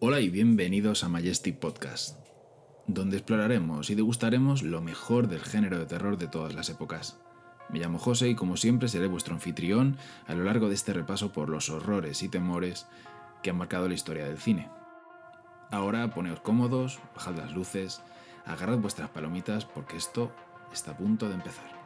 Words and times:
Hola 0.00 0.20
y 0.20 0.28
bienvenidos 0.28 1.02
a 1.02 1.08
Majestic 1.08 1.58
Podcast, 1.58 2.16
donde 2.86 3.16
exploraremos 3.16 3.90
y 3.90 3.96
degustaremos 3.96 4.62
lo 4.62 4.80
mejor 4.80 5.26
del 5.26 5.40
género 5.40 5.76
de 5.76 5.86
terror 5.86 6.16
de 6.18 6.28
todas 6.28 6.54
las 6.54 6.68
épocas. 6.68 7.18
Me 7.68 7.80
llamo 7.80 7.98
José 7.98 8.28
y 8.28 8.36
como 8.36 8.56
siempre 8.56 8.88
seré 8.88 9.08
vuestro 9.08 9.34
anfitrión 9.34 9.96
a 10.28 10.34
lo 10.34 10.44
largo 10.44 10.68
de 10.68 10.76
este 10.76 10.92
repaso 10.92 11.32
por 11.32 11.48
los 11.48 11.68
horrores 11.68 12.22
y 12.22 12.28
temores 12.28 12.86
que 13.42 13.50
han 13.50 13.56
marcado 13.56 13.88
la 13.88 13.94
historia 13.94 14.24
del 14.24 14.38
cine. 14.38 14.70
Ahora 15.72 16.14
poneos 16.14 16.38
cómodos, 16.38 17.00
bajad 17.16 17.34
las 17.34 17.52
luces, 17.52 18.00
agarrad 18.46 18.78
vuestras 18.78 19.10
palomitas 19.10 19.64
porque 19.64 19.96
esto 19.96 20.30
está 20.72 20.92
a 20.92 20.96
punto 20.96 21.28
de 21.28 21.34
empezar. 21.34 21.77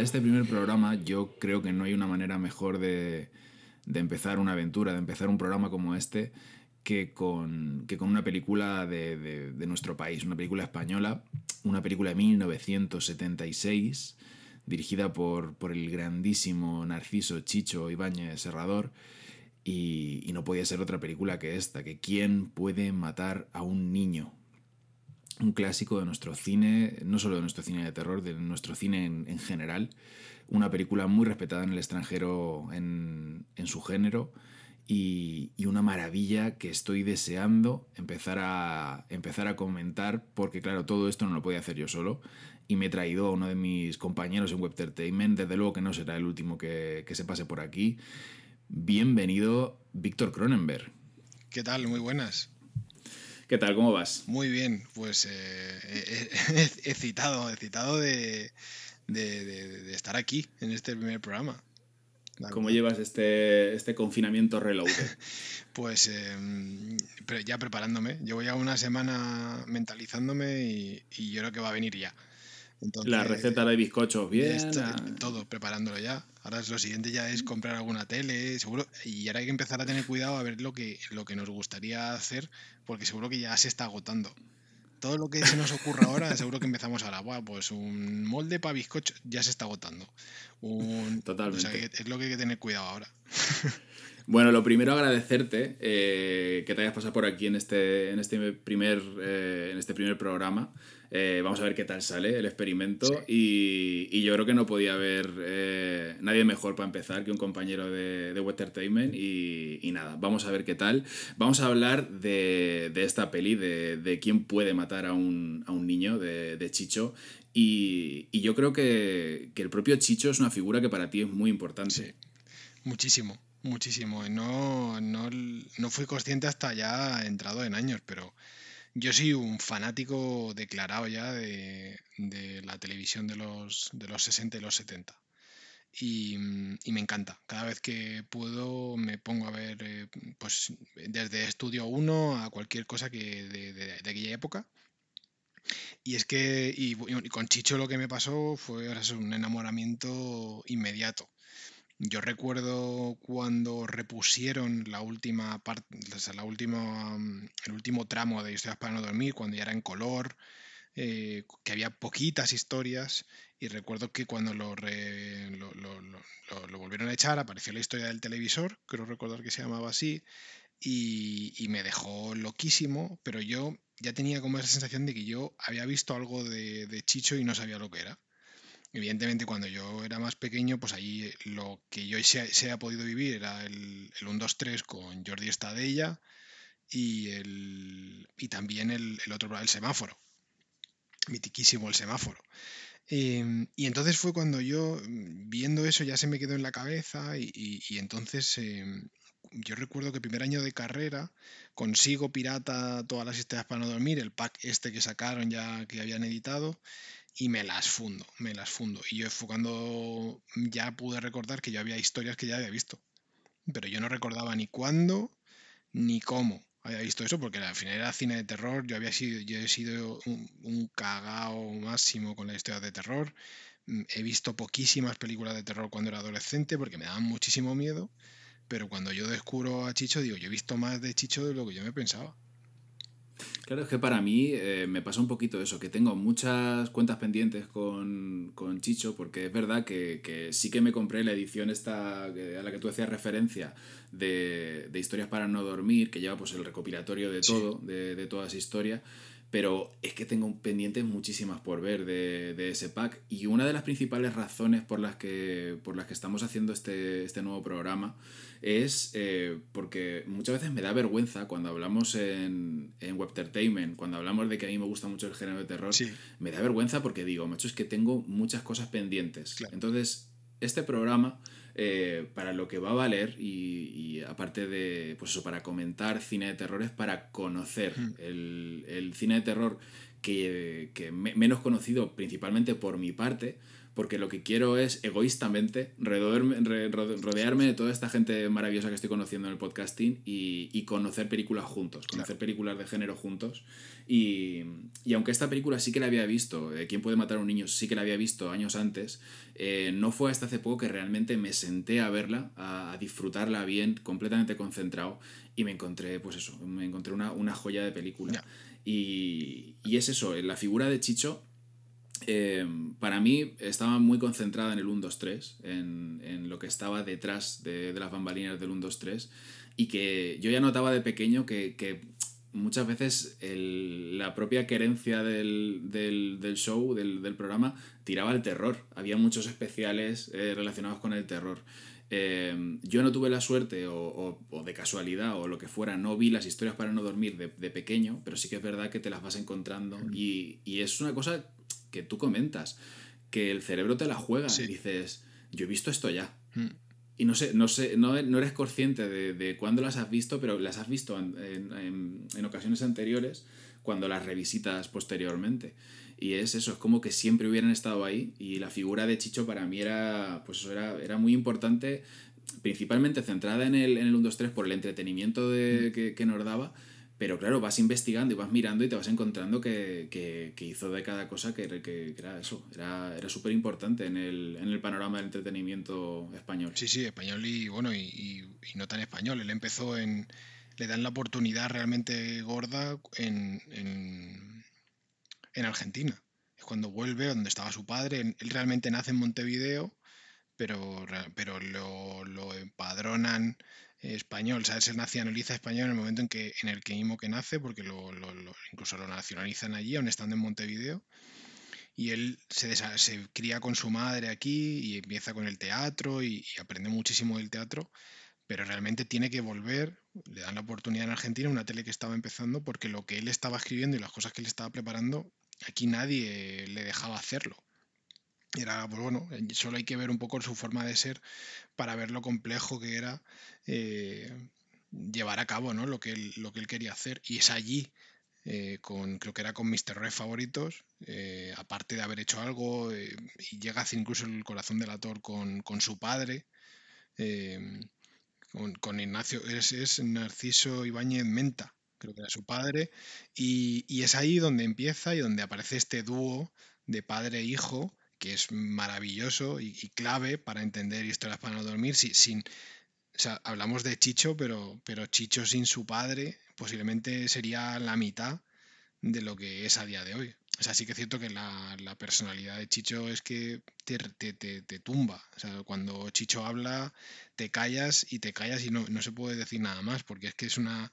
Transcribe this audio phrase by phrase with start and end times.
[0.00, 3.30] Este primer programa yo creo que no hay una manera mejor de,
[3.86, 6.32] empezar una aventura, de empezar un programa como este,
[6.82, 11.24] que con, que con una película de, nuestro país, una película española,
[11.64, 14.16] una película de 1976,
[14.66, 18.92] dirigida por, por el grandísimo Narciso Chicho Ibáñez Serrador,
[19.62, 23.92] y, y no podía ser otra película que esta, que ¿Quién puede matar a un
[23.92, 24.32] niño?
[25.42, 29.06] Un clásico de nuestro cine, no solo de nuestro cine de terror, de nuestro cine
[29.06, 29.90] en, en general.
[30.48, 34.32] Una película muy respetada en el extranjero en, en su género
[34.86, 41.08] y, y, una maravilla que estoy deseando empezar a, empezar a comentar porque claro, todo
[41.08, 42.20] esto no lo podía hacer yo solo
[42.66, 45.80] y me he traído a uno de mis compañeros en Web Entertainment, desde luego que
[45.80, 47.98] no será el último que, que se pase por aquí.
[48.68, 50.92] Bienvenido, Víctor Cronenberg.
[51.50, 51.88] ¿Qué tal?
[51.88, 52.50] Muy buenas.
[53.50, 53.74] ¿Qué tal?
[53.74, 54.22] ¿Cómo vas?
[54.28, 56.30] Muy bien, pues eh,
[56.84, 58.52] excitado, excitado de,
[59.08, 61.60] de, de, de, estar aquí en este primer programa.
[62.52, 64.94] ¿Cómo llevas este, este confinamiento reloaded?
[65.72, 66.96] pues eh,
[67.44, 68.20] ya preparándome.
[68.24, 72.14] Llevo ya una semana mentalizándome y, y yo creo que va a venir ya.
[72.82, 74.52] Entonces, la receta de bizcochos, bien.
[74.52, 76.24] Está, todo preparándolo ya.
[76.42, 78.86] Ahora lo siguiente ya es comprar alguna tele, seguro.
[79.04, 81.50] Y ahora hay que empezar a tener cuidado a ver lo que, lo que nos
[81.50, 82.48] gustaría hacer,
[82.90, 84.34] porque seguro que ya se está agotando.
[84.98, 87.20] Todo lo que se nos ocurra ahora, seguro que empezamos ahora.
[87.20, 90.12] Buah, pues un molde para bizcocho ya se está agotando.
[90.60, 91.68] Un, Totalmente.
[91.68, 93.08] O sea, es lo que hay que tener cuidado ahora.
[94.26, 98.52] Bueno, lo primero agradecerte eh, que te hayas pasado por aquí en este, en este,
[98.52, 100.72] primer, eh, en este primer programa.
[101.12, 103.14] Eh, vamos a ver qué tal sale el experimento sí.
[103.26, 107.36] y, y, yo creo que no podía haber eh, nadie mejor para empezar que un
[107.36, 111.04] compañero de, de Entertainment y, y, nada, vamos a ver qué tal.
[111.36, 115.72] Vamos a hablar de, de esta peli, de, de, quién puede matar a un, a
[115.72, 117.12] un niño, de, de Chicho
[117.52, 121.22] y, y, yo creo que, que el propio Chicho es una figura que para ti
[121.22, 121.94] es muy importante.
[121.94, 122.12] Sí,
[122.84, 123.36] muchísimo.
[123.62, 124.26] Muchísimo.
[124.28, 128.32] No, no, no fui consciente hasta ya entrado en años, pero
[128.94, 134.58] yo soy un fanático declarado ya de, de la televisión de los, de los 60
[134.58, 135.16] y los 70.
[135.92, 136.34] Y,
[136.84, 137.40] y, me encanta.
[137.46, 140.08] Cada vez que puedo me pongo a ver, eh,
[140.38, 144.66] pues desde Estudio 1 a cualquier cosa que de, de, aquella época.
[146.04, 146.94] Y es que, y,
[147.28, 151.28] con Chicho lo que me pasó fue un enamoramiento inmediato.
[152.02, 155.84] Yo recuerdo cuando repusieron la última parte,
[156.34, 157.14] la última,
[157.66, 160.34] el último tramo de Historias para no dormir, cuando ya era en color,
[160.94, 163.26] eh, que había poquitas historias,
[163.58, 168.78] y recuerdo que cuando lo, re, lo, volvieron a echar apareció la historia del televisor,
[168.86, 170.24] creo recordar que se llamaba así,
[170.80, 175.54] y, y, me dejó loquísimo, pero yo ya tenía como esa sensación de que yo
[175.58, 178.18] había visto algo de, de Chicho y no sabía lo que era.
[178.92, 183.04] Evidentemente, cuando yo era más pequeño, pues ahí lo que yo se, se ha podido
[183.04, 186.20] vivir era el, el 1, 2, 3 con Jordi Estadella
[186.90, 190.18] y, el, y también el, el otro, el semáforo.
[191.28, 192.40] Mitiquísimo el semáforo.
[193.10, 197.36] Eh, y entonces fue cuando yo, viendo eso, ya se me quedó en la cabeza
[197.36, 198.84] y, entonces eh,
[199.50, 201.32] yo recuerdo que primer año de carrera
[201.74, 206.00] consigo pirata todas las historias para no dormir, el pack este que sacaron ya que
[206.00, 206.80] habían editado
[207.36, 209.00] y me las fundo, me las fundo.
[209.10, 213.00] Y yo fue cuando ya pude recordar que yo había historias que ya había visto.
[213.72, 215.32] Pero yo no recordaba ni cuándo
[215.92, 219.40] ni cómo había visto eso, porque al final era cine de terror, yo había sido,
[219.40, 223.34] yo he sido un, cagao máximo con las historias de terror.
[223.86, 228.10] mm, he visto poquísimas películas de terror cuando era adolescente porque me daban muchísimo miedo,
[228.68, 231.66] pero cuando yo descubro a Chicho digo, yo he visto más de Chicho de lo
[231.66, 232.36] que yo me pensaba.
[233.66, 237.18] Claro, es que para mí eh, me pasa un poquito eso, que tengo muchas cuentas
[237.18, 241.70] pendientes con, con Chicho, porque es verdad que, que, sí que me compré la edición
[241.70, 243.74] esta a la que tú hacías referencia
[244.12, 248.26] de, de Historias para no dormir, que lleva pues el recopilatorio de todo, de, de
[248.26, 249.02] toda esa historia,
[249.50, 253.72] pero es que tengo pendientes muchísimas por ver de, de, ese pack y una de
[253.72, 258.16] las principales razones por las que, por las que estamos haciendo este, este nuevo programa
[258.62, 264.48] es eh, porque muchas veces me da vergüenza cuando hablamos en, en Webtertainment, cuando hablamos
[264.48, 265.94] de que a mí me gusta mucho el género de terror,
[266.38, 269.56] me da vergüenza porque digo, macho, es que tengo muchas cosas pendientes.
[269.72, 270.30] Entonces,
[270.60, 271.40] este programa,
[271.74, 276.20] eh, para lo que va a valer, y, y, aparte de, pues eso, para comentar
[276.20, 278.14] cine de terror, es para conocer mm.
[278.18, 279.78] el, el, cine de terror
[280.20, 283.58] que, que me, menos conocido principalmente por mi parte,
[284.00, 286.56] porque lo que quiero es egoístamente rodearme,
[286.88, 291.28] rodearme de toda esta gente maravillosa que estoy conociendo en el podcasting y, y conocer
[291.28, 292.38] películas juntos, conocer claro.
[292.38, 293.62] películas de género juntos.
[294.08, 294.62] Y,
[295.04, 297.46] y, aunque esta película sí que la había visto, eh, ¿Quién puede matar a un
[297.46, 297.68] niño?
[297.68, 299.20] Sí que la había visto años antes,
[299.54, 303.66] eh, no fue hasta hace poco que realmente me senté a verla, a, a, disfrutarla
[303.66, 305.20] bien, completamente concentrado,
[305.56, 308.32] y me encontré, pues eso, me encontré una, una joya de película.
[308.32, 308.44] Yeah.
[308.82, 311.44] Y, y es eso, la figura de Chicho
[312.26, 312.66] eh,
[312.98, 317.02] para mí estaba muy concentrada en el 1, 2, 3, en, en lo que estaba
[317.02, 319.30] detrás de, de, las bambalinas del 1, 2, 3,
[319.76, 322.00] y que yo ya notaba de pequeño que, que
[322.52, 327.74] muchas veces el, la propia querencia del, del, del show, del, del, programa,
[328.04, 328.84] tiraba al terror.
[328.94, 331.60] Había muchos especiales eh, relacionados con el terror.
[332.12, 335.96] Eh, yo no tuve la suerte o, o, o, de casualidad o lo que fuera,
[335.96, 338.90] no vi las historias para no dormir de, de pequeño, pero sí que es verdad
[338.90, 341.44] que te las vas encontrando y, y es una cosa
[341.90, 342.78] que tú comentas,
[343.30, 344.62] que el cerebro te la juega sí.
[344.62, 345.22] y dices,
[345.52, 346.34] yo he visto esto ya.
[346.54, 346.68] Mm.
[347.18, 350.40] Y no sé, no sé, no, no eres consciente de, de, cuándo las has visto,
[350.40, 353.44] pero las has visto en, en, en, ocasiones anteriores
[353.82, 355.74] cuando las revisitas posteriormente.
[356.18, 358.32] Y es eso, es como que siempre hubieran estado ahí.
[358.38, 362.04] Y la figura de Chicho para mí era, pues eso era, era muy importante,
[362.62, 365.92] principalmente centrada en el, en el 1, 2, 3 por el entretenimiento de, mm.
[365.92, 366.72] que, que nos daba
[367.20, 370.90] pero claro, vas investigando y vas mirando y te vas encontrando que, que, que hizo
[370.90, 374.80] de cada cosa que, que era eso, era, era súper importante en el, en el
[374.80, 376.72] panorama del entretenimiento español.
[376.76, 379.38] Sí, sí, español y bueno, y, y, no tan español.
[379.38, 380.28] Él empezó en.
[380.78, 384.64] Le dan la oportunidad realmente gorda en, en,
[385.52, 386.22] en Argentina.
[386.56, 388.34] Es cuando vuelve, donde estaba su padre.
[388.38, 389.94] Él realmente nace en Montevideo,
[390.56, 393.58] pero, pero lo, lo empadronan
[394.00, 394.84] español, ¿sabes?
[394.84, 397.82] Se nacionaliza español en el momento en, que, en el que que nace, porque
[398.72, 401.04] incluso lo nacionalizan allí, aún estando en Montevideo.
[401.96, 406.44] Y él se, se cría con su madre aquí y empieza con el teatro y,
[406.56, 407.90] y, aprende muchísimo del teatro,
[408.46, 412.14] pero realmente tiene que volver, le dan la oportunidad en Argentina, una tele que estaba
[412.14, 415.30] empezando, porque lo que él estaba escribiendo y las cosas que él estaba preparando,
[415.66, 417.56] aquí nadie le dejaba hacerlo.
[418.58, 421.20] Era, pues bueno, solo hay que ver un poco su forma de ser
[421.76, 423.22] para ver lo complejo que era
[423.66, 424.48] eh,
[424.90, 425.86] llevar a cabo ¿no?
[425.86, 427.20] lo, que él, lo que él quería hacer.
[427.24, 427.92] Y es allí,
[428.44, 429.96] eh, con, creo que era con Mr.
[429.96, 433.14] Red favoritos, eh, aparte de haber hecho algo, eh,
[433.50, 436.46] y llega incluso el corazón del actor con, con su padre,
[437.18, 437.80] eh,
[438.52, 442.90] con, con, Ignacio, es, es Narciso Ibáñez Menta, creo que era su padre,
[443.34, 446.52] y, y es ahí donde empieza y donde aparece este dúo
[446.86, 451.96] de padre e hijo que es maravilloso y, clave para entender historias para no dormir.
[451.96, 452.44] Si, sin,
[453.42, 458.40] hablamos de Chicho, pero, pero Chicho sin su padre posiblemente sería la mitad
[459.00, 460.34] de lo que es a día de hoy.
[460.60, 464.34] O sea, sí que es cierto que la, personalidad de Chicho es que te, te,
[464.34, 465.22] te, te, tumba.
[465.64, 466.92] Cuando Chicho habla,
[467.34, 470.34] te callas y te callas y no, no se puede decir nada más, porque es
[470.34, 470.92] que es una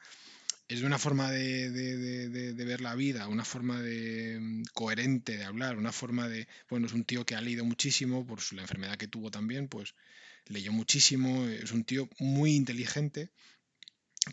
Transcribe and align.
es 0.67 0.83
una 0.83 0.99
forma 0.99 1.31
de, 1.31 1.71
de, 1.71 1.97
de, 2.29 2.53
de, 2.53 2.65
ver 2.65 2.81
la 2.81 2.95
vida, 2.95 3.27
una 3.27 3.45
forma 3.45 3.81
de 3.81 4.37
mm, 4.39 4.63
coherente 4.73 5.37
de 5.37 5.45
hablar, 5.45 5.77
una 5.77 5.93
forma 5.93 6.27
de, 6.27 6.47
bueno, 6.69 6.87
es 6.87 6.93
un 6.93 7.05
tío 7.05 7.25
que 7.25 7.35
ha 7.35 7.41
leído 7.41 7.63
muchísimo 7.63 8.25
por 8.25 8.39
la 8.53 8.63
enfermedad 8.63 8.97
que 8.97 9.07
tuvo 9.07 9.31
también, 9.31 9.67
pues 9.67 9.95
leyó 10.47 10.71
muchísimo, 10.71 11.45
es 11.45 11.71
un 11.71 11.83
tío 11.83 12.09
muy 12.19 12.55
inteligente, 12.55 13.29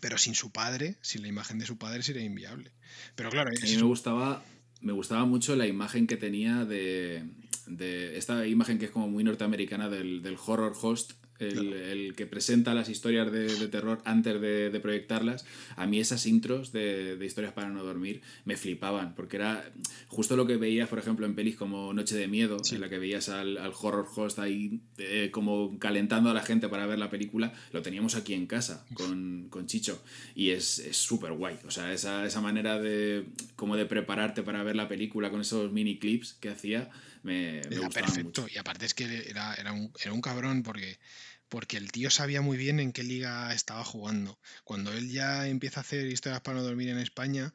pero 0.01 0.17
sin 0.17 0.35
su 0.35 0.51
padre, 0.51 0.97
sin 1.01 1.21
la 1.21 1.29
imagen 1.29 1.57
de 1.57 1.65
su 1.65 1.77
padre 1.77 2.03
sería 2.03 2.23
inviable. 2.23 2.73
Pero 3.15 3.29
claro, 3.29 3.49
a 3.49 3.65
mí 3.65 3.75
me 3.75 3.83
gustaba, 3.83 4.43
me 4.81 4.91
gustaba 4.91 5.25
mucho 5.25 5.55
la 5.55 5.67
imagen 5.67 6.05
que 6.05 6.17
tenía 6.17 6.65
de, 6.65 7.23
de 7.65 8.17
esta 8.17 8.45
imagen 8.45 8.77
que 8.77 8.85
es 8.85 8.91
como 8.91 9.07
muy 9.07 9.23
norteamericana 9.23 9.89
del, 9.89 10.21
del 10.21 10.37
horror 10.45 10.73
host 10.81 11.13
el, 11.39 11.53
claro. 11.53 11.85
el, 11.85 12.15
que 12.15 12.25
presenta 12.25 12.73
las 12.73 12.89
historias 12.89 13.31
de, 13.31 13.53
de 13.53 13.67
terror 13.67 14.01
antes 14.05 14.39
de, 14.39 14.69
de, 14.69 14.79
proyectarlas, 14.79 15.45
a 15.75 15.85
mí 15.85 15.99
esas 15.99 16.25
intros 16.25 16.71
de, 16.71 17.17
de, 17.17 17.25
historias 17.25 17.53
para 17.53 17.69
no 17.69 17.83
dormir 17.83 18.21
me 18.45 18.55
flipaban, 18.57 19.15
porque 19.15 19.37
era 19.37 19.69
justo 20.07 20.35
lo 20.35 20.47
que 20.47 20.57
veías, 20.57 20.87
por 20.87 20.99
ejemplo, 20.99 21.25
en 21.25 21.35
pelis 21.35 21.55
como 21.55 21.93
Noche 21.93 22.15
de 22.15 22.27
Miedo, 22.27 22.63
sí. 22.63 22.75
en 22.75 22.81
la 22.81 22.89
que 22.89 22.99
veías 22.99 23.29
al, 23.29 23.57
al 23.57 23.73
horror 23.79 24.07
host 24.15 24.39
ahí 24.39 24.79
eh, 24.97 25.29
como 25.31 25.77
calentando 25.79 26.29
a 26.29 26.33
la 26.33 26.41
gente 26.41 26.69
para 26.69 26.85
ver 26.85 26.99
la 26.99 27.09
película, 27.09 27.53
lo 27.71 27.81
teníamos 27.81 28.15
aquí 28.15 28.33
en 28.33 28.47
casa 28.47 28.85
con, 28.93 29.47
con 29.49 29.67
Chicho 29.67 30.01
y 30.35 30.51
es 30.51 30.87
súper 30.91 31.33
guay, 31.33 31.57
o 31.65 31.71
sea, 31.71 31.91
esa, 31.93 32.25
esa 32.25 32.41
manera 32.41 32.79
de 32.79 33.25
como 33.55 33.75
de 33.75 33.85
prepararte 33.85 34.43
para 34.43 34.63
ver 34.63 34.75
la 34.75 34.87
película 34.87 35.29
con 35.31 35.41
esos 35.41 35.71
mini 35.71 35.97
clips 35.97 36.33
que 36.33 36.49
hacía 36.49 36.89
me, 37.25 37.61
me 37.69 37.75
Era 37.75 37.89
perfecto. 37.89 38.43
mucho. 38.43 38.47
Y 38.53 38.57
aparte 38.57 38.85
es 38.85 38.93
que 38.93 39.25
era, 39.27 39.55
era 39.55 39.73
un, 39.73 39.91
era 40.01 40.13
un 40.13 40.21
cabrón 40.21 40.63
porque, 40.63 40.99
porque 41.49 41.77
el 41.77 41.91
tío 41.91 42.09
sabía 42.09 42.41
muy 42.41 42.57
bien 42.57 42.79
en 42.79 42.93
qué 42.93 43.03
liga 43.03 43.53
estaba 43.53 43.83
jugando. 43.83 44.39
Cuando 44.63 44.93
él 44.93 45.09
ya 45.09 45.47
empieza 45.47 45.79
a 45.79 45.81
hacer 45.81 46.05
historias 46.07 46.41
para 46.41 46.57
no 46.57 46.63
dormir 46.63 46.89
en 46.89 46.99
España, 46.99 47.53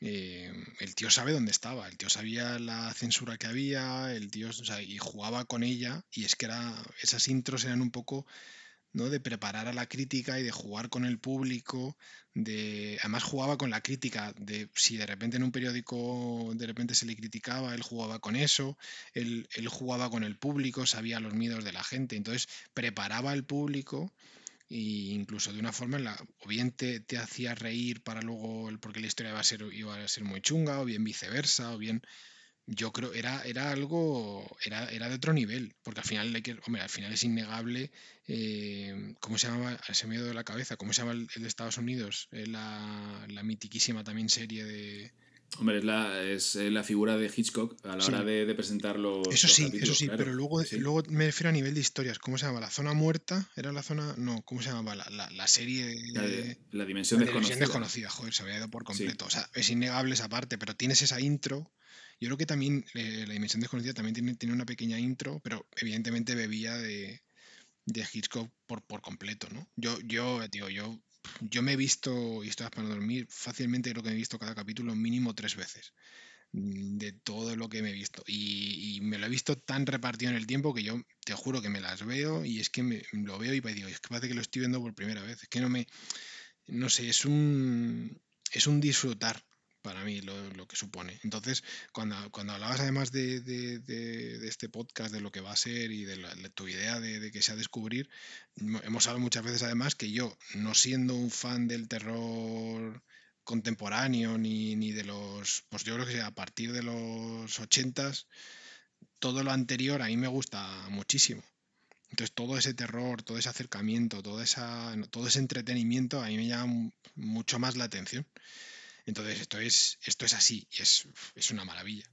eh, 0.00 0.52
el 0.80 0.94
tío 0.94 1.08
sabe 1.10 1.32
dónde 1.32 1.52
estaba. 1.52 1.88
El 1.88 1.96
tío 1.96 2.10
sabía 2.10 2.58
la 2.58 2.92
censura 2.94 3.38
que 3.38 3.46
había, 3.46 4.12
el 4.12 4.30
tío, 4.30 4.50
o 4.50 4.52
sea, 4.52 4.82
y 4.82 4.98
jugaba 4.98 5.44
con 5.44 5.62
ella. 5.62 6.04
Y 6.10 6.24
es 6.24 6.34
que 6.34 6.46
era, 6.46 6.74
esas 7.00 7.28
intros 7.28 7.64
eran 7.64 7.82
un 7.82 7.92
poco 7.92 8.26
de 9.04 9.20
preparar 9.20 9.68
a 9.68 9.74
la 9.74 9.86
crítica 9.86 10.40
y 10.40 10.42
de 10.42 10.50
jugar 10.50 10.88
con 10.88 11.04
el 11.04 11.18
público, 11.18 11.96
de 12.34 12.98
además 13.00 13.24
jugaba 13.24 13.58
con 13.58 13.70
la 13.70 13.82
crítica, 13.82 14.32
de 14.38 14.68
si 14.74 14.96
de 14.96 15.06
repente 15.06 15.36
en 15.36 15.42
un 15.42 15.52
periódico 15.52 16.50
de 16.54 16.66
repente 16.66 16.94
se 16.94 17.06
le 17.06 17.14
criticaba, 17.14 17.74
él 17.74 17.82
jugaba 17.82 18.18
con 18.18 18.36
eso, 18.36 18.78
él, 19.12 19.48
él 19.54 19.68
jugaba 19.68 20.10
con 20.10 20.24
el 20.24 20.36
público, 20.36 20.86
sabía 20.86 21.20
los 21.20 21.34
miedos 21.34 21.64
de 21.64 21.72
la 21.72 21.84
gente, 21.84 22.16
entonces 22.16 22.48
preparaba 22.72 23.32
al 23.32 23.44
público 23.44 24.12
e 24.68 25.12
incluso 25.12 25.52
de 25.52 25.60
una 25.60 25.72
forma 25.72 25.98
en 25.98 26.04
la, 26.04 26.26
o 26.40 26.48
bien 26.48 26.72
te, 26.72 27.00
te 27.00 27.18
hacía 27.18 27.54
reír 27.54 28.02
para 28.02 28.22
luego, 28.22 28.68
porque 28.80 29.00
la 29.00 29.06
historia 29.06 29.30
iba 29.30 29.40
a 29.40 29.44
ser, 29.44 29.62
iba 29.72 29.94
a 29.94 30.08
ser 30.08 30.24
muy 30.24 30.40
chunga, 30.40 30.80
o 30.80 30.84
bien 30.84 31.04
viceversa, 31.04 31.72
o 31.72 31.78
bien 31.78 32.02
yo 32.66 32.92
creo 32.92 33.12
era 33.14 33.42
era 33.44 33.70
algo 33.70 34.44
era, 34.64 34.90
era 34.90 35.08
de 35.08 35.14
otro 35.14 35.32
nivel 35.32 35.74
porque 35.84 36.00
al 36.00 36.06
final 36.06 36.42
hombre 36.66 36.82
al 36.82 36.88
final 36.88 37.12
es 37.12 37.22
innegable 37.22 37.92
eh, 38.26 39.14
cómo 39.20 39.38
se 39.38 39.46
llamaba 39.48 39.78
se 39.92 40.06
me 40.06 40.16
ha 40.16 40.18
ido 40.18 40.26
de 40.26 40.34
la 40.34 40.44
cabeza 40.44 40.76
cómo 40.76 40.92
se 40.92 41.02
llama 41.02 41.12
el, 41.12 41.28
el 41.34 41.42
de 41.42 41.48
Estados 41.48 41.78
Unidos 41.78 42.28
Eh, 42.32 42.46
la, 42.46 43.24
la 43.28 43.42
mitiquísima 43.42 44.02
también 44.04 44.28
serie 44.28 44.64
de 44.64 45.12
Hombre, 45.58 45.78
es 45.78 45.84
la, 45.84 46.22
es 46.22 46.56
eh, 46.56 46.72
la 46.72 46.82
figura 46.82 47.16
de 47.16 47.30
Hitchcock 47.34 47.76
a 47.86 47.94
la 47.96 48.02
Sí. 48.02 48.10
hora 48.10 48.24
de, 48.24 48.46
de 48.46 48.54
presentar 48.56 48.98
los, 48.98 49.28
eso 49.28 49.46
los 49.46 49.54
sí 49.56 49.70
eso 49.80 49.94
sí 49.94 50.06
claro. 50.06 50.18
pero 50.24 50.34
luego 50.34 50.60
Sí. 50.64 50.76
luego 50.80 51.04
me 51.08 51.26
refiero 51.26 51.50
a 51.50 51.52
nivel 51.52 51.72
de 51.72 51.80
historias 51.80 52.18
cómo 52.18 52.36
se 52.36 52.46
llama 52.46 52.58
la 52.58 52.68
zona 52.70 52.94
muerta 52.94 53.48
era 53.54 53.70
la 53.72 53.84
zona 53.84 54.14
no 54.18 54.42
cómo 54.42 54.60
se 54.60 54.70
llamaba 54.70 54.96
la, 54.96 55.08
la, 55.10 55.30
la 55.30 55.46
serie 55.46 55.94
La, 56.12 56.22
de, 56.22 56.28
de- 56.42 56.58
la 56.72 56.84
dimensión 56.84 57.20
desconocida. 57.20 57.60
desconocida, 57.60 58.10
joder, 58.10 58.34
se 58.34 58.42
había 58.42 58.56
ido 58.56 58.68
por 58.68 58.82
Sí. 58.82 58.86
completo. 58.86 59.24
O 59.26 59.30
sea, 59.30 59.48
es 59.54 59.70
innegable 59.70 60.14
esa 60.14 60.28
parte, 60.28 60.58
pero 60.58 60.74
tienes 60.74 61.00
esa 61.02 61.20
intro. 61.20 61.70
Yo 62.18 62.28
creo 62.28 62.38
que 62.38 62.46
también 62.46 62.84
eh, 62.94 63.24
la 63.26 63.34
Dimensión 63.34 63.60
desconocida 63.60 63.94
también 63.94 64.14
tiene, 64.14 64.34
tiene 64.34 64.54
una 64.54 64.64
pequeña 64.64 64.98
intro, 64.98 65.40
pero 65.40 65.66
evidentemente 65.76 66.34
bebía 66.34 66.76
de, 66.76 67.22
de 67.84 68.06
Hitchcock 68.12 68.50
por, 68.66 68.82
por 68.82 69.00
completo, 69.02 69.48
¿no? 69.50 69.68
Yo, 69.76 69.98
yo, 70.00 70.42
eh, 70.42 70.48
tío, 70.48 70.68
yo, 70.68 70.98
yo 71.40 71.62
me 71.62 71.72
he 71.72 71.76
visto 71.76 72.42
Historias 72.42 72.70
para 72.70 72.88
no 72.88 72.94
dormir, 72.94 73.26
fácilmente 73.30 73.90
creo 73.90 74.02
que 74.02 74.08
me 74.10 74.14
he 74.14 74.18
visto 74.18 74.38
cada 74.38 74.54
capítulo 74.54 74.94
mínimo 74.94 75.34
tres 75.34 75.56
veces 75.56 75.92
mm, 76.52 76.96
de 76.98 77.12
todo 77.12 77.54
lo 77.54 77.68
que 77.68 77.82
me 77.82 77.90
he 77.90 77.92
visto. 77.92 78.22
Y, 78.26 78.96
y 78.96 79.00
me 79.02 79.18
lo 79.18 79.26
he 79.26 79.30
visto 79.30 79.56
tan 79.58 79.86
repartido 79.86 80.30
en 80.30 80.36
el 80.36 80.46
tiempo 80.46 80.74
que 80.74 80.82
yo 80.82 81.00
te 81.24 81.34
juro 81.34 81.62
que 81.62 81.68
me 81.68 81.80
las 81.80 82.04
veo 82.04 82.44
y 82.44 82.60
es 82.60 82.70
que 82.70 82.82
me, 82.82 83.02
lo 83.12 83.38
veo 83.38 83.54
y 83.54 83.60
digo, 83.60 83.88
es 83.88 84.00
que 84.00 84.08
parece 84.08 84.28
que 84.28 84.34
lo 84.34 84.40
estoy 84.40 84.60
viendo 84.60 84.80
por 84.80 84.94
primera 84.94 85.22
vez. 85.22 85.42
Es 85.42 85.48
que 85.48 85.60
no 85.60 85.68
me, 85.68 85.86
no 86.66 86.88
sé, 86.88 87.08
es 87.08 87.24
un, 87.24 88.20
es 88.52 88.66
un 88.66 88.80
disfrutar 88.80 89.44
para 89.86 90.02
mí 90.02 90.20
lo, 90.20 90.66
que 90.66 90.74
supone. 90.74 91.20
Entonces, 91.22 91.62
cuando, 91.92 92.16
cuando 92.32 92.54
hablabas 92.54 92.80
además 92.80 93.12
de, 93.12 93.36
este 94.48 94.68
podcast, 94.68 95.12
de 95.14 95.20
lo 95.20 95.30
que 95.30 95.40
va 95.40 95.52
a 95.52 95.56
ser 95.56 95.92
y 95.92 96.04
de, 96.04 96.16
tu 96.50 96.66
idea 96.66 96.98
de, 96.98 97.30
que 97.30 97.40
sea 97.40 97.54
descubrir, 97.54 98.08
mo- 98.56 98.80
hemos 98.82 99.06
hablado 99.06 99.20
muchas 99.20 99.44
veces 99.44 99.62
además 99.62 99.94
que 99.94 100.10
yo, 100.10 100.36
no 100.54 100.74
siendo 100.74 101.14
un 101.14 101.30
fan 101.30 101.68
del 101.68 101.86
terror 101.86 103.00
contemporáneo 103.44 104.38
ni, 104.38 104.74
ni 104.74 104.90
de 104.90 105.04
los, 105.04 105.62
pues 105.68 105.84
yo 105.84 105.94
creo 105.94 106.06
que 106.06 106.20
a 106.20 106.32
partir 106.32 106.72
de 106.72 106.82
los 106.82 107.60
ochentas, 107.60 108.26
todo 109.20 109.44
lo 109.44 109.52
anterior 109.52 110.02
a 110.02 110.06
mí 110.06 110.16
me 110.16 110.26
gusta 110.26 110.60
muchísimo. 110.90 111.44
Entonces 112.10 112.34
todo 112.34 112.58
ese 112.58 112.74
terror, 112.74 113.22
todo 113.22 113.38
ese 113.38 113.48
acercamiento, 113.48 114.22
toda 114.22 114.42
esa, 114.42 114.94
todo 115.10 115.28
ese 115.28 115.38
entretenimiento 115.38 116.20
a 116.22 116.26
mí 116.26 116.36
me 116.38 116.48
llama 116.48 116.66
mu- 116.66 116.90
mucho 117.14 117.60
más 117.60 117.76
la 117.76 117.84
atención. 117.84 118.26
Entonces 119.06 119.40
esto 119.40 119.58
es, 119.58 119.98
esto 120.04 120.24
es 120.26 120.34
así 120.34 120.66
y 120.76 120.82
es, 120.82 121.08
es 121.34 121.50
una 121.50 121.64
maravilla. 121.64 122.04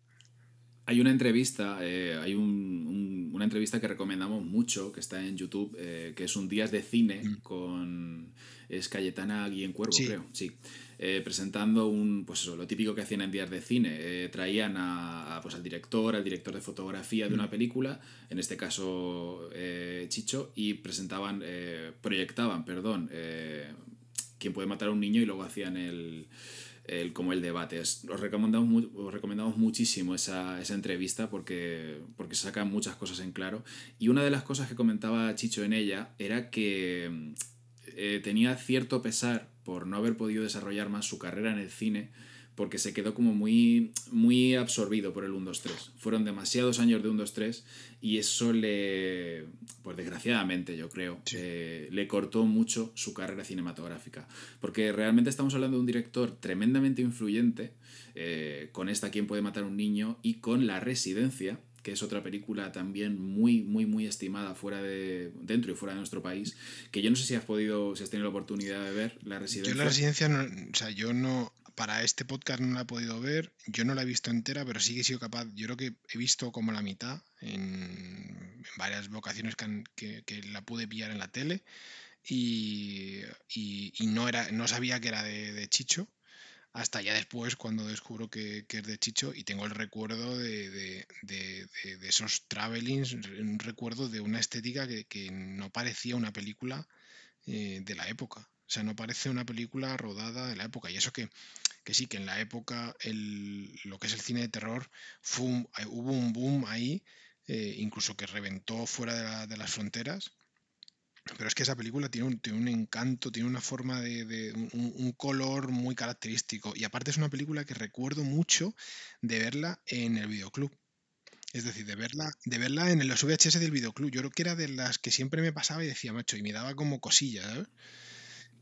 Hay 0.86 1.00
una 1.00 1.12
entrevista, 1.12 1.78
eh, 1.82 2.18
hay 2.22 2.34
un- 2.36 2.44
un- 2.88 3.30
una 3.34 3.46
entrevista 3.46 3.80
que 3.80 3.88
recomendamos 3.88 4.44
mucho, 4.44 4.92
que 4.92 5.00
está 5.00 5.26
en 5.26 5.38
YouTube, 5.38 5.76
eh, 5.80 6.14
que 6.16 6.26
es 6.26 6.36
un 6.36 6.48
Días 6.50 6.72
de 6.72 6.82
Cine 6.82 7.22
Mm. 7.24 7.36
con... 7.42 8.34
Es 8.70 8.90
Cayetana 8.90 9.48
Guillen-Cuervo, 9.50 9.92
Sí. 9.94 10.06
creo, 10.08 10.26
sí. 10.34 10.52
Eh, 11.00 11.22
presentando 11.24 11.88
un, 11.88 12.26
pues 12.26 12.42
eso, 12.42 12.56
lo 12.56 12.66
típico 12.68 12.96
que 12.96 13.02
hacían 13.02 13.22
en 13.22 13.32
Días 13.32 13.50
de 13.50 13.62
Cine. 13.62 13.90
Eh, 14.00 14.30
traían 14.30 14.76
a, 14.78 15.38
a, 15.38 15.42
pues 15.42 15.54
al 15.56 15.62
director, 15.64 16.16
al 16.16 16.24
director 16.24 16.54
de 16.54 16.62
fotografía 16.62 17.28
de 17.28 17.34
una 17.34 17.48
Mm. 17.48 17.52
película, 17.52 18.00
en 18.30 18.40
este 18.40 18.58
caso 18.58 19.50
Chicho, 20.10 20.52
y 20.56 20.76
presentaban, 20.76 21.42
eh, 21.46 21.92
proyectaban, 22.02 22.66
perdón, 22.66 23.10
quién 24.40 24.54
puede 24.54 24.68
matar 24.68 24.90
a 24.90 24.92
un 24.92 25.00
niño 25.00 25.22
y 25.22 25.26
luego 25.26 25.44
hacían 25.44 25.78
el, 25.78 26.28
el- 26.86 27.14
como 27.14 27.34
el 27.34 27.42
debate. 27.42 27.80
Os, 27.80 28.04
recomendamos, 28.20 28.86
os 28.96 29.14
recomendamos 29.14 29.58
muchísimo 29.58 30.16
esa, 30.16 30.60
esa 30.62 30.74
entrevista 30.74 31.30
porque, 31.30 32.00
porque 32.18 32.36
se 32.36 32.44
sacan 32.44 32.70
muchas 32.70 32.96
cosas 32.96 33.20
en 33.20 33.32
claro. 33.32 33.64
Y 34.00 34.10
una 34.10 34.24
de 34.24 34.30
las 34.32 34.44
cosas 34.44 34.68
que 34.70 34.76
comentaba 34.76 35.34
Chicho 35.36 35.64
en 35.64 35.74
ella 35.74 36.10
era 36.20 36.50
que 36.50 37.34
eh, 37.88 38.22
tenía 38.24 38.56
cierto 38.56 39.02
pesar 39.02 39.50
por 39.64 39.88
no 39.88 39.98
haber 39.98 40.18
podido 40.18 40.44
desarrollar 40.44 40.90
más 40.90 41.06
su 41.06 41.18
carrera 41.20 41.52
en 41.54 41.60
el 41.60 41.70
cine 41.70 42.12
porque 42.56 42.78
se 42.78 42.94
quedó 42.94 43.14
como 43.14 43.34
muy, 43.34 43.92
muy 44.12 44.56
absorbido 44.56 45.12
por 45.14 45.24
el 45.26 45.32
1, 45.32 45.46
2, 45.46 45.62
3. 45.62 45.92
Fueron 45.98 46.24
demasiados 46.26 46.80
años 46.80 47.02
de 47.02 47.10
1, 47.10 47.18
2, 47.20 47.34
3 47.34 47.64
y 48.02 48.18
eso 48.20 48.54
le, 48.54 49.46
pues 49.82 49.98
desgraciadamente 49.98 50.78
yo 50.78 50.90
creo, 50.90 51.20
Sí. 51.26 51.38
eh, 51.40 51.88
le 51.92 52.08
cortó 52.08 52.46
mucho 52.46 52.92
su 52.96 53.14
carrera 53.14 53.44
cinematográfica. 53.44 54.28
Porque 54.62 54.92
realmente 54.92 55.30
estamos 55.30 55.54
hablando 55.56 55.78
de 55.78 55.82
un 55.82 55.88
director 55.88 56.36
tremendamente 56.40 57.02
influyente, 57.02 57.74
eh, 58.16 58.70
con 58.72 58.90
esta 58.90 59.10
Quién 59.10 59.26
puede 59.26 59.42
matar 59.42 59.64
a 59.64 59.68
un 59.68 59.78
niño 59.78 60.20
y 60.22 60.36
con 60.36 60.68
La 60.68 60.80
Residencia, 60.80 61.60
que 61.82 61.92
es 61.92 62.04
otra 62.04 62.22
película 62.24 62.72
también 62.72 63.20
muy, 63.20 63.62
muy, 63.62 63.86
muy 63.86 64.06
estimada 64.06 64.54
fuera 64.56 64.82
de, 64.82 65.32
dentro 65.42 65.72
y 65.72 65.76
fuera 65.76 65.94
de 65.94 65.98
nuestro 66.00 66.22
país, 66.22 66.56
que 66.92 67.02
yo 67.02 67.10
no 67.10 67.16
sé 67.16 67.26
si 67.26 67.36
has 67.36 67.44
podido, 67.44 67.96
si 67.96 68.04
has 68.04 68.10
tenido 68.10 68.26
la 68.26 68.30
oportunidad 68.30 68.84
de 68.86 68.92
ver 68.92 69.18
La 69.24 69.40
Residencia. 69.40 69.74
Yo 69.74 69.78
la 69.78 69.86
residencia, 69.86 70.30
no, 70.30 70.44
o 70.44 70.76
sea, 70.76 70.92
yo 70.92 71.12
no, 71.14 71.52
para 71.76 72.04
este 72.04 72.26
podcast 72.26 72.60
no 72.62 72.74
la 72.76 72.82
he 72.82 72.86
podido 72.86 73.20
ver, 73.20 73.54
yo 73.68 73.86
no 73.86 73.96
la 73.96 74.04
he 74.04 74.06
visto 74.06 74.30
entera, 74.32 74.66
pero 74.66 74.80
sí 74.80 74.96
que 74.96 75.02
he 75.02 75.04
sido 75.04 75.20
capaz, 75.20 75.48
yo 75.56 75.66
creo 75.68 75.78
que 75.78 75.94
he 76.14 76.18
visto 76.18 76.52
como 76.52 76.72
la 76.72 76.82
mitad 76.82 77.22
en, 77.42 78.64
varias 78.78 79.10
vocaciones 79.10 79.56
que, 79.56 79.84
que- 80.26 80.44
la 80.44 80.62
pude 80.62 80.88
pillar 80.88 81.12
en 81.12 81.20
la 81.20 81.28
tele 81.30 81.64
y, 82.24 83.22
y- 83.54 84.08
no, 84.08 84.28
era, 84.30 84.52
no 84.52 84.68
sabía 84.68 85.00
que 85.00 85.10
era 85.10 85.24
de, 85.24 85.68
Chicho. 85.70 86.08
Hasta 86.74 87.02
ya 87.02 87.14
después, 87.14 87.56
cuando 87.56 87.86
descubro 87.88 88.30
que, 88.30 88.66
que 88.68 88.78
es 88.80 88.84
de 88.84 88.98
Chicho 88.98 89.32
y 89.36 89.44
tengo 89.44 89.66
el 89.66 89.72
recuerdo 89.72 90.38
de- 90.38 90.70
de- 90.72 91.68
de 91.98 92.08
esos 92.10 92.48
travelings, 92.48 93.14
un 93.14 93.60
recuerdo 93.60 94.10
de 94.10 94.22
una 94.22 94.40
estética 94.40 94.88
que, 94.88 95.06
que 95.06 95.30
no 95.32 95.70
parecía 95.72 96.16
una 96.16 96.34
película 96.34 96.88
eh, 97.46 97.82
de 97.84 97.96
la 97.96 98.08
época. 98.08 98.42
O 98.42 98.70
sea, 98.74 98.84
no 98.84 98.96
parece 98.96 99.30
una 99.30 99.46
película 99.46 99.96
rodada 99.98 100.48
de 100.48 100.56
la 100.56 100.64
época. 100.66 100.90
Y 100.90 100.98
eso 100.98 101.12
que, 101.14 101.30
que 101.84 101.94
sí, 101.94 102.08
que 102.08 102.18
en 102.18 102.26
la 102.26 102.40
época 102.40 102.96
el, 103.02 103.80
lo 103.86 104.00
que 104.00 104.08
es 104.08 104.14
el 104.14 104.22
cine 104.22 104.42
de 104.42 104.50
terror 104.50 104.90
fue 105.22 105.48
eh, 105.78 105.86
hubo 105.88 106.12
un 106.12 106.34
boom 106.34 106.66
ahí, 106.68 107.04
eh, 107.48 107.76
incluso 107.78 108.16
que 108.16 108.26
reventó 108.26 108.86
fuera 108.86 109.16
de, 109.16 109.24
la- 109.24 109.48
de 109.48 109.58
las 109.58 109.72
fronteras. 109.72 110.32
Pero 111.38 111.48
es 111.48 111.56
que 111.56 111.64
esa 111.64 111.76
película 111.76 112.10
tiene 112.10 112.28
un, 112.28 112.40
tiene 112.40 112.60
un 112.60 112.68
encanto, 112.68 113.32
tiene 113.32 113.48
una 113.48 113.62
forma 113.62 114.02
de, 114.02 114.52
un, 114.74 115.12
color 115.14 115.70
muy 115.72 115.96
característico. 115.96 116.74
Y 116.76 116.84
aparte 116.84 117.12
es 117.12 117.18
una 117.18 117.30
película 117.30 117.64
que 117.66 117.74
recuerdo 117.74 118.24
mucho 118.24 118.76
de 119.22 119.40
verla 119.40 119.82
en 119.86 120.18
el 120.18 120.28
videoclub. 120.28 120.76
Es 121.54 121.64
decir, 121.64 121.86
de 121.86 121.96
verla, 121.96 122.34
de 122.46 122.58
verla 122.58 122.92
en 122.92 123.08
los 123.08 123.24
VHS 123.24 123.60
del 123.60 123.72
videoclub. 123.72 124.12
Yo 124.12 124.22
creo 124.22 124.32
que 124.32 124.42
era 124.42 124.56
de 124.56 124.68
las 124.68 124.98
que 125.00 125.12
siempre 125.12 125.42
me 125.42 125.54
pasaba 125.54 125.84
y 125.84 125.88
decía, 125.88 126.12
macho, 126.12 126.36
y 126.36 126.42
me 126.42 126.52
daba 126.52 126.76
como 126.76 127.00
cosilla, 127.00 127.44
¿sabes? 127.44 127.68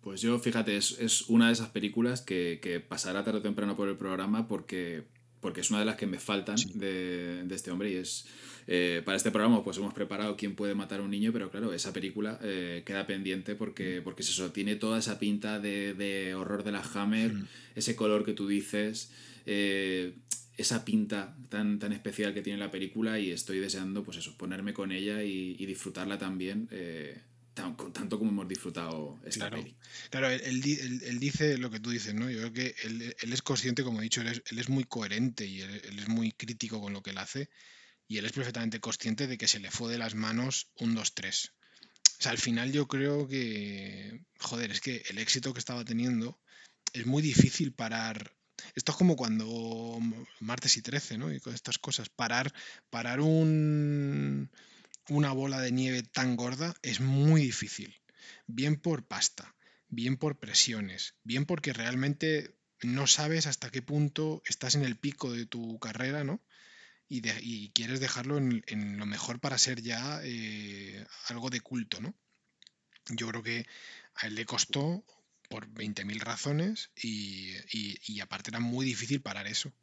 Pues 0.01 0.21
yo, 0.21 0.39
fíjate, 0.39 0.77
es, 0.77 0.97
es 0.99 1.29
una 1.29 1.47
de 1.47 1.53
esas 1.53 1.69
películas 1.69 2.21
que, 2.21 2.59
que 2.61 2.79
pasará 2.79 3.23
tarde 3.23 3.39
o 3.39 3.41
temprano 3.41 3.75
por 3.75 3.87
el 3.87 3.97
programa 3.97 4.47
porque, 4.47 5.03
porque 5.41 5.61
es 5.61 5.69
una 5.69 5.79
de 5.79 5.85
las 5.85 5.95
que 5.95 6.07
me 6.07 6.17
faltan 6.19 6.57
Sí. 6.57 6.71
de, 6.73 7.43
de 7.43 7.55
este 7.55 7.69
hombre 7.71 7.91
y 7.91 7.95
es... 7.97 8.25
eh, 8.67 9.01
para 9.05 9.15
este 9.17 9.29
programa 9.31 9.63
pues 9.63 9.77
hemos 9.77 9.93
preparado 9.93 10.35
quién 10.37 10.55
puede 10.55 10.73
matar 10.73 11.01
a 11.01 11.03
un 11.03 11.11
niño, 11.11 11.31
pero 11.31 11.51
claro, 11.51 11.71
esa 11.73 11.93
película 11.93 12.39
eh, 12.41 12.81
queda 12.85 13.05
pendiente 13.05 13.53
porque, 13.55 14.01
porque 14.03 14.23
es 14.23 14.29
eso, 14.29 14.51
tiene 14.51 14.75
toda 14.75 14.97
esa 14.97 15.19
pinta 15.19 15.59
de, 15.59 15.93
de 15.93 16.33
horror 16.33 16.63
de 16.63 16.71
la 16.71 16.81
Hammer, 16.81 17.33
Mm. 17.33 17.47
ese 17.75 17.95
color 17.95 18.25
que 18.25 18.33
tú 18.33 18.47
dices, 18.47 19.11
eh, 19.45 20.15
esa 20.57 20.83
pinta 20.83 21.35
tan, 21.49 21.77
tan 21.79 21.91
especial 21.93 22.33
que 22.33 22.41
tiene 22.41 22.57
la 22.59 22.71
película 22.71 23.19
y 23.19 23.31
estoy 23.31 23.59
deseando 23.59 24.03
pues 24.03 24.17
eso, 24.17 24.35
ponerme 24.37 24.73
con 24.73 24.91
ella 24.91 25.23
y, 25.23 25.55
y 25.59 25.65
disfrutarla 25.67 26.17
también, 26.17 26.67
eh, 26.71 27.21
tan- 27.53 27.75
con- 27.75 27.91
tanto 27.93 28.17
como 28.17 28.31
hemos 28.31 28.47
disfrutado 28.47 29.19
esta 29.25 29.49
Claro. 29.49 29.57
peli. 29.63 29.75
Claro, 30.09 30.29
él, 30.29 30.41
él 30.43 31.01
él- 31.03 31.19
dice 31.19 31.57
lo 31.57 31.69
que 31.69 31.79
tú 31.79 31.89
dices, 31.89 32.13
¿no? 32.13 32.29
Yo 32.29 32.39
creo 32.39 32.53
que 32.53 32.75
él, 32.83 33.15
él 33.19 33.33
es 33.33 33.41
consciente, 33.41 33.83
como 33.83 33.99
he 33.99 34.03
dicho, 34.03 34.21
él 34.21 34.27
es, 34.27 34.41
él 34.51 34.59
es 34.59 34.69
muy 34.69 34.83
coherente 34.85 35.45
y 35.45 35.61
él, 35.61 35.81
él 35.85 35.99
es 35.99 36.07
muy 36.07 36.31
crítico 36.31 36.79
con 36.81 36.93
lo 36.93 37.01
que 37.01 37.11
él 37.11 37.17
hace. 37.17 37.49
y 38.07 38.17
él 38.17 38.25
es 38.25 38.33
perfectamente 38.33 38.81
consciente 38.81 39.25
de 39.25 39.37
que 39.37 39.47
se 39.47 39.59
le 39.61 39.71
fue 39.71 39.89
de 39.89 39.97
las 39.97 40.15
manos 40.15 40.67
un 40.75 40.95
2-3. 40.95 41.53
O 42.19 42.21
sea, 42.21 42.33
al 42.33 42.37
final 42.37 42.73
yo 42.73 42.85
creo 42.85 43.25
que, 43.25 44.25
joder, 44.37 44.69
es 44.71 44.81
que 44.81 45.01
el 45.09 45.17
éxito 45.17 45.53
que 45.53 45.59
estaba 45.59 45.85
teniendo 45.85 46.37
es 46.91 47.05
muy 47.05 47.21
difícil 47.21 47.71
parar. 47.71 48.35
Esto 48.75 48.91
es 48.91 48.97
como 48.97 49.15
cuando 49.15 49.97
martes 50.41 50.75
y 50.75 50.81
13, 50.81 51.17
¿no? 51.17 51.31
Y 51.33 51.39
con 51.39 51.53
estas 51.55 51.77
cosas. 51.79 52.09
Parar, 52.09 52.53
parar 52.89 53.21
un, 53.21 54.51
una 55.09 55.31
bola 55.31 55.59
de 55.59 55.71
nieve 55.71 56.03
tan 56.03 56.35
gorda 56.35 56.75
es 56.81 56.99
muy 56.99 57.41
difícil. 57.41 58.01
Bien 58.47 58.75
por 58.79 59.05
pasta, 59.05 59.55
bien 59.89 60.17
por 60.17 60.39
presiones, 60.39 61.15
bien 61.23 61.45
porque 61.45 61.73
realmente 61.73 62.55
no 62.81 63.07
sabes 63.07 63.47
hasta 63.47 63.69
qué 63.69 63.81
punto 63.81 64.41
estás 64.45 64.75
en 64.75 64.83
el 64.83 64.97
pico 64.97 65.31
de 65.31 65.45
tu 65.45 65.79
carrera, 65.79 66.23
¿no? 66.23 66.41
Y, 67.07 67.71
quieres 67.73 67.99
dejarlo 67.99 68.37
en, 68.37 68.97
lo 68.97 69.05
mejor 69.05 69.41
para 69.41 69.57
ser 69.57 69.81
ya 69.81 70.21
eh, 70.23 71.05
algo 71.27 71.49
de 71.49 71.59
culto, 71.59 71.99
¿no? 71.99 72.15
Yo 73.09 73.27
creo 73.27 73.43
que 73.43 73.67
a 74.15 74.27
él 74.27 74.35
le 74.35 74.45
costó 74.45 75.03
por 75.49 75.67
20.000 75.67 76.21
razones 76.21 76.91
y, 76.95 78.21
aparte 78.21 78.51
era 78.51 78.61
muy 78.61 78.85
difícil 78.85 79.21
parar 79.21 79.47
eso. 79.47 79.73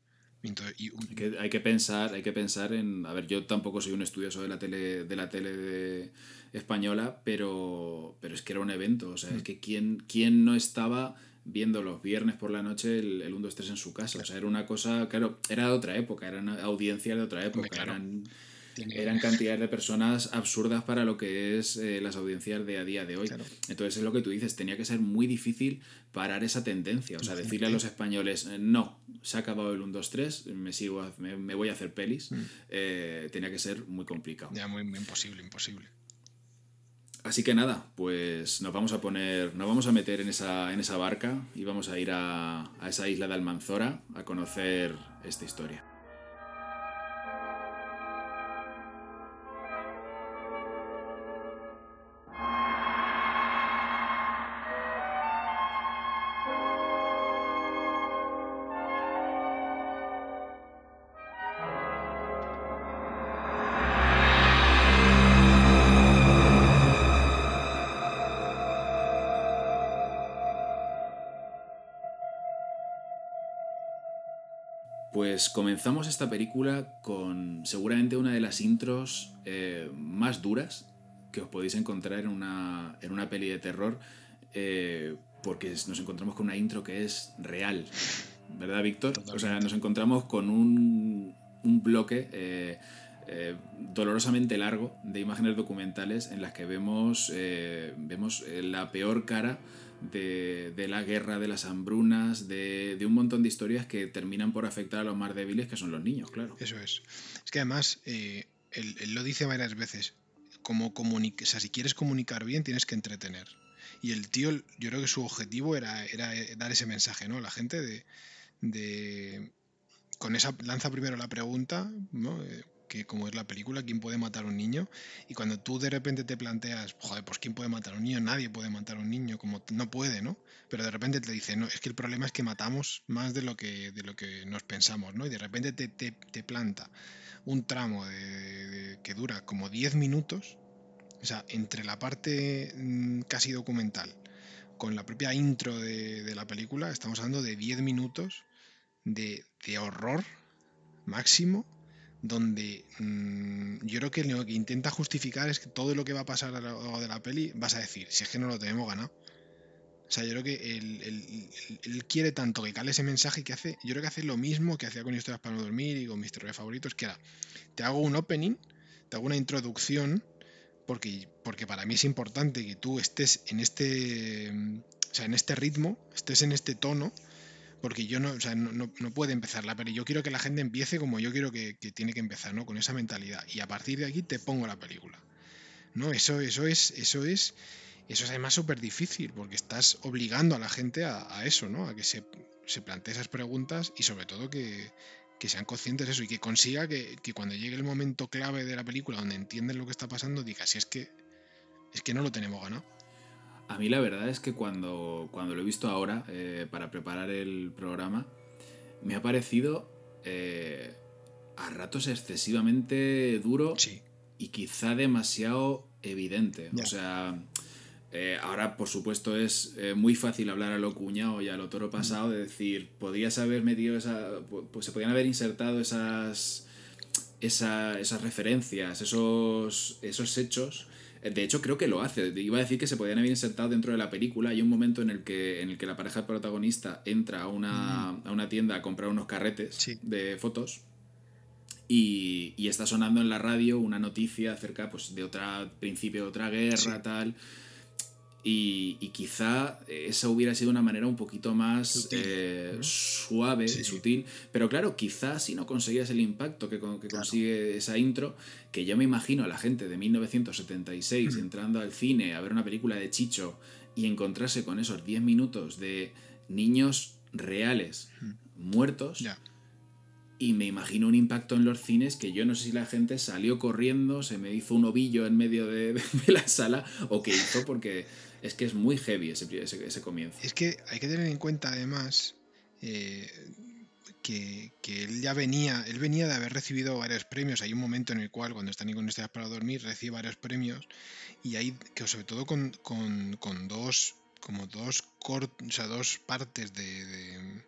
Hay, 0.42 1.50
que, 1.50 1.61
pensar, 1.61 2.14
hay 2.14 2.23
que 2.23 2.33
pensar 2.33 2.73
en. 2.73 3.07
A 3.07 3.12
ver, 3.12 3.26
yo 3.26 3.45
tampoco 3.45 3.80
soy 3.80 3.92
un 3.92 4.02
estudioso 4.02 4.42
de 4.42 4.49
la 4.49 4.59
tele, 4.59 5.04
de 5.04 5.16
la 5.16 5.28
tele 5.28 6.12
española, 6.52 7.21
pero, 7.25 8.16
pero 8.21 8.35
es 8.35 8.42
que 8.42 8.52
era 8.52 8.61
un 8.61 8.71
evento. 8.71 9.11
O 9.11 9.16
sea, 9.16 9.30
es 9.30 9.38
mm. 9.38 9.42
que 9.42 9.59
quién, 9.59 10.04
quién 10.07 10.45
no 10.45 10.54
estaba 10.54 11.16
viendo 11.45 11.83
los 11.83 12.02
viernes 12.02 12.37
por 12.37 12.50
la 12.50 12.62
noche 12.62 12.99
el, 12.99 13.23
el 13.23 13.33
1, 13.33 13.47
2, 13.47 13.54
3 13.54 13.71
en 13.71 13.76
su 13.76 13.92
casa. 13.92 14.21
O 14.21 14.25
sea, 14.25 14.37
era 14.37 14.47
una 14.47 14.66
cosa, 14.66 15.09
claro, 15.09 15.38
era 15.49 15.66
de 15.66 15.73
otra 15.73 15.97
época, 15.97 16.28
eran 16.28 16.49
audiencias 16.49 17.16
de 17.16 17.23
otra 17.23 17.45
época, 17.45 17.83
eran, 17.83 18.25
eran 18.94 19.18
cantidades 19.18 19.61
de 19.61 19.68
personas 19.68 20.30
absurdas 20.32 20.82
para 20.85 21.04
lo 21.04 21.16
que 21.16 21.58
es 21.58 21.76
eh, 21.76 22.00
las 22.00 22.16
audiencias 22.16 22.64
de 22.66 22.78
a 22.78 22.85
día 22.85 23.04
de 23.04 23.16
hoy. 23.16 23.28
Entonces 23.68 23.97
es 23.97 24.02
lo 24.02 24.12
que 24.12 24.23
tú 24.23 24.30
dices, 24.30 24.56
tenía 24.56 24.76
que 24.76 24.85
ser 24.85 25.00
muy 25.00 25.26
difícil 25.26 25.80
parar 26.12 26.44
esa 26.44 26.64
tendencia, 26.64 27.18
o 27.18 27.25
sea, 27.25 27.35
decirle 27.35 27.66
a 27.66 27.70
los 27.70 27.85
españoles, 27.85 28.47
eh, 28.47 28.58
no, 28.58 28.99
se 29.23 29.37
ha 29.37 29.40
acabado 29.40 29.73
el 29.73 29.82
1, 29.82 29.92
2, 29.92 30.11
3, 30.11 30.47
me, 30.49 30.73
sigo, 30.73 31.08
me, 31.18 31.54
voy 31.54 31.68
a 31.68 31.73
hacer 31.73 31.92
pelis, 31.92 32.32
mm. 32.32 32.42
eh, 32.70 33.28
tenía 33.32 33.50
que 33.50 33.58
ser 33.58 33.87
muy 33.87 34.04
complicado. 34.04 34.50
Ya, 34.54 34.66
muy 34.68 34.82
imposible, 34.82 35.42
imposible. 35.42 35.87
Así 37.25 37.42
que 37.42 37.54
nada, 37.54 37.92
pues 37.94 38.62
nos 38.62 38.73
vamos 38.73 38.92
a 38.92 39.00
poner, 39.00 39.54
nos 39.54 39.68
vamos 39.68 39.87
a 39.87 39.92
meter 39.92 40.20
en 40.20 40.28
esa, 40.28 40.73
en 40.73 40.80
esa 40.80 40.97
barca 40.97 41.47
y 41.54 41.64
vamos 41.64 41.88
a 41.88 41.99
ir 41.99 42.11
a, 42.11 42.70
a 42.80 42.88
esa 42.88 43.08
isla 43.08 43.26
de 43.26 43.35
Almanzora 43.35 44.02
a 44.14 44.25
conocer 44.25 44.97
esta 45.25 45.44
historia. 45.44 45.85
Comenzamos 75.78 76.08
esta 76.08 76.28
película 76.28 76.99
con 77.02 77.64
seguramente 77.64 78.16
una 78.16 78.32
de 78.32 78.40
las 78.40 78.61
intros 78.61 79.37
eh, 79.44 79.88
más 79.94 80.42
duras 80.42 80.92
que 81.30 81.40
os 81.40 81.47
podéis 81.47 81.76
encontrar 81.76 82.18
en 82.18 82.26
una, 82.26 82.99
en 83.00 83.12
una 83.12 83.30
peli 83.30 83.49
de 83.49 83.61
terror, 83.61 84.00
eh, 84.54 85.14
porque 85.44 85.70
nos 85.70 86.00
encontramos 86.00 86.35
con 86.35 86.46
una 86.46 86.57
intro 86.57 86.83
que 86.83 87.05
es 87.05 87.33
real, 87.38 87.85
¿verdad, 88.59 88.83
Víctor? 88.83 89.12
O 89.33 89.38
sea, 89.38 89.61
nos 89.61 89.72
encontramos 89.72 90.24
con 90.24 90.50
un, 90.50 91.37
un 91.62 91.83
bloque 91.85 92.29
eh, 92.33 93.57
dolorosamente 93.79 94.59
largo 94.59 94.96
de 95.05 95.20
imágenes 95.20 95.55
documentales 95.55 96.33
en 96.33 96.42
las 96.42 96.55
que 96.55 96.64
vemos, 96.66 97.33
vemos 97.96 98.44
la 98.48 98.90
peor 98.90 99.26
cara 99.26 99.61
de, 100.00 100.87
la 100.88 101.02
guerra, 101.02 101.38
de 101.38 101.48
las 101.48 101.64
hambrunas, 101.64 102.48
de, 102.48 102.98
un 103.04 103.14
montón 103.14 103.42
de 103.42 103.48
historias 103.48 103.87
que 103.87 104.06
terminan 104.06 104.52
por 104.52 104.66
afectar 104.66 105.00
a 105.00 105.04
los 105.04 105.16
más 105.16 105.34
débiles, 105.34 105.68
que 105.68 105.76
son 105.76 105.90
los 105.90 106.02
niños, 106.02 106.30
claro. 106.30 106.56
Eso 106.61 106.78
es. 106.78 107.02
Es 107.44 107.50
que 107.50 107.61
además, 107.61 108.00
eh, 108.04 108.46
él, 108.72 109.14
lo 109.14 109.22
dice 109.22 109.46
varias 109.46 109.74
veces, 109.74 110.14
como 110.62 110.92
si 111.42 111.70
quieres 111.70 111.94
comunicar 111.94 112.44
bien, 112.44 112.64
tienes 112.64 112.87
que 112.87 112.94
entretener. 112.94 113.46
Y 114.02 114.12
el 114.12 114.28
tío, 114.28 114.52
yo 114.78 114.90
creo 114.90 115.00
que 115.00 115.08
su 115.08 115.24
objetivo 115.24 115.76
era, 115.76 116.04
era 116.06 116.32
dar 116.56 116.70
ese 116.70 116.87
mensaje, 116.87 117.28
¿no? 117.28 117.40
La 117.40 117.50
gente 117.50 117.80
de, 117.80 118.04
de 118.61 119.50
con 120.18 120.37
esa 120.37 120.54
lanza 120.62 120.90
primero 120.90 121.16
la 121.16 121.28
pregunta, 121.28 121.90
¿no? 122.12 122.40
Que 122.88 123.05
como 123.05 123.29
es 123.29 123.35
la 123.35 123.46
película, 123.46 123.83
¿quién 123.83 124.01
puede 124.01 124.16
matar 124.16 124.44
a 124.44 124.48
un 124.48 124.57
niño? 124.57 124.88
Y 125.29 125.35
cuando 125.35 125.61
tú 125.61 125.79
de 125.79 125.90
repente 125.90 126.24
te 126.24 126.37
planteas, 126.37 126.96
joder, 126.98 127.24
pues 127.24 127.38
¿quién 127.38 127.55
puede 127.55 127.68
matar 127.68 127.94
a 127.94 127.96
un 127.98 128.05
niño? 128.05 128.20
Nadie 128.20 128.48
puede 128.48 128.70
matar 128.70 128.96
a 128.96 129.01
un 129.01 129.11
niño, 129.11 129.38
como 129.38 129.62
no 129.72 129.90
puede, 129.90 130.22
¿no? 130.22 130.38
Pero 130.70 130.85
de 130.85 130.90
repente 130.90 131.20
te 131.20 131.31
dice, 131.33 131.57
no, 131.57 131.66
es 131.66 131.81
que 131.81 131.90
el 131.90 131.94
problema 131.94 132.27
es 132.27 132.33
que 132.33 132.42
matamos 132.42 133.03
más 133.07 133.35
de 133.35 133.42
lo 133.42 133.57
que, 133.57 133.92
de 133.92 134.03
lo 134.03 134.16
que 134.16 134.46
nos 134.46 134.62
pensamos, 134.62 135.14
¿no? 135.14 135.27
Y 135.27 135.31
de 135.31 135.38
repente 135.38 135.72
te, 135.72 135.88
te, 135.88 136.42
planta 136.42 136.90
un 137.44 137.64
tramo 137.64 138.07
de, 138.07 138.98
que 139.03 139.14
dura 139.14 139.44
como 139.44 139.68
10 139.68 139.94
minutos, 139.94 140.57
o 141.20 141.27
sea, 141.27 141.44
entre 141.48 141.85
la 141.85 141.98
parte 141.98 142.72
mm, 142.77 143.22
casi 143.22 143.53
documental 143.53 144.14
con 144.79 144.94
la 144.94 145.05
propia 145.05 145.35
intro 145.35 145.79
de, 145.79 146.22
de 146.22 146.35
la 146.35 146.46
película, 146.46 146.90
estamos 146.90 147.18
hablando 147.18 147.42
de 147.42 147.57
10 147.57 147.81
minutos 147.81 148.44
de, 149.05 149.44
de 149.66 149.79
horror 149.79 150.24
máximo 151.05 151.66
donde 152.22 152.85
mm, 152.98 153.87
yo 153.87 153.98
creo 154.00 154.11
que 154.11 154.24
lo 154.24 154.44
que 154.44 154.52
intenta 154.52 154.90
justificar 154.90 155.48
es 155.48 155.61
que 155.61 155.68
todo 155.68 155.94
lo 155.94 156.04
que 156.04 156.12
va 156.12 156.20
a 156.20 156.26
pasar 156.26 156.54
a 156.54 156.61
lo 156.61 156.66
largo 156.66 157.00
de 157.00 157.09
la 157.09 157.22
peli 157.22 157.52
vas 157.54 157.74
a 157.74 157.81
decir, 157.81 158.07
si 158.11 158.24
es 158.24 158.31
que 158.31 158.38
no 158.38 158.48
lo 158.48 158.59
tenemos 158.59 158.88
ganado. 158.88 159.12
O 160.09 160.11
sea, 160.11 160.24
yo 160.24 160.31
creo 160.31 160.42
que 160.42 160.78
él, 160.78 162.04
quiere 162.09 162.33
tanto 162.33 162.62
que 162.62 162.72
cale 162.72 162.92
ese 162.92 163.02
mensaje 163.02 163.44
que 163.44 163.52
hace, 163.52 163.78
yo 163.85 163.90
creo 163.90 164.00
que 164.00 164.09
hace 164.09 164.22
lo 164.22 164.38
mismo 164.38 164.78
que 164.78 164.87
hacía 164.87 165.04
con 165.04 165.14
Historias 165.14 165.40
para 165.40 165.54
no 165.54 165.62
dormir 165.62 165.98
y 165.98 166.07
con 166.07 166.18
mis 166.18 166.33
terrores 166.33 166.57
favoritos, 166.57 166.94
que 166.94 167.04
era, 167.04 167.18
te 167.74 167.83
hago 167.83 167.98
un 167.98 168.16
opening, 168.16 168.57
te 169.11 169.16
hago 169.16 169.26
una 169.26 169.37
introducción, 169.37 170.24
porque, 170.87 171.28
porque 171.44 171.66
para 171.66 171.85
mí 171.85 171.94
es 171.94 172.04
importante 172.04 172.64
que 172.64 172.74
tú 172.74 172.98
estés 172.98 173.42
en 173.48 173.61
este, 173.61 174.50
o 174.50 175.14
sea, 175.14 175.26
en 175.26 175.35
este 175.35 175.54
ritmo, 175.54 175.98
estés 176.14 176.40
en 176.40 176.52
este 176.52 176.74
tono, 176.74 177.12
porque 177.80 178.06
yo 178.06 178.20
no, 178.20 178.32
o 178.32 178.40
sea, 178.40 178.54
no, 178.54 178.72
no, 178.72 179.10
puede 179.14 179.32
empezar 179.32 179.64
pero 179.76 179.90
yo 179.90 180.04
quiero 180.04 180.22
que 180.22 180.30
la 180.30 180.38
gente 180.38 180.60
empiece 180.60 180.98
como 180.98 181.20
yo 181.20 181.30
quiero 181.32 181.52
que, 181.52 181.74
tiene 181.74 182.12
que 182.12 182.20
empezar, 182.20 182.54
¿no? 182.54 182.66
Con 182.66 182.76
esa 182.76 182.92
mentalidad. 182.92 183.44
Y 183.48 183.60
a 183.60 183.68
partir 183.68 183.98
de 183.98 184.06
aquí 184.06 184.22
te 184.22 184.38
pongo 184.38 184.66
la 184.66 184.78
película. 184.78 185.18
¿No? 185.94 186.12
Eso, 186.12 186.40
eso 186.40 186.66
es, 186.66 186.92
eso 186.92 187.24
es, 187.24 187.54
eso 188.08 188.24
es 188.24 188.30
además 188.30 188.54
súper 188.54 188.80
difícil, 188.80 189.32
porque 189.32 189.56
estás 189.56 189.98
obligando 190.02 190.54
a 190.54 190.58
la 190.58 190.68
gente 190.68 191.04
a, 191.04 191.44
eso, 191.44 191.68
¿no? 191.68 191.88
A 191.88 191.94
que 191.94 192.04
se, 192.04 192.24
se 192.66 192.82
plantee 192.82 193.12
esas 193.12 193.28
preguntas 193.28 193.92
y 193.96 194.02
sobre 194.02 194.26
todo 194.26 194.50
que, 194.50 194.92
sean 195.40 195.64
conscientes 195.64 196.06
de 196.06 196.12
eso 196.12 196.22
y 196.22 196.28
que 196.28 196.38
consiga 196.38 196.88
que, 196.88 197.16
que, 197.22 197.32
cuando 197.32 197.54
llegue 197.54 197.76
el 197.76 197.84
momento 197.84 198.28
clave 198.28 198.64
de 198.64 198.76
la 198.76 198.84
película 198.84 199.18
donde 199.18 199.34
entienden 199.34 199.78
lo 199.78 199.86
que 199.86 199.92
está 199.92 200.08
pasando, 200.08 200.42
diga, 200.42 200.66
si 200.66 200.78
es 200.78 200.86
que 200.86 201.10
es 201.92 202.02
que 202.02 202.14
no 202.14 202.22
lo 202.22 202.30
tenemos 202.30 202.62
ganado. 202.62 202.84
A 203.68 203.76
mí 203.78 203.88
la 203.90 204.00
verdad 204.00 204.28
es 204.28 204.40
que 204.40 204.54
cuando, 204.54 205.28
cuando 205.31 205.54
lo 205.54 205.61
he 205.61 205.64
visto 205.64 205.88
ahora, 205.88 206.24
eh, 206.28 206.66
para 206.70 206.90
preparar 206.90 207.31
el 207.31 207.70
programa, 207.76 208.26
me 209.02 209.14
ha 209.14 209.22
parecido 209.22 209.90
eh, 210.24 210.94
a 211.57 211.68
ratos 211.70 212.09
excesivamente 212.09 213.38
duro 213.40 213.74
y 214.38 214.48
quizá 214.48 214.94
demasiado 214.94 215.87
evidente. 216.02 216.70
O 216.83 216.87
sea, 216.87 217.44
eh, 218.11 218.38
ahora 218.40 218.78
por 218.78 218.88
supuesto 218.88 219.37
es 219.37 219.76
muy 219.94 220.14
fácil 220.14 220.48
hablar 220.48 220.72
a 220.72 220.78
lo 220.78 220.94
cuñado 220.94 221.42
y 221.42 221.50
a 221.50 221.59
lo 221.59 221.68
toro 221.68 221.90
pasado, 221.90 222.31
de 222.31 222.38
decir, 222.38 222.88
podrías 222.98 223.37
haber 223.37 223.62
metido 223.64 223.98
esa. 223.98 224.40
Pues 224.72 224.87
se 224.87 224.92
podían 224.92 225.11
haber 225.11 225.26
insertado 225.26 225.78
esas. 225.78 226.66
esas 227.38 228.22
referencias, 228.22 229.02
esos, 229.02 229.98
esos 230.00 230.38
hechos 230.38 230.88
de 231.22 231.42
hecho, 231.42 231.61
creo 231.61 231.78
que 231.78 231.88
lo 231.88 232.00
hace. 232.00 232.28
Iba 232.28 232.59
a 232.59 232.61
decir 232.61 232.78
que 232.78 232.87
se 232.87 232.96
podían 232.96 233.18
haber 233.18 233.31
insertado 233.31 233.68
dentro 233.68 233.92
de 233.92 233.98
la 233.98 234.11
película. 234.11 234.50
Hay 234.50 234.62
un 234.62 234.68
momento 234.68 235.02
en 235.02 235.11
el 235.11 235.24
que, 235.24 235.62
en 235.62 235.70
el 235.70 235.78
que 235.78 235.87
la 235.87 235.96
pareja 235.96 236.26
protagonista 236.26 237.02
entra 237.04 237.42
a 237.42 237.48
una, 237.48 238.11
a 238.11 238.33
una 238.33 238.48
tienda 238.48 238.76
a 238.76 238.83
comprar 238.83 239.11
unos 239.11 239.26
carretes 239.26 239.98
de 240.02 240.37
fotos. 240.38 240.83
Y, 241.88 242.52
y, 242.57 242.68
está 242.68 242.87
sonando 242.87 243.22
en 243.22 243.31
la 243.31 243.38
radio 243.38 243.78
una 243.78 243.98
noticia 243.98 244.52
acerca 244.52 244.90
pues, 244.90 245.14
de 245.14 245.24
otra 245.24 245.70
principio 245.81 246.24
de 246.24 246.28
otra 246.28 246.50
guerra, 246.50 247.02
tal. 247.02 247.35
Y, 248.44 248.94
quizá 249.12 249.81
esa 249.88 250.29
hubiera 250.29 250.55
sido 250.55 250.70
una 250.70 250.81
manera 250.81 251.07
un 251.07 251.16
poquito 251.16 251.55
más 251.55 252.09
eh, 252.12 252.79
suave, 252.81 253.64
y 253.64 253.85
sutil. 253.85 254.24
Pero 254.53 254.68
claro, 254.68 254.96
quizá 254.96 255.38
si 255.38 255.55
no 255.55 255.66
conseguías 255.66 256.09
el 256.11 256.20
impacto 256.20 256.68
que, 256.68 256.79
consigue 256.79 257.77
esa 257.77 257.98
intro, 257.98 258.37
que 258.72 258.85
yo 258.85 258.96
me 258.96 259.05
imagino 259.05 259.44
a 259.44 259.48
la 259.48 259.59
gente 259.59 259.88
de 259.88 259.96
1976 259.98 261.35
mm. 261.35 261.38
entrando 261.38 261.81
al 261.81 261.92
cine 261.92 262.35
a 262.35 262.40
ver 262.40 262.53
una 262.53 262.64
película 262.64 262.96
de 262.96 263.11
Chicho 263.11 263.59
y 263.96 264.07
encontrarse 264.07 264.64
con 264.64 264.79
esos 264.79 265.05
10 265.05 265.22
minutos 265.22 265.79
de 265.81 266.12
niños 266.48 267.16
reales 267.33 268.11
mm. 268.20 268.70
muertos. 268.70 269.24
Y 270.40 270.53
me 270.53 270.66
imagino 270.66 271.09
un 271.09 271.16
impacto 271.16 271.57
en 271.57 271.64
los 271.64 271.83
cines 271.83 272.14
que 272.14 272.33
yo 272.33 272.46
no 272.46 272.55
sé 272.55 272.66
si 272.66 272.72
la 272.72 272.87
gente 272.87 273.18
salió 273.18 273.59
corriendo, 273.59 274.22
se 274.22 274.38
me 274.38 274.55
hizo 274.55 274.77
un 274.77 274.85
ovillo 274.85 275.27
en 275.27 275.37
medio 275.37 275.66
de, 275.66 276.01
la 276.29 276.46
sala 276.46 276.85
o 277.09 277.24
qué 277.24 277.33
hizo, 277.33 277.64
porque 277.66 278.07
es 278.42 278.55
que 278.55 278.64
es 278.64 278.74
muy 278.74 278.96
heavy 278.98 279.31
ese, 279.31 280.01
comienzo. 280.01 280.38
Es 280.42 280.55
que 280.55 280.79
hay 280.88 281.01
que 281.01 281.09
tener 281.09 281.27
en 281.27 281.38
cuenta 281.38 281.70
además 281.70 282.35
eh, 282.83 283.31
que, 284.22 284.72
él 284.87 285.20
ya 285.22 285.33
venía, 285.33 285.85
él 285.87 285.98
venía 285.98 286.27
de 286.27 286.35
haber 286.35 286.53
recibido 286.53 286.98
varios 286.98 287.24
premios. 287.24 287.62
Hay 287.62 287.72
un 287.72 287.79
momento 287.79 288.12
en 288.12 288.20
el 288.20 288.31
cual, 288.31 288.53
cuando 288.53 288.70
está 288.70 288.85
ni 288.85 288.94
con 288.94 289.09
Estrellas 289.09 289.31
para 289.31 289.48
dormir, 289.48 289.83
recibe 289.83 290.12
varios 290.12 290.37
premios. 290.37 290.87
Y 291.42 291.57
hay 291.57 291.72
que 291.94 292.07
sobre 292.07 292.24
todo 292.24 292.46
con, 292.46 292.72
dos 293.68 294.14
como 294.40 294.66
dos 294.66 295.05
o 295.27 295.70
sea, 295.70 295.87
dos 295.87 296.18
partes 296.18 296.72
de 296.72 297.64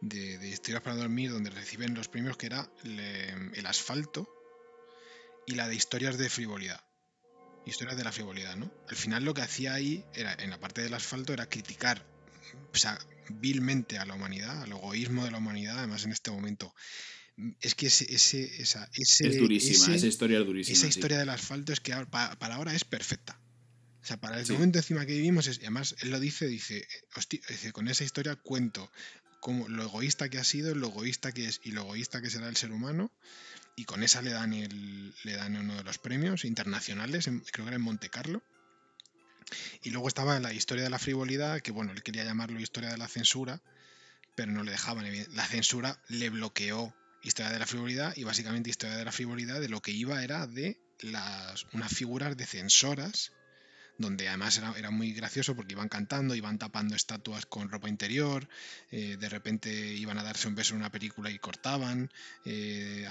de, 0.00 0.38
de 0.38 0.48
Historias 0.48 0.82
para 0.82 0.96
dormir 0.96 1.30
donde 1.30 1.50
reciben 1.50 1.94
los 1.94 2.08
premios 2.08 2.36
que 2.36 2.46
era 2.46 2.68
el 2.82 3.66
asfalto 3.66 4.28
y 5.46 5.54
la 5.54 5.68
de 5.68 5.74
historias 5.74 6.18
de 6.18 6.28
frivolidad. 6.28 6.80
Historias 7.66 7.96
de 7.96 8.04
la 8.04 8.12
frivolidad, 8.12 8.56
¿no? 8.56 8.70
Al 8.88 8.96
final 8.96 9.24
lo 9.24 9.34
que 9.34 9.42
hacía 9.42 9.74
ahí, 9.74 10.04
era, 10.14 10.34
en 10.34 10.50
la 10.50 10.60
parte 10.60 10.82
del 10.82 10.94
asfalto, 10.94 11.32
era 11.32 11.46
criticar 11.48 12.04
o 12.72 12.76
sea, 12.76 12.98
vilmente 13.28 13.98
a 13.98 14.04
la 14.04 14.14
humanidad, 14.14 14.62
al 14.62 14.72
egoísmo 14.72 15.24
de 15.24 15.30
la 15.30 15.38
humanidad, 15.38 15.78
además 15.78 16.04
en 16.04 16.12
este 16.12 16.30
momento. 16.30 16.74
Es 17.60 17.74
que 17.74 17.86
ese, 17.86 18.12
ese, 18.14 18.62
esa, 18.62 18.88
ese, 18.94 19.28
es 19.28 19.38
durísima, 19.38 19.94
esa 19.94 20.06
historia 20.06 20.38
es 20.38 20.46
durísima. 20.46 20.76
Esa 20.76 20.86
historia 20.86 21.18
del 21.18 21.28
asfalto 21.30 21.72
es 21.72 21.80
que 21.80 21.94
para, 22.06 22.32
ahora 22.54 22.74
es 22.74 22.84
perfecta. 22.84 23.40
O 24.02 24.06
sea, 24.06 24.20
para 24.20 24.38
el 24.38 24.52
momento 24.52 24.78
encima 24.78 25.06
que 25.06 25.14
vivimos, 25.14 25.46
es, 25.46 25.58
y 25.58 25.60
además 25.62 25.96
él 26.00 26.10
lo 26.10 26.20
dice, 26.20 26.46
dice, 26.46 26.86
dice, 27.48 27.72
con 27.72 27.88
esa 27.88 28.04
historia 28.04 28.36
cuento 28.36 28.90
como 29.40 29.68
lo 29.68 29.84
egoísta 29.84 30.28
que 30.28 30.38
ha 30.38 30.44
sido, 30.44 30.74
lo 30.74 30.88
egoísta 30.88 31.32
que 31.32 31.46
es 31.46 31.60
y 31.64 31.72
lo 31.72 31.82
egoísta 31.82 32.20
que 32.22 32.30
será 32.30 32.48
el 32.48 32.56
ser 32.56 32.72
humano. 32.72 33.10
Y 33.76 33.84
con 33.84 34.02
esa 34.02 34.22
le 34.22 34.30
dan, 34.30 34.52
el, 34.52 35.14
le 35.24 35.32
dan 35.32 35.56
uno 35.56 35.76
de 35.76 35.84
los 35.84 35.98
premios 35.98 36.44
internacionales, 36.44 37.24
creo 37.24 37.42
que 37.50 37.62
era 37.62 37.76
en 37.76 37.82
Monte 37.82 38.08
Carlo. 38.08 38.42
Y 39.82 39.90
luego 39.90 40.08
estaba 40.08 40.38
la 40.40 40.52
historia 40.52 40.84
de 40.84 40.90
la 40.90 40.98
frivolidad, 40.98 41.60
que 41.60 41.72
bueno, 41.72 41.92
él 41.92 42.02
quería 42.02 42.24
llamarlo 42.24 42.60
historia 42.60 42.90
de 42.90 42.98
la 42.98 43.08
censura, 43.08 43.60
pero 44.34 44.52
no 44.52 44.62
le 44.62 44.72
dejaban. 44.72 45.06
La 45.34 45.46
censura 45.46 46.00
le 46.08 46.30
bloqueó 46.30 46.94
historia 47.22 47.52
de 47.52 47.58
la 47.58 47.66
frivolidad 47.66 48.14
y 48.16 48.24
básicamente 48.24 48.70
historia 48.70 48.96
de 48.96 49.04
la 49.04 49.12
frivolidad 49.12 49.60
de 49.60 49.68
lo 49.68 49.80
que 49.80 49.90
iba 49.90 50.22
era 50.22 50.46
de 50.46 50.78
las, 51.00 51.66
unas 51.72 51.92
figuras 51.92 52.36
de 52.36 52.46
censoras 52.46 53.32
donde 53.98 54.28
además 54.28 54.60
era, 54.76 54.90
muy 54.90 55.12
gracioso 55.12 55.54
porque 55.54 55.74
iban 55.74 55.88
cantando, 55.88 56.34
iban 56.34 56.58
tapando 56.58 56.96
estatuas 56.96 57.46
con 57.46 57.68
ropa 57.68 57.88
interior, 57.88 58.48
eh, 58.90 59.16
de 59.18 59.28
repente 59.28 59.70
iban 59.70 60.18
a 60.18 60.22
darse 60.22 60.48
un 60.48 60.54
beso 60.54 60.74
en 60.74 60.80
una 60.80 60.90
película 60.90 61.30
y 61.30 61.38
cortaban, 61.38 62.10
eh, 62.44 63.08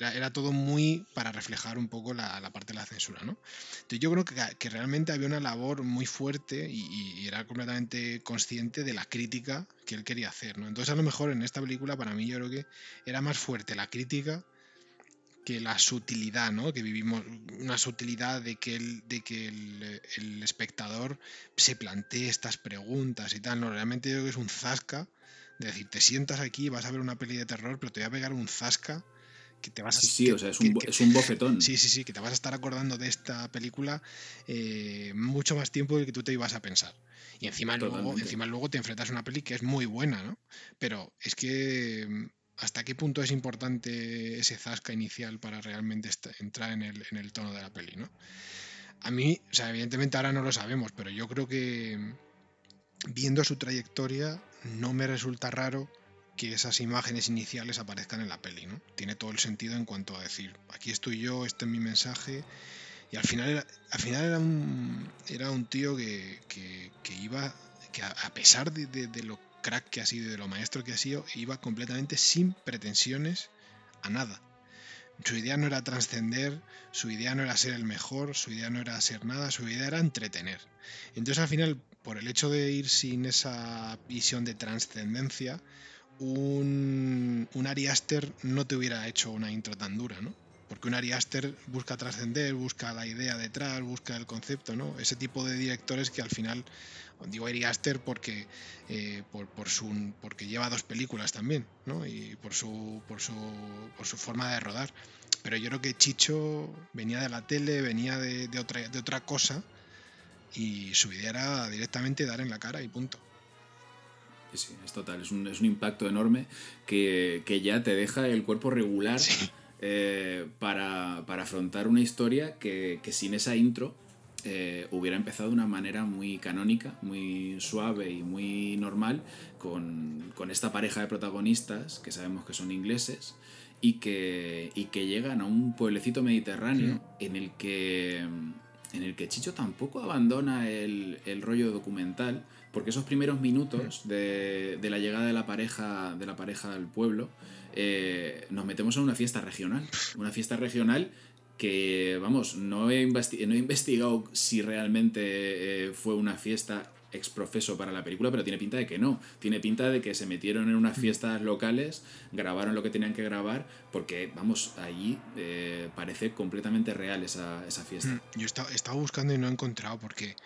era, 0.00 0.32
todo 0.32 0.52
muy 0.52 1.06
para 1.14 1.32
reflejar 1.32 1.76
un 1.76 1.88
poco 1.88 2.14
la, 2.14 2.50
parte 2.50 2.72
de 2.72 2.78
la 2.78 2.86
censura, 2.86 3.20
¿no? 3.24 3.36
Entonces 3.82 4.00
yo 4.00 4.10
creo 4.10 4.24
que, 4.24 4.70
realmente 4.70 5.12
había 5.12 5.26
una 5.26 5.40
labor 5.40 5.82
muy 5.82 6.06
fuerte 6.06 6.68
y, 6.70 7.26
era 7.26 7.46
completamente 7.46 8.20
consciente 8.22 8.84
de 8.84 8.94
la 8.94 9.04
crítica 9.04 9.66
que 9.86 9.94
él 9.94 10.04
quería 10.04 10.28
hacer, 10.28 10.58
¿no? 10.58 10.66
Entonces 10.66 10.92
a 10.92 10.96
lo 10.96 11.02
mejor 11.02 11.30
en 11.30 11.42
esta 11.42 11.60
película 11.60 11.96
para 11.96 12.12
mí 12.14 12.26
yo 12.26 12.36
creo 12.36 12.50
que 12.50 12.66
era 13.06 13.20
más 13.20 13.38
fuerte 13.38 13.74
la 13.74 13.88
crítica 13.88 14.44
que 15.44 15.60
la 15.60 15.78
sutilidad, 15.78 16.52
¿no? 16.52 16.72
Que 16.72 16.82
vivimos 16.82 17.22
una 17.58 17.78
sutilidad 17.78 18.42
de 18.42 18.56
que 18.56 18.76
el, 18.76 19.02
de 19.08 19.20
que 19.22 19.48
el, 19.48 20.42
espectador 20.42 21.18
se 21.56 21.76
plantee 21.76 22.28
estas 22.28 22.56
preguntas 22.56 23.34
y 23.34 23.40
tal. 23.40 23.60
No, 23.60 23.70
realmente 23.70 24.08
yo 24.08 24.16
creo 24.16 24.24
que 24.24 24.30
es 24.30 24.36
un 24.36 24.48
zasca. 24.48 25.08
De 25.58 25.66
decir, 25.66 25.88
te 25.88 26.00
sientas 26.00 26.40
aquí, 26.40 26.70
vas 26.70 26.86
a 26.86 26.90
ver 26.90 27.00
una 27.00 27.16
peli 27.16 27.36
de 27.36 27.46
terror, 27.46 27.78
pero 27.78 27.92
te 27.92 28.00
voy 28.00 28.06
a 28.06 28.10
pegar 28.10 28.32
un 28.32 28.48
zasca 28.48 29.04
que 29.60 29.70
te 29.70 29.82
vas 29.82 29.96
a... 29.98 30.00
Sí, 30.00 30.08
sí, 30.08 30.30
o 30.32 30.38
sea, 30.38 30.48
es 30.50 30.58
un, 30.58 30.76
es 30.84 31.00
un, 31.00 31.12
bofetón. 31.12 31.62
Sí, 31.62 31.76
sí, 31.76 31.88
sí, 31.88 32.04
que 32.04 32.12
te 32.12 32.20
vas 32.20 32.30
a 32.30 32.34
estar 32.34 32.52
acordando 32.52 32.98
de 32.98 33.06
esta 33.06 33.50
película 33.52 34.02
eh, 34.48 35.12
mucho 35.14 35.54
más 35.54 35.70
tiempo 35.70 35.96
del 35.96 36.06
que 36.06 36.12
tú 36.12 36.22
te 36.22 36.32
ibas 36.32 36.54
a 36.54 36.60
pensar. 36.60 36.94
Y 37.38 37.46
encima 37.46 37.76
luego, 37.76 38.18
encima 38.18 38.46
luego 38.46 38.68
te 38.70 38.78
enfrentas 38.78 39.10
a 39.10 39.12
una 39.12 39.24
peli 39.24 39.42
que 39.42 39.54
es 39.54 39.62
muy 39.62 39.86
buena, 39.86 40.22
¿no? 40.22 40.38
Pero 40.78 41.12
es 41.20 41.34
que 41.34 42.28
hasta 42.62 42.84
qué 42.84 42.94
punto 42.94 43.22
es 43.22 43.32
importante 43.32 44.38
ese 44.38 44.56
zasca 44.56 44.92
inicial 44.92 45.40
para 45.40 45.60
realmente 45.60 46.08
entrar 46.38 46.72
en 46.72 46.82
el, 46.82 47.32
tono 47.32 47.52
de 47.52 47.60
la 47.60 47.70
peli, 47.70 47.96
¿no? 47.96 48.08
A 49.00 49.10
mí, 49.10 49.40
o 49.50 49.54
sea, 49.54 49.70
evidentemente 49.70 50.16
ahora 50.16 50.32
no 50.32 50.42
lo 50.42 50.52
sabemos, 50.52 50.92
pero 50.92 51.10
yo 51.10 51.26
creo 51.26 51.48
que 51.48 51.98
viendo 53.08 53.42
su 53.42 53.56
trayectoria 53.56 54.40
no 54.76 54.92
me 54.92 55.08
resulta 55.08 55.50
raro 55.50 55.90
que 56.36 56.52
esas 56.52 56.80
imágenes 56.80 57.28
iniciales 57.28 57.80
aparezcan 57.80 58.20
en 58.20 58.28
la 58.28 58.40
peli, 58.40 58.66
¿no? 58.66 58.80
Tiene 58.94 59.16
todo 59.16 59.32
el 59.32 59.40
sentido 59.40 59.74
en 59.74 59.84
cuanto 59.84 60.16
a 60.16 60.22
decir, 60.22 60.56
aquí 60.68 60.92
estoy 60.92 61.18
yo, 61.18 61.44
este 61.44 61.64
es 61.64 61.70
mi 61.70 61.80
mensaje, 61.80 62.44
y 63.10 63.16
al 63.16 63.24
final 63.24 63.50
era, 63.50 63.66
al 63.90 64.00
final 64.00 64.24
era, 64.24 64.38
un, 64.38 65.10
era 65.28 65.50
un 65.50 65.66
tío 65.66 65.96
que, 65.96 66.40
iba, 67.20 67.52
que 67.92 68.02
a, 68.04 68.32
pesar 68.32 68.72
de, 68.72 68.86
de, 68.86 69.08
de 69.08 69.22
crack 69.62 69.88
que 69.88 70.00
ha 70.00 70.06
sido 70.06 70.26
y 70.26 70.30
de 70.30 70.38
lo 70.38 70.48
maestro 70.48 70.84
que 70.84 70.92
ha 70.92 70.96
sido, 70.98 71.24
iba 71.34 71.60
completamente 71.60 72.16
sin 72.16 72.52
pretensiones 72.52 73.50
a 74.02 74.10
nada. 74.10 74.42
Su 75.24 75.36
idea 75.36 75.56
no 75.56 75.66
era 75.66 75.82
trascender, 75.82 76.60
su 76.90 77.10
idea 77.10 77.34
no 77.34 77.42
era 77.42 77.56
ser 77.56 77.74
el 77.74 77.84
mejor, 77.84 78.34
su 78.34 78.50
idea 78.50 78.70
no 78.70 78.80
era 78.80 79.00
ser 79.00 79.24
nada, 79.24 79.50
su 79.50 79.68
idea 79.68 79.86
era 79.86 80.00
entretener. 80.00 80.60
Entonces 81.14 81.38
al 81.38 81.48
final, 81.48 81.80
por 82.02 82.18
el 82.18 82.28
hecho 82.28 82.50
de 82.50 82.72
ir 82.72 82.88
sin 82.88 83.24
esa 83.24 83.98
visión 84.08 84.44
de 84.44 84.54
trascendencia, 84.54 85.60
un, 86.18 87.48
un 87.54 87.66
Ari 87.66 87.86
Aster 87.86 88.32
no 88.42 88.66
te 88.66 88.76
hubiera 88.76 89.06
hecho 89.06 89.30
una 89.30 89.50
intro 89.50 89.76
tan 89.76 89.96
dura, 89.96 90.20
¿no? 90.20 90.34
Porque 90.72 90.88
un 90.88 90.94
Ari 90.94 91.12
Aster 91.12 91.54
busca 91.66 91.98
trascender, 91.98 92.54
busca 92.54 92.94
la 92.94 93.06
idea 93.06 93.36
detrás, 93.36 93.82
busca 93.82 94.16
el 94.16 94.24
concepto, 94.24 94.74
¿no? 94.74 94.98
Ese 94.98 95.16
tipo 95.16 95.44
de 95.44 95.54
directores 95.54 96.10
que 96.10 96.22
al 96.22 96.30
final 96.30 96.64
Digo 97.26 97.46
Ari 97.46 97.64
Aster 97.64 98.00
porque, 98.00 98.46
eh, 98.88 99.22
por, 99.30 99.68
su, 99.68 100.12
porque 100.20 100.46
lleva 100.46 100.68
dos 100.70 100.82
películas 100.82 101.32
también, 101.32 101.66
¿no? 101.86 102.06
Y 102.06 102.36
por 102.42 102.54
su, 102.54 103.00
por, 103.06 103.20
su, 103.20 103.34
por 103.96 104.06
su 104.06 104.16
forma 104.16 104.52
de 104.52 104.60
rodar. 104.60 104.90
Pero 105.42 105.56
yo 105.56 105.68
creo 105.68 105.80
que 105.80 105.94
Chicho 105.94 106.68
venía 106.92 107.20
de 107.20 107.28
la 107.28 107.46
tele, 107.46 107.80
venía 107.80 108.18
de, 108.18 108.48
otra, 108.58 108.88
de 108.88 108.98
otra 108.98 109.20
cosa 109.20 109.62
y 110.54 110.94
su 110.94 111.12
idea 111.12 111.30
era 111.30 111.68
directamente 111.68 112.26
dar 112.26 112.40
en 112.40 112.50
la 112.50 112.58
cara 112.58 112.82
y 112.82 112.88
punto. 112.88 113.18
Sí, 114.54 114.74
es 114.84 114.92
total, 114.92 115.22
es 115.22 115.30
un, 115.30 115.46
es 115.46 115.60
un 115.60 115.66
impacto 115.66 116.06
enorme 116.06 116.46
que, 116.86 117.60
ya 117.62 117.82
te 117.82 117.94
deja 117.94 118.26
el 118.26 118.44
cuerpo 118.44 118.70
regular 118.70 119.18
eh, 119.82 120.46
para, 120.58 121.18
afrontar 121.18 121.88
una 121.88 122.00
historia 122.00 122.58
que, 122.58 123.00
que 123.02 123.12
sin 123.12 123.34
esa 123.34 123.56
intro 123.56 123.94
eh, 124.44 124.88
hubiera 124.90 125.16
empezado 125.16 125.50
de 125.50 125.54
una 125.54 125.68
manera 125.68 126.04
muy 126.04 126.38
canónica, 126.38 126.94
muy 127.00 127.60
suave 127.60 128.10
y 128.10 128.24
muy 128.24 128.76
normal 128.76 129.22
con, 129.58 130.32
esta 130.50 130.72
pareja 130.72 131.00
de 131.00 131.06
protagonistas 131.06 132.00
que 132.00 132.10
sabemos 132.10 132.44
que 132.44 132.52
son 132.52 132.72
ingleses 132.72 133.36
y 133.80 133.94
que, 133.94 134.72
y 134.74 134.86
que 134.86 135.06
llegan 135.06 135.40
a 135.40 135.44
un 135.44 135.76
pueblecito 135.76 136.24
mediterráneo 136.24 137.00
en, 137.20 137.36
el 137.36 137.52
que, 137.52 138.18
en 138.18 139.02
el 139.02 139.14
que 139.14 139.28
Chicho 139.28 139.54
tampoco 139.54 140.00
abandona 140.00 140.68
el, 140.68 141.42
rollo 141.42 141.70
documental 141.70 142.42
porque 142.72 142.90
esos 142.90 143.04
primeros 143.04 143.40
minutos 143.40 144.08
de, 144.08 144.78
la 144.82 144.98
llegada 144.98 145.24
de 145.24 145.32
la 145.32 145.46
pareja, 145.46 146.16
de 146.16 146.26
la 146.26 146.34
pareja 146.34 146.74
al 146.74 146.86
pueblo 146.86 147.28
eh, 147.74 148.46
nos 148.50 148.64
metemos 148.64 148.96
en 148.96 149.02
una 149.04 149.14
fiesta 149.14 149.40
regional, 149.40 149.88
una 150.16 150.30
fiesta 150.30 150.56
regional 150.56 151.10
que, 151.58 152.18
vamos, 152.20 152.56
no 152.56 152.90
he, 152.90 153.06
no 153.06 153.54
he 153.54 153.58
investigado 153.58 154.24
si 154.32 154.62
realmente 154.62 155.20
eh, 155.86 155.92
fue 155.92 156.14
una 156.14 156.36
fiesta 156.36 156.90
exprofeso 157.12 157.76
para 157.76 157.92
la 157.92 158.02
película, 158.02 158.30
pero 158.30 158.42
tiene 158.42 158.58
pinta 158.58 158.76
de 158.76 158.86
que 158.86 158.98
no. 158.98 159.20
Tiene 159.38 159.60
pinta 159.60 159.90
de 159.90 160.00
que 160.00 160.14
se 160.14 160.26
metieron 160.26 160.68
en 160.68 160.74
unas 160.74 160.98
mm. 160.98 161.00
fiestas 161.00 161.42
locales, 161.42 162.02
grabaron 162.32 162.74
lo 162.74 162.82
que 162.82 162.90
tenían 162.90 163.14
que 163.14 163.22
grabar, 163.22 163.66
porque, 163.92 164.32
vamos, 164.34 164.74
allí 164.78 165.18
eh, 165.36 165.88
parece 165.94 166.32
completamente 166.32 166.94
real 166.94 167.22
esa, 167.22 167.64
esa 167.66 167.84
fiesta. 167.84 168.10
Mm, 168.10 168.38
yo 168.38 168.46
he 168.70 168.74
estado, 168.74 168.98
buscando 168.98 169.34
y 169.34 169.38
no 169.38 169.48
he 169.48 169.52
encontrado 169.52 169.98
porque 169.98 170.36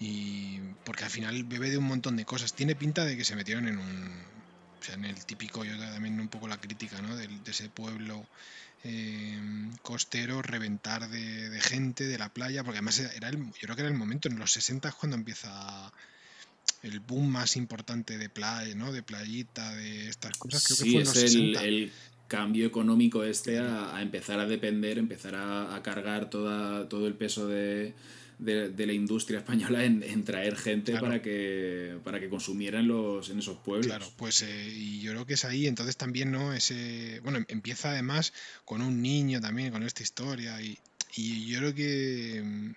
y 0.00 0.60
porque 0.84 1.04
al 1.04 1.10
final 1.10 1.42
bebe 1.44 1.70
de 1.70 1.78
un 1.78 1.84
montón 1.84 2.16
de 2.16 2.24
cosas. 2.24 2.54
Tiene 2.54 2.74
pinta 2.74 3.04
de 3.04 3.16
que 3.16 3.24
se 3.24 3.34
metieron 3.34 3.66
en 3.66 3.78
un 3.78 4.10
o 4.80 4.84
sea, 4.84 4.94
en 4.94 5.04
el 5.04 5.24
típico, 5.24 5.64
yo 5.64 5.78
también 5.78 6.18
un 6.20 6.28
poco 6.28 6.48
la 6.48 6.60
crítica, 6.60 7.00
¿no? 7.02 7.16
De, 7.16 7.28
de 7.28 7.50
ese 7.50 7.68
pueblo 7.68 8.26
em, 8.84 9.70
costero 9.82 10.42
reventar 10.42 11.08
de, 11.08 11.60
gente 11.60 12.04
de 12.04 12.18
la 12.18 12.28
playa, 12.28 12.62
porque 12.62 12.78
además 12.78 12.98
era 12.98 13.28
el, 13.28 13.38
yo 13.38 13.52
creo 13.60 13.76
que 13.76 13.82
era 13.82 13.90
el 13.90 13.96
momento, 13.96 14.28
en 14.28 14.38
los 14.38 14.52
60 14.52 14.88
es 14.88 14.94
cuando 14.94 15.16
empieza 15.16 15.92
el 16.82 17.00
boom 17.00 17.28
más 17.28 17.56
importante 17.56 18.18
de 18.18 18.28
playa, 18.28 18.74
¿no? 18.74 18.92
De 18.92 19.02
playita, 19.02 19.74
de 19.74 20.08
estas 20.08 20.36
cosas. 20.36 20.64
Creo 20.64 20.78
que 20.78 20.84
fue 20.84 21.00
en 21.00 21.06
los 21.06 21.16
es 21.16 21.34
el, 21.34 21.92
cambio 22.28 22.66
económico 22.66 23.24
este 23.24 23.58
a, 23.58 24.00
empezar 24.02 24.38
a 24.38 24.46
depender, 24.46 24.98
empezar 24.98 25.34
a, 25.34 25.80
cargar 25.82 26.28
toda, 26.28 26.86
todo 26.88 27.06
el 27.06 27.14
peso 27.14 27.48
de, 27.48 27.94
de, 28.38 28.86
la 28.86 28.92
industria 28.92 29.38
española 29.38 29.84
en, 29.84 30.24
traer 30.24 30.56
gente 30.56 30.92
para 30.98 31.20
que 31.20 31.98
para 32.04 32.20
que 32.20 32.28
consumieran 32.28 32.86
los 32.86 33.30
en 33.30 33.40
esos 33.40 33.58
pueblos. 33.58 33.86
Claro, 33.86 34.10
pues 34.16 34.42
eh, 34.42 34.72
y 34.74 35.00
yo 35.00 35.12
creo 35.12 35.26
que 35.26 35.34
es 35.34 35.44
ahí, 35.44 35.66
entonces 35.66 35.96
también, 35.96 36.30
¿no? 36.30 36.52
Ese, 36.52 37.20
bueno, 37.22 37.44
empieza 37.48 37.90
además 37.90 38.32
con 38.64 38.82
un 38.82 39.02
niño 39.02 39.40
también, 39.40 39.72
con 39.72 39.82
esta 39.82 40.02
historia, 40.02 40.60
y, 40.62 40.78
y 41.16 41.46
yo 41.46 41.58
creo 41.58 41.74
que 41.74 42.42
mm, 42.44 42.70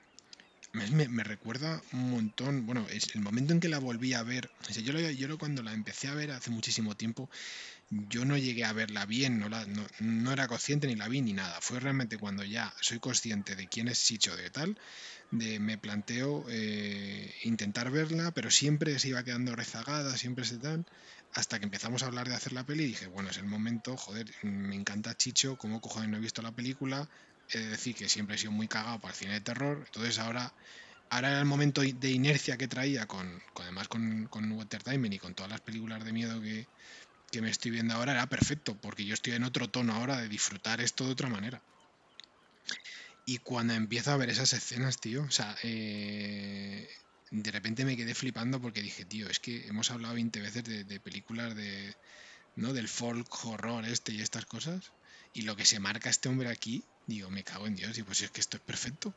me, 0.74 1.10
me, 1.10 1.24
recuerda 1.24 1.82
un 1.94 2.12
montón, 2.12 2.66
bueno, 2.66 2.88
es 2.90 3.16
el 3.16 3.22
momento 3.22 3.54
en 3.54 3.60
que 3.60 3.70
la 3.70 3.80
volví 3.80 4.14
a 4.14 4.24
ver, 4.24 4.50
yo, 4.84 4.94
yo 4.94 5.38
cuando 5.38 5.64
la 5.64 5.74
empecé 5.74 6.08
a 6.08 6.16
ver 6.16 6.32
hace 6.32 6.50
muchísimo 6.50 6.96
tiempo, 6.96 7.30
yo 7.92 8.24
no 8.24 8.38
llegué 8.38 8.64
a 8.64 8.72
verla 8.72 9.06
bien, 9.06 9.40
no, 9.40 9.50
la, 9.50 9.66
no, 9.66 9.86
no, 10.00 10.32
era 10.32 10.48
consciente 10.48 10.88
ni 10.88 10.96
la 10.96 11.10
vi 11.10 11.22
ni 11.22 11.34
nada. 11.34 11.60
Fue 11.60 11.80
realmente 11.80 12.18
cuando 12.18 12.44
ya 12.44 12.74
soy 12.80 13.00
consciente 13.00 13.56
de 13.56 13.68
quién 13.68 13.90
es 13.90 13.98
Sicho 13.98 14.36
de 14.38 14.50
tal, 14.50 14.78
de 15.32 15.60
me 15.60 15.78
planteo 15.78 16.46
eh, 16.50 17.34
intentar 17.44 17.90
verla, 17.92 18.32
pero 18.34 18.52
siempre 18.52 19.00
se 19.00 19.10
iba 19.10 19.24
quedando 19.24 19.56
rezagada, 19.56 20.18
siempre 20.18 20.46
se 20.46 20.60
tal, 20.60 20.86
hasta 21.32 21.60
que 21.60 21.66
empezamos 21.66 22.04
a 22.04 22.08
hablar 22.08 22.28
de 22.28 22.36
hacer 22.36 22.54
la 22.54 22.66
peli 22.66 22.84
y 22.84 22.88
dije, 22.88 23.08
bueno, 23.08 23.30
es 23.30 23.38
el 23.38 23.46
momento, 23.46 23.98
joder, 23.98 24.28
me 24.44 24.76
encanta 24.76 25.16
Chicho, 25.16 25.58
como 25.58 25.82
cojones 25.82 26.10
no 26.10 26.18
he 26.18 26.20
visto 26.22 26.42
la 26.42 26.52
película, 26.54 27.10
he 27.50 27.60
de 27.60 27.70
decir 27.70 27.96
que 27.96 28.10
siempre 28.10 28.36
he 28.36 28.40
sido 28.40 28.52
muy 28.52 28.68
cagado 28.68 29.00
para 29.00 29.14
el 29.14 29.18
cine 29.18 29.34
de 29.34 29.42
terror, 29.42 29.84
entonces 29.86 30.20
ahora, 30.20 30.54
ahora 31.10 31.30
era 31.32 31.40
el 31.40 31.46
momento 31.46 31.82
de 31.82 32.12
inercia 32.12 32.58
que 32.58 32.68
traía, 32.68 33.08
con, 33.08 33.42
además 33.56 33.88
con, 33.88 34.28
con 34.28 34.52
Watertimer 34.54 35.14
y 35.14 35.20
con 35.20 35.36
todas 35.36 35.52
las 35.52 35.62
películas 35.62 36.04
de 36.06 36.14
miedo 36.14 36.42
que, 36.42 36.70
que 37.32 37.42
me 37.42 37.50
estoy 37.52 37.72
viendo 37.72 37.96
ahora, 37.96 38.14
era 38.14 38.28
perfecto, 38.28 38.80
porque 38.80 39.06
yo 39.06 39.14
estoy 39.16 39.34
en 39.34 39.44
otro 39.44 39.70
tono 39.70 39.94
ahora 39.94 40.18
de 40.18 40.30
disfrutar 40.30 40.82
esto 40.82 41.06
de 41.06 41.14
otra 41.14 41.30
manera. 41.30 41.64
Y 43.32 43.38
cuando 43.38 43.74
empiezo 43.74 44.12
a 44.12 44.18
ver 44.18 44.30
esas 44.30 44.52
escenas, 44.52 45.00
tío, 45.00 45.24
o 45.24 45.32
sea, 45.32 45.56
eh, 45.64 46.86
de 47.30 47.52
repente 47.52 47.86
me 47.86 47.96
quedé 47.96 48.14
flipando 48.14 48.60
porque 48.60 48.82
dije, 48.82 49.06
tío, 49.06 49.30
es 49.30 49.40
que 49.40 49.68
hemos 49.68 49.90
hablado 49.90 50.16
20 50.16 50.42
veces 50.42 50.66
de, 50.66 51.00
películas 51.00 51.56
de, 51.56 51.96
¿no? 52.58 52.74
del 52.74 52.90
folk 52.90 53.30
horror 53.46 53.86
este 53.86 54.12
y 54.12 54.20
estas 54.20 54.46
cosas. 54.46 54.92
Y 55.34 55.44
lo 55.44 55.56
que 55.56 55.64
se 55.64 55.80
marca 55.80 56.10
este 56.10 56.28
hombre 56.28 56.50
aquí, 56.50 56.84
digo, 57.08 57.30
me 57.30 57.46
cago 57.46 57.68
en 57.68 57.78
Dios, 57.78 57.98
y 57.98 58.04
pues 58.04 58.20
es 58.22 58.32
que 58.32 58.42
esto 58.42 58.58
es 58.58 58.64
perfecto. 58.64 59.14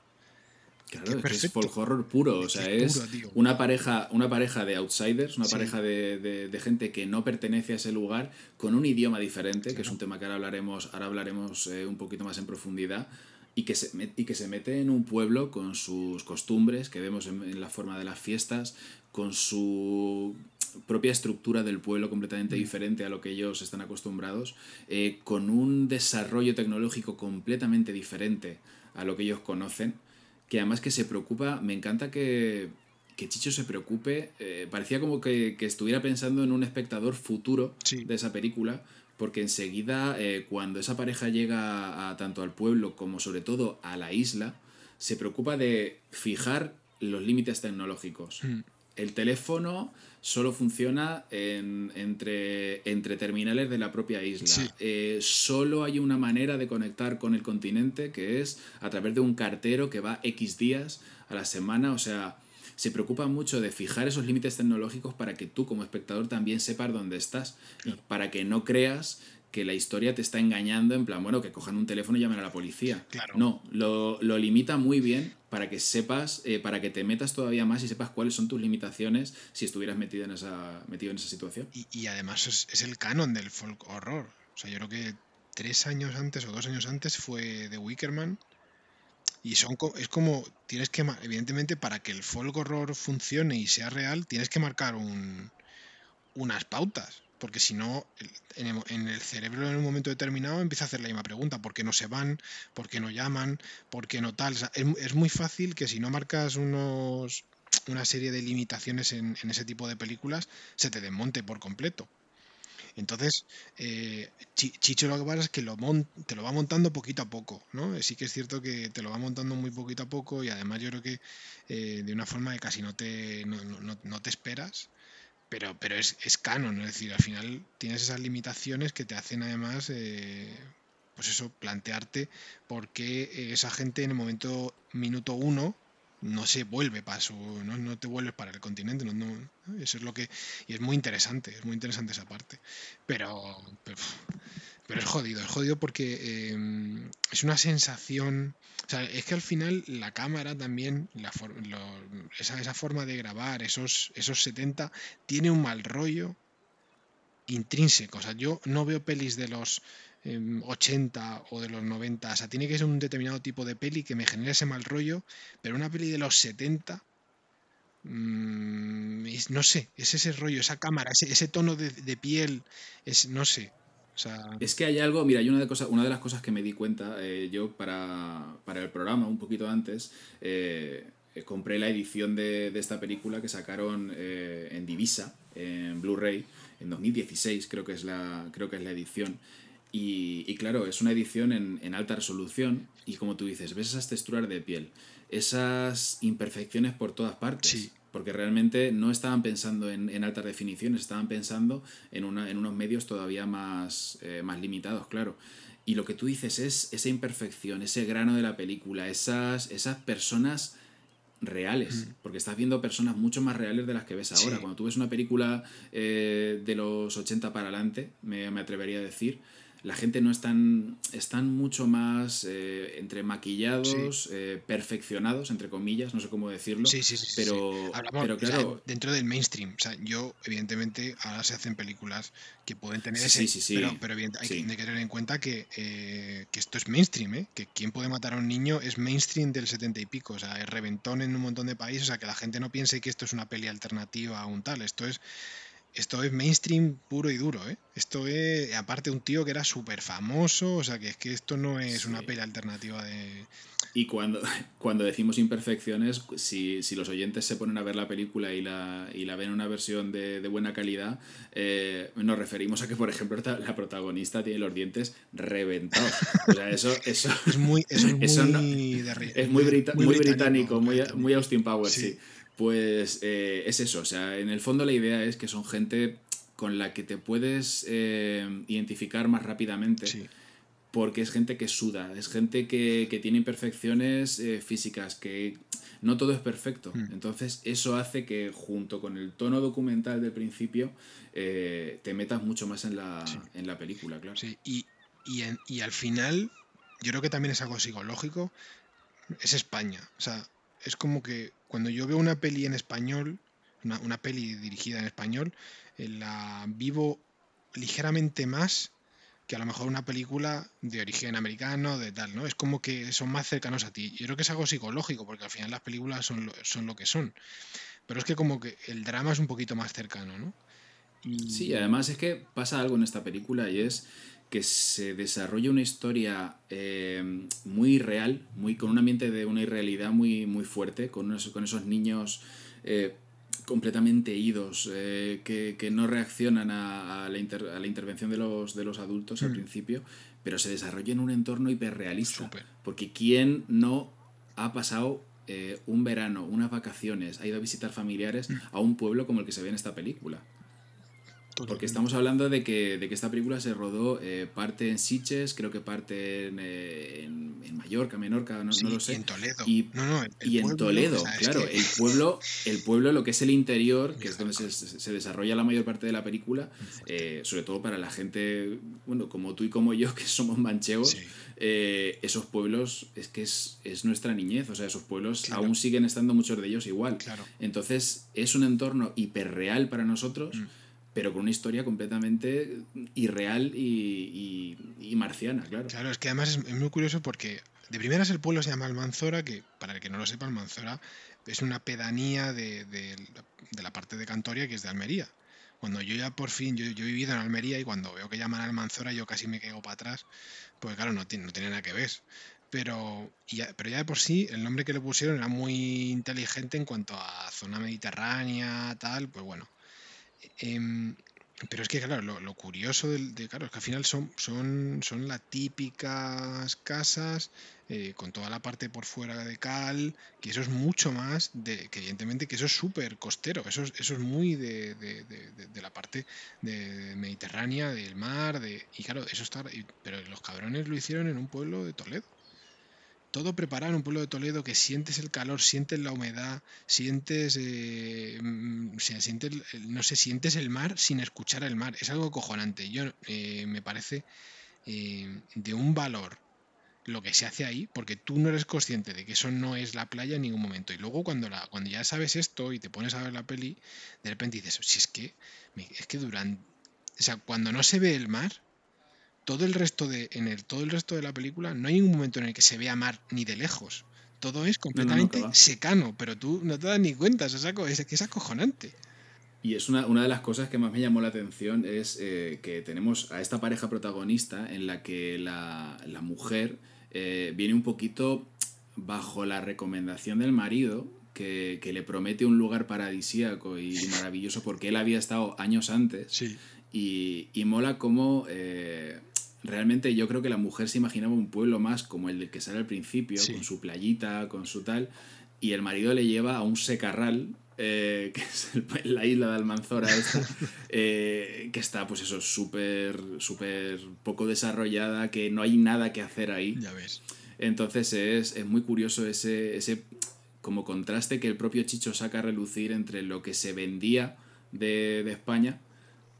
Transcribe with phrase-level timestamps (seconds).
[0.88, 3.02] Claro, es, es folk horror puro, o sea, es,
[3.34, 7.76] una pareja, una pareja de outsiders, una pareja de, de, gente que no pertenece a
[7.76, 11.66] ese lugar con un idioma diferente, que es un tema que ahora hablaremos, ahora hablaremos
[11.66, 13.08] eh, un poquito más en profundidad,
[13.54, 17.26] y que, se, y que se mete en un pueblo con sus costumbres que vemos
[17.26, 18.76] en, la forma de las fiestas,
[19.12, 20.34] con su
[20.86, 22.58] propia estructura del pueblo completamente mm.
[22.58, 24.56] diferente a lo que ellos están acostumbrados,
[24.88, 28.58] eh, con un desarrollo tecnológico completamente diferente
[28.94, 29.94] a lo que ellos conocen,
[30.48, 32.68] que además que se preocupa, me encanta que,
[33.16, 37.74] que Chicho se preocupe, eh, parecía como que, que, estuviera pensando en un espectador futuro
[37.90, 38.82] de esa película,
[39.16, 43.96] porque enseguida eh, cuando esa pareja llega a, tanto al pueblo como sobre todo a
[43.96, 44.54] la isla,
[44.98, 48.42] se preocupa de fijar los límites tecnológicos.
[48.42, 48.60] Hmm.
[48.96, 54.72] El teléfono solo funciona entre, entre terminales de la propia isla.
[54.78, 59.20] Eh, solo hay una manera de conectar con el continente que es a través de
[59.20, 61.92] un cartero que va X días a la semana.
[61.92, 62.38] O sea,
[62.76, 66.92] se preocupa mucho de fijar esos límites tecnológicos para que tú como espectador también sepas
[66.92, 69.20] dónde estás y para que no creas
[69.54, 72.40] que la historia te está engañando en plan, bueno, que cojan un teléfono y llamen
[72.40, 73.06] a la policía.
[73.10, 73.34] Claro.
[73.36, 77.84] No, lo, limita muy bien para que sepas, eh, para que te metas todavía más
[77.84, 81.68] y sepas cuáles son tus limitaciones si estuvieras metido en esa, metido en esa situación.
[81.72, 84.26] Y, además es, es, el canon del folk horror.
[84.54, 85.14] O sea, yo creo que
[85.54, 88.38] tres años antes o dos años antes fue The Wickerman
[89.44, 93.90] y son, es como, tienes que, evidentemente, para que el folk horror funcione y sea
[93.90, 95.52] real, tienes que marcar un,
[96.34, 97.22] unas pautas.
[97.38, 98.06] Porque si no,
[98.56, 101.60] en el cerebro en un momento determinado empieza a hacer la misma pregunta.
[101.60, 102.40] ¿Por qué no se van?
[102.72, 103.58] ¿Por qué no llaman?
[103.90, 104.56] ¿Por qué no tal?
[104.72, 107.44] es, muy fácil que si no marcas unos,
[107.86, 112.08] una serie de limitaciones en, en ese tipo de películas, se te desmonte por completo.
[112.96, 113.44] Entonces,
[113.78, 115.76] eh, Chicho lo que pasa es que lo
[116.26, 118.00] te lo va montando poquito a poco, ¿no?
[118.02, 120.80] Sí que es cierto que te lo va montando muy poquito a poco y además
[120.80, 121.20] yo creo que
[121.68, 124.90] eh, de una forma que casi no te, no, te esperas,
[125.48, 129.42] pero, pero es, es canon, es decir, al final tienes esas limitaciones que te hacen
[129.42, 130.48] además, eh,
[131.16, 132.28] pues eso, plantearte
[132.68, 135.76] por qué esa gente en el momento minuto uno
[136.24, 137.34] no se vuelve para su,
[137.64, 140.30] no, no te vuelves para el continente, no, eso es lo que,
[140.66, 142.58] y es muy interesante, es muy interesante esa parte,
[143.04, 143.42] pero,
[144.86, 148.54] pero, es jodido, es jodido porque em, es una sensación,
[148.86, 151.30] o sea, es que al final la cámara también, la
[152.38, 154.90] esa, esa forma de grabar, esos, esos 70,
[155.26, 156.34] tiene un mal rollo
[157.48, 159.82] intrínseco, o sea, yo no veo pelis de los
[160.24, 162.32] 80 o de los 90.
[162.32, 164.84] O sea, tiene que ser un determinado tipo de peli que me genere ese mal
[164.84, 165.22] rollo,
[165.60, 167.02] pero una peli de los 70,
[168.04, 172.62] mm, no sé, es ese rollo, esa cámara, ese, tono de, piel,
[173.04, 173.72] es, no sé.
[174.60, 176.72] Es que hay algo, mira, hay una de, una de las cosas que me di
[176.72, 182.68] cuenta eh, yo para, el programa, un poquito antes, eh, eh, compré la edición de,
[182.78, 186.44] esta película que sacaron en Divisa, en Blu-ray,
[186.80, 189.38] en 2016 creo que es la, creo que es la edición.
[189.96, 194.48] Y, claro, es una edición en, alta resolución y como tú dices, ves esas texturas
[194.48, 194.88] de piel,
[195.28, 197.92] esas imperfecciones por todas partes.
[198.10, 203.06] Porque realmente no estaban pensando en, alta definición, estaban pensando en, una, en unos medios
[203.06, 205.36] todavía más, eh, más limitados, claro.
[205.86, 209.98] Y lo que tú dices es esa imperfección, ese grano de la película, esas, esas
[209.98, 210.76] personas
[211.40, 214.58] reales, porque estás viendo personas mucho más reales de las que ves ahora.
[214.58, 219.02] Cuando tú ves una película eh, de los 80 para adelante, me, me, atrevería a
[219.02, 219.40] decir,
[219.84, 226.20] la gente no están, están mucho más eh, entre maquillados, eh, perfeccionados, entre comillas, no
[226.20, 226.86] sé cómo decirlo.
[226.86, 227.26] Sí, sí, sí.
[227.36, 228.82] Pero, pero claro.
[228.86, 229.74] dentro del mainstream.
[229.76, 232.32] O sea, yo, evidentemente, ahora se hacen películas
[232.64, 233.46] que pueden tener ese.
[233.46, 237.34] Sí, sí, Pero, pero hay que tener en cuenta que, eh, que, esto es mainstream,
[237.34, 237.46] ¿eh?
[237.52, 240.32] Que quien puede matar a un niño es mainstream del setenta y pico.
[240.32, 242.04] O sea, es reventón en un montón de países.
[242.04, 244.62] O sea, que la gente no piense que esto es una peli alternativa a un
[244.62, 244.80] tal.
[244.80, 245.20] Esto es
[245.94, 247.76] esto es mainstream puro y duro, ¿eh?
[247.94, 251.56] Esto es, aparte, un tío que era súper famoso, o sea, que es que esto
[251.56, 253.46] no es una peli alternativa de...
[253.96, 254.40] Y cuando,
[254.78, 259.24] cuando decimos imperfecciones, si, los oyentes se ponen a ver la película y la, y
[259.24, 261.20] la ven en una versión de, buena calidad,
[261.52, 266.12] eh, nos referimos a que, por ejemplo, la protagonista tiene los dientes reventados.
[266.48, 271.92] O sea, eso, eso es muy, es muy, es muy, británico, muy, muy, Austin Powers,
[271.92, 272.18] sí.
[272.56, 276.18] Pues eh, es eso, o sea, en el fondo la idea es que son gente
[276.56, 280.28] con la que te puedes eh, identificar más rápidamente.
[280.92, 285.58] Porque es gente que suda, es gente que, tiene imperfecciones eh, físicas, que
[286.02, 286.92] no todo es perfecto.
[286.94, 287.12] Hmm.
[287.12, 290.92] Entonces, eso hace que junto con el tono documental del principio,
[291.32, 294.36] te metas mucho más en la, en la película, claro.
[294.36, 294.86] Sí, y,
[295.66, 296.52] y al final,
[297.02, 298.52] yo creo que también es algo psicológico,
[299.40, 300.00] es España.
[300.16, 300.46] O sea,
[300.84, 303.40] es como que cuando yo veo una peli en español,
[303.82, 305.52] una, peli dirigida en español,
[305.98, 307.18] eh, la vivo
[307.74, 308.92] ligeramente más
[309.48, 312.46] que a lo mejor una película de origen americano, de tal, ¿no?
[312.46, 314.12] Es como que son más cercanos a ti.
[314.12, 316.94] Yo creo que es algo psicológico, porque al final las películas son lo, son lo
[316.94, 317.34] que son.
[318.06, 320.54] Pero es que como que el drama es un poquito más cercano, ¿no?
[321.48, 324.06] Sí, además es que pasa algo en esta película y es
[324.50, 330.12] que se desarrolla una historia eh, muy real, muy, con un ambiente de una irrealidad
[330.12, 332.42] muy, muy fuerte, con, esos, con esos niños
[332.84, 333.16] eh,
[333.64, 337.38] completamente idos, eh, que, no reaccionan a, la
[337.86, 339.54] intervención de los, de los adultos al mm.
[339.54, 340.02] principio,
[340.44, 342.48] pero se desarrolla en un entorno hiperrealista.
[342.84, 344.12] Porque ¿quién no
[344.54, 345.20] ha pasado
[345.86, 348.54] un verano, unas vacaciones, ha ido a visitar familiares mm.
[348.70, 350.40] a un pueblo como el que se ve en esta película?
[351.56, 355.54] Porque estamos hablando de que, de que esta película se rodó eh, parte en Sitges,
[355.54, 359.12] creo que parte en, eh, en, Mallorca, Menorca, no, lo sé.
[359.12, 359.64] Y en Toledo.
[360.40, 361.60] Y, en Toledo, claro.
[361.60, 365.54] El, pueblo, el pueblo, lo que es el interior, que es donde se, se, desarrolla
[365.54, 366.70] la mayor parte de la película,
[367.06, 371.16] eh, sobre todo para la gente, bueno, como tú y como yo, que somos manchegos,
[371.56, 374.70] esos pueblos es que es, es, nuestra niñez.
[374.70, 377.18] O sea, esos pueblos aún siguen estando muchos de ellos igual.
[377.18, 377.44] Claro.
[377.60, 380.56] Entonces, es un entorno hiperreal para nosotros.
[380.56, 380.83] Mm
[381.14, 382.82] pero con una historia completamente
[383.14, 384.76] irreal y,
[385.16, 385.86] marciana, claro.
[385.86, 389.44] Claro, es que además es, muy curioso porque de primeras el pueblo se llama Almanzora,
[389.44, 391.00] que para el que no lo sepa, Almanzora
[391.46, 393.16] es una pedanía de,
[393.80, 395.28] la parte de Cantoria que es de Almería.
[395.78, 398.38] Cuando yo ya por fin, yo, yo, he vivido en Almería y cuando veo que
[398.38, 400.26] llaman Almanzora yo casi me quedo para atrás,
[400.80, 402.10] pues claro, no tiene, no tiene nada que ver.
[402.70, 406.76] Pero ya, pero ya de por sí el nombre que le pusieron era muy inteligente
[406.76, 409.68] en cuanto a zona mediterránea, tal, pues bueno,
[410.58, 411.16] Em,
[411.70, 415.28] pero es que, claro, lo, curioso de, claro, es que al final son, son, son
[415.28, 417.50] las típicas casas
[417.88, 421.88] eh, con toda la parte por fuera de cal, que eso es mucho más de,
[421.88, 425.90] que evidentemente que eso es súper costero, eso es, eso es muy de, de, la
[425.90, 426.26] parte
[426.60, 429.62] de mediterránea, del mar, de, y claro, eso está,
[430.02, 432.24] pero los cabrones lo hicieron en un pueblo de Toledo
[433.34, 437.58] todo preparado en un pueblo de Toledo que sientes el calor, sientes la humedad, sientes,
[437.60, 439.50] eh, mm, sientes
[439.88, 441.96] no sé, sientes el mar sin escuchar el mar.
[441.98, 442.88] Es algo cojonante.
[442.90, 444.22] Yo eh, me parece
[444.86, 446.38] eh, de un valor
[447.06, 449.96] lo que se hace ahí, porque tú no eres consciente de que eso no es
[449.96, 450.92] la playa en ningún momento.
[450.92, 453.76] Y luego cuando, la, cuando ya sabes esto y te pones a ver la peli,
[454.22, 455.34] de repente dices, si es que,
[455.74, 456.62] es que durante,
[457.18, 458.62] o sea, cuando no se ve el mar,
[459.44, 462.10] todo el resto de en el todo el resto de la película no hay un
[462.10, 464.04] momento en el que se vea mar ni de lejos.
[464.40, 468.22] Todo es completamente secano, pero tú no te das ni cuenta, es, es que es
[468.22, 468.92] acojonante.
[469.62, 472.58] Y es una, una, de las cosas que más me llamó la atención es eh,
[472.62, 476.78] que tenemos a esta pareja protagonista en la que la, la mujer
[477.12, 478.46] eh, viene un poquito
[478.96, 484.88] bajo la recomendación del marido, que, que, le promete un lugar paradisíaco y maravilloso porque
[484.88, 486.30] él había estado años antes.
[486.30, 486.58] Sí.
[486.92, 489.18] Y, y mola como eh,
[489.64, 492.60] realmente yo creo que la mujer se imaginaba un pueblo más como el del que
[492.60, 495.08] sale al principio, con su playita, con su tal,
[495.60, 498.70] y el marido le lleva a un secarral eh, que es
[499.04, 500.40] la isla de Almanzora esta,
[500.90, 506.50] eh, que está pues eso, súper, súper poco desarrollada, que no hay nada que hacer
[506.50, 506.76] ahí.
[506.78, 507.22] Ya ves.
[507.58, 510.02] Entonces es, es muy curioso ese, ese
[510.60, 514.36] como contraste que el propio Chicho saca a relucir entre lo que se vendía
[514.72, 515.78] de, de España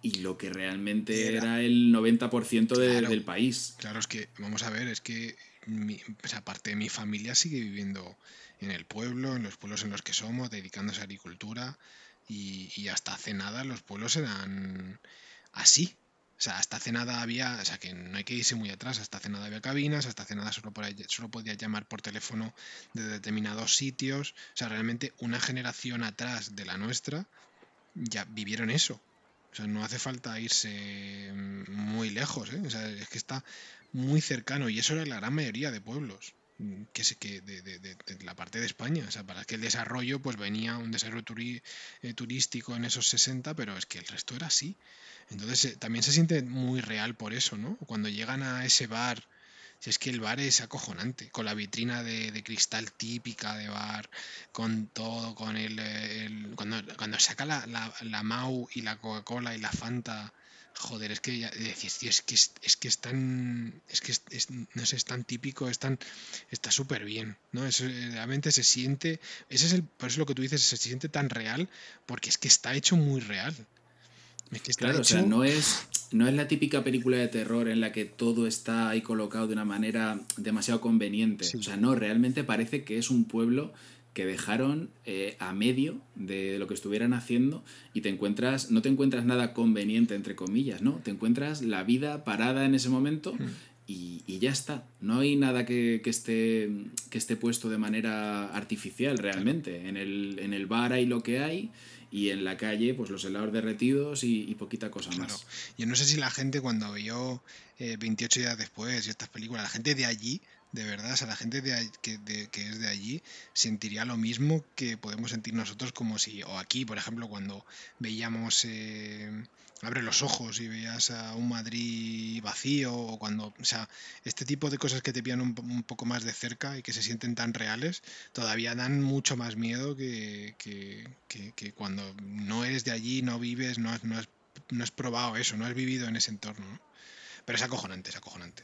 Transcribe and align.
y 0.05 0.17
lo 0.17 0.37
que 0.37 0.51
realmente 0.51 1.35
era, 1.35 1.63
el 1.63 1.91
90% 1.91 2.77
de, 2.77 3.01
del 3.01 3.23
país. 3.23 3.75
Claro, 3.79 3.99
es 3.99 4.07
que, 4.07 4.29
vamos 4.39 4.63
a 4.63 4.69
ver, 4.69 4.87
es 4.89 5.01
que 5.01 5.35
mi, 5.65 5.99
pues 6.21 6.35
aparte 6.35 6.71
de 6.71 6.77
mi 6.77 6.91
familia 6.91 7.35
sigue 7.35 7.59
viviendo 7.59 8.19
en 8.61 8.71
el 8.71 8.85
pueblo, 8.85 9.35
en 9.35 9.45
los 9.45 9.57
pueblos 9.57 9.83
en 9.83 9.89
los 9.89 10.03
que 10.03 10.13
somos, 10.13 10.51
dedicándose 10.51 11.01
a 11.01 11.05
agricultura 11.05 11.79
y, 12.29 12.71
y 12.77 12.89
hasta 12.89 13.15
hace 13.15 13.33
nada 13.33 13.65
los 13.65 13.81
pueblos 13.81 14.17
eran 14.17 15.01
así. 15.53 15.97
O 16.39 16.43
sea, 16.45 16.59
hasta 16.59 16.77
hace 16.77 16.93
nada 16.93 17.23
había, 17.23 17.57
o 17.63 17.65
sea, 17.65 17.79
que 17.79 17.95
no 17.95 18.19
hay 18.19 18.25
que 18.25 18.35
irse 18.35 18.57
muy 18.57 18.69
atrás, 18.69 18.99
hasta 18.99 19.17
hace 19.17 19.31
nada 19.31 19.47
había 19.47 19.63
cabinas, 19.63 20.05
hasta 20.05 20.25
hace 20.25 20.37
nada 20.37 20.53
solo, 20.53 20.71
por 20.71 20.85
solo 21.09 21.31
podías 21.31 21.57
llamar 21.57 21.89
por 21.89 22.03
teléfono 22.03 22.55
de 22.93 23.05
determinados 23.05 23.75
sitios. 23.75 24.35
O 24.53 24.57
sea, 24.57 24.69
realmente 24.69 25.15
una 25.21 25.41
generación 25.41 26.03
atrás 26.03 26.57
de 26.57 26.67
la 26.67 26.77
nuestra 26.77 27.27
ya 27.95 28.27
vivieron 28.27 28.69
eso. 28.69 29.01
O 29.55 29.57
sea, 29.57 29.69
no 29.69 29.85
hace 29.85 30.01
falta 30.01 30.41
irse 30.41 31.33
muy 31.69 32.11
lejos, 32.11 32.53
¿eh? 32.53 32.61
O 32.67 32.71
sea, 32.71 32.91
es 32.91 33.09
que 33.09 33.19
está 33.19 33.45
muy 33.93 34.21
cercano 34.21 34.69
y 34.69 34.81
eso 34.81 34.95
era 34.95 35.07
la 35.07 35.17
gran 35.21 35.33
mayoría 35.33 35.71
de 35.71 35.81
pueblos 35.81 36.35
que 36.93 37.05
sé 37.05 37.15
que 37.17 37.41
de, 37.41 37.63
de, 37.63 37.79
de, 37.79 37.97
la 38.25 38.35
parte 38.35 38.59
de 38.59 38.67
España. 38.67 39.05
O 39.07 39.11
sea, 39.13 39.25
para 39.25 39.45
que 39.45 39.55
el 39.55 39.61
desarrollo, 39.61 40.21
pues 40.21 40.37
venía 40.37 40.77
un 40.77 40.91
desarrollo 40.91 41.25
eh, 42.03 42.15
turístico 42.15 42.75
en 42.75 42.85
esos 42.85 43.09
60, 43.09 43.55
pero 43.55 43.77
es 43.77 43.87
que 43.87 43.99
el 43.99 44.07
resto 44.07 44.35
era 44.35 44.49
así. 44.49 44.77
Entonces 45.31 45.65
eh, 45.65 45.77
también 45.77 46.03
se 46.03 46.13
siente 46.13 46.43
muy 46.43 46.81
real 46.81 47.15
por 47.15 47.33
eso, 47.33 47.57
¿no? 47.57 47.77
Cuando 47.87 48.09
llegan 48.09 48.43
a 48.43 48.65
ese 48.65 48.89
bar 48.89 49.23
si 49.85 49.91
es 49.91 49.99
que 49.99 50.09
el 50.09 50.19
bar 50.19 50.41
es 50.41 50.63
acojonante, 50.63 51.29
con 51.29 51.45
la 51.45 51.53
vitrina 51.53 52.03
de, 52.03 52.43
cristal 52.43 52.91
típica 52.91 53.55
de 53.55 53.69
bar, 53.69 54.09
con 54.51 54.87
todo, 54.87 55.35
con 55.35 55.59
el... 55.59 56.55
cuando, 56.57 56.83
cuando, 56.97 57.21
saca 57.21 57.45
la, 57.45 57.67
la, 58.01 58.23
Mau 58.23 58.67
y 58.73 58.81
la 58.81 58.97
Coca-Cola 58.97 59.55
y 59.55 59.59
la 59.59 59.71
Fanta, 59.71 60.33
joder, 60.75 61.13
es 61.13 61.21
que 61.21 61.39
ya 61.39 61.51
decís, 61.51 61.99
tío, 61.99 62.09
es 62.09 62.23
que 62.23 62.35
es, 62.35 62.77
que 62.79 62.89
es 62.89 62.97
tan, 62.97 63.83
es 63.91 64.01
que 64.01 64.13
es, 64.13 64.49
no 64.51 64.87
sé, 64.87 64.97
es 64.97 65.05
tan 65.05 65.23
típico, 65.23 65.69
es 65.69 65.79
tan, 65.79 65.99
está 66.51 66.71
súper 66.71 67.05
bien, 67.05 67.37
¿no? 67.53 67.67
Eso, 67.67 67.85
realmente 67.85 68.53
se 68.53 68.65
siente, 68.65 69.21
ese 69.51 69.67
es 69.67 69.75
el, 69.75 69.83
por 69.83 70.09
eso 70.09 70.19
lo 70.19 70.25
que 70.25 70.35
tú 70.35 70.41
dices, 70.41 70.63
se 70.63 70.79
siente 70.79 71.11
tan 71.11 71.29
real, 71.29 71.69
porque 72.07 72.31
es 72.31 72.39
que 72.39 72.49
está 72.49 72.73
hecho 72.73 72.97
muy 72.97 73.21
real 73.21 73.55
claro, 74.77 75.01
o 75.01 75.05
sea, 75.05 75.23
no 75.23 75.45
es, 75.45 75.87
no 76.13 76.29
es 76.29 76.35
la 76.35 76.49
típica 76.49 76.85
película 76.85 77.17
de 77.17 77.29
terror 77.29 77.69
en 77.69 77.81
la 77.81 77.93
que 77.93 78.05
todo 78.05 78.47
está 78.47 78.89
ahí 78.89 79.03
colocado 79.03 79.47
de 79.47 79.55
una 79.55 79.65
manera 79.65 80.21
demasiado 80.37 80.81
conveniente. 80.81 81.47
O 81.59 81.63
sea, 81.63 81.77
no, 81.77 81.95
realmente 81.95 82.45
parece 82.45 82.85
que 82.85 82.99
es 82.99 83.11
un 83.11 83.25
pueblo 83.25 83.73
que 84.15 84.25
dejaron 84.25 84.91
eh, 85.05 85.37
a 85.41 85.53
medio 85.53 86.01
de 86.15 86.59
lo 86.59 86.69
que 86.69 86.75
estuvieran 86.75 87.13
haciendo 87.13 87.65
y 87.93 88.01
te 88.01 88.09
encuentras, 88.09 88.71
no 88.71 88.81
te 88.81 88.89
encuentras 88.89 89.25
nada 89.25 89.53
conveniente, 89.53 90.15
entre 90.15 90.37
comillas, 90.37 90.83
¿no? 90.83 91.01
Te 91.03 91.11
encuentras 91.11 91.63
la 91.63 91.83
vida 91.83 92.25
parada 92.25 92.65
en 92.65 92.77
ese 92.77 92.89
momento 92.89 93.35
hmm. 93.35 93.49
y, 93.89 94.23
y, 94.27 94.39
ya 94.39 94.53
está. 94.53 94.87
No 95.01 95.19
hay 95.19 95.35
nada 95.35 95.67
que, 95.67 96.01
que, 96.03 96.11
esté, 96.11 96.71
que 97.11 97.19
esté 97.19 97.35
puesto 97.35 97.69
de 97.69 97.79
manera 97.79 98.55
artificial 98.55 99.19
realmente. 99.19 99.89
En, 99.89 99.97
el, 99.97 100.39
en 100.39 100.55
el 100.55 100.67
bar 100.67 100.93
hay 100.93 101.07
lo 101.07 101.25
que 101.25 101.41
hay 101.41 101.73
y 102.15 102.31
en 102.31 102.45
la 102.45 102.57
calle 102.57 102.95
pues 102.95 103.11
los 103.11 103.25
helados 103.25 103.53
derretidos 103.53 104.23
y, 104.23 104.55
poquita 104.55 104.89
cosa 104.89 105.11
más. 105.19 105.45
Yo 105.77 105.85
no 105.87 105.97
sé 105.97 106.05
si 106.05 106.17
la 106.17 106.31
gente 106.31 106.61
cuando 106.61 106.93
vio 106.93 107.43
28 107.81 108.39
eh, 108.39 108.43
días 108.45 108.57
después 108.57 109.05
y 109.05 109.11
estas 109.11 109.29
películas, 109.29 109.65
la 109.65 109.69
gente 109.69 109.97
de 109.97 110.07
allí, 110.07 110.41
de 110.71 110.85
verdad, 110.85 111.13
o 111.13 111.17
sea, 111.17 111.27
la 111.27 111.35
gente 111.35 111.61
de, 111.61 111.91
que, 112.03 112.21
que 112.53 112.69
es 112.69 112.79
de 112.79 112.87
allí 112.87 113.21
sentiría 113.53 114.05
lo 114.05 114.17
mismo 114.17 114.65
que 114.77 114.97
podemos 114.97 115.33
sentir 115.33 115.55
nosotros 115.55 115.91
como 115.91 116.21
si, 116.21 116.45
o 116.45 116.57
aquí, 116.57 116.85
por 116.85 116.99
ejemplo, 116.99 117.29
cuando 117.29 117.67
veíamos... 117.99 118.65
Eh, 118.65 119.33
abre 119.87 120.03
los 120.03 120.23
ojos 120.23 120.61
y 120.61 120.69
veías 120.69 121.11
a 121.11 121.35
un 121.35 121.49
Madrid 121.49 122.43
vacío 122.43 122.95
o 122.95 123.19
cuando, 123.19 123.55
o 123.59 123.65
sea, 123.65 123.89
este 124.25 124.45
tipo 124.45 124.71
de 124.71 124.79
cosas 124.79 125.03
que 125.03 125.13
te 125.13 125.23
pillan 125.23 125.41
un, 125.41 125.83
poco 125.85 126.05
más 126.07 126.25
de 126.25 126.33
cerca 126.33 126.79
y 126.79 126.83
que 126.83 126.93
se 126.93 127.03
sienten 127.03 127.35
tan 127.35 127.55
reales, 127.55 128.03
todavía 128.33 128.75
dan 128.75 129.03
mucho 129.03 129.37
más 129.37 129.57
miedo 129.57 129.97
que, 129.97 130.55
cuando 131.75 132.03
no 132.23 132.65
eres 132.65 132.85
de 132.85 132.93
allí, 132.93 133.23
no 133.23 133.39
vives, 133.39 133.79
no 133.79 133.91
has, 133.91 134.05
no, 134.05 134.17
has, 134.19 134.91
probado 134.91 135.37
eso, 135.37 135.57
no 135.57 135.67
has 135.67 135.75
vivido 135.75 136.09
en 136.09 136.17
ese 136.17 136.31
entorno. 136.31 136.81
Pero 137.45 137.57
es 137.57 137.63
acojonante, 137.63 138.11
es 138.11 138.17
acojonante. 138.17 138.63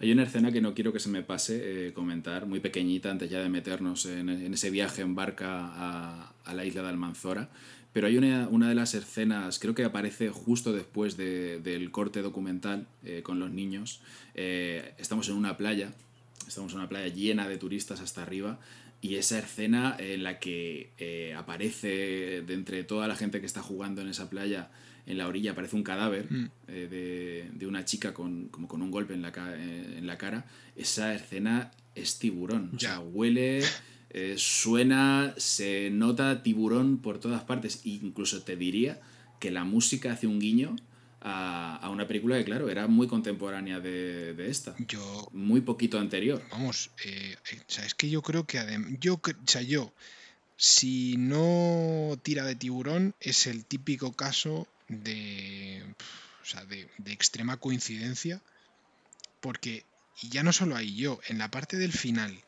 Hay 0.00 0.10
una 0.10 0.24
escena 0.24 0.50
que 0.50 0.60
no 0.60 0.74
quiero 0.74 0.92
que 0.92 1.00
se 1.00 1.08
me 1.08 1.22
pase 1.22 1.88
eh, 1.88 1.92
comentar, 1.92 2.46
muy 2.46 2.60
pequeñita, 2.60 3.10
antes 3.10 3.30
ya 3.30 3.40
de 3.40 3.48
meternos 3.48 4.06
en, 4.06 4.28
ese 4.28 4.70
viaje 4.70 5.02
en 5.02 5.14
barca 5.14 6.32
a 6.44 6.54
la 6.54 6.64
isla 6.64 6.82
de 6.82 6.88
Almanzora, 6.88 7.50
pero 7.94 8.08
hay 8.08 8.18
una, 8.18 8.48
una, 8.48 8.68
de 8.68 8.74
las 8.74 8.92
escenas, 8.94 9.60
creo 9.60 9.76
que 9.76 9.84
aparece 9.84 10.28
justo 10.28 10.72
después 10.72 11.16
de, 11.16 11.60
del 11.60 11.92
corte 11.92 12.22
documental 12.22 12.88
eh, 13.04 13.22
con 13.22 13.38
los 13.38 13.52
niños. 13.52 14.00
Eh, 14.34 14.94
estamos 14.98 15.28
en 15.28 15.36
una 15.36 15.56
playa, 15.56 15.92
estamos 16.44 16.72
en 16.72 16.80
una 16.80 16.88
playa 16.88 17.06
llena 17.14 17.48
de 17.48 17.56
turistas 17.56 18.00
hasta 18.00 18.22
arriba. 18.22 18.58
Y 19.00 19.14
esa 19.14 19.38
escena 19.38 19.94
en 19.96 20.24
la 20.24 20.40
que 20.40 20.90
eh, 20.98 21.34
aparece 21.38 22.42
de 22.42 22.54
entre 22.54 22.82
toda 22.82 23.06
la 23.06 23.14
gente 23.14 23.38
que 23.38 23.46
está 23.46 23.62
jugando 23.62 24.02
en 24.02 24.08
esa 24.08 24.28
playa, 24.28 24.70
en 25.06 25.16
la 25.16 25.28
orilla 25.28 25.52
aparece 25.52 25.76
un 25.76 25.84
cadáver 25.84 26.26
mm. 26.28 26.50
de, 26.66 27.48
de, 27.52 27.66
una 27.66 27.84
chica 27.84 28.12
con, 28.12 28.48
como 28.48 28.66
con 28.66 28.82
un 28.82 28.90
golpe 28.90 29.14
en 29.14 29.22
la, 29.22 29.32
en 29.56 30.04
la 30.06 30.18
cara, 30.18 30.46
esa 30.74 31.14
escena 31.14 31.70
es 31.94 32.18
tiburón. 32.18 32.72
O 32.74 32.80
sea, 32.80 32.98
huele 32.98 33.62
eh, 34.16 34.36
suena, 34.38 35.34
se 35.36 35.90
nota 35.90 36.44
tiburón 36.44 36.98
por 36.98 37.18
todas 37.18 37.42
partes. 37.42 37.80
incluso 37.82 38.42
te 38.42 38.54
diría 38.54 39.00
que 39.40 39.50
la 39.50 39.64
música 39.64 40.12
hace 40.12 40.28
un 40.28 40.38
guiño 40.38 40.76
a, 41.20 41.88
una 41.90 42.06
película 42.06 42.38
que, 42.38 42.44
claro, 42.44 42.70
era 42.70 42.86
muy 42.86 43.08
contemporánea 43.08 43.80
de, 43.80 44.36
esta. 44.48 44.76
Yo. 44.86 45.28
Muy 45.32 45.62
poquito 45.62 45.98
anterior. 45.98 46.40
Vamos, 46.52 46.92
eh, 47.04 47.36
eh, 47.50 47.60
o 47.66 47.72
sea, 47.72 47.84
es 47.86 47.94
que 47.94 48.08
yo 48.08 48.22
creo 48.22 48.46
que 48.46 48.60
yo, 49.00 49.14
o 49.14 49.20
sea, 49.46 49.62
yo, 49.62 49.92
si 50.56 51.16
no 51.16 52.16
tira 52.22 52.44
de 52.44 52.54
tiburón, 52.54 53.16
es 53.18 53.48
el 53.48 53.64
típico 53.64 54.12
caso 54.12 54.68
de, 54.86 55.82
o 56.40 56.46
sea, 56.46 56.64
de, 56.66 56.88
de 56.98 57.12
extrema 57.12 57.56
coincidencia, 57.56 58.40
porque 59.40 59.84
ya 60.22 60.44
no 60.44 60.52
solo 60.52 60.76
hay 60.76 60.94
yo, 60.94 61.18
en 61.26 61.38
la 61.38 61.50
parte 61.50 61.78
del 61.78 61.92
final, 61.92 62.38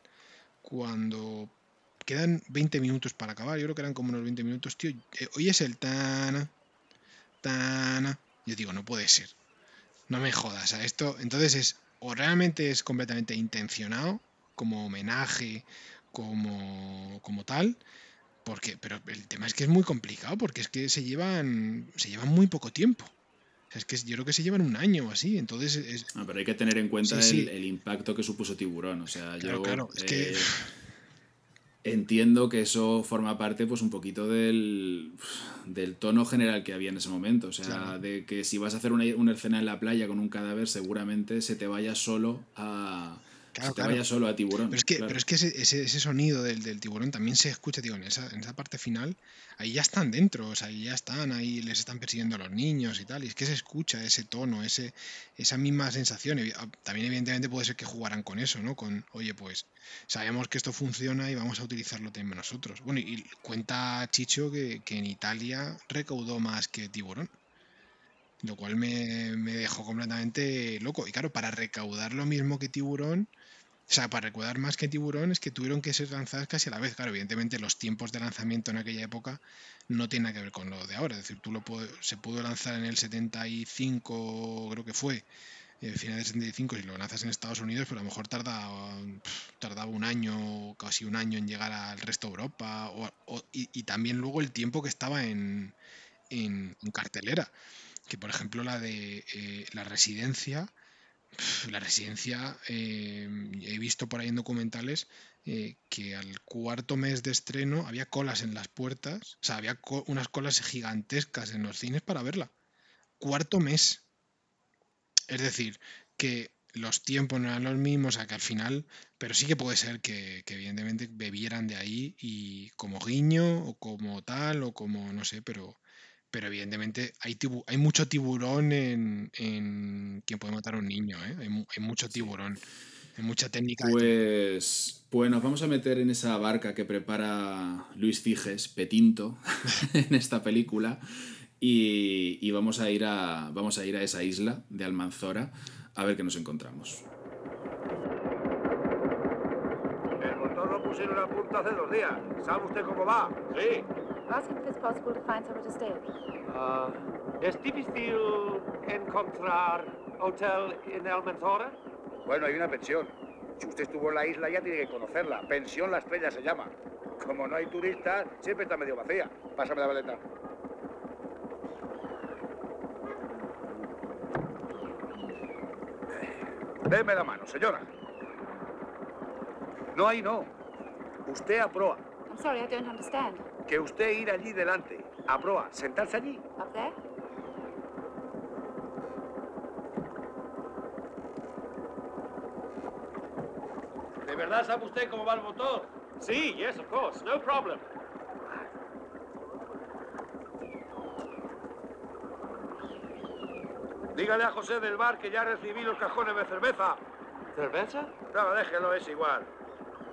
cuando 0.61 1.49
quedan 2.07 2.41
20 2.47 2.79
minutos 2.79 3.13
para 3.13 3.33
acabar. 3.33 3.59
Yo 3.59 3.65
creo 3.65 3.75
que 3.75 3.81
eran 3.81 3.93
como 3.93 4.09
unos 4.09 4.23
20 4.23 4.43
minutos, 4.43 4.77
tío. 4.77 4.91
Eh, 5.19 5.27
hoy 5.35 5.49
es 5.49 5.61
el 5.61 5.77
tan 5.77 6.49
Tana. 7.41 8.17
Yo 8.45 8.55
digo, 8.55 8.71
no 8.71 8.83
puede 8.85 9.07
ser. 9.09 9.29
No 10.07 10.19
me 10.19 10.31
jodas. 10.31 10.73
A 10.73 10.83
esto, 10.83 11.17
entonces 11.19 11.53
es, 11.55 11.75
o 11.99 12.15
realmente 12.15 12.71
es 12.71 12.81
completamente 12.81 13.35
intencionado, 13.35 14.21
como 14.55 14.85
homenaje, 14.85 15.65
como, 16.13 17.19
como 17.21 17.43
tal. 17.43 17.75
Porque, 18.45 18.77
pero 18.77 19.01
el 19.07 19.27
tema 19.27 19.45
es 19.45 19.53
que 19.53 19.65
es 19.65 19.69
muy 19.69 19.83
complicado, 19.83 20.37
porque 20.37 20.61
es 20.61 20.69
que 20.69 20.87
se 20.87 21.03
llevan, 21.03 21.91
se 21.97 22.09
llevan 22.09 22.29
muy 22.29 22.47
poco 22.47 22.71
tiempo. 22.71 23.03
es 23.73 23.83
que 23.83 23.97
yo 23.97 24.15
creo 24.15 24.23
que 24.23 24.31
se 24.31 24.43
llevan 24.43 24.61
un 24.61 24.77
año 24.77 25.09
o 25.09 25.11
así, 25.11 25.37
entonces 25.37 25.75
es... 25.75 26.05
pero 26.25 26.39
hay 26.39 26.45
que 26.45 26.53
tener 26.53 26.77
en 26.77 26.87
cuenta 26.87 27.19
el, 27.19 27.65
impacto 27.65 28.15
que 28.15 28.23
supuso 28.23 28.55
Tiburón. 28.55 29.01
O 29.01 29.07
sea, 29.07 29.37
yo, 29.37 29.61
claro, 29.61 29.89
es 29.93 30.03
que... 30.05 30.33
Entiendo 31.93 32.49
que 32.49 32.61
eso 32.61 33.03
forma 33.03 33.37
parte 33.37 33.65
pues 33.67 33.81
un 33.81 33.89
poquito 33.89 34.27
del, 34.27 35.11
del, 35.65 35.95
tono 35.95 36.25
general 36.25 36.63
que 36.63 36.73
había 36.73 36.89
en 36.89 36.97
ese 36.97 37.09
momento. 37.09 37.47
O 37.47 37.51
sea, 37.51 37.97
de 37.97 38.25
que 38.25 38.43
si 38.43 38.57
vas 38.57 38.73
a 38.73 38.77
hacer 38.77 38.91
una, 38.91 39.03
una, 39.15 39.33
escena 39.33 39.59
en 39.59 39.65
la 39.65 39.79
playa 39.79 40.07
con 40.07 40.19
un 40.19 40.29
cadáver, 40.29 40.67
seguramente 40.67 41.41
se 41.41 41.55
te 41.55 41.67
vaya 41.67 41.95
solo 41.95 42.41
a, 42.55 43.19
te 43.75 43.81
vaya 43.81 44.03
solo 44.03 44.27
a 44.27 44.35
tiburón. 44.35 44.69
Pero 44.69 44.77
es 44.77 44.83
que, 44.83 44.99
pero 44.99 45.17
es 45.17 45.25
que 45.25 45.35
ese, 45.35 45.61
ese, 45.61 45.99
sonido 45.99 46.43
del, 46.43 46.61
del, 46.63 46.79
tiburón 46.79 47.11
también 47.11 47.35
se 47.35 47.49
escucha, 47.49 47.81
digo, 47.81 47.95
en 47.95 48.03
esa, 48.03 48.27
en 48.29 48.41
esa 48.41 48.53
parte 48.53 48.77
final, 48.77 49.15
ahí 49.57 49.73
ya 49.73 49.81
están 49.81 50.11
dentro, 50.11 50.47
o 50.49 50.55
sea, 50.55 50.67
ahí 50.67 50.85
ya 50.85 50.93
están, 50.93 51.31
ahí 51.31 51.61
les 51.61 51.79
están 51.79 51.99
persiguiendo 51.99 52.35
a 52.35 52.39
los 52.39 52.51
niños 52.51 52.99
y 52.99 53.05
tal, 53.05 53.23
y 53.23 53.27
es 53.27 53.35
que 53.35 53.45
se 53.45 53.53
escucha 53.53 54.03
ese 54.03 54.23
tono, 54.23 54.63
ese, 54.63 54.93
esa 55.37 55.57
misma 55.57 55.91
sensación. 55.91 56.39
Ah, 56.55 56.67
también 56.83 57.07
evidentemente 57.07 57.49
puede 57.49 57.65
ser 57.65 57.75
que 57.75 57.85
jugaran 57.85 58.23
con 58.23 58.39
eso, 58.39 58.61
¿no? 58.61 58.75
Con, 58.75 59.05
oye, 59.11 59.33
pues 59.33 59.65
sabemos 60.07 60.47
que 60.47 60.57
esto 60.57 60.73
funciona 60.73 61.29
y 61.31 61.35
vamos 61.35 61.59
a 61.59 61.63
utilizarlo 61.63 62.11
también 62.11 62.37
nosotros. 62.37 62.81
Bueno, 62.81 62.99
y 62.99 63.23
cuenta 63.41 64.07
Chicho 64.11 64.51
que, 64.51 64.81
que 64.85 64.97
en 64.97 65.05
Italia 65.05 65.77
recaudó 65.89 66.39
más 66.39 66.67
que 66.67 66.89
tiburón 66.89 67.29
lo 68.43 68.55
cual 68.55 68.75
me, 68.75 69.35
me, 69.35 69.53
dejó 69.53 69.83
completamente 69.83 70.79
loco. 70.81 71.07
Y 71.07 71.11
claro, 71.11 71.31
para 71.31 71.51
recaudar 71.51 72.13
lo 72.13 72.25
mismo 72.25 72.59
que 72.59 72.69
Tiburón, 72.69 73.27
O 73.89 73.93
sea, 73.93 74.09
para 74.09 74.27
recordar 74.27 74.57
más 74.57 74.75
que 74.75 74.89
tiburón 74.89 75.31
es 75.31 75.39
que 75.39 75.49
tuvieron 75.49 75.81
que 75.81 75.93
ser 75.93 76.11
lanzadas 76.11 76.47
casi 76.47 76.69
a 76.69 76.71
la 76.71 76.79
vez. 76.79 76.95
Claro, 76.95 77.11
evidentemente 77.11 77.57
los 77.57 77.77
tiempos 77.77 78.11
de 78.11 78.19
lanzamiento 78.19 78.71
en 78.71 78.77
aquella 78.77 79.03
época 79.03 79.39
no 79.87 80.09
tienen 80.09 80.33
que 80.33 80.41
ver 80.41 80.51
con 80.51 80.69
lo 80.69 80.85
de 80.87 80.95
ahora. 80.95 81.15
Es 81.15 81.21
decir, 81.21 81.39
tú 81.39 81.53
lo 81.53 81.63
se 82.01 82.17
pudo 82.17 82.41
lanzar 82.43 82.75
en 82.75 82.83
el 82.83 82.97
75, 82.97 84.69
creo 84.71 84.83
que 84.83 84.93
fue, 84.93 85.23
el 85.81 85.93
eh, 85.93 85.97
final 85.97 86.17
del 86.17 86.25
75, 86.25 86.75
si 86.75 86.83
lo 86.83 86.97
lanzas 86.97 87.23
en 87.23 87.29
Estados 87.29 87.61
Unidos, 87.61 87.85
pero 87.87 88.01
a 88.01 88.03
lo 88.03 88.09
mejor 88.09 88.27
tarda, 88.27 88.69
tardaba 89.59 89.89
un 89.89 90.03
año, 90.03 90.75
casi 90.75 91.05
un 91.05 91.15
año 91.15 91.37
en 91.37 91.47
llegar 91.47 91.71
al 91.71 91.99
resto 91.99 92.27
de 92.27 92.31
Europa. 92.31 92.91
y, 93.53 93.83
también 93.83 94.17
luego 94.17 94.41
el 94.41 94.51
tiempo 94.51 94.83
que 94.83 94.89
estaba 94.89 95.23
en, 95.23 95.73
en, 96.29 96.75
cartelera. 96.91 97.49
Que 98.09 98.17
por 98.17 98.29
ejemplo 98.29 98.63
la 98.63 98.79
de 98.79 99.23
eh, 99.33 99.65
la 99.73 99.83
residencia 99.83 100.69
la 101.69 101.79
residencia, 101.79 102.57
eh, 102.67 103.27
he 103.61 103.79
visto 103.79 104.07
por 104.07 104.19
ahí 104.19 104.27
en 104.27 104.35
documentales 104.35 105.07
eh, 105.45 105.77
que 105.89 106.15
al 106.15 106.41
cuarto 106.41 106.97
mes 106.97 107.23
de 107.23 107.31
estreno 107.31 107.87
había 107.87 108.07
colas 108.07 108.41
en 108.41 108.53
las 108.53 108.67
puertas, 108.67 109.35
o 109.41 109.45
sea, 109.45 109.57
había 109.57 109.79
unas 110.07 110.27
colas 110.29 110.61
gigantescas 110.61 111.51
en 111.51 111.63
los 111.63 111.77
cines 111.77 112.01
para 112.01 112.23
verla. 112.23 112.51
Cuarto 113.17 113.59
mes. 113.59 114.03
Es 115.27 115.41
decir, 115.41 115.79
que 116.17 116.51
los 116.73 117.03
tiempos 117.03 117.39
no 117.39 117.49
eran 117.49 117.63
los 117.63 117.75
mismos, 117.75 118.15
o 118.15 118.19
sea, 118.19 118.27
que 118.27 118.35
al 118.35 118.41
final, 118.41 118.85
pero 119.17 119.33
sí 119.33 119.45
que 119.45 119.55
puede 119.55 119.77
ser 119.77 119.99
que, 119.99 120.43
que, 120.45 120.55
evidentemente 120.55 121.07
bebieran 121.09 121.67
de 121.67 121.75
ahí 121.75 122.15
y 122.19 122.69
como 122.71 122.99
guiño 122.99 123.65
o 123.65 123.77
como 123.77 124.23
tal 124.23 124.63
o 124.63 124.73
como 124.73 125.11
no 125.13 125.25
sé, 125.25 125.41
pero 125.41 125.79
pero 126.31 126.47
evidentemente 126.47 127.13
hay, 127.21 127.37
hay 127.67 127.77
mucho 127.77 128.07
tiburón 128.07 128.71
en, 128.71 129.31
en 129.33 130.21
quien 130.25 130.39
puede 130.39 130.53
matar 130.53 130.75
a 130.75 130.79
un 130.79 130.87
niño, 130.87 131.17
¿eh? 131.25 131.35
hay, 131.39 131.83
mucho 131.83 132.09
tiburón, 132.09 132.57
hay 133.17 133.23
mucha 133.23 133.49
técnica. 133.49 133.87
Pues, 133.91 135.05
pues 135.09 135.31
nos 135.31 135.41
vamos 135.41 135.61
a 135.61 135.67
meter 135.67 135.99
en 135.99 136.09
esa 136.09 136.37
barca 136.37 136.75
que 136.75 136.85
prepara 136.85 137.87
Luis 137.95 138.21
Figes, 138.21 138.67
Petinto, 138.67 139.37
en 139.93 140.15
esta 140.15 140.43
película, 140.43 140.99
y, 141.59 142.51
vamos, 142.51 142.79
a 142.79 142.91
ir 142.91 143.03
a, 143.05 143.49
vamos 143.51 143.77
a 143.79 143.85
ir 143.85 143.95
a 143.95 144.03
esa 144.03 144.23
isla 144.23 144.63
de 144.69 144.85
Almanzora 144.85 145.51
a 145.95 146.05
ver 146.05 146.15
qué 146.15 146.23
nos 146.23 146.35
encontramos. 146.35 147.03
El 150.21 150.35
motor 150.35 150.71
lo 150.71 150.83
pusieron 150.83 151.17
a 151.17 151.27
punto 151.27 151.57
hace 151.57 151.71
dos 151.71 151.91
días. 151.91 152.13
¿Sabe 152.45 152.65
usted 152.65 152.81
cómo 152.85 153.05
va? 153.05 153.29
Sí. 153.57 154.06
Ask 154.29 154.51
if 154.51 154.57
it's 154.67 154.77
possible 154.77 155.13
to 155.13 155.21
find 155.21 155.45
somewhere 155.45 155.63
to 155.63 155.71
stay. 155.71 155.93
Uh, 156.53 156.91
¿Es 157.41 157.61
difícil 157.63 158.17
encontrar 158.87 159.85
hotel 160.19 160.77
en 160.91 161.07
Almanzora? 161.07 161.71
Bueno, 162.25 162.45
hay 162.45 162.55
una 162.55 162.67
pensión. 162.67 163.07
Si 163.57 163.67
usted 163.67 163.83
estuvo 163.83 164.09
en 164.09 164.15
la 164.15 164.25
isla 164.27 164.49
ya 164.49 164.61
tiene 164.61 164.79
que 164.79 164.87
conocerla. 164.89 165.41
Pensión 165.47 165.91
La 165.91 165.99
Estrella 165.99 166.29
se 166.29 166.41
llama. 166.41 166.67
Como 167.25 167.47
no 167.47 167.55
hay 167.55 167.67
turistas, 167.67 168.27
siempre 168.41 168.63
está 168.63 168.75
medio 168.75 168.95
vacía. 168.95 169.29
Pásame 169.55 169.81
la 169.81 169.87
baleta. 169.87 170.17
Deme 176.89 177.15
la 177.15 177.23
mano, 177.23 177.45
señora. 177.45 177.81
No, 179.95 180.07
ahí 180.07 180.21
no. 180.21 180.45
Usted 181.27 181.59
a 181.59 181.69
proa. 181.69 181.97
I'm 182.29 182.37
sorry, 182.37 182.59
I 182.59 182.67
don't 182.67 182.87
understand. 182.87 183.37
Que 183.67 183.79
usted 183.79 184.09
ir 184.11 184.31
allí 184.31 184.53
delante, 184.53 185.03
a 185.27 185.37
proa, 185.37 185.67
sentarse 185.71 186.17
allí. 186.17 186.39
¿De 194.25 194.35
verdad 194.35 194.65
sabe 194.65 194.85
usted 194.85 195.09
cómo 195.09 195.25
va 195.25 195.33
el 195.33 195.41
motor? 195.41 195.85
Sí, 196.19 196.53
yes, 196.55 196.79
of 196.79 196.87
course, 196.87 197.25
no 197.25 197.41
problem. 197.41 197.79
Dígale 204.15 204.45
a 204.45 204.51
José 204.51 204.79
del 204.79 204.97
bar 204.97 205.19
que 205.19 205.29
ya 205.29 205.43
recibí 205.43 205.81
los 205.81 205.97
cajones 205.97 206.35
de 206.35 206.45
cerveza. 206.45 206.95
¿Cerveza? 207.55 208.07
No, 208.33 208.51
déjelo, 208.51 208.93
es 208.93 209.07
igual. 209.07 209.45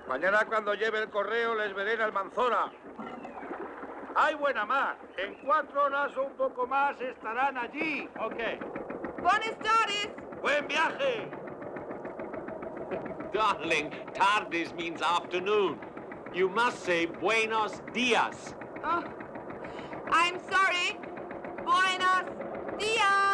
Mañana 0.08 0.44
cuando 0.46 0.74
lleve 0.74 0.98
el 0.98 1.08
correo 1.08 1.54
les 1.54 1.72
veré 1.74 1.94
en 1.94 2.02
Almanzora. 2.02 2.70
Hay 4.16 4.34
buena 4.36 4.64
mar. 4.64 4.96
En 5.18 5.34
cuatro 5.44 5.84
horas 5.84 6.16
o 6.16 6.22
un 6.22 6.32
poco 6.34 6.66
más 6.66 7.00
estarán 7.00 7.58
allí. 7.58 8.08
Ok. 8.20 8.38
Buenas 9.20 9.58
tardes. 9.58 10.08
Buen 10.40 10.68
viaje. 10.68 11.28
Darling, 13.32 13.90
tardes 14.14 14.72
means 14.74 15.02
afternoon. 15.02 15.80
You 16.32 16.48
must 16.48 16.84
say 16.84 17.06
buenos 17.06 17.80
dias. 17.92 18.54
Oh, 18.84 19.02
I'm 20.10 20.38
sorry. 20.48 20.96
Buenos 21.64 22.24
dias. 22.78 23.33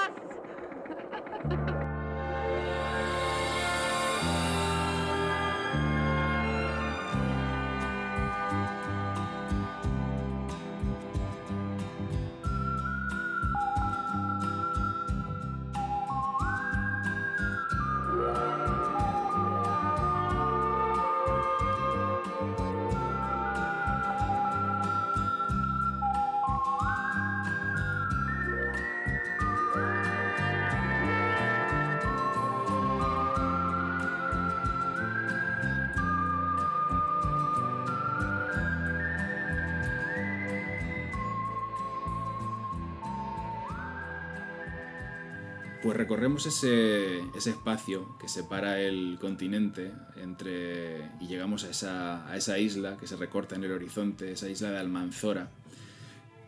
Recorremos 46.00 46.46
ese, 46.46 47.20
espacio 47.36 48.16
que 48.18 48.26
separa 48.26 48.80
el 48.80 49.18
continente 49.20 49.92
entre, 50.16 51.02
y 51.20 51.26
llegamos 51.26 51.64
a 51.64 52.36
esa, 52.36 52.58
isla 52.58 52.96
que 52.96 53.06
se 53.06 53.16
recorta 53.16 53.54
en 53.54 53.64
el 53.64 53.72
horizonte, 53.72 54.32
esa 54.32 54.48
isla 54.48 54.70
de 54.70 54.78
Almanzora, 54.78 55.50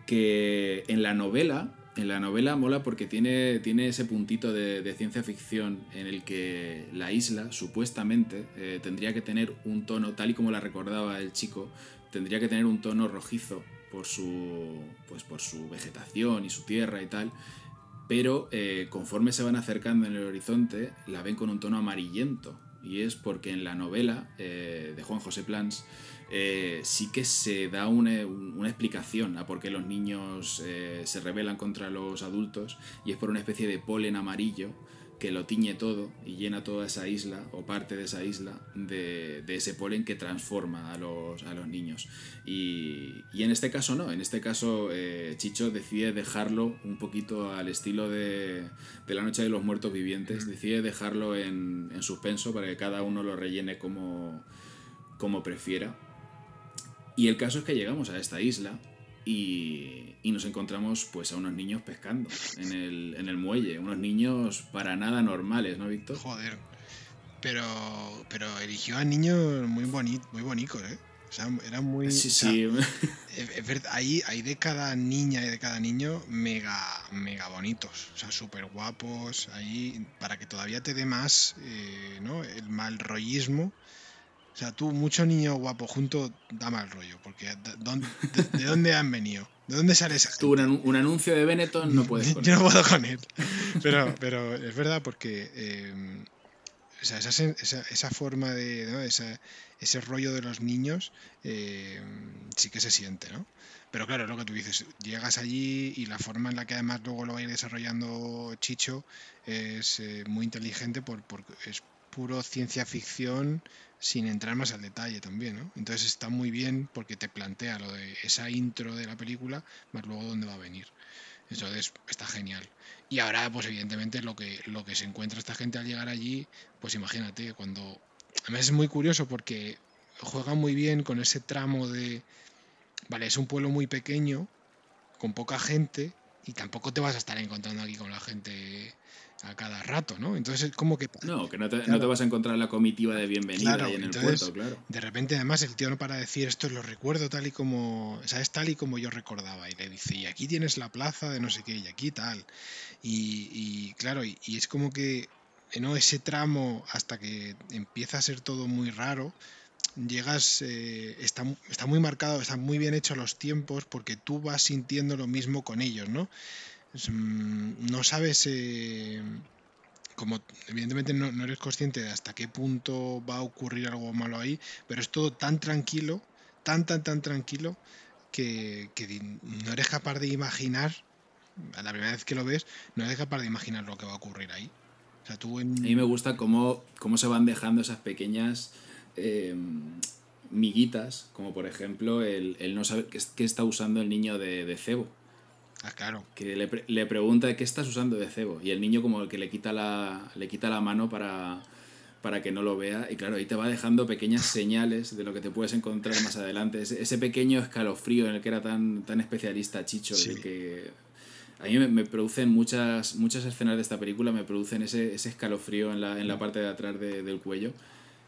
que 0.06 0.84
en 0.88 1.02
la 1.02 1.12
novela, 1.12 1.68
en 1.96 2.08
la 2.08 2.18
novela 2.18 2.56
mola 2.56 2.82
porque 2.82 3.06
tiene, 3.06 3.58
tiene 3.58 3.88
ese 3.88 4.06
puntito 4.06 4.54
de, 4.54 4.94
ciencia 4.96 5.22
ficción 5.22 5.80
en 5.92 6.06
el 6.06 6.24
que 6.24 6.88
la 6.94 7.12
isla 7.12 7.52
supuestamente 7.52 8.46
eh, 8.56 8.80
tendría 8.82 9.12
que 9.12 9.20
tener 9.20 9.52
un 9.66 9.84
tono, 9.84 10.12
tal 10.12 10.30
y 10.30 10.34
como 10.34 10.50
la 10.50 10.60
recordaba 10.60 11.18
el 11.18 11.32
chico, 11.32 11.68
tendría 12.10 12.40
que 12.40 12.48
tener 12.48 12.64
un 12.64 12.80
tono 12.80 13.06
rojizo 13.06 13.62
por 13.90 14.06
su, 14.06 14.80
pues 15.10 15.24
por 15.24 15.42
su 15.42 15.68
vegetación 15.68 16.46
y 16.46 16.48
su 16.48 16.62
tierra 16.62 17.02
y 17.02 17.06
tal, 17.06 17.30
pero 18.12 18.46
eh, 18.50 18.88
conforme 18.90 19.32
se 19.32 19.42
van 19.42 19.56
acercando 19.56 20.06
en 20.06 20.14
el 20.14 20.24
horizonte 20.24 20.92
la 21.06 21.22
ven 21.22 21.34
con 21.34 21.48
un 21.48 21.60
tono 21.60 21.78
amarillento. 21.78 22.60
Y 22.84 23.00
es 23.00 23.16
porque 23.16 23.52
en 23.52 23.64
la 23.64 23.74
novela 23.74 24.28
eh, 24.36 24.92
de 24.94 25.02
Juan 25.02 25.18
José 25.18 25.44
Plans 25.44 25.86
eh, 26.30 26.82
sí 26.84 27.10
que 27.10 27.24
se 27.24 27.70
da 27.70 27.88
una, 27.88 28.20
explicación 28.68 29.38
a 29.38 29.46
por 29.46 29.60
qué 29.60 29.70
los 29.70 29.86
niños 29.86 30.62
se 31.04 31.20
rebelan 31.20 31.56
contra 31.56 31.88
los 31.88 32.22
adultos 32.22 32.76
y 33.06 33.12
es 33.12 33.16
por 33.16 33.30
una 33.30 33.38
especie 33.38 33.66
de 33.66 33.78
polen 33.78 34.16
amarillo 34.16 34.72
que 35.22 35.30
lo 35.30 35.46
tiñe 35.46 35.74
todo 35.74 36.10
y 36.26 36.34
llena 36.34 36.64
toda 36.64 36.84
esa 36.84 37.06
isla 37.06 37.44
o 37.52 37.64
parte 37.64 37.94
de 37.94 38.02
esa 38.06 38.24
isla 38.24 38.58
de, 38.74 39.44
ese 39.46 39.72
polen 39.72 40.04
que 40.04 40.16
transforma 40.16 40.92
a 40.92 40.98
los, 40.98 41.44
a 41.44 41.54
los 41.54 41.68
niños. 41.68 42.08
Y, 42.44 43.22
en 43.32 43.52
este 43.52 43.70
caso 43.70 43.94
no, 43.94 44.10
en 44.10 44.20
este 44.20 44.40
caso 44.40 44.88
eh, 44.90 45.36
Chicho 45.38 45.70
decide 45.70 46.12
dejarlo 46.12 46.76
un 46.82 46.98
poquito 46.98 47.52
al 47.52 47.68
estilo 47.68 48.08
de, 48.08 48.68
la 49.06 49.22
Noche 49.22 49.44
de 49.44 49.48
los 49.48 49.62
Muertos 49.62 49.92
Vivientes, 49.92 50.44
decide 50.44 50.82
dejarlo 50.82 51.36
en, 51.36 51.92
suspenso 52.00 52.52
para 52.52 52.66
que 52.66 52.76
cada 52.76 53.02
uno 53.02 53.22
lo 53.22 53.36
rellene 53.36 53.78
como, 53.78 54.44
como 55.18 55.44
prefiera. 55.44 55.96
Y 57.16 57.28
el 57.28 57.36
caso 57.36 57.60
es 57.60 57.64
que 57.64 57.76
llegamos 57.76 58.10
a 58.10 58.18
esta 58.18 58.40
isla 58.40 58.76
y, 59.24 60.14
nos 60.24 60.44
encontramos 60.44 61.04
pues 61.12 61.30
a 61.32 61.36
unos 61.36 61.52
niños 61.52 61.82
pescando 61.82 62.30
en 62.56 62.72
el, 62.72 63.14
en 63.18 63.28
el 63.28 63.36
muelle, 63.36 63.78
unos 63.78 63.98
niños 63.98 64.62
para 64.72 64.96
nada 64.96 65.20
normales, 65.22 65.78
¿no, 65.78 65.88
Víctor? 65.88 66.16
Joder. 66.16 66.58
Pero, 67.40 67.64
pero 68.28 68.58
eligió 68.60 68.96
a 68.96 69.04
niños 69.04 69.68
muy, 69.68 69.84
bonitos, 69.84 70.32
muy 70.32 70.42
bonitos, 70.42 70.80
¿eh? 70.82 70.98
O 71.28 71.32
sea, 71.34 71.50
era 71.66 71.80
muy... 71.80 72.10
Sí, 72.10 72.28
o 72.28 72.30
sea, 72.30 72.50
sí. 72.50 72.68
es- 73.36 73.50
es 73.56 73.66
verdad, 73.66 73.90
hay, 73.94 74.22
hay 74.26 74.42
de 74.42 74.56
cada 74.56 74.94
niña 74.96 75.44
y 75.44 75.48
de 75.48 75.58
cada 75.58 75.80
niño 75.80 76.22
mega, 76.28 76.78
mega 77.10 77.48
bonitos, 77.48 78.10
o 78.14 78.18
sea, 78.18 78.30
súper 78.30 78.66
guapos, 78.66 79.48
ahí 79.54 80.06
para 80.20 80.38
que 80.38 80.46
todavía 80.46 80.82
te 80.82 80.94
dé 80.94 81.04
más, 81.06 81.56
eh, 81.60 82.18
¿no? 82.22 82.44
El 82.44 82.68
mal 82.68 82.98
rollismo. 82.98 83.72
O 84.54 84.56
sea, 84.56 84.70
tú, 84.72 84.92
mucho 84.92 85.24
niño 85.24 85.54
guapo 85.54 85.86
junto, 85.86 86.30
da 86.50 86.70
mal 86.70 86.90
rollo, 86.90 87.18
porque 87.22 87.46
¿de, 87.46 87.56
dónde- 87.78 88.06
de- 88.34 88.58
de 88.58 88.64
dónde 88.64 88.94
han 88.94 89.10
venido? 89.10 89.48
¿De 89.66 89.76
dónde 89.76 89.94
sale 89.94 90.16
esa 90.16 90.30
Tú 90.36 90.52
un, 90.52 90.80
un 90.84 90.96
anuncio 90.96 91.34
de 91.34 91.44
Benetton 91.46 91.94
no 91.94 92.04
puedes 92.04 92.34
con 92.34 92.42
Yo 92.44 92.52
él. 92.54 92.58
no 92.58 92.64
puedo 92.68 92.82
con 92.84 93.04
él. 93.04 93.18
Pero, 93.82 94.14
pero 94.20 94.54
es 94.54 94.74
verdad 94.74 95.00
porque 95.02 95.50
eh, 95.54 96.24
o 97.00 97.04
sea, 97.04 97.18
esa, 97.18 97.30
esa, 97.30 97.80
esa 97.90 98.10
forma 98.10 98.50
de. 98.52 98.86
¿no? 98.90 99.00
Esa- 99.00 99.40
ese 99.80 100.00
rollo 100.00 100.32
de 100.32 100.42
los 100.42 100.60
niños 100.60 101.10
eh, 101.42 102.00
sí 102.56 102.70
que 102.70 102.80
se 102.80 102.90
siente, 102.92 103.32
¿no? 103.32 103.44
Pero 103.90 104.06
claro, 104.06 104.22
es 104.24 104.30
lo 104.30 104.36
que 104.36 104.44
tú 104.44 104.52
dices, 104.52 104.84
llegas 105.02 105.38
allí 105.38 105.92
y 105.96 106.06
la 106.06 106.18
forma 106.18 106.50
en 106.50 106.56
la 106.56 106.66
que 106.66 106.74
además 106.74 107.00
luego 107.04 107.24
lo 107.26 107.32
va 107.32 107.40
a 107.40 107.42
ir 107.42 107.48
desarrollando 107.48 108.54
Chicho 108.60 109.04
es 109.44 109.98
eh, 109.98 110.22
muy 110.28 110.44
inteligente 110.44 111.02
por, 111.02 111.20
por- 111.22 111.44
es 111.66 111.82
puro 112.10 112.42
ciencia 112.44 112.86
ficción 112.86 113.60
sin 114.02 114.26
entrar 114.26 114.56
más 114.56 114.72
al 114.72 114.82
detalle 114.82 115.20
también, 115.20 115.54
¿no? 115.54 115.70
Entonces 115.76 116.08
está 116.08 116.28
muy 116.28 116.50
bien 116.50 116.88
porque 116.92 117.16
te 117.16 117.28
plantea 117.28 117.78
lo 117.78 117.92
de 117.92 118.16
esa 118.24 118.50
intro 118.50 118.96
de 118.96 119.06
la 119.06 119.16
película 119.16 119.62
más 119.92 120.04
luego 120.04 120.24
dónde 120.24 120.48
va 120.48 120.54
a 120.54 120.58
venir. 120.58 120.88
Entonces 121.50 121.92
está 122.08 122.26
genial. 122.26 122.68
Y 123.08 123.20
ahora, 123.20 123.48
pues 123.52 123.66
evidentemente 123.66 124.20
lo 124.20 124.34
que, 124.34 124.60
lo 124.66 124.84
que 124.84 124.96
se 124.96 125.04
encuentra 125.04 125.38
esta 125.38 125.54
gente 125.54 125.78
al 125.78 125.86
llegar 125.86 126.08
allí, 126.08 126.48
pues 126.80 126.96
imagínate, 126.96 127.54
cuando... 127.54 128.00
Además 128.42 128.62
es 128.62 128.72
muy 128.72 128.88
curioso 128.88 129.28
porque 129.28 129.78
juega 130.20 130.54
muy 130.54 130.74
bien 130.74 131.04
con 131.04 131.20
ese 131.20 131.38
tramo 131.38 131.86
de... 131.86 132.22
Vale, 133.08 133.26
es 133.26 133.36
un 133.36 133.46
pueblo 133.46 133.68
muy 133.68 133.86
pequeño, 133.86 134.48
con 135.18 135.32
poca 135.32 135.60
gente, 135.60 136.12
y 136.44 136.54
tampoco 136.54 136.92
te 136.92 137.00
vas 137.00 137.14
a 137.14 137.18
estar 137.18 137.38
encontrando 137.38 137.84
aquí 137.84 137.94
con 137.94 138.10
la 138.10 138.18
gente 138.18 138.94
a 139.42 139.54
cada 139.56 139.82
rato, 139.82 140.16
¿no? 140.18 140.36
Entonces 140.36 140.70
es 140.70 140.76
como 140.76 140.96
que... 140.96 141.08
No, 141.22 141.48
que 141.48 141.58
no 141.58 141.68
te, 141.68 141.78
no 141.78 141.84
Claro. 141.84 142.00
te 142.00 142.06
vas 142.06 142.20
a 142.20 142.24
encontrar 142.24 142.56
la 142.56 142.68
comitiva 142.68 143.14
de 143.16 143.26
bienvenida 143.26 143.74
Claro, 143.74 143.86
ahí 143.86 143.94
en 143.94 144.04
el 144.04 144.10
puerto, 144.10 144.52
claro. 144.52 144.78
De 144.88 145.00
repente, 145.00 145.34
además, 145.34 145.62
el 145.62 145.74
tío 145.74 145.90
no 145.90 145.98
para 145.98 146.14
de 146.14 146.20
decir 146.20 146.46
esto 146.46 146.68
lo 146.68 146.80
recuerdo 146.82 147.28
tal 147.28 147.46
y 147.46 147.50
como. 147.50 148.14
O 148.14 148.28
sea, 148.28 148.40
es 148.40 148.50
tal 148.50 148.68
y 148.68 148.76
como 148.76 148.98
yo 148.98 149.10
recordaba. 149.10 149.68
Y 149.68 149.74
le 149.74 149.88
dice, 149.88 150.16
y 150.16 150.26
aquí 150.26 150.46
tienes 150.46 150.78
la 150.78 150.90
plaza 150.90 151.28
de 151.28 151.40
no 151.40 151.50
sé 151.50 151.62
qué, 151.64 151.74
y 151.74 151.88
aquí 151.88 152.12
tal. 152.12 152.44
Y, 153.02 153.48
y, 153.52 153.94
claro, 153.94 154.24
y, 154.24 154.38
y 154.44 154.56
es 154.56 154.68
como 154.68 154.90
que. 154.90 155.28
¿no? 155.80 155.96
Ese 155.96 156.18
tramo 156.18 156.84
hasta 156.92 157.18
que 157.18 157.56
empieza 157.70 158.18
a 158.18 158.22
ser 158.22 158.40
todo 158.40 158.68
muy 158.68 158.90
raro. 158.90 159.32
Llegas, 159.96 160.62
eh, 160.62 161.16
está, 161.20 161.44
está 161.68 161.86
muy 161.86 161.98
marcado, 161.98 162.40
están 162.40 162.60
muy 162.60 162.78
bien 162.78 162.94
hechos 162.94 163.16
los 163.16 163.38
tiempos 163.38 163.84
porque 163.84 164.16
tú 164.16 164.40
vas 164.40 164.62
sintiendo 164.62 165.16
lo 165.16 165.26
mismo 165.26 165.62
con 165.62 165.82
ellos, 165.82 166.08
¿no? 166.08 166.28
Es, 166.94 167.08
mm, 167.10 167.90
no 167.90 168.04
sabes, 168.04 168.46
eh, 168.46 169.22
como 170.14 170.40
evidentemente 170.68 171.14
no, 171.14 171.44
eres 171.44 171.58
consciente 171.58 172.02
de 172.02 172.10
hasta 172.10 172.34
qué 172.34 172.48
punto 172.48 173.22
va 173.28 173.36
a 173.36 173.42
ocurrir 173.42 173.88
algo 173.88 174.12
malo 174.12 174.38
ahí, 174.38 174.60
pero 174.86 175.00
es 175.00 175.08
todo 175.08 175.32
tan 175.32 175.58
tranquilo, 175.58 176.22
tan, 176.62 176.86
tan, 176.86 177.02
tan 177.02 177.22
tranquilo, 177.22 177.76
que, 178.30 178.90
que 178.94 179.20
no 179.42 179.72
eres 179.72 179.88
capaz 179.88 180.18
de 180.18 180.28
imaginar, 180.28 180.94
a 181.74 181.82
la 181.82 181.90
primera 181.90 182.12
vez 182.12 182.24
que 182.24 182.34
lo 182.34 182.44
ves, 182.44 182.66
no 182.96 183.04
eres 183.04 183.16
capaz 183.16 183.40
de 183.40 183.46
imaginar 183.46 183.84
lo 183.84 183.96
que 183.96 184.06
va 184.06 184.12
a 184.12 184.16
ocurrir 184.16 184.50
ahí. 184.52 184.70
A 185.78 185.82
mí 185.82 185.96
me 185.96 186.02
gusta 186.02 186.36
cómo, 186.36 186.82
cómo 186.98 187.16
se 187.16 187.26
van 187.26 187.46
dejando 187.46 187.80
esas 187.80 187.98
pequeñas 187.98 188.72
eh, 189.16 189.54
miguitas, 190.50 191.28
como 191.32 191.54
por 191.54 191.66
ejemplo 191.66 192.22
el, 192.22 192.56
el 192.58 192.74
no 192.74 192.84
saber 192.84 193.06
qué 193.06 193.44
está 193.44 193.64
usando 193.64 194.00
el 194.00 194.08
niño 194.08 194.38
de, 194.38 194.64
de 194.64 194.76
cebo. 194.76 195.06
Ah, 195.82 195.90
claro. 195.90 196.24
Que 196.34 196.54
le, 196.56 196.68
pre- 196.68 196.84
le 196.86 197.06
pregunta 197.06 197.56
qué 197.56 197.64
estás 197.64 197.88
usando 197.88 198.16
de 198.16 198.28
cebo. 198.28 198.60
Y 198.62 198.70
el 198.70 198.80
niño 198.80 199.02
como 199.02 199.26
que 199.28 199.38
le 199.38 199.50
quita 199.50 199.72
la, 199.72 200.30
le 200.36 200.46
quita 200.48 200.70
la 200.70 200.80
mano 200.80 201.08
para, 201.08 201.62
para 202.22 202.40
que 202.40 202.52
no 202.52 202.62
lo 202.62 202.76
vea. 202.76 203.08
Y 203.10 203.16
claro, 203.16 203.34
ahí 203.36 203.46
te 203.46 203.56
va 203.56 203.68
dejando 203.68 204.06
pequeñas 204.06 204.42
señales 204.42 205.16
de 205.16 205.24
lo 205.24 205.34
que 205.34 205.40
te 205.40 205.50
puedes 205.50 205.72
encontrar 205.72 206.14
más 206.22 206.36
adelante. 206.36 206.80
Ese, 206.82 207.02
ese 207.02 207.18
pequeño 207.18 207.58
escalofrío 207.60 208.28
en 208.28 208.36
el 208.36 208.40
que 208.40 208.48
era 208.48 208.62
tan, 208.62 209.02
tan 209.02 209.20
especialista 209.20 209.84
Chicho, 209.84 210.14
Sí. 210.14 210.36
que 210.36 210.90
a 211.58 211.64
mí 211.64 211.78
me, 211.78 211.88
me 211.88 212.04
producen 212.04 212.48
muchas, 212.48 213.16
muchas 213.16 213.44
escenas 213.44 213.74
de 213.76 213.82
esta 213.82 213.98
película, 213.98 214.30
me 214.32 214.44
producen 214.44 214.82
ese, 214.82 215.14
ese 215.14 215.28
escalofrío 215.30 215.92
en 215.92 216.00
la, 216.00 216.20
en 216.20 216.28
la 216.28 216.38
parte 216.38 216.58
de 216.60 216.68
atrás 216.68 216.98
de- 217.00 217.22
del 217.24 217.38
cuello. 217.40 217.72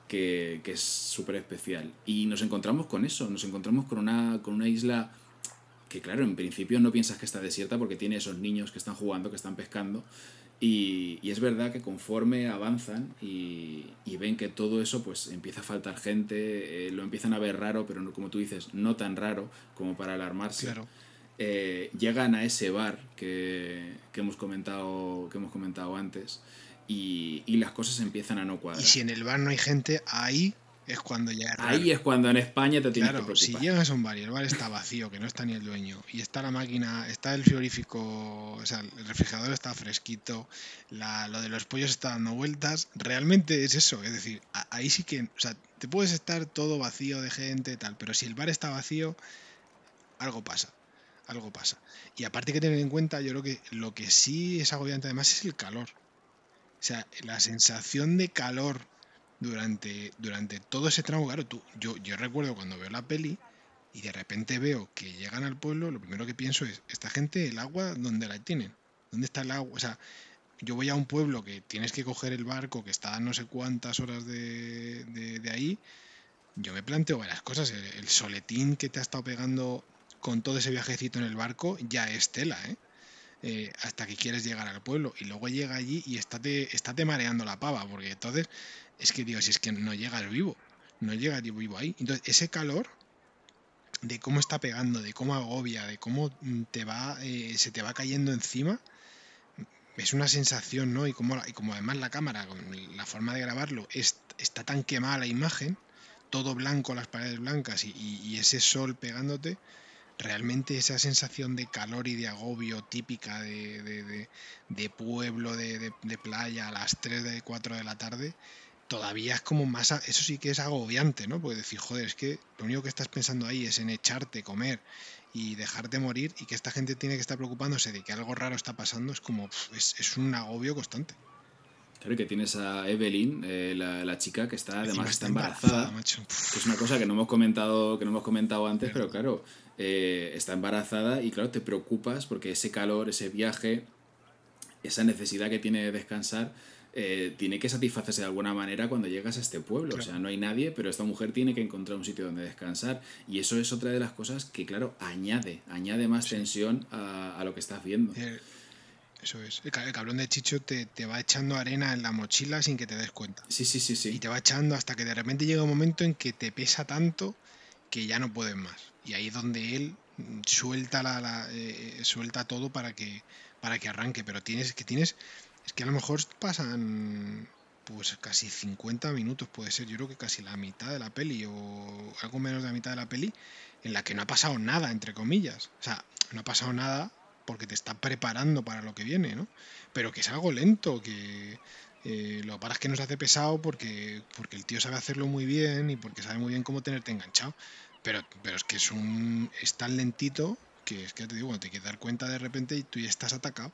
Que, 0.09 0.61
que 0.63 0.73
es 0.73 0.81
súper 0.81 1.37
especial. 1.37 1.91
Y 2.05 2.27
nos 2.27 2.43
encontramos 2.43 2.87
con 2.87 3.05
eso, 3.07 3.31
nos 3.31 3.43
encontramos 3.45 3.87
con 3.87 3.99
una, 3.99 4.39
con 4.43 4.53
una 4.55 4.69
isla 4.69 5.11
que 5.89 6.01
claro, 6.01 6.25
en 6.25 6.37
principio 6.37 6.81
no 6.81 6.93
piensas 6.93 7.19
que 7.19 7.27
está 7.27 7.41
desierta 7.41 7.79
porque 7.79 7.97
tiene 7.97 8.17
esos 8.17 8.39
niños 8.39 8.73
que 8.73 8.79
están 8.79 8.95
jugando, 8.95 9.31
que 9.31 9.37
están 9.37 9.57
pescando. 9.57 10.05
Y, 10.61 11.19
y 11.21 11.31
es 11.31 11.41
verdad 11.41 11.73
que 11.73 11.83
conforme 11.83 12.49
avanzan 12.49 13.15
y, 13.21 13.87
y 14.05 14.17
ven 14.17 14.37
que 14.37 14.49
todo 14.49 14.81
eso 14.81 15.03
pues 15.03 15.27
empieza 15.27 15.61
a 15.61 15.65
faltar 15.65 15.99
gente, 15.99 16.87
eh, 16.87 16.91
lo 16.91 17.03
empiezan 17.03 17.35
a 17.35 17.39
ver 17.39 17.59
raro, 17.59 17.87
pero 17.87 18.01
no, 18.01 18.13
como 18.13 18.31
tú 18.31 18.39
dices, 18.39 18.73
no 18.73 18.97
tan 18.97 19.17
raro 19.17 19.51
como 19.75 19.97
para 19.97 20.15
alarmarse. 20.15 20.67
Claro. 20.67 20.87
Eh, 21.39 21.91
llegan 21.99 22.35
a 22.37 22.45
ese 22.45 22.71
bar 22.71 22.99
que, 23.17 23.93
que 24.13 24.21
hemos, 24.21 24.37
comentado, 24.37 25.29
que 25.31 25.39
hemos 25.39 25.51
comentado 25.51 25.97
antes 25.97 26.41
y, 26.87 27.43
y 27.47 27.57
las 27.57 27.73
cosas 27.73 28.01
empiezan 28.01 28.39
a 28.39 28.45
no 28.45 28.61
cuadrar. 28.61 28.83
Y 28.83 28.87
si 28.87 29.01
en 29.01 29.11
el 29.11 29.25
bar 29.25 29.41
no 29.41 29.51
hay 29.51 29.59
gente, 29.59 30.03
ahí 30.07 30.55
es 30.87 31.01
cuando 31.01 31.33
ya 31.33 31.49
es. 31.53 31.59
Ahí 31.59 31.91
es 31.91 32.01
cuando 32.01 32.29
en 32.31 32.37
España 32.37 32.81
te 32.83 32.91
tienes 32.91 33.11
que 33.11 33.17
Claro, 33.19 33.25
preocupar. 33.27 33.37
si 33.39 33.53
llegas 33.59 33.91
a 33.91 33.95
un 33.95 34.03
bar 34.03 34.19
y 34.19 34.23
el 34.23 34.31
bar 34.31 34.45
está 34.45 34.69
vacío, 34.69 35.11
que 35.11 35.19
no 35.19 35.27
está 35.27 35.45
ni 35.45 35.55
el 35.55 35.65
dueño, 35.65 36.03
y 36.13 36.21
está 36.21 36.43
la 36.43 36.51
máquina, 36.51 37.09
está 37.09 37.35
el 37.35 37.43
frigorífico, 37.45 38.53
o 38.53 38.67
sea, 38.67 38.81
el 38.81 39.07
refrigerador 39.07 39.53
está 39.53 39.73
fresquito, 39.75 40.49
la, 40.91 41.27
lo 41.29 41.41
de 41.43 41.49
los 41.49 41.65
pollos 41.65 41.91
está 41.91 42.11
dando 42.11 42.35
vueltas, 42.35 42.89
realmente 42.95 43.65
es 43.65 43.75
eso, 43.75 44.03
es 44.03 44.13
decir, 44.13 44.41
a- 44.53 44.67
ahí 44.71 44.91
sí 44.91 45.03
que, 45.05 45.23
o 45.23 45.29
sea, 45.41 45.55
te 45.79 45.89
puedes 45.89 46.13
estar 46.13 46.45
todo 46.47 46.79
vacío 46.79 47.21
de 47.23 47.31
gente, 47.31 47.77
tal, 47.77 47.97
pero 47.97 48.15
si 48.15 48.27
el 48.27 48.35
bar 48.35 48.49
está 48.49 48.71
vacío, 48.71 49.17
algo 50.19 50.43
pasa, 50.45 50.69
algo 51.27 51.51
pasa. 51.53 51.79
Y 52.17 52.25
aparte 52.25 52.51
hay 52.53 52.55
que 52.55 52.61
tener 52.61 52.79
en 52.79 52.89
cuenta, 52.91 53.21
yo 53.21 53.31
creo 53.31 53.43
que 53.43 53.61
lo 53.71 53.95
que 53.95 54.11
sí 54.11 54.61
es 54.61 54.73
agobiante 54.73 55.07
además 55.09 55.31
es 55.33 55.45
el 55.45 55.55
calor. 55.57 55.89
O 55.89 56.87
sea, 56.87 57.07
la 57.23 57.41
sensación 57.41 58.19
de 58.19 58.29
calor 58.29 58.81
durante, 59.41 60.13
durante 60.19 60.61
todo 60.61 60.89
ese 60.89 61.03
tramo, 61.03 61.27
claro, 61.27 61.47
tú, 61.47 61.63
yo, 61.79 61.97
yo 61.99 62.17
recuerdo 62.17 62.55
cuando 62.55 62.79
veo 62.79 62.91
la 62.91 63.07
peli 63.07 63.39
y 63.93 64.03
de 64.03 64.13
repente 64.13 64.59
veo 64.59 64.91
que 64.95 65.13
llegan 65.13 65.45
al 65.45 65.59
pueblo, 65.59 65.91
lo 65.91 66.01
primero 66.01 66.27
que 66.27 66.35
pienso 66.35 66.65
es, 66.65 66.83
esta 66.89 67.11
gente, 67.11 67.49
el 67.49 67.59
agua, 67.59 67.95
¿dónde 67.95 68.29
la 68.29 68.39
tienen? 68.39 68.77
¿Dónde 69.11 69.27
está 69.27 69.43
el 69.43 69.51
agua? 69.53 69.77
O 69.77 69.79
sea, 69.79 69.99
yo 70.61 70.75
voy 70.77 70.89
a 70.91 70.95
un 70.97 71.07
pueblo 71.07 71.45
que 71.45 71.61
tienes 71.63 71.93
que 71.93 72.05
coger 72.05 72.33
el 72.33 72.45
barco, 72.45 72.85
que 72.85 72.91
está 72.91 73.17
a 73.17 73.21
no 73.21 73.35
sé 73.35 73.47
cuántas 73.47 74.01
horas 74.01 74.27
de, 74.27 75.05
de- 75.07 75.51
ahí, 75.51 75.79
yo 76.57 76.73
me 76.73 76.83
planteo 76.83 77.19
varias 77.19 77.43
cosas. 77.43 77.71
El, 77.71 77.85
el 77.85 78.09
soletín 78.09 78.77
que 78.77 78.89
te 78.89 78.99
ha 78.99 79.03
estado 79.03 79.25
pegando 79.25 79.85
con 80.21 80.43
todo 80.43 80.59
ese 80.59 80.71
viajecito 80.71 81.19
en 81.19 81.25
el 81.27 81.37
barco 81.37 81.77
ya 81.81 82.11
es 82.11 82.31
tela, 82.33 82.59
¿eh? 82.69 82.77
Eh, 83.43 83.73
hasta 83.83 84.07
que 84.07 84.17
quieres 84.17 84.45
llegar 84.45 84.69
al 84.69 84.83
pueblo 84.83 85.15
y 85.19 85.27
luego 85.27 85.49
llega 85.49 85.77
allí 85.77 86.03
y 86.07 86.19
estate, 86.19 86.75
estate 86.75 87.05
mareando 87.05 87.45
la 87.45 87.61
pava, 87.61 87.87
porque 87.89 88.13
entonces 88.13 88.49
es 88.99 89.13
que 89.13 89.25
digo, 89.25 89.41
si 89.43 89.51
es 89.51 89.59
que 89.59 89.73
no 89.73 89.95
llegas 89.95 90.29
vivo, 90.31 90.57
no 91.01 91.15
llegas 91.15 91.43
vivo 91.43 91.79
ahí. 91.79 91.95
Entonces, 91.99 92.27
ese 92.29 92.49
calor 92.49 92.89
de 94.03 94.21
cómo 94.21 94.39
está 94.41 94.61
pegando, 94.61 95.03
de 95.03 95.13
cómo 95.13 95.35
agobia, 95.35 95.87
de 95.87 95.99
cómo 95.99 96.31
mm, 96.41 96.63
te 96.71 96.85
va, 96.85 97.17
eh, 97.23 97.55
se 97.59 97.71
te 97.73 97.83
va 97.83 97.93
cayendo 97.95 98.33
encima, 98.33 98.81
es 99.97 100.13
una 100.13 100.29
sensación, 100.29 100.93
¿no? 100.93 101.07
Y 101.07 101.13
como, 101.13 101.41
y 101.47 101.53
como 101.53 101.73
además 101.73 101.97
la 101.99 102.11
cámara, 102.11 102.47
la 102.97 103.07
forma 103.07 103.35
de 103.35 103.41
grabarlo, 103.41 103.87
es- 103.93 104.17
está 104.39 104.65
tan 104.65 104.83
quemada 104.83 105.19
la 105.19 105.27
imagen, 105.27 105.77
todo 106.31 106.55
blanco, 106.55 106.95
las 106.95 107.07
paredes 107.07 107.39
blancas 107.39 107.85
y, 107.85 107.93
y- 107.97 108.39
ese 108.39 108.61
sol 108.61 108.97
pegándote, 108.97 109.57
realmente 110.19 110.79
esa 110.79 110.99
sensación 110.99 111.57
de 111.57 111.67
calor 111.69 112.09
y 112.09 112.15
de 112.17 112.29
agobio 112.29 112.83
típica 112.85 113.41
de, 113.43 113.83
de- 113.83 114.29
de- 114.69 114.91
pueblo, 114.91 115.57
de 115.57 116.19
playa 116.19 116.69
a 116.69 116.73
las 116.73 116.97
3 117.01 117.23
de 117.25 117.43
4 117.43 117.77
de 117.77 117.85
la 117.85 117.97
tarde, 117.97 118.35
todavía 118.89 119.35
es 119.35 119.41
como 119.41 119.67
más, 119.67 119.91
eso 119.93 120.23
sí 120.23 120.39
que 120.39 120.51
es 120.51 120.59
agobiante, 120.59 121.27
¿no? 121.27 121.41
Porque 121.41 121.57
decir, 121.57 121.79
joder, 121.79 122.07
es 122.07 122.15
que 122.15 122.39
lo 122.59 122.65
único 122.65 122.83
que 122.83 122.89
estás 122.89 123.09
pensando 123.09 123.47
ahí 123.47 123.67
es 123.67 123.79
en 123.79 123.91
echarte, 123.91 124.43
comer 124.43 124.81
y 125.33 125.57
dejarte 125.57 125.99
morir 125.99 126.33
y 126.39 126.47
que 126.47 126.55
esta 126.55 126.71
gente 126.71 126.95
tiene 126.95 127.17
que 127.17 127.21
estar 127.21 127.37
preocupándose 127.37 127.93
de 127.93 128.03
que 128.03 128.13
algo 128.13 128.35
raro 128.35 128.55
está 128.55 128.75
pasando, 128.77 129.13
es 129.13 129.21
como, 129.21 129.49
es, 129.75 129.97
es 129.99 130.17
un 130.17 130.35
agobio 130.35 130.75
constante. 130.75 131.15
Claro, 131.99 132.15
y 132.15 132.17
que 132.19 132.27
tienes 132.27 132.55
a 132.57 132.87
Evelyn, 132.87 133.43
eh, 133.45 133.73
la, 133.75 134.05
la 134.05 134.19
chica 134.19 134.47
que 134.47 134.57
está 134.57 134.83
además 134.83 135.09
está 135.09 135.27
embarazada, 135.27 135.91
que 136.03 136.59
es 136.59 136.67
una 136.67 136.77
cosa 136.77 136.99
que 136.99 137.07
no 137.07 137.15
hemos 137.15 137.27
comentado, 137.27 137.99
que 137.99 138.05
no 138.05 138.11
hemos 138.11 138.23
comentado 138.23 138.67
antes, 138.67 138.91
pero 138.93 139.09
claro, 139.09 139.43
eh, 139.79 140.33
está 140.35 140.53
embarazada 140.53 141.23
y 141.23 141.31
claro, 141.31 141.49
te 141.49 141.63
preocupas 141.63 142.27
porque 142.27 142.51
ese 142.51 142.71
calor, 142.71 143.09
ese 143.09 143.31
viaje, 143.31 143.87
esa 144.83 145.03
necesidad 145.03 145.49
que 145.49 145.59
tiene 145.59 145.83
de 145.83 145.93
descansar, 145.93 146.53
eh, 146.97 147.35
tiene 147.37 147.59
que 147.59 147.69
satisfacerse 147.69 148.21
de 148.21 148.27
alguna 148.27 148.55
manera 148.55 148.89
cuando 148.89 149.09
llegas 149.09 149.37
a 149.37 149.41
este 149.41 149.59
pueblo. 149.59 149.97
O 149.97 150.03
sea, 150.03 150.19
no 150.21 150.29
hay 150.29 150.37
nadie, 150.37 150.71
pero 150.71 150.89
esta 150.89 151.03
mujer 151.03 151.33
tiene 151.33 151.53
que 151.53 151.61
encontrar 151.61 151.99
un 151.99 152.05
sitio 152.05 152.25
donde 152.25 152.43
descansar. 152.43 153.03
Y 153.27 153.41
eso 153.41 153.59
es 153.59 153.73
otra 153.73 153.91
de 153.91 153.99
las 153.99 154.13
cosas 154.13 154.45
que, 154.45 154.65
claro, 154.65 154.95
añade, 155.01 155.61
añade 155.69 156.07
más 156.07 156.29
tensión 156.29 156.87
a, 156.93 157.37
a, 157.37 157.45
lo 157.45 157.53
que 157.53 157.59
estás 157.59 157.83
viendo. 157.83 158.13
Eh, 158.17 158.41
eso 159.21 159.43
es. 159.43 159.61
El 159.65 159.73
cabrón 159.73 160.19
de 160.19 160.29
Chicho 160.29 160.61
te, 160.61 160.87
te, 160.87 161.07
va 161.07 161.19
echando 161.19 161.57
arena 161.57 161.95
en 161.95 162.03
la 162.03 162.13
mochila 162.13 162.63
sin 162.63 162.77
que 162.77 162.87
te 162.87 162.95
des 162.95 163.11
cuenta. 163.11 163.43
Sí, 163.49 163.65
sí, 163.65 163.81
sí, 163.81 163.97
sí. 163.97 164.11
Y 164.11 164.19
te 164.21 164.29
va 164.29 164.39
echando 164.39 164.77
hasta 164.77 164.95
que 164.95 165.05
de 165.05 165.15
repente 165.15 165.47
llega 165.47 165.65
un 165.65 165.71
momento 165.71 166.05
en 166.05 166.15
que 166.15 166.33
te 166.33 166.53
pesa 166.53 166.85
tanto 166.85 167.35
que 167.91 168.07
ya 168.07 168.21
no 168.21 168.33
puedes 168.33 168.55
más. 168.55 168.93
Y 169.05 169.15
ahí 169.15 169.29
es 169.29 169.35
donde 169.35 169.75
él 169.75 169.97
suelta 170.47 171.03
la, 171.03 171.21
la 171.21 171.49
eh, 171.51 171.99
suelta 172.03 172.45
todo 172.45 172.71
para 172.71 172.95
que 172.95 173.23
para 173.61 173.79
que 173.79 173.89
arranque 173.89 174.23
pero 174.23 174.43
tienes 174.43 174.73
que 174.75 174.85
tienes 174.85 175.17
es 175.67 175.73
que 175.73 175.83
a 175.83 175.87
lo 175.87 175.93
mejor 175.93 176.21
pasan 176.39 177.49
pues 177.85 178.17
casi 178.21 178.49
50 178.49 179.13
minutos 179.13 179.49
puede 179.49 179.71
ser. 179.71 179.87
Yo 179.87 179.97
creo 179.97 180.09
que 180.09 180.17
casi 180.17 180.43
la 180.43 180.57
mitad 180.57 180.91
de 180.91 180.99
la 180.99 181.11
peli 181.11 181.45
o 181.45 182.15
algo 182.23 182.39
menos 182.39 182.63
de 182.63 182.69
la 182.69 182.73
mitad 182.73 182.91
de 182.91 182.97
la 182.97 183.09
peli 183.09 183.33
en 183.83 183.93
la 183.93 184.03
que 184.03 184.15
no 184.15 184.23
ha 184.23 184.27
pasado 184.27 184.59
nada 184.59 184.91
entre 184.91 185.15
comillas. 185.15 185.71
O 185.81 185.83
sea 185.83 186.05
no 186.33 186.41
ha 186.41 186.45
pasado 186.45 186.73
nada 186.73 187.11
porque 187.47 187.67
te 187.67 187.75
está 187.75 187.95
preparando 187.95 188.65
para 188.65 188.81
lo 188.83 188.95
que 188.95 189.05
viene 189.05 189.37
no 189.37 189.47
pero 189.93 190.13
que 190.13 190.21
es 190.21 190.29
algo 190.31 190.51
lento 190.51 191.03
que 191.03 191.59
eh, 192.05 192.43
lo 192.45 192.59
es 192.71 192.79
que 192.79 192.89
nos 192.89 193.01
hace 193.01 193.17
pesado 193.17 193.61
porque 193.61 194.23
porque 194.37 194.57
el 194.57 194.65
tío 194.67 194.81
sabe 194.81 194.97
hacerlo 194.97 195.27
muy 195.27 195.47
bien 195.47 195.91
y 195.91 195.97
porque 195.97 196.23
sabe 196.23 196.39
muy 196.39 196.51
bien 196.51 196.63
cómo 196.63 196.83
tenerte 196.83 197.13
enganchado. 197.13 197.55
Pero, 198.03 198.21
pero 198.43 198.57
es 198.57 198.65
que 198.65 198.77
es 198.77 198.91
un 198.93 199.51
es 199.63 199.75
tan 199.75 199.97
lentito 199.97 200.59
que 200.85 201.05
es 201.05 201.15
que 201.15 201.27
te 201.27 201.35
digo, 201.35 201.59
te 201.59 201.71
quieres 201.71 201.85
dar 201.85 201.99
cuenta 201.99 202.29
de 202.29 202.39
repente 202.39 202.77
y 202.77 202.83
tú 202.83 203.01
ya 203.01 203.09
estás 203.09 203.33
atacado. 203.33 203.73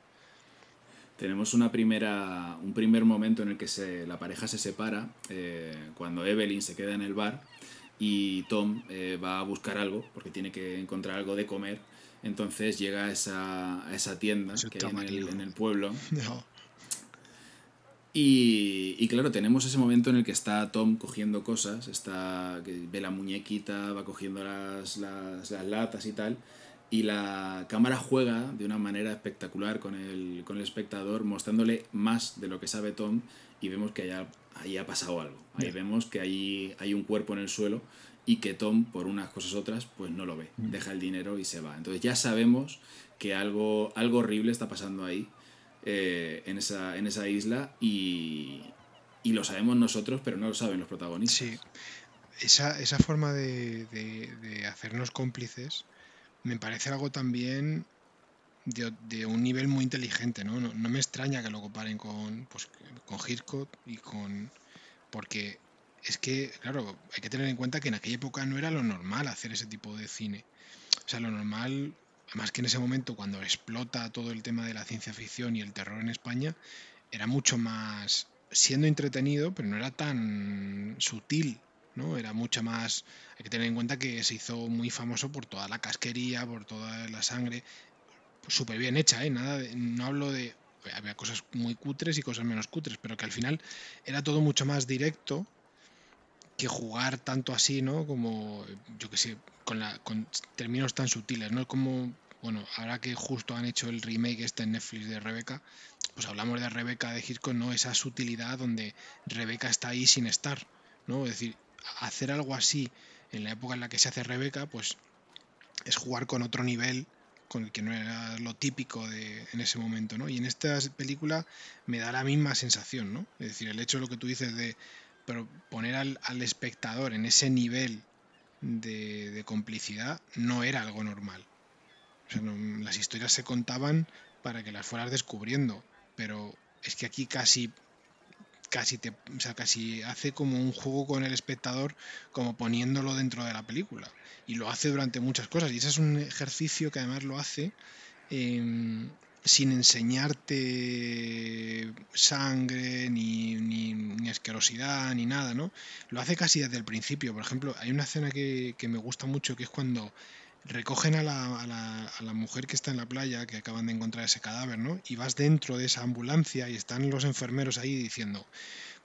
Tenemos 1.21 1.53
una 1.53 1.71
primera, 1.71 2.57
un 2.63 2.73
primer 2.73 3.05
momento 3.05 3.43
en 3.43 3.49
el 3.49 3.57
que 3.59 3.67
se, 3.67 4.07
la 4.07 4.17
pareja 4.17 4.47
se 4.47 4.57
separa, 4.57 5.07
eh, 5.29 5.71
cuando 5.93 6.25
Evelyn 6.25 6.63
se 6.63 6.75
queda 6.75 6.95
en 6.95 7.03
el 7.03 7.13
bar 7.13 7.43
y 7.99 8.41
Tom 8.49 8.81
eh, 8.89 9.19
va 9.23 9.39
a 9.39 9.43
buscar 9.43 9.77
algo, 9.77 10.03
porque 10.15 10.31
tiene 10.31 10.51
que 10.51 10.79
encontrar 10.79 11.19
algo 11.19 11.35
de 11.35 11.45
comer. 11.45 11.77
Entonces 12.23 12.79
llega 12.79 13.05
a 13.05 13.11
esa, 13.11 13.87
a 13.87 13.93
esa 13.93 14.17
tienda 14.17 14.55
que 14.71 14.83
hay 14.83 14.91
en 14.91 14.99
el, 14.99 15.29
en 15.29 15.41
el 15.41 15.51
pueblo. 15.51 15.93
No. 16.11 16.43
Y, 18.13 18.95
y, 18.97 19.07
claro, 19.07 19.31
tenemos 19.31 19.63
ese 19.65 19.77
momento 19.77 20.09
en 20.09 20.15
el 20.15 20.25
que 20.25 20.31
está 20.31 20.71
Tom 20.71 20.97
cogiendo 20.97 21.43
cosas, 21.43 21.87
está, 21.87 22.61
ve 22.65 22.99
la 22.99 23.11
muñequita, 23.11 23.93
va 23.93 24.03
cogiendo 24.05 24.43
las, 24.43 24.97
las, 24.97 25.51
las 25.51 25.65
latas 25.67 26.07
y 26.07 26.13
tal, 26.13 26.35
y 26.91 27.03
la 27.03 27.67
cámara 27.69 27.95
juega 27.95 28.51
de 28.51 28.65
una 28.65 28.77
manera 28.77 29.11
espectacular 29.11 29.79
con 29.79 29.95
el, 29.95 30.43
con 30.45 30.57
el 30.57 30.63
espectador, 30.63 31.23
mostrándole 31.23 31.85
más 31.93 32.39
de 32.41 32.49
lo 32.49 32.59
que 32.59 32.67
sabe 32.67 32.91
Tom 32.91 33.21
y 33.61 33.69
vemos 33.69 33.93
que 33.93 34.03
allá, 34.03 34.27
ahí 34.55 34.77
ha 34.77 34.85
pasado 34.85 35.21
algo. 35.21 35.37
Ahí 35.55 35.71
vemos 35.71 36.05
que 36.05 36.19
ahí 36.19 36.75
hay 36.79 36.93
un 36.93 37.03
cuerpo 37.03 37.31
en 37.31 37.39
el 37.39 37.47
suelo 37.47 37.81
y 38.25 38.35
que 38.37 38.53
Tom, 38.53 38.83
por 38.83 39.07
unas 39.07 39.29
cosas 39.29 39.53
otras, 39.53 39.85
pues 39.85 40.11
no 40.11 40.25
lo 40.25 40.35
ve. 40.35 40.49
Mm. 40.57 40.71
Deja 40.71 40.91
el 40.91 40.99
dinero 40.99 41.39
y 41.39 41.45
se 41.45 41.61
va. 41.61 41.77
Entonces 41.77 42.01
ya 42.01 42.17
sabemos 42.17 42.79
que 43.17 43.33
algo, 43.35 43.93
algo 43.95 44.17
horrible 44.17 44.51
está 44.51 44.67
pasando 44.67 45.05
ahí, 45.05 45.29
eh, 45.85 46.43
en, 46.45 46.57
esa, 46.57 46.97
en 46.97 47.07
esa 47.07 47.29
isla, 47.29 47.73
y, 47.79 48.63
y, 49.23 49.31
lo 49.31 49.43
sabemos 49.43 49.77
nosotros, 49.77 50.19
pero 50.23 50.37
no 50.37 50.49
lo 50.49 50.53
saben 50.53 50.79
los 50.79 50.89
protagonistas. 50.89 51.37
Sí. 51.37 51.59
Esa, 52.41 52.79
esa 52.81 52.97
forma 52.97 53.31
de, 53.31 53.85
de, 53.85 54.35
de 54.41 54.65
hacernos 54.65 55.11
cómplices 55.11 55.85
me 56.43 56.57
parece 56.57 56.89
algo 56.89 57.11
también 57.11 57.85
de, 58.65 59.25
un 59.25 59.43
nivel 59.43 59.67
muy 59.67 59.83
inteligente, 59.83 60.43
¿no? 60.43 60.59
¿no? 60.59 60.73
me 60.73 60.99
extraña 60.99 61.41
que 61.41 61.49
lo 61.49 61.61
comparen 61.61 61.97
con, 61.97 62.47
pues, 62.49 62.69
con 63.05 63.19
Hitchcock 63.25 63.69
y 63.85 63.97
con... 63.97 64.51
porque 65.09 65.59
es 66.03 66.17
que, 66.17 66.51
claro, 66.61 66.97
hay 67.13 67.21
que 67.21 67.29
tener 67.29 67.47
en 67.47 67.55
cuenta 67.55 67.79
que 67.79 67.89
en 67.89 67.95
aquella 67.95 68.15
época 68.15 68.45
no 68.45 68.57
era 68.57 68.71
lo 68.71 68.83
normal 68.83 69.27
hacer 69.27 69.51
ese 69.51 69.67
tipo 69.67 69.95
de 69.95 70.07
cine. 70.07 70.43
O 71.05 71.09
sea, 71.09 71.19
lo 71.19 71.29
normal, 71.29 71.93
además 72.29 72.51
que 72.51 72.61
en 72.61 72.65
ese 72.65 72.79
momento 72.79 73.15
cuando 73.15 73.41
explota 73.41 74.11
todo 74.11 74.31
el 74.31 74.41
tema 74.41 74.65
de 74.65 74.73
la 74.73 74.83
ciencia 74.83 75.13
ficción 75.13 75.55
y 75.55 75.61
el 75.61 75.73
terror 75.73 75.99
en 76.01 76.09
España, 76.09 76.55
era 77.11 77.27
mucho 77.27 77.57
más 77.57 78.27
siendo 78.51 78.87
entretenido, 78.87 79.53
pero 79.53 79.67
no 79.69 79.77
era 79.77 79.91
tan 79.91 80.95
sutil 80.99 81.59
¿no? 81.95 82.17
Era 82.17 82.33
mucha 82.33 82.61
más... 82.61 83.05
Hay 83.37 83.43
que 83.43 83.49
tener 83.49 83.67
en 83.67 83.75
cuenta 83.75 83.97
que 83.99 84.23
se 84.23 84.35
hizo 84.35 84.57
muy 84.67 84.89
famoso 84.89 85.31
por 85.31 85.45
toda 85.45 85.67
la 85.67 85.79
casquería, 85.79 86.45
por 86.45 86.65
toda 86.65 87.07
la 87.09 87.21
sangre, 87.21 87.63
súper 88.47 88.77
bien 88.77 88.97
hecha, 88.97 89.23
¿eh? 89.25 89.29
Nada 89.29 89.61
no 89.75 90.05
hablo 90.05 90.31
de... 90.31 90.55
Había 90.95 91.15
cosas 91.15 91.43
muy 91.53 91.75
cutres 91.75 92.17
y 92.17 92.23
cosas 92.23 92.43
menos 92.43 92.67
cutres, 92.67 92.97
pero 92.97 93.15
que 93.15 93.25
al 93.25 93.31
final 93.31 93.61
era 94.03 94.23
todo 94.23 94.41
mucho 94.41 94.65
más 94.65 94.87
directo 94.87 95.45
que 96.57 96.67
jugar 96.67 97.17
tanto 97.17 97.53
así, 97.53 97.81
¿no? 97.81 98.05
Como, 98.07 98.65
yo 98.97 99.09
que 99.09 99.17
sé, 99.17 99.37
con, 99.63 99.79
la, 99.79 99.97
con 99.99 100.27
términos 100.55 100.93
tan 100.93 101.07
sutiles, 101.07 101.51
¿no? 101.51 101.67
Como, 101.67 102.11
bueno, 102.41 102.65
ahora 102.77 102.99
que 102.99 103.13
justo 103.15 103.55
han 103.55 103.65
hecho 103.65 103.89
el 103.89 104.01
remake 104.01 104.43
este 104.43 104.63
en 104.63 104.71
Netflix 104.71 105.07
de 105.07 105.19
Rebeca, 105.19 105.61
pues 106.13 106.27
hablamos 106.27 106.59
de 106.59 106.69
Rebeca 106.69 107.13
de 107.13 107.19
Hitchcock, 107.19 107.53
¿no? 107.53 107.73
Esa 107.73 107.93
sutilidad 107.93 108.57
donde 108.57 108.93
Rebeca 109.25 109.69
está 109.69 109.89
ahí 109.89 110.05
sin 110.07 110.27
estar, 110.27 110.67
¿no? 111.07 111.25
Es 111.25 111.31
decir, 111.31 111.55
hacer 111.99 112.31
algo 112.31 112.55
así 112.55 112.91
en 113.31 113.43
la 113.43 113.51
época 113.51 113.73
en 113.73 113.79
la 113.79 113.89
que 113.89 113.99
se 113.99 114.09
hace 114.09 114.23
Rebeca, 114.23 114.65
pues 114.65 114.97
es 115.85 115.95
jugar 115.95 116.27
con 116.27 116.41
otro 116.41 116.63
nivel 116.63 117.07
con 117.47 117.65
el 117.65 117.71
que 117.71 117.81
no 117.81 117.93
era 117.93 118.37
lo 118.39 118.55
típico 118.55 119.05
de, 119.09 119.45
en 119.51 119.59
ese 119.59 119.77
momento, 119.77 120.17
¿no? 120.17 120.29
Y 120.29 120.37
en 120.37 120.45
esta 120.45 120.79
película 120.95 121.45
me 121.85 121.99
da 121.99 122.13
la 122.13 122.23
misma 122.23 122.55
sensación, 122.55 123.13
¿no? 123.13 123.25
Es 123.39 123.47
decir, 123.47 123.67
el 123.67 123.79
hecho 123.79 123.97
de 123.97 124.01
lo 124.01 124.07
que 124.07 124.15
tú 124.15 124.27
dices 124.27 124.55
de 124.55 124.77
poner 125.69 125.95
al, 125.95 126.19
al 126.23 126.41
espectador 126.41 127.13
en 127.13 127.25
ese 127.25 127.49
nivel 127.49 128.03
de, 128.61 129.31
de, 129.31 129.43
complicidad 129.43 130.21
no 130.35 130.63
era 130.63 130.81
algo 130.81 131.03
normal. 131.03 131.43
Las 132.83 132.97
historias 132.97 133.33
se 133.33 133.43
contaban 133.43 134.07
para 134.43 134.63
que 134.63 134.71
las 134.71 134.85
fueras 134.85 135.11
descubriendo, 135.11 135.83
pero 136.15 136.55
es 136.83 136.95
que 136.95 137.05
aquí 137.05 137.25
casi 137.25 137.71
casi 138.71 138.97
te, 138.97 139.09
o 139.09 139.39
sea, 139.39 139.53
casi 139.53 140.01
hace 140.01 140.31
como 140.31 140.57
un 140.57 140.71
juego 140.71 141.05
con 141.05 141.23
el 141.23 141.33
espectador, 141.33 141.95
como 142.31 142.57
poniéndolo 142.57 143.13
dentro 143.13 143.43
de 143.43 143.53
la 143.53 143.61
película. 143.61 144.09
Y 144.47 144.55
lo 144.55 144.69
hace 144.69 144.89
durante 144.89 145.19
muchas 145.19 145.47
cosas. 145.47 145.71
Y 145.71 145.77
ese 145.77 145.89
es 145.89 145.99
un 145.99 146.17
ejercicio 146.17 146.89
que 146.89 146.99
además 146.99 147.23
lo 147.23 147.37
hace 147.37 147.73
eh, 148.31 149.09
sin 149.43 149.71
enseñarte 149.71 151.93
sangre, 152.13 153.09
ni, 153.09 153.55
ni, 153.55 153.93
ni, 153.93 154.29
asquerosidad, 154.29 155.13
ni 155.15 155.25
nada, 155.25 155.53
¿no? 155.53 155.71
Lo 156.09 156.21
hace 156.21 156.35
casi 156.35 156.61
desde 156.61 156.77
el 156.77 156.85
principio. 156.85 157.33
Por 157.33 157.43
ejemplo, 157.43 157.75
hay 157.79 157.91
una 157.91 158.03
escena 158.03 158.31
que, 158.31 158.75
que 158.77 158.87
me 158.87 158.97
gusta 158.97 159.27
mucho, 159.27 159.55
que 159.55 159.63
es 159.63 159.69
cuando 159.69 160.11
recogen 160.65 161.15
a 161.15 161.23
la, 161.23 161.59
a, 161.59 161.67
la, 161.67 162.05
a 162.05 162.23
la, 162.23 162.33
mujer 162.33 162.67
que 162.67 162.75
está 162.75 162.91
en 162.91 162.97
la 162.97 163.05
playa, 163.07 163.45
que 163.45 163.57
acaban 163.57 163.87
de 163.87 163.93
encontrar 163.93 164.25
ese 164.25 164.39
cadáver, 164.39 164.77
¿no? 164.77 164.99
Y 165.07 165.15
vas 165.15 165.35
dentro 165.35 165.77
de 165.77 165.85
esa 165.85 166.03
ambulancia 166.03 166.69
y 166.69 166.75
están 166.75 167.09
los 167.09 167.23
enfermeros 167.23 167.77
ahí 167.77 167.95
diciendo, 167.95 168.45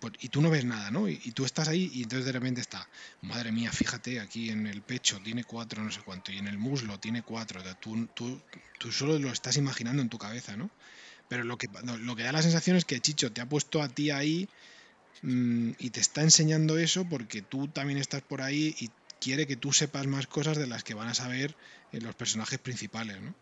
pues, 0.01 0.13
y 0.21 0.29
tú 0.29 0.43
no 0.43 0.51
ves 0.51 0.65
nada, 0.65 0.91
¿no? 0.91 1.09
Y, 1.09 1.17
tú 1.33 1.45
estás 1.45 1.69
ahí 1.69 1.91
y 1.95 2.03
entonces 2.03 2.27
de 2.27 2.33
repente 2.33 2.61
está, 2.61 2.87
madre 3.23 3.53
mía, 3.53 3.73
fíjate, 3.73 4.21
aquí 4.21 4.51
en 4.51 4.67
el 4.67 4.83
pecho 4.83 5.21
tiene 5.21 5.45
cuatro, 5.45 5.83
no 5.83 5.91
sé 5.91 6.01
cuánto, 6.05 6.33
y 6.33 6.39
en 6.39 6.49
el 6.49 6.59
muslo 6.59 7.01
tiene 7.01 7.23
cuatro, 7.23 7.63
tú, 7.81 8.07
tú, 8.15 8.41
tú 8.79 8.93
solo 8.93 9.19
lo 9.19 9.33
estás 9.33 9.57
imaginando 9.57 10.03
en 10.03 10.09
tu 10.09 10.19
cabeza, 10.19 10.57
¿no? 10.57 10.71
Pero 11.29 11.45
lo 11.45 11.57
que, 11.57 11.69
lo 12.01 12.17
que 12.17 12.23
da 12.23 12.33
la 12.33 12.43
sensación 12.43 12.77
es 12.77 12.85
que 12.85 13.01
Chicho 13.01 13.33
te 13.33 13.41
ha 13.41 13.49
puesto 13.49 13.83
a 13.83 13.89
ti 13.89 14.11
ahí 14.11 14.49
mmm, 15.23 15.73
y 15.79 15.91
te 15.91 16.01
está 16.01 16.23
enseñando 16.23 16.79
eso 16.79 17.09
porque 17.09 17.43
tú 17.43 17.67
también 17.69 17.99
estás 17.99 18.23
por 18.23 18.43
ahí 18.43 18.77
y 18.79 18.91
quiere 19.21 19.47
que 19.47 19.57
tú 19.57 19.73
sepas 19.73 20.07
más 20.07 20.27
cosas 20.27 20.57
de 20.57 20.67
las 20.67 20.85
que 20.85 20.95
van 20.95 21.09
a 21.09 21.15
saber 21.15 21.55
eh, 21.93 22.01
los 22.01 22.15
personajes 22.15 22.59
principales, 22.59 23.21
¿no? 23.21 23.35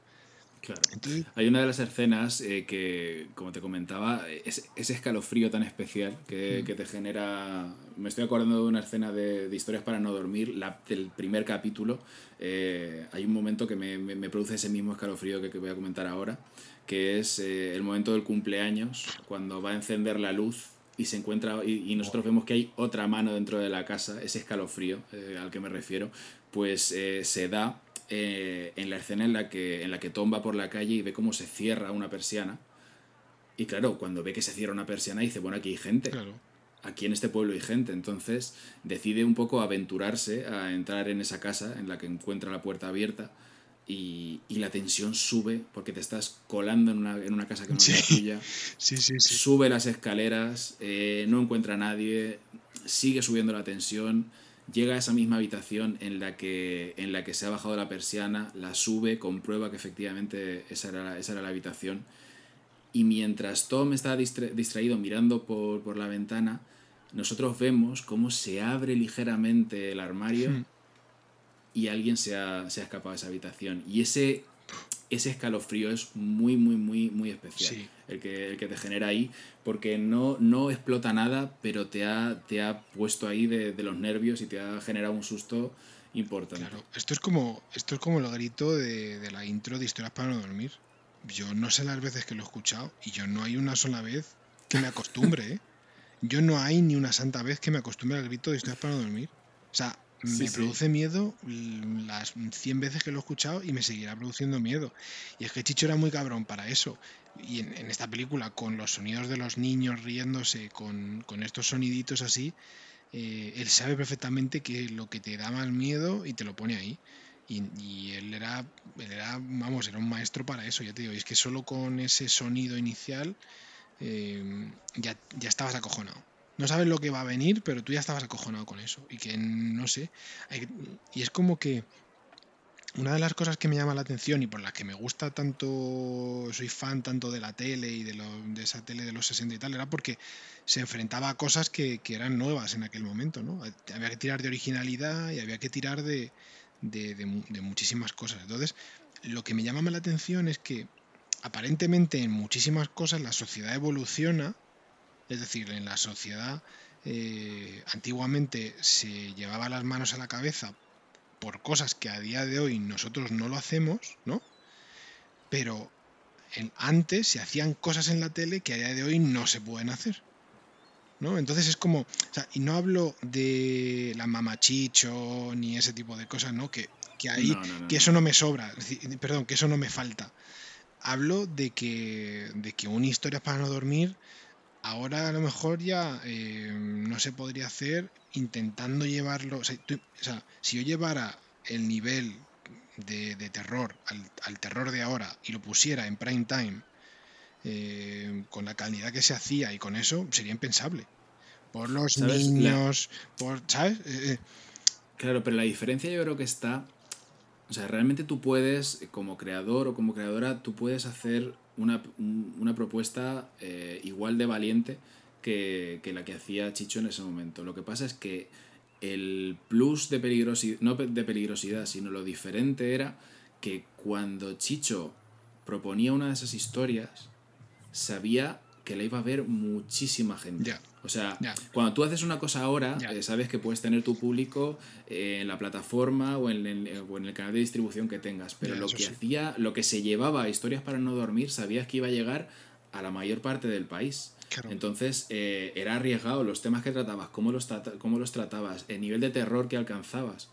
Claro. 0.64 0.81
Entonces, 0.95 1.27
Hay 1.35 1.47
una 1.47 1.61
de 1.61 1.66
las 1.66 1.79
escenas 1.79 2.41
eh, 2.41 2.64
que, 2.66 3.27
como 3.35 3.53
te 3.53 3.61
comentaba, 3.61 4.27
es 4.47 4.70
ese 4.77 4.95
escalofrío 4.95 5.51
tan 5.51 5.62
especial 5.62 6.16
que, 6.27 6.61
mm. 6.62 6.66
que, 6.66 6.75
te 6.75 6.87
genera. 6.87 7.75
Me 7.99 8.09
estoy 8.09 8.25
acordando 8.25 8.57
de 8.57 8.68
una 8.68 8.81
escena 8.81 9.12
de, 9.12 9.51
de 9.51 9.57
Historias 9.57 9.85
para 9.85 10.01
no 10.01 10.12
dormir, 10.12 10.55
la, 10.57 10.81
del 10.89 11.11
primer 11.14 11.45
capítulo. 11.45 11.99
Eh, 12.39 13.07
hay 13.12 13.27
un 13.27 13.33
momento 13.35 13.66
que 13.66 13.77
me, 13.77 13.99
me, 13.99 14.14
me, 14.14 14.31
produce 14.31 14.55
ese 14.55 14.70
mismo 14.70 14.93
escalofrío 14.93 15.43
que, 15.43 15.51
que 15.51 15.59
voy 15.59 15.68
a 15.68 15.75
comentar 15.75 16.07
ahora, 16.07 16.39
que 16.87 17.18
es 17.18 17.39
eh, 17.41 17.75
el 17.75 17.83
momento 17.83 18.12
del 18.12 18.25
cumpleaños, 18.25 19.07
cuando 19.27 19.61
va 19.61 19.72
a 19.72 19.75
encender 19.75 20.18
la 20.18 20.33
luz 20.33 20.68
y 20.97 21.07
se 21.07 21.16
encuentra 21.16 21.64
y, 21.64 21.90
y, 21.90 21.97
nosotros 21.97 22.24
vemos 22.24 22.45
que 22.45 22.55
hay 22.55 22.72
otra 22.76 23.07
mano 23.09 23.34
dentro 23.34 23.59
de 23.59 23.68
la 23.68 23.84
casa, 23.84 24.22
ese 24.22 24.38
escalofrío 24.38 24.99
eh, 25.12 25.38
al 25.40 25.51
que 25.51 25.61
me 25.61 25.68
refiero, 25.68 26.11
pues 26.51 26.92
eh, 26.92 27.24
se 27.24 27.49
da 27.49 27.80
eh, 28.11 28.72
en 28.76 28.90
la 28.90 28.97
escena 28.97 29.24
en 29.24 29.32
la, 29.32 29.49
que, 29.49 29.82
en 29.82 29.90
la 29.90 29.99
que 29.99 30.11
Tom 30.11 30.32
va 30.32 30.42
por 30.42 30.55
la 30.55 30.70
calle 30.70 30.95
y 30.95 31.03
ve 31.03 31.12
cómo 31.12 31.32
se 31.32 31.47
cierra 31.47 31.90
una 31.90 32.11
persiana. 32.11 32.59
Y 33.57 33.66
claro, 33.66 33.99
cuando 33.99 34.22
ve 34.22 34.32
que 34.32 34.42
se 34.42 34.53
cierra 34.53 34.72
una 34.72 34.86
persiana 34.86 35.22
dice, 35.22 35.38
bueno, 35.38 35.57
aquí 35.57 35.70
hay 35.70 35.76
gente. 35.76 36.11
Claro. 36.11 36.34
Aquí 36.82 37.07
en 37.07 37.12
este 37.12 37.28
pueblo 37.28 37.55
hay 37.55 37.61
gente. 37.61 37.92
Entonces 37.92 38.55
decide 38.82 39.24
un 39.24 39.34
poco 39.34 39.62
aventurarse 39.62 40.47
a 40.47 40.72
entrar 40.72 41.09
en 41.09 41.20
esa 41.20 41.40
casa 41.40 41.74
en 41.78 41.88
la 41.88 41.99
que 41.99 42.07
encuentra 42.07 42.53
la 42.53 42.62
puerta 42.62 42.88
abierta 42.88 43.30
y, 43.87 44.41
y 44.49 44.57
la 44.57 44.70
tensión 44.70 45.14
sube 45.14 45.61
porque 45.74 45.93
te 45.93 46.01
estás 46.01 46.39
colando 46.49 46.91
en 46.91 46.99
una, 46.99 47.16
en 47.16 47.32
una 47.35 47.47
casa 47.47 47.66
que 47.66 47.72
no 47.74 47.78
es 47.78 47.89
la 48.11 48.16
tuya. 48.16 48.41
Sí, 48.78 48.97
sí, 48.97 49.14
sí. 49.18 49.35
Sube 49.35 49.68
las 49.68 49.87
escaleras, 49.87 50.76
eh, 50.80 51.26
no 51.28 51.41
encuentra 51.43 51.74
a 51.74 51.76
nadie, 51.76 52.39
sigue 52.87 53.20
subiendo 53.22 53.53
la 53.53 53.62
tensión, 53.64 54.26
llega 54.72 54.95
a 54.95 54.99
esa 54.99 55.12
misma 55.12 55.37
habitación 55.37 55.99
en 56.01 56.18
la 56.20 56.37
que, 56.39 56.95
en 56.97 57.12
la 57.12 57.24
que 57.24 57.35
se 57.35 57.45
ha 57.47 57.51
bajado 57.51 57.76
la 57.76 57.89
persiana, 57.89 58.51
la 58.55 58.74
sube, 58.74 59.18
comprueba 59.18 59.70
que 59.70 59.76
efectivamente 59.76 60.64
esa 60.70 60.89
era, 60.89 61.05
la- 61.05 61.18
esa 61.18 61.32
era 61.32 61.43
la 61.43 61.49
habitación. 61.49 62.05
Y 62.95 63.05
mientras 63.05 63.68
Tom 63.68 63.93
está 63.93 64.16
distra- 64.16 64.49
distraído 64.55 64.97
mirando 64.97 65.45
por, 65.45 65.82
por 65.82 65.97
la 65.99 66.07
ventana, 66.09 66.61
nosotros 67.12 67.59
vemos 67.59 68.03
cómo 68.03 68.30
se 68.30 68.62
abre 68.62 68.97
ligeramente 68.97 69.93
el 69.93 70.01
armario 70.01 70.51
Hmm. 70.51 70.64
Y 71.75 71.89
alguien 71.89 72.16
se 72.16 72.37
ha, 72.37 72.70
se 72.70 72.81
ha 72.81 72.85
escapado 72.85 73.11
de 73.11 73.16
esa 73.16 73.27
habitación. 73.27 73.83
Y 73.87 74.01
ese, 74.01 74.45
ese 75.11 75.31
escalofrío 75.31 75.91
es 75.91 76.14
muy, 76.14 76.57
muy, 76.57 76.77
muy, 76.77 77.11
muy 77.11 77.31
especial. 77.31 77.75
Sí. 77.75 77.89
El, 78.07 78.20
que, 78.20 78.51
el 78.51 78.57
que 78.57 78.66
te 78.66 78.77
genera 78.77 79.09
ahí, 79.09 79.31
porque 79.64 79.99
no, 79.99 80.37
no 80.39 80.70
explota 80.70 81.12
nada, 81.12 81.57
pero 81.62 81.89
te 81.89 82.05
ha, 82.05 82.43
te 82.47 82.62
ha 82.62 82.81
puesto 82.81 83.27
ahí 83.27 83.47
de, 83.47 83.72
de 83.72 83.83
los 83.83 83.97
nervios 83.97 84.41
y 84.41 84.47
te 84.47 84.61
ha 84.61 84.81
generado 84.81 85.12
un 85.12 85.22
susto 85.22 85.75
importante. 86.12 86.66
Claro, 86.66 86.85
esto 86.95 87.12
es 87.12 87.20
como, 87.20 87.62
esto 87.75 87.97
es 87.97 88.01
como 88.01 88.20
el 88.20 88.31
grito 88.31 88.77
de, 88.77 89.18
de 89.18 89.31
la 89.31 89.45
intro 89.45 89.79
de 89.79 89.85
Historias 89.85 90.12
para 90.12 90.29
no 90.29 90.41
dormir. 90.41 90.72
Yo 91.27 91.55
no 91.55 91.70
sé 91.70 91.85
las 91.85 92.01
veces 92.01 92.27
que 92.27 92.35
lo 92.35 92.43
he 92.43 92.45
escuchado 92.45 92.93
y 93.05 93.11
yo 93.11 93.27
no 93.27 93.43
hay 93.43 93.57
una 93.57 93.75
sola 93.75 94.03
vez 94.03 94.37
que 94.68 94.79
me 94.79 94.87
acostumbre, 94.87 95.55
¿eh? 95.55 95.61
Yo 96.20 96.41
no 96.41 96.59
hay 96.59 96.81
ni 96.83 96.95
una 96.95 97.12
santa 97.12 97.43
vez 97.43 97.61
que 97.61 97.70
me 97.70 97.79
acostumbre 97.79 98.18
al 98.18 98.25
grito 98.25 98.51
de 98.51 98.59
Historias 98.59 98.79
para 98.79 98.95
no 98.95 99.01
dormir. 99.01 99.29
O 99.72 99.75
sea, 99.75 99.99
Sí, 100.25 100.45
me 100.45 100.49
sí. 100.49 100.55
produce 100.55 100.89
miedo 100.89 101.35
las 101.47 102.35
100 102.53 102.81
veces 102.81 103.03
que 103.03 103.11
lo 103.12 103.18
he 103.18 103.20
escuchado 103.20 103.62
y 103.62 103.72
me 103.72 103.83
seguirá 103.83 104.16
produciendo 104.16 104.61
miedo. 104.61 104.93
Y 105.39 105.45
es 105.45 105.53
que 105.53 105.62
Chicho 105.62 105.87
era 105.87 105.97
muy 105.97 106.11
cabrón 106.11 106.45
para 106.45 106.68
eso. 106.68 106.99
Y 107.37 107.61
en, 107.61 107.77
en 107.77 107.91
esta 107.91 108.09
película, 108.09 108.51
con 108.51 108.77
los 108.77 108.95
sonidos 108.95 109.29
de 109.29 109.37
los 109.37 109.59
niños 109.59 110.03
riéndose, 110.03 110.68
con, 110.70 111.22
con 111.27 111.43
estos 111.43 111.68
soniditos 111.68 112.22
así, 112.22 112.55
eh, 113.12 113.55
él 113.57 113.68
sabe 113.68 113.97
perfectamente 113.97 114.61
que 114.61 114.89
lo 114.89 115.09
que 115.09 115.20
te 115.20 115.37
da 115.37 115.51
más 115.51 115.68
miedo 115.68 116.27
y 116.27 116.33
te 116.35 116.45
lo 116.45 116.55
pone 116.57 116.77
ahí. 116.77 116.99
Y, 117.49 117.62
y 117.79 118.12
él 118.12 118.33
era, 118.35 118.64
él 118.99 119.12
era, 119.12 119.39
vamos, 119.41 119.89
era 119.89 119.99
un 119.99 120.09
maestro 120.09 120.47
para 120.47 120.66
eso, 120.66 120.83
ya 120.83 120.93
te 120.95 121.03
digo. 121.03 121.14
Y 121.14 121.18
es 121.18 121.25
que 121.25 121.35
solo 121.35 121.62
con 121.64 122.01
ese 122.01 122.29
sonido 122.29 122.79
inicial 122.79 123.37
eh, 124.01 124.70
ya, 124.97 125.16
ya 125.39 125.49
estabas 125.49 125.75
acojonado. 125.75 126.20
No 126.57 126.68
sabes 126.68 126.86
lo 126.86 126.98
que 126.98 127.11
va 127.11 127.20
a 127.22 127.24
venir, 127.24 127.62
pero 127.62 127.82
tú 127.82 127.92
ya 127.92 128.00
estabas 128.00 128.24
acojonado 128.24 128.66
con 128.66 128.80
eso. 128.80 129.07
Y 129.11 129.18
que 129.18 129.36
no 129.36 129.86
sé. 129.88 130.11
y 131.12 131.22
es 131.22 131.30
como 131.30 131.59
que 131.59 131.84
una 132.96 133.12
de 133.12 133.18
las 133.18 133.34
cosas 133.34 133.57
que 133.57 133.66
me 133.66 133.74
llama 133.74 133.94
la 133.94 134.02
atención 134.02 134.42
y 134.42 134.46
por 134.46 134.61
las 134.61 134.72
que 134.72 134.84
me 134.84 134.94
gusta 134.94 135.32
tanto, 135.32 136.48
soy 136.52 136.68
fan 136.68 137.02
tanto 137.02 137.32
de 137.32 137.40
la 137.40 137.52
tele 137.52 137.88
y 137.90 138.05
de, 138.05 138.14
lo- 138.14 138.42
de 138.46 138.62
esa 138.62 138.82
tele 138.84 139.05
de 139.05 139.11
los 139.12 139.26
60 139.26 139.57
y 139.57 139.59
tal, 139.59 139.74
era 139.74 139.86
porque 139.90 140.16
se 140.64 140.78
enfrentaba 140.80 141.28
a 141.28 141.34
cosas 141.36 141.70
que, 141.70 142.00
eran 142.09 142.38
nuevas 142.38 142.74
en 142.74 142.84
aquel 142.84 143.02
momento, 143.02 143.42
¿no? 143.42 143.61
Había 143.92 144.11
que 144.11 144.16
tirar 144.16 144.42
de 144.42 144.48
originalidad 144.48 145.30
y 145.32 145.40
había 145.40 145.59
que 145.59 145.70
tirar 145.70 146.02
de, 146.05 146.32
de- 146.80 147.14
de 147.16 147.26
mu- 147.26 147.44
de 147.48 147.61
muchísimas 147.61 148.12
cosas. 148.12 148.42
Entonces, 148.42 148.76
lo 149.22 149.42
que 149.42 149.55
me 149.55 149.64
llama 149.64 149.90
la 149.90 149.98
atención 149.98 150.46
es 150.46 150.59
que 150.61 150.86
aparentemente 151.42 152.18
en 152.22 152.30
muchísimas 152.30 152.88
cosas 152.88 153.20
la 153.20 153.32
sociedad 153.32 153.74
evoluciona, 153.74 154.55
es 155.29 155.41
decir, 155.41 155.70
en 155.70 155.85
la 155.85 155.97
sociedad 155.97 156.62
eh, 157.05 157.83
antiguamente 157.93 158.75
se 158.81 159.33
llevaba 159.35 159.68
las 159.68 159.85
manos 159.85 160.14
a 160.14 160.18
la 160.18 160.29
cabeza 160.29 160.72
por 161.39 161.61
cosas 161.62 161.95
que 161.95 162.09
a 162.09 162.20
día 162.20 162.47
de 162.47 162.59
hoy 162.61 162.79
nosotros 162.79 163.31
no 163.31 163.49
lo 163.49 163.57
hacemos, 163.57 163.99
¿no? 164.25 164.41
Pero 165.51 165.91
en- 166.57 166.72
antes 166.77 167.29
se 167.29 167.41
hacían 167.41 167.75
cosas 167.75 168.09
en 168.09 168.20
la 168.20 168.31
tele 168.31 168.61
que 168.61 168.75
a 168.75 168.77
día 168.77 168.95
de 168.95 169.03
hoy 169.05 169.18
no 169.18 169.47
se 169.47 169.61
pueden 169.61 169.91
hacer. 169.91 170.22
¿No? 171.20 171.39
Entonces 171.39 171.68
es 171.68 171.77
como, 171.77 172.01
o 172.01 172.07
sea, 172.33 172.47
y 172.53 172.61
no 172.61 172.75
hablo 172.77 173.14
de 173.22 174.12
la 174.16 174.27
mamachicho 174.27 175.53
ni 175.55 175.79
ese 175.79 175.93
tipo 175.93 176.16
de 176.16 176.27
cosas, 176.27 176.53
¿no? 176.53 176.70
Que, 176.70 176.89
que 177.18 177.31
ahí, 177.31 177.49
No, 177.51 177.64
no, 177.66 177.79
no, 177.81 177.89
que 177.89 177.97
eso 177.97 178.12
no 178.12 178.20
me 178.20 178.35
sobra, 178.35 178.68
es 178.77 178.89
decir, 178.89 179.18
perdón, 179.18 179.47
que 179.47 179.55
eso 179.55 179.68
no 179.68 179.77
me 179.79 179.89
falta. 179.89 180.31
Hablo 181.01 181.47
de 181.47 181.70
que, 181.70 182.51
de 182.55 182.72
que 182.72 182.89
una 182.89 183.07
historia 183.07 183.41
para 183.41 183.59
no 183.59 183.68
dormir, 183.68 184.14
ahora 184.85 185.28
a 185.28 185.32
lo 185.32 185.41
mejor 185.41 185.80
ya 185.80 186.20
eh, 186.24 186.70
no 186.72 187.18
se 187.18 187.32
podría 187.32 187.66
hacer 187.66 188.11
intentando 188.32 189.05
llevarlo. 189.07 189.59
O 189.59 189.64
sea, 189.64 189.76
tú- 189.87 190.01
o 190.20 190.24
sea, 190.24 190.43
si 190.61 190.76
yo 190.76 190.82
llevara 190.82 191.37
el 191.66 191.89
nivel 191.89 192.35
de, 192.97 193.35
de 193.37 193.51
terror 193.51 193.95
al, 194.07 194.22
al 194.43 194.59
terror 194.61 194.91
de 194.91 195.03
ahora 195.03 195.37
y 195.45 195.53
lo 195.53 195.61
pusiera 195.61 196.07
en 196.07 196.16
prime 196.16 196.45
time, 196.45 196.80
eh, 197.64 198.45
con 198.51 198.64
la 198.66 198.74
calidad 198.74 199.12
que 199.12 199.22
se 199.22 199.35
hacía 199.35 199.72
y 199.72 199.78
con 199.78 199.97
eso, 199.97 200.26
sería 200.30 200.53
impensable. 200.53 201.07
Por 201.72 201.91
los 201.91 202.14
¿Sabes? 202.14 202.47
La- 202.49 202.70
niños, 202.70 203.11
por. 203.39 203.61
¿Sabes? 203.66 203.99
Eh, 204.07 204.39
Claro, 205.16 205.43
pero 205.45 205.57
la 205.57 205.62
diferencia 205.62 206.11
yo 206.11 206.22
creo 206.22 206.37
que 206.37 206.45
está. 206.45 206.85
O 207.75 207.77
sea, 207.77 207.89
realmente 207.89 208.22
tú 208.22 208.41
puedes, 208.41 209.05
como 209.11 209.37
creador 209.37 209.89
o 209.89 209.95
como 209.95 210.14
creadora, 210.14 210.62
tú 210.62 210.75
puedes 210.77 211.07
hacer 211.07 211.55
una, 211.77 212.05
un- 212.18 212.55
una 212.61 212.77
propuesta 212.77 213.51
eh, 213.61 214.01
igual 214.05 214.39
de 214.39 214.47
valiente 214.47 214.99
que, 215.43 215.99
que 216.05 216.12
la 216.12 216.25
que 216.25 216.35
hacía 216.35 216.72
Chicho 216.72 217.01
en 217.01 217.07
ese 217.09 217.22
momento. 217.22 217.64
Lo 217.64 217.75
que 217.75 217.83
pasa 217.83 218.05
es 218.05 218.14
que 218.14 218.49
el 219.01 219.57
plus 219.66 220.09
de 220.09 220.20
peligrosidad, 220.20 220.77
no 220.83 220.95
de 220.95 221.25
peligrosidad, 221.25 221.87
sino 221.87 222.12
lo 222.12 222.22
diferente 222.22 222.95
era 222.95 223.18
que 223.61 223.85
cuando 223.97 224.53
Chicho 224.53 225.12
proponía 225.66 226.12
una 226.12 226.29
de 226.29 226.35
esas 226.35 226.55
historias, 226.55 227.29
sabía 227.91 228.61
que 228.85 228.97
la 228.97 229.03
iba 229.03 229.18
a 229.18 229.22
ver 229.22 229.45
muchísima 229.45 230.37
gente. 230.39 230.74
O 231.03 231.09
sea, 231.09 231.37
cuando 231.72 231.93
tú 231.93 232.05
haces 232.05 232.22
una 232.22 232.39
cosa 232.39 232.62
ahora, 232.62 232.97
eh, 233.11 233.22
sabes 233.22 233.49
que 233.49 233.59
puedes 233.59 233.80
tener 233.82 234.03
tu 234.03 234.18
público 234.18 234.78
eh, 235.07 235.39
en 235.43 235.49
la 235.49 235.59
plataforma 235.59 236.39
o 236.39 236.49
en, 236.51 236.66
el- 236.66 237.03
o 237.09 237.18
en 237.18 237.26
el 237.26 237.35
canal 237.35 237.53
de 237.53 237.59
distribución 237.61 238.09
que 238.09 238.18
tengas. 238.18 238.55
Pero 238.55 238.74
lo 238.76 238.87
que 238.89 238.99
sí. 238.99 239.05
hacía, 239.07 239.55
lo 239.59 239.72
que 239.74 239.82
se 239.82 240.01
llevaba 240.03 240.45
a 240.45 240.49
historias 240.49 240.82
para 240.82 240.99
no 240.99 241.14
dormir, 241.14 241.51
sabías 241.51 241.87
que 241.87 241.99
iba 241.99 242.07
a 242.07 242.11
llegar 242.11 242.49
a 242.93 243.03
la 243.03 243.11
mayor 243.11 243.41
parte 243.41 243.68
del 243.68 243.85
país. 243.85 244.32
Claro. 244.49 244.70
Entonces 244.70 245.26
eh, 245.30 245.72
era 245.74 245.97
arriesgado 245.97 246.45
los 246.45 246.62
temas 246.62 246.82
que 246.82 246.93
tratabas, 246.93 247.28
cómo 247.28 247.51
los, 247.53 247.68
cómo 247.99 248.18
los 248.18 248.32
tratabas, 248.32 248.85
el 248.89 249.01
nivel 249.01 249.20
de 249.20 249.30
terror 249.30 249.68
que 249.68 249.76
alcanzabas. 249.76 250.49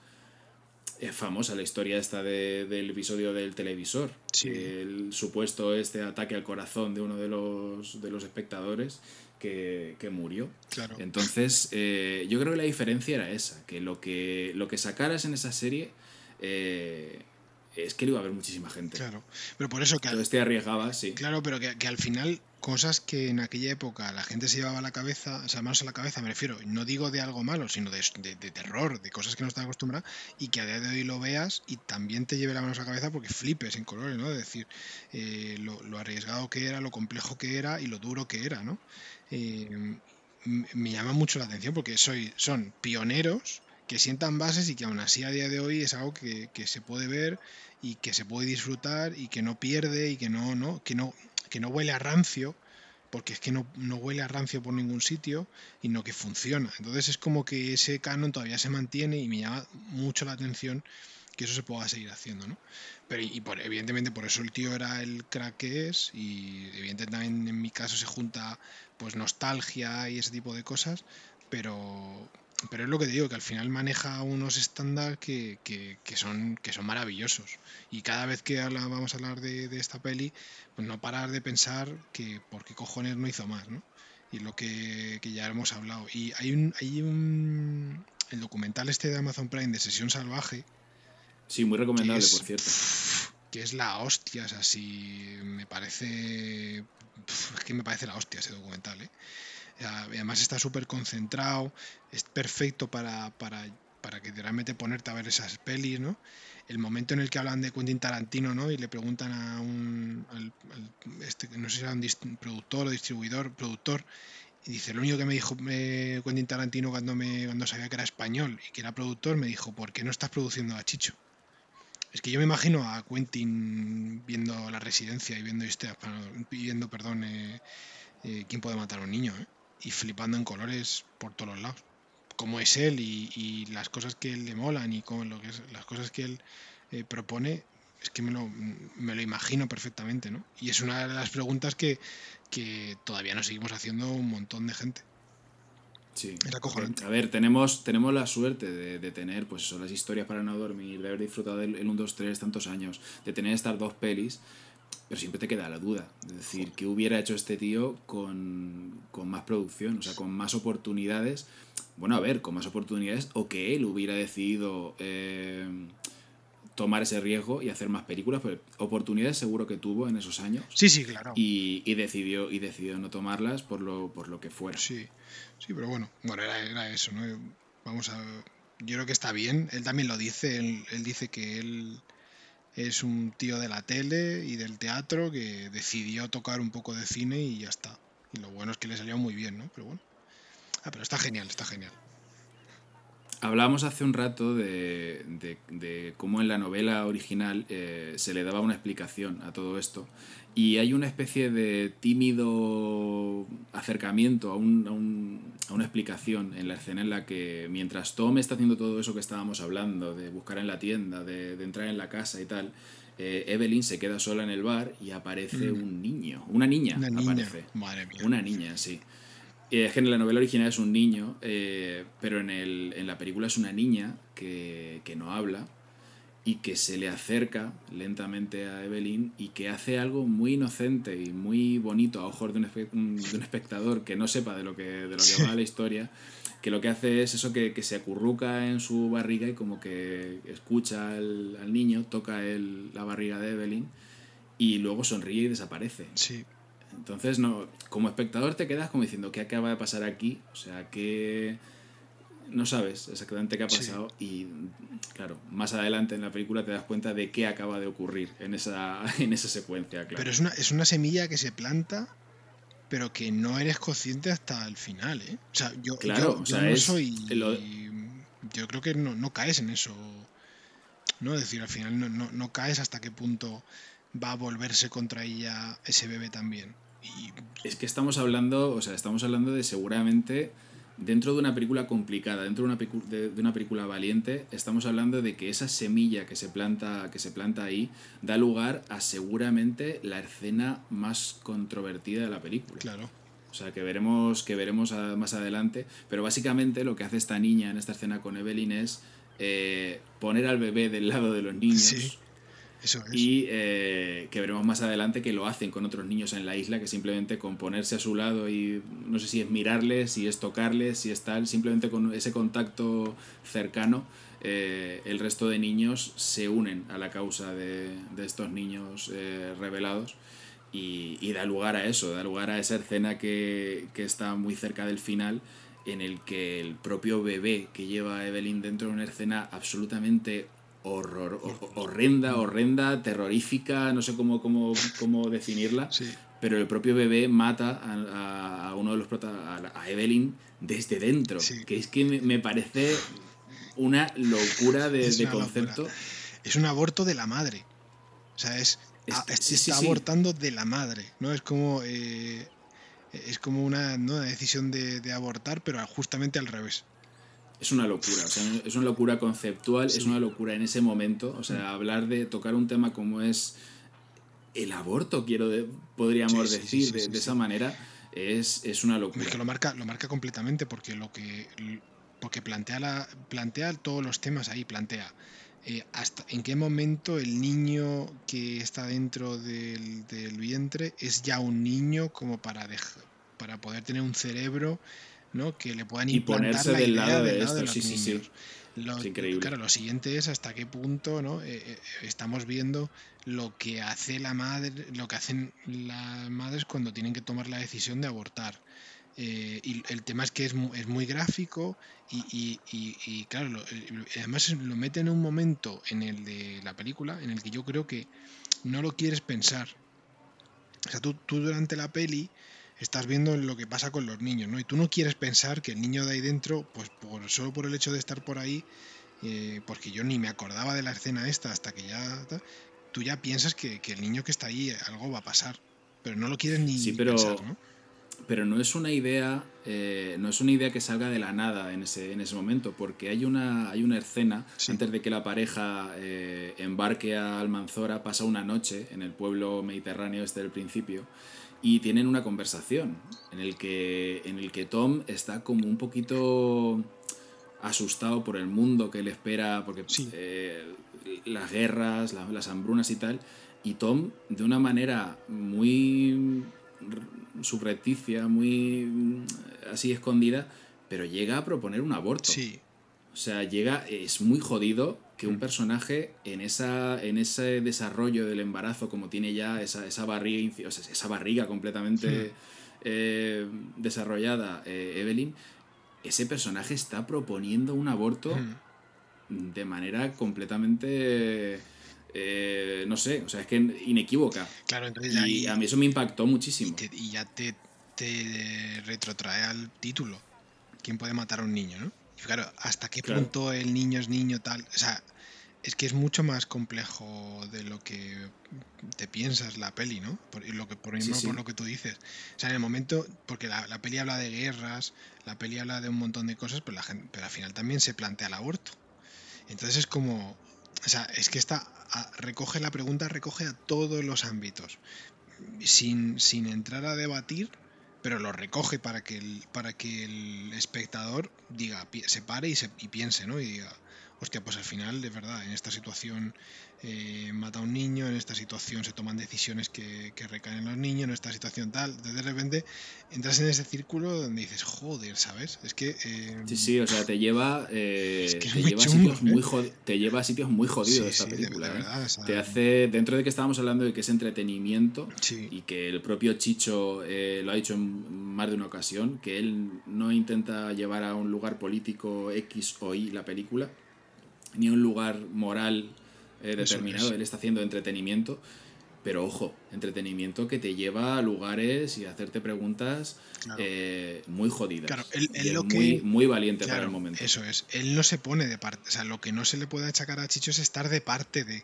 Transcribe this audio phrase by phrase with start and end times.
[1.01, 4.11] Es famosa la historia esta de- del episodio del televisor.
[4.31, 4.49] Sí.
[4.49, 8.99] El supuesto este ataque al corazón de uno de los, de los espectadores
[9.39, 10.47] que, que murió.
[10.69, 10.95] Claro.
[10.99, 15.25] Entonces, eh, yo creo que la diferencia era esa, que lo que, lo que sacaras
[15.25, 15.89] en esa serie
[16.39, 17.19] eh,
[17.75, 18.97] es que lo iba a ver muchísima gente.
[18.97, 19.23] Claro.
[19.57, 21.13] Pero por eso que al- Entonces te arriesgabas, sí.
[21.13, 24.77] Claro, pero que, que al final cosas que en aquella época la gente se llevaba
[24.77, 27.43] a la cabeza, o sea, manos a la cabeza, me refiero, no digo de algo
[27.43, 28.01] malo, sino de,
[28.35, 30.05] terror, de cosas que no estás acostumbrado
[30.39, 32.81] y que a día de hoy lo veas y también te lleve la manos a
[32.81, 34.31] la cabeza porque flipes en colores, ¿no?
[34.31, 34.67] Es decir,
[35.11, 38.77] eh, lo, arriesgado que era, lo complejo que era y lo duro que era, ¿no?
[39.31, 39.97] Eh,
[40.45, 44.99] me llama mucho la atención porque soy, son pioneros que sientan bases y que aún
[44.99, 47.39] así a día de hoy es algo que, que se puede ver
[47.81, 51.13] y que se puede disfrutar y que no pierde y que no, no, que no,
[51.51, 52.55] que no huele a rancio,
[53.11, 55.45] porque es que no, no huele a rancio por ningún sitio
[55.83, 56.73] y no que funciona.
[56.79, 60.83] Entonces es como que ese canon todavía se mantiene y me llama mucho la atención
[61.35, 62.57] que eso se pueda seguir haciendo, ¿no?
[63.07, 67.07] Pero y por, evidentemente por eso el tío era el crack que es y evidentemente
[67.07, 68.57] también en mi caso se junta
[68.97, 71.03] pues nostalgia y ese tipo de cosas,
[71.49, 72.29] pero
[72.69, 76.15] pero es lo que te digo, que al final maneja unos estándares que, que, que
[76.15, 77.57] son, que son maravillosos.
[77.89, 80.31] Y cada vez que habla- vamos a hablar de, de esta peli,
[80.75, 83.81] pues no parar de pensar que por qué cojones no hizo más, ¿no?
[84.31, 86.05] Y lo que, que ya hemos hablado.
[86.13, 88.05] Y hay un, hay un.
[88.29, 90.63] El documental este de Amazon Prime de Sesión Salvaje,
[91.47, 92.71] Sí, muy recomendable, es- por cierto.
[93.51, 96.85] que es la hostia, o sea, si me parece...
[97.57, 99.09] Es que me parece la hostia ese documental, ¿eh?
[99.83, 101.73] Además está súper concentrado,
[102.11, 103.65] es perfecto para, para,
[104.01, 106.19] para que realmente ponerte a ver esas pelis, ¿no?
[106.67, 108.71] El momento en el que hablan de Quentin Tarantino, ¿no?
[108.71, 110.53] Y le preguntan a un, al-
[111.23, 114.05] este, no sé si era un productor o distribuidor, productor,
[114.63, 117.95] y dice, lo único que me dijo eh, Quentin Tarantino cuando, me, cuando sabía que
[117.95, 121.13] era español y que era productor, me dijo, ¿por qué no estás produciendo a Chicho?
[122.11, 125.89] Es que yo me imagino a Quentin viendo la residencia y viendo este,
[126.49, 127.61] viendo, perdón, eh,
[128.23, 129.47] eh, quién puede matar a un niño, ¿eh?
[129.83, 131.83] Y flipando en colores por todos los lados.
[132.35, 135.61] Cómo es él y, y las cosas que le molan y con lo que es,
[135.71, 136.41] las cosas que él
[136.91, 137.63] eh, propone,
[138.01, 138.49] es que me lo,
[138.95, 140.43] me lo imagino perfectamente, ¿no?
[140.59, 141.99] Y es una de las preguntas que,
[142.49, 145.01] que todavía nos seguimos haciendo un montón de gente.
[146.13, 146.35] Sí.
[146.45, 147.05] Era acojonante.
[147.05, 150.57] A ver, tenemos, tenemos la suerte de, de tener pues eso, las historias para no
[150.57, 153.93] dormir, de haber disfrutado del el 1, 2, 3 tantos años, de tener estas dos
[153.93, 154.41] pelis,
[155.07, 156.07] pero siempre te queda la duda.
[156.25, 159.97] Es decir, ¿qué hubiera hecho este tío con, con más producción?
[159.97, 161.47] O sea, con más oportunidades.
[161.97, 165.67] Bueno, a ver, con más oportunidades o que él hubiera decidido eh,
[166.75, 170.63] tomar ese riesgo y hacer más películas, pero oportunidades seguro que tuvo en esos años.
[170.73, 171.33] Sí, sí, claro.
[171.35, 174.77] Y, y decidió y decidió no tomarlas por lo, por lo que fuera.
[174.77, 175.07] Sí,
[175.59, 177.21] sí, pero bueno, bueno, era, era eso, ¿no?
[177.83, 178.23] Vamos a.
[178.79, 179.69] Yo creo que está bien.
[179.73, 180.57] Él también lo dice.
[180.57, 181.99] Él, él dice que él
[182.75, 187.05] es un tío de la tele y del teatro que decidió tocar un poco de
[187.05, 187.97] cine y ya está.
[188.33, 189.69] Y lo bueno es que le salió muy bien, ¿no?
[189.75, 190.01] Pero bueno.
[190.83, 191.91] Ah, pero está genial, está genial.
[193.43, 195.25] Hablábamos hace un rato de,
[195.69, 200.07] de- cómo en la novela original eh, se le daba una explicación a todo esto.
[200.53, 206.67] Y hay una especie de tímido acercamiento a, un- a un- a una explicación en
[206.67, 210.29] la escena en la que mientras Tom está haciendo todo eso que estábamos hablando, de
[210.29, 212.73] buscar en la tienda, de, de entrar en la casa y tal,
[213.17, 215.81] eh, Evelyn se queda sola en el bar y aparece Mm.
[215.83, 217.21] un niño, una niña, Una niña.
[217.31, 217.63] aparece.
[217.73, 218.21] Madre mía.
[218.25, 218.99] Una niña, sí.
[219.69, 223.07] Eh, Es que en la novela original es un niño, eh, pero en, el, en
[223.07, 225.65] la película es una niña que, que no habla
[226.43, 231.31] y que se le acerca lentamente a Evelyn y que hace algo muy inocente y
[231.31, 234.75] muy bonito a ojos de un, espe- de un espectador que no sepa de lo
[234.75, 235.43] que, de lo que Sí.
[235.43, 236.09] va la historia,
[236.63, 239.79] que lo que hace es eso que, que se acurruca en su barriga y como
[239.79, 243.85] que escucha al, al niño, toca el- la barriga de Evelyn
[244.57, 246.07] y luego sonríe y desaparece.
[246.15, 246.43] Sí,
[246.97, 250.39] Entonces, no, como espectador te quedas como diciendo, ¿qué acaba de pasar aquí?
[250.53, 251.57] O sea, que
[252.51, 253.77] no sabes exactamente qué ha Sí.
[253.77, 254.47] pasado y,
[255.13, 258.53] claro, más adelante en la película te das cuenta de qué acaba de ocurrir en
[258.53, 260.17] esa, en esa secuencia, claro.
[260.17, 262.07] pero es una, es una semilla que se planta,
[262.89, 265.37] pero que no eres consciente hasta el final, ¿eh?
[265.53, 267.15] O sea, yo, Claro, yo- o yo sea, no es soy.
[267.29, 267.57] lo-
[268.53, 269.95] Yo creo que no, no caes en eso.
[271.19, 271.35] ¿No?
[271.35, 273.63] Es decir, al final no, no, no caes hasta qué punto
[274.21, 276.73] va a volverse contra ella ese bebé también.
[277.03, 277.31] Y
[277.67, 280.51] Es que estamos hablando, o sea, estamos hablando de seguramente
[281.01, 282.79] dentro de una película complicada, dentro de una,
[283.09, 287.19] de, de una película valiente, estamos hablando de que esa semilla que se planta, que
[287.19, 287.89] se planta ahí
[288.21, 292.79] da lugar a seguramente la escena más controvertida de la película.
[292.79, 293.09] claro.
[293.49, 295.85] O sea, que veremos, que veremos a- más adelante.
[296.09, 299.01] Pero básicamente lo que hace esta niña en esta escena con Evelyn es
[299.39, 301.81] eh, poner al bebé del lado de los niños.
[301.81, 302.13] Sí,
[303.13, 306.79] Y eh, que veremos más adelante que lo hacen con otros niños en la isla,
[306.79, 310.39] que simplemente con ponerse a su lado y no sé si es mirarles, si es
[310.39, 314.03] tocarles, si es tal, simplemente con ese contacto cercano,
[314.41, 319.53] eh, el resto de niños se unen a la causa de, de estos niños eh,
[319.59, 320.15] revelados.
[320.73, 324.55] Y, y da lugar a eso, da lugar a esa escena que, que está muy
[324.55, 325.41] cerca del final,
[325.85, 330.47] en el que el propio bebé que lleva a Evelyn dentro de una escena absolutamente
[330.83, 336.11] horror, ho- horrenda, horrenda, terrorífica, no sé cómo, cómo, cómo definirla, Sí.
[336.39, 341.63] pero el propio bebé mata a, uno de los prota- a, Evelyn desde dentro, Sí.
[341.65, 342.95] que es que me, me parece
[343.75, 345.45] una locura de, Es de una locura.
[345.53, 345.87] concepto.
[346.43, 347.63] Es un aborto de la madre.
[348.35, 348.79] O sea, es,
[349.39, 351.05] sí, está abortando de la madre.
[351.19, 351.31] ¿no?
[351.31, 351.81] Es como.
[351.83, 352.47] eh,
[353.13, 354.13] es como una, ¿no?
[354.15, 356.85] una decisión de, de abortar, pero justamente al revés.
[357.61, 361.35] Es una locura, o sea, es una locura conceptual, es una locura en ese momento,
[361.37, 363.55] o sea, hablar de tocar un tema como es
[364.55, 367.77] el aborto, quiero de- podríamos Sí, decir de, esa manera,
[368.13, 369.25] es, es una Es locura.
[369.29, 371.47] que lo marca, lo marca completamente porque lo que
[372.19, 375.11] porque plantea la, plantea todos los temas ahí, plantea
[375.65, 381.39] eh, hasta en qué momento el niño que está dentro del, del vientre es ya
[381.39, 382.97] un niño como para dej-
[383.37, 384.79] para poder tener un cerebro
[385.33, 385.57] ¿no?
[385.57, 387.97] que le puedan Y ponerse la del idea lado de del esto, los sí, sí,
[387.97, 388.11] sí.
[388.13, 388.31] niños.
[388.75, 389.39] Lo, Es increíble.
[389.41, 391.41] Claro, lo siguiente es hasta qué punto ¿no?
[391.41, 392.89] Eh, eh, estamos viendo
[393.25, 397.57] lo que hace la madre, lo que hacen las madres cuando tienen que tomar la
[397.57, 398.61] decisión de abortar.
[399.17, 401.77] Eh, y el tema es que es, es muy gráfico
[402.09, 403.63] y, y- y- y, claro, lo-
[404.15, 407.63] además lo mete en un momento en el de la película en el que yo
[407.65, 408.07] creo que
[408.63, 409.67] no lo quieres pensar.
[410.87, 412.29] O sea, tú, tú durante la peli
[412.83, 414.59] estás viendo lo que pasa con los niños, ¿no?
[414.59, 417.65] Y tú no quieres pensar que el niño de ahí dentro, pues por, solo por
[417.65, 418.63] el hecho de estar por ahí,
[419.23, 422.25] eh, porque yo ni me acordaba de la escena esta hasta que ya...
[422.91, 425.57] tú ya piensas que, que el niño que está ahí algo va a pasar,
[426.03, 427.55] pero no lo quieres ni, Sí, pero- pensar, ¿no?
[428.27, 431.73] Pero no es una idea, eh, no es una idea que salga de la nada
[431.73, 434.71] en ese, en ese momento, porque hay una, hay una escena Sí.
[434.71, 439.63] antes de que la pareja eh, embarque a Almanzora, pasa una noche en el pueblo
[439.63, 441.07] mediterráneo este del principio
[441.61, 442.97] y tienen una conversación
[443.31, 446.83] en el que, en el que Tom está como un poquito
[447.61, 450.09] asustado por el mundo que le espera, porque Sí.
[450.13, 450.63] eh,
[451.25, 453.19] las guerras, la- las hambrunas y tal,
[453.63, 456.43] y Tom de una manera muy
[457.41, 459.25] subrepticia, muy mm,
[459.71, 460.47] así escondida,
[460.89, 462.31] pero llega a proponer un aborto.
[462.31, 462.59] Sí,
[463.13, 468.39] O sea, llega, es muy jodido que un personaje en, esa, en ese desarrollo del
[468.39, 472.31] embarazo, como tiene ya esa, esa barriga, inci- o sea, esa barriga completamente
[472.83, 473.47] eh,
[473.77, 475.35] desarrollada, eh, Evelyn,
[476.03, 478.35] ese personaje está proponiendo un aborto
[479.29, 479.53] Mm.
[479.53, 481.59] de manera completamente,
[482.15, 484.47] eh, no sé, o sea, es que inequívoca.
[484.65, 486.75] claro, entonces Y a mí eso me impactó y muchísimo.
[486.75, 487.53] te- y ya te,
[487.95, 490.19] te retrotrae al título.
[490.81, 491.91] ¿Quién puede matar a un niño, no?
[492.17, 493.21] Y claro, ¿hasta qué Claro.
[493.21, 494.61] punto el niño es niño tal?
[494.75, 495.01] O sea,
[495.63, 498.29] es que es mucho más complejo de lo que
[498.97, 500.17] te piensas la peli, ¿no?
[500.31, 501.27] Por, lo que, por, mismo Sí, sí.
[501.27, 501.95] por lo que tú dices.
[502.35, 504.93] O sea, en el momento, porque la, la peli habla de guerras,
[505.25, 507.79] la peli habla de un montón de cosas, pero, la gente, pero al final también
[507.79, 508.71] se plantea el aborto.
[509.49, 510.35] Entonces es como,
[510.85, 511.57] o sea, es que está,
[511.91, 514.79] a- recoge la pregunta, recoge a todos los ámbitos,
[515.63, 517.49] sin, sin entrar a debatir,
[518.01, 522.69] pero lo recoge para que el, para que el espectador diga, se pare y, se,
[522.79, 523.39] y piense, ¿no?
[523.39, 523.71] Y diga,
[524.21, 526.33] hostia, pues al final, de verdad, en esta situación
[526.83, 530.65] eh, mata a un niño, en esta situación se toman decisiones que, que recaen en
[530.65, 532.63] los niños, en esta situación tal, de repente
[533.11, 535.59] entras en ese círculo donde dices, joder, ¿sabes?
[535.63, 535.95] Es que...
[536.05, 538.85] eh, Sí, sí, o sea, te lleva, eh, Es que es te, muy lleva a
[538.85, 539.33] chungo, sitios ¿eh?
[539.33, 541.67] muy jod- te lleva a sitios muy jodidos sí, esta sí, película.
[541.67, 545.09] de verdad, o sea, Te hace, dentro de que estábamos hablando de que es entretenimiento
[545.19, 545.47] Sí.
[545.51, 549.37] y que el propio Chicho eh, lo ha dicho en más de una ocasión, que
[549.39, 553.69] él no intenta llevar a un lugar político X o Y la película,
[554.55, 555.91] ni un lugar moral
[556.43, 557.13] eh, determinado, es.
[557.13, 558.41] él está haciendo entretenimiento.
[559.03, 563.57] Pero ojo, entretenimiento que te lleva a lugares y a hacerte preguntas Claro.
[563.65, 564.85] eh, muy jodidas.
[564.85, 567.23] Claro, él- Y él es lo que- muy, muy valiente para el momento.
[567.23, 567.65] Eso es.
[567.71, 568.87] Él no se pone de parte.
[568.87, 571.43] O sea, lo que no se le puede achacar a Chicho es estar de parte
[571.43, 571.63] de.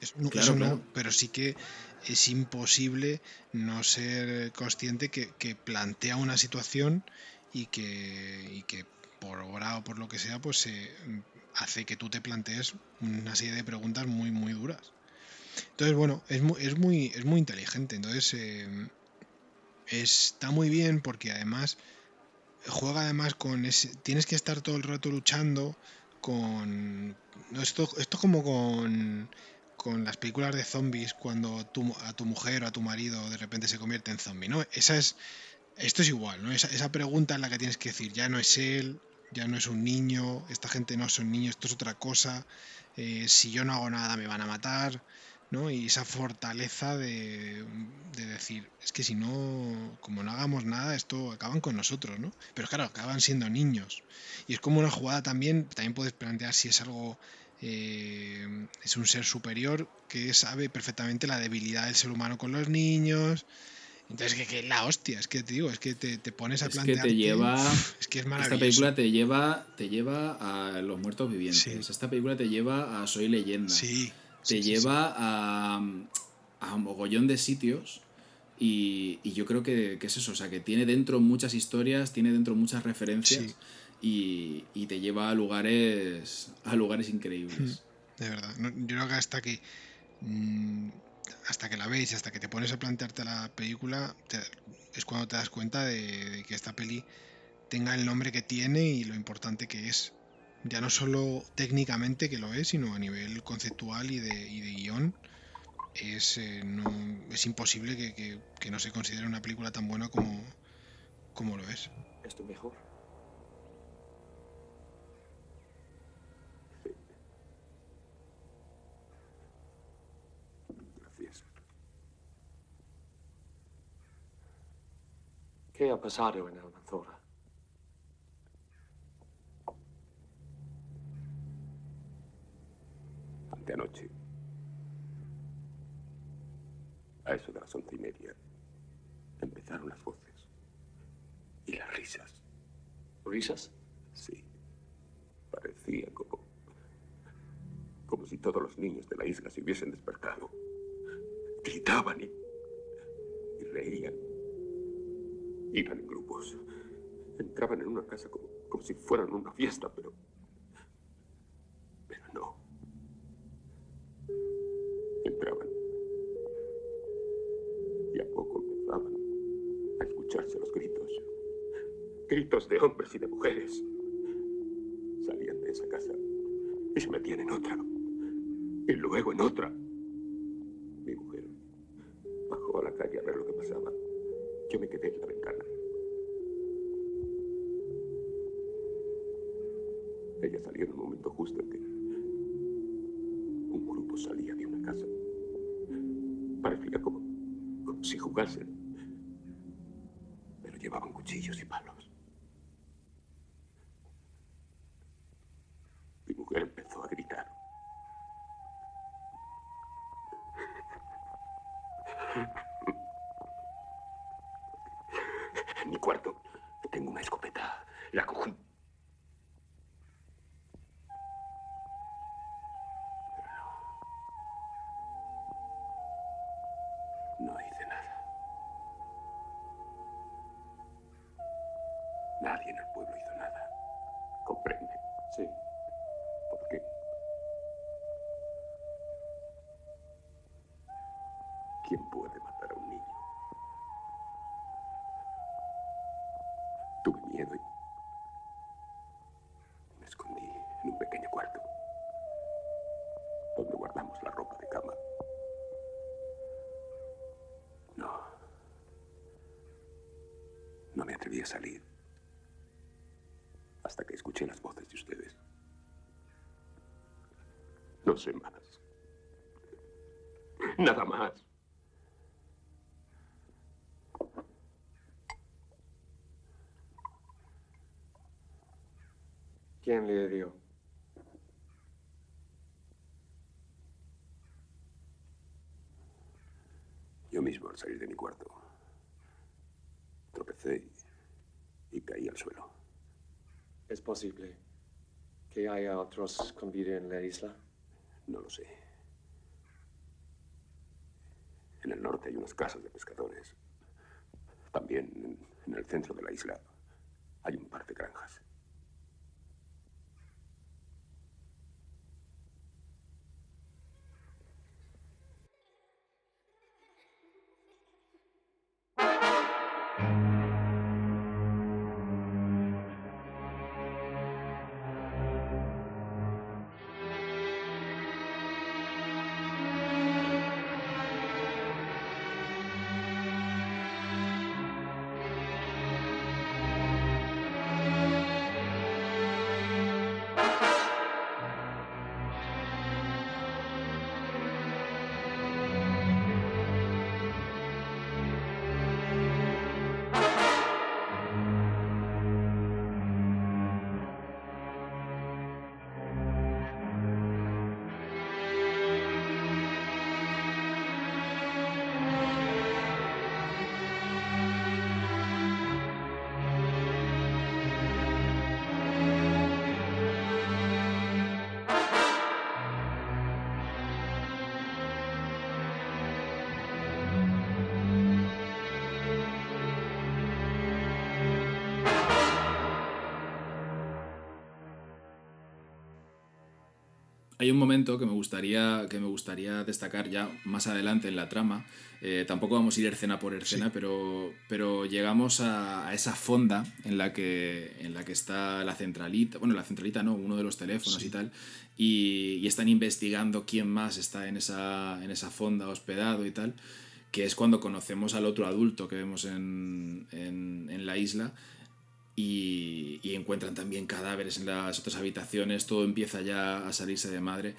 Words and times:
Eso 0.00 0.14
no, 0.18 0.30
Claro, 0.30 0.44
eso 0.52 0.54
no, 0.56 0.80
pero 0.94 1.10
sí 1.10 1.26
que 1.26 1.56
es 2.06 2.28
imposible 2.28 3.20
no 3.52 3.82
ser 3.82 4.52
consciente 4.52 5.08
que, 5.08 5.30
que 5.36 5.56
plantea 5.56 6.14
una 6.14 6.38
situación 6.38 7.02
y 7.52 7.66
que, 7.66 8.48
y 8.52 8.62
que 8.62 8.84
por 9.18 9.40
obra 9.40 9.78
o 9.78 9.82
por 9.82 9.98
lo 9.98 10.06
que 10.08 10.20
sea, 10.20 10.38
pues 10.40 10.58
se 10.58 10.90
hace 11.58 11.84
que 11.84 11.96
tú 11.96 12.08
te 12.08 12.20
plantees 12.20 12.74
una 13.00 13.34
serie 13.34 13.54
de 13.54 13.64
preguntas 13.64 14.06
muy, 14.06 14.30
muy 14.30 14.52
duras. 14.52 14.92
Entonces, 15.70 15.96
bueno, 15.96 16.22
es 16.28 16.42
muy, 16.42 16.62
es 16.64 16.78
muy, 16.78 17.06
es 17.14 17.24
muy 17.24 17.38
inteligente. 17.40 17.96
Entonces, 17.96 18.34
eh, 18.34 18.88
está 19.86 20.50
muy 20.50 20.68
bien 20.70 21.00
porque 21.00 21.32
además 21.32 21.78
juega 22.66 23.02
además 23.02 23.34
con 23.34 23.64
ese, 23.64 23.94
tienes 24.02 24.26
que 24.26 24.34
estar 24.34 24.60
todo 24.60 24.76
el 24.76 24.82
rato 24.82 25.10
luchando 25.10 25.76
con 26.20 27.16
esto 27.60 27.88
esto 27.98 28.18
como 28.18 28.42
con 28.42 29.30
con 29.76 30.04
las 30.04 30.16
películas 30.16 30.54
de 30.54 30.64
zombies 30.64 31.14
cuando 31.14 31.64
tu, 31.66 31.94
a 32.02 32.12
tu 32.12 32.24
mujer 32.24 32.64
o 32.64 32.66
a 32.66 32.72
tu 32.72 32.82
marido 32.82 33.30
de 33.30 33.36
repente 33.36 33.68
se 33.68 33.78
convierte 33.78 34.10
en 34.10 34.18
zombie 34.18 34.48
no 34.48 34.64
esa 34.72 34.96
es 34.96 35.16
esto 35.76 36.02
es 36.02 36.08
igual 36.08 36.42
no 36.42 36.52
esa, 36.52 36.66
esa 36.68 36.90
pregunta 36.90 37.36
en 37.36 37.40
la 37.40 37.48
que 37.48 37.58
tienes 37.58 37.78
que 37.78 37.90
decir 37.90 38.12
ya 38.12 38.28
no 38.28 38.38
es 38.38 38.58
él 38.58 39.00
ya 39.32 39.46
no 39.46 39.56
es 39.56 39.66
un 39.66 39.84
niño 39.84 40.44
esta 40.48 40.68
gente 40.68 40.96
no 40.96 41.08
son 41.08 41.30
niños 41.30 41.50
esto 41.50 41.66
es 41.66 41.74
otra 41.74 41.94
cosa 41.94 42.46
eh, 42.96 43.26
si 43.28 43.50
yo 43.50 43.64
no 43.64 43.74
hago 43.74 43.90
nada 43.90 44.16
me 44.16 44.26
van 44.26 44.40
a 44.40 44.46
matar 44.46 45.02
¿no? 45.50 45.70
Y 45.70 45.86
esa 45.86 46.04
fortaleza 46.04 46.96
de, 46.96 47.64
de 48.16 48.26
decir, 48.26 48.68
es 48.82 48.92
que 48.92 49.02
si 49.02 49.14
no, 49.14 49.96
como 50.00 50.22
no 50.22 50.30
hagamos 50.30 50.64
nada, 50.64 50.94
esto 50.94 51.32
acaban 51.32 51.60
con 51.60 51.76
nosotros, 51.76 52.18
¿no? 52.18 52.32
Pero 52.54 52.68
claro, 52.68 52.84
acaban 52.84 53.20
siendo 53.20 53.48
niños. 53.48 54.02
Y 54.46 54.54
es 54.54 54.60
como 54.60 54.80
una 54.80 54.90
jugada 54.90 55.22
también, 55.22 55.66
también 55.66 55.94
puedes 55.94 56.12
plantear 56.12 56.52
si 56.52 56.68
es 56.68 56.80
algo, 56.82 57.18
eh, 57.62 58.66
es 58.82 58.96
un 58.96 59.06
ser 59.06 59.24
superior 59.24 59.88
que 60.08 60.34
sabe 60.34 60.68
perfectamente 60.68 61.26
la 61.26 61.38
debilidad 61.38 61.86
del 61.86 61.94
ser 61.94 62.10
humano 62.10 62.36
con 62.36 62.52
los 62.52 62.68
niños. 62.68 63.46
Entonces, 64.10 64.38
que, 64.38 64.46
que 64.46 64.58
es 64.60 64.64
la 64.66 64.84
hostia, 64.86 65.20
es 65.20 65.28
que 65.28 65.42
te 65.42 65.52
digo, 65.52 65.70
es 65.70 65.78
que 65.78 65.94
te, 65.94 66.16
te 66.16 66.32
pones 66.32 66.62
a 66.62 66.66
Es 66.66 66.78
que 66.78 66.96
te 66.96 67.14
lleva. 67.14 67.54
Es 68.00 68.08
que 68.08 68.20
es 68.20 68.24
Esta 68.24 68.28
maravilloso. 68.30 68.58
película 68.60 68.94
te 68.94 69.10
lleva, 69.10 69.66
te 69.76 69.88
lleva 69.90 70.32
a 70.76 70.80
los 70.80 70.98
muertos 70.98 71.30
vivientes. 71.30 71.62
Sí. 71.62 71.92
Esta 71.92 72.08
película 72.08 72.36
te 72.36 72.48
lleva 72.48 73.02
a 73.02 73.06
Soy 73.06 73.28
leyenda. 73.28 73.68
Sí. 73.72 74.06
te 74.06 74.12
sí, 74.56 74.62
sí, 74.62 74.70
lleva 74.70 75.14
A, 75.16 75.76
a 76.60 76.74
un 76.74 76.82
mogollón 76.82 77.26
de 77.26 77.36
sitios. 77.36 78.00
Y, 78.58 79.20
y 79.22 79.34
yo 79.34 79.44
creo 79.46 79.62
que, 79.62 79.98
que 80.00 80.06
es 80.08 80.16
eso, 80.16 80.32
o 80.32 80.34
sea, 80.34 80.50
que 80.50 80.58
tiene 80.58 80.84
dentro 80.86 81.20
muchas 81.20 81.54
historias, 81.54 82.12
tiene 82.12 82.32
dentro 82.32 82.56
muchas 82.56 82.82
referencias 82.82 83.54
y, 84.02 84.64
y 84.74 84.86
te 84.86 84.98
lleva 85.00 85.30
a 85.30 85.34
lugares, 85.34 86.50
a 86.64 86.74
lugares 86.74 87.08
increíbles. 87.08 87.82
De 88.18 88.30
verdad. 88.30 88.52
Yo 88.58 88.96
creo 88.96 89.06
que 89.06 89.14
hasta 89.14 89.40
que. 89.42 89.60
Hasta 91.46 91.68
que 91.68 91.76
la 91.76 91.86
veis, 91.86 92.14
hasta 92.14 92.30
que 92.30 92.40
te 92.40 92.48
pones 92.48 92.72
a 92.72 92.78
plantearte 92.78 93.24
la 93.24 93.50
película, 93.54 94.14
te- 94.28 94.40
es 94.94 95.04
cuando 95.04 95.28
te 95.28 95.36
das 95.36 95.50
cuenta 95.50 95.84
de, 95.84 96.30
de 96.30 96.42
que 96.44 96.54
esta 96.54 96.72
peli 96.72 97.04
tenga 97.68 97.94
el 97.94 98.04
nombre 98.06 98.32
que 98.32 98.42
tiene 98.42 98.82
y 98.84 99.04
lo 99.04 99.14
importante 99.14 99.66
que 99.68 99.88
es. 99.88 100.12
Ya 100.64 100.80
no 100.80 100.90
solo 100.90 101.44
técnicamente 101.54 102.28
que 102.28 102.38
lo 102.38 102.52
es, 102.54 102.68
sino 102.68 102.94
a 102.94 102.98
nivel 102.98 103.42
conceptual 103.44 104.10
y 104.10 104.18
de, 104.18 104.48
y 104.48 104.60
de 104.60 104.70
guion. 104.70 105.14
Es, 105.94 106.38
eh, 106.38 106.62
no, 106.64 106.88
es 107.32 107.46
imposible 107.46 107.96
que, 107.96 108.14
que- 108.14 108.40
que 108.60 108.70
no 108.70 108.78
se 108.78 108.90
considere 108.92 109.26
una 109.26 109.42
película 109.42 109.70
tan 109.70 109.88
buena 109.88 110.08
como, 110.08 110.44
como 111.32 111.56
lo 111.56 111.68
es. 111.68 111.90
Es 112.24 112.34
tu 112.34 112.44
mejor. 112.44 112.74
¿Qué 125.78 125.88
ha 125.92 125.96
pasado 125.96 126.48
en 126.48 126.58
Almanzora? 126.58 127.16
Anteanoche, 133.52 134.10
a 137.26 137.34
eso 137.36 137.52
de 137.52 137.60
las 137.60 137.72
once 137.72 137.94
y 137.94 137.98
media, 138.00 138.34
empezaron 139.40 139.88
las 139.88 140.02
voces 140.02 140.48
y 141.66 141.76
las 141.76 141.96
risas. 141.96 142.42
¿Risas? 143.24 143.70
Sí, 144.14 144.42
parecía 145.52 146.12
como, 146.12 146.40
como 148.08 148.26
si 148.26 148.36
todos 148.38 148.60
los 148.60 148.76
niños 148.78 149.08
de 149.08 149.16
la 149.16 149.26
isla 149.26 149.48
se 149.48 149.62
hubiesen 149.62 149.92
despertado. 149.92 150.50
Gritaban 151.62 152.20
y, 152.20 152.32
y 153.60 153.64
reían. 153.72 154.27
Iban 155.72 155.98
en 155.98 156.06
grupos. 156.06 156.56
Entraban 157.38 157.80
en 157.80 157.88
una 157.88 158.04
casa 158.04 158.28
como, 158.28 158.48
como 158.68 158.82
si 158.82 158.94
fueran 158.94 159.32
una 159.32 159.52
fiesta, 159.52 159.90
pero... 159.94 160.12
Pero 162.08 162.22
no. 162.34 162.56
Entraban. 165.24 165.68
Y 168.14 168.20
a 168.20 168.26
poco 168.34 168.62
empezaban 168.62 169.14
a 170.00 170.04
escucharse 170.04 170.58
los 170.58 170.72
gritos. 170.72 171.22
Gritos 172.28 172.68
de 172.68 172.78
hombres 172.78 173.14
y 173.14 173.18
de 173.18 173.26
mujeres. 173.26 173.84
Salían 175.26 175.60
de 175.60 175.70
esa 175.70 175.86
casa 175.88 176.12
y 176.94 177.00
se 177.00 177.08
metían 177.08 177.40
en 177.40 177.50
otra. 177.50 177.78
Y 178.88 178.92
luego 178.94 179.32
en 179.32 179.40
otra. 179.40 179.70
Mi 181.04 181.14
mujer 181.14 181.44
bajó 182.50 182.78
a 182.80 182.84
la 182.84 182.94
calle 182.94 183.18
a 183.18 183.22
ver 183.22 183.36
lo 183.36 183.46
que 183.46 183.52
pasaba. 183.52 183.92
Yo 184.70 184.78
me 184.78 184.88
quedé 184.88 185.08
en 185.08 185.20
la 185.20 185.26
ventana. 185.26 185.64
Ella 190.42 190.60
salió 190.60 190.84
en 190.84 190.92
un 190.92 190.98
momento 190.98 191.30
justo 191.30 191.60
en 191.62 191.70
que 191.70 191.78
un 191.78 193.88
grupo 193.88 194.16
salía 194.16 194.54
de 194.54 194.66
una 194.66 194.92
casa. 194.92 195.06
Parecía 196.62 197.00
como, 197.00 197.20
como 197.84 198.04
si 198.04 198.18
jugasen. 198.18 198.68
Pero 200.62 200.76
llevaban 200.76 201.12
cuchillos 201.12 201.60
y 201.60 201.64
palos. 201.64 201.87
Escuché 264.38 264.46
las 264.46 264.62
voces 264.62 264.88
de 264.88 264.94
ustedes. 264.94 265.36
No 268.04 268.16
sé 268.16 268.32
más. 268.32 268.80
Nada 270.78 271.04
más. 271.04 271.44
¿Quién 279.82 280.06
le 280.06 280.28
dio? 280.28 280.52
Yo 287.30 287.42
mismo 287.42 287.68
al 287.70 287.78
salir 287.78 287.98
de 287.98 288.06
mi 288.06 288.14
cuarto. 288.14 288.46
Tropecé 290.32 290.76
y, 290.76 291.96
y 291.96 292.00
caí 292.02 292.28
al 292.28 292.36
suelo. 292.36 292.77
¿Es 293.88 294.02
posible 294.02 294.54
que 295.50 295.68
haya 295.68 295.98
otros 295.98 296.52
con 296.52 296.70
vida 296.70 296.96
en 296.96 297.08
la 297.08 297.22
isla? 297.22 297.54
No 298.26 298.40
lo 298.40 298.50
sé. 298.50 298.66
En 301.84 301.92
el 301.92 302.02
norte 302.02 302.28
hay 302.28 302.36
unas 302.36 302.54
casas 302.54 302.82
de 302.82 302.90
pescadores. 302.90 303.54
También 304.72 305.10
en, 305.14 305.38
en 305.66 305.74
el 305.74 305.86
centro 305.86 306.14
de 306.14 306.22
la 306.22 306.32
isla 306.32 306.60
hay 307.44 307.56
un 307.56 307.64
par 307.64 307.86
de 307.86 307.94
granjas. 307.94 308.42
Hay 387.40 387.52
un 387.52 387.56
momento 387.56 387.98
que 387.98 388.06
me 388.06 388.12
gustaría, 388.12 388.86
que 388.90 388.98
me 388.98 389.06
gustaría 389.06 389.62
destacar 389.62 390.10
ya 390.10 390.28
más 390.44 390.66
adelante 390.66 391.06
en 391.06 391.14
la 391.14 391.28
trama. 391.28 391.64
Eh, 392.00 392.24
tampoco 392.26 392.56
vamos 392.56 392.76
a 392.76 392.80
ir 392.80 392.86
escena 392.88 393.20
por 393.20 393.32
escena, 393.34 393.72
pero, 393.72 394.32
pero 394.48 394.86
llegamos 394.86 395.40
a, 395.40 395.86
a 395.88 395.94
esa 395.94 396.14
fonda 396.14 396.66
en 396.84 396.98
la, 396.98 397.12
que, 397.12 397.76
en 397.80 397.94
la 397.94 398.04
que 398.04 398.10
está 398.12 398.64
la 398.64 398.74
centralita. 398.74 399.38
Bueno, 399.38 399.54
la 399.54 399.62
centralita 399.62 400.02
no, 400.02 400.14
uno 400.14 400.36
de 400.36 400.42
los 400.42 400.56
teléfonos 400.56 401.04
y 401.04 401.10
tal. 401.10 401.30
Y, 401.76 402.38
y 402.42 402.46
están 402.48 402.68
investigando 402.68 403.46
quién 403.46 403.68
más 403.68 403.98
está 403.98 404.28
en 404.28 404.36
esa, 404.36 404.98
en 405.04 405.12
esa 405.12 405.30
fonda 405.30 405.68
hospedado 405.68 406.26
y 406.26 406.32
tal. 406.32 406.54
Que 407.12 407.24
es 407.24 407.36
cuando 407.36 407.60
conocemos 407.60 408.14
al 408.14 408.26
otro 408.26 408.46
adulto 408.46 408.88
que 408.88 408.96
vemos 408.96 409.24
en, 409.24 410.08
en, 410.10 410.68
en 410.70 410.86
la 410.86 410.98
isla 410.98 411.32
y, 412.18 412.98
y 413.04 413.14
encuentran 413.14 413.54
también 413.54 413.86
cadáveres 413.86 414.38
en 414.38 414.46
las 414.46 414.80
otras 414.80 414.96
habitaciones, 414.96 415.66
todo 415.66 415.84
empieza 415.84 416.20
ya 416.20 416.66
a 416.66 416.72
salirse 416.72 417.08
de 417.12 417.20
madre, 417.20 417.54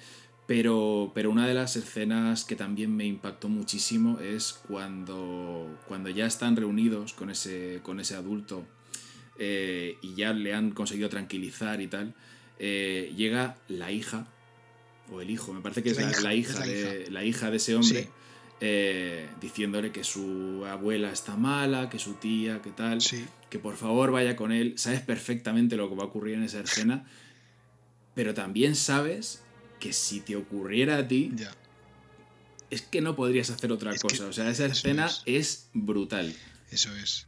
Pero, 0.46 1.12
pero 1.14 1.30
una 1.30 1.46
de 1.46 1.54
las 1.54 1.76
escenas 1.76 2.44
que 2.44 2.56
también 2.56 2.94
me 2.94 3.06
impactó 3.06 3.48
muchísimo 3.48 4.18
es 4.20 4.52
cuando, 4.68 5.78
cuando 5.88 6.10
ya 6.10 6.26
están 6.26 6.56
reunidos 6.56 7.14
con 7.14 7.30
ese, 7.30 7.80
con 7.82 8.00
ese 8.00 8.16
adulto 8.16 8.66
eh, 9.38 9.96
y 10.02 10.14
ya 10.14 10.34
le 10.34 10.52
han 10.52 10.72
conseguido 10.72 11.08
tranquilizar 11.08 11.80
y 11.80 11.86
tal, 11.86 12.14
eh, 12.58 13.14
llega 13.16 13.56
la 13.68 13.90
hija, 13.92 14.26
o 15.10 15.22
el 15.22 15.30
hijo, 15.30 15.54
me 15.54 15.62
parece 15.62 15.82
que 15.82 15.90
es, 15.92 16.22
la, 16.22 16.34
hija, 16.34 16.66
de, 16.66 17.10
la 17.10 17.24
hija 17.24 17.50
de 17.50 17.56
ese 17.56 17.76
hombre, 17.76 18.10
eh, 18.60 19.28
diciéndole 19.40 19.90
que 19.90 20.04
su 20.04 20.64
abuela 20.66 21.10
está 21.10 21.36
mala, 21.36 21.88
que 21.88 21.98
su 21.98 22.14
tía, 22.14 22.60
que 22.60 22.70
tal, 22.70 22.98
que 23.48 23.58
por 23.58 23.76
favor 23.76 24.10
vaya 24.12 24.36
con 24.36 24.52
él. 24.52 24.74
Sabes 24.76 25.00
perfectamente 25.00 25.76
lo 25.76 25.88
que 25.88 25.94
va 25.96 26.02
a 26.04 26.06
ocurrir 26.06 26.34
en 26.34 26.44
esa 26.44 26.60
escena, 26.60 27.06
pero 28.14 28.34
también 28.34 28.76
sabes 28.76 29.42
que 29.78 29.94
si 29.94 30.20
te 30.20 30.36
ocurriera 30.36 30.98
a 30.98 31.08
ti, 31.08 31.32
es 32.68 32.82
que 32.82 33.00
no 33.00 33.16
podrías 33.16 33.48
hacer 33.50 33.72
otra 33.72 33.94
cosa. 33.96 34.26
O 34.26 34.32
sea, 34.32 34.50
esa 34.50 34.66
escena 34.66 35.08
es. 35.24 35.70
brutal. 35.72 36.34
Eso 36.70 36.94
es. 36.96 37.26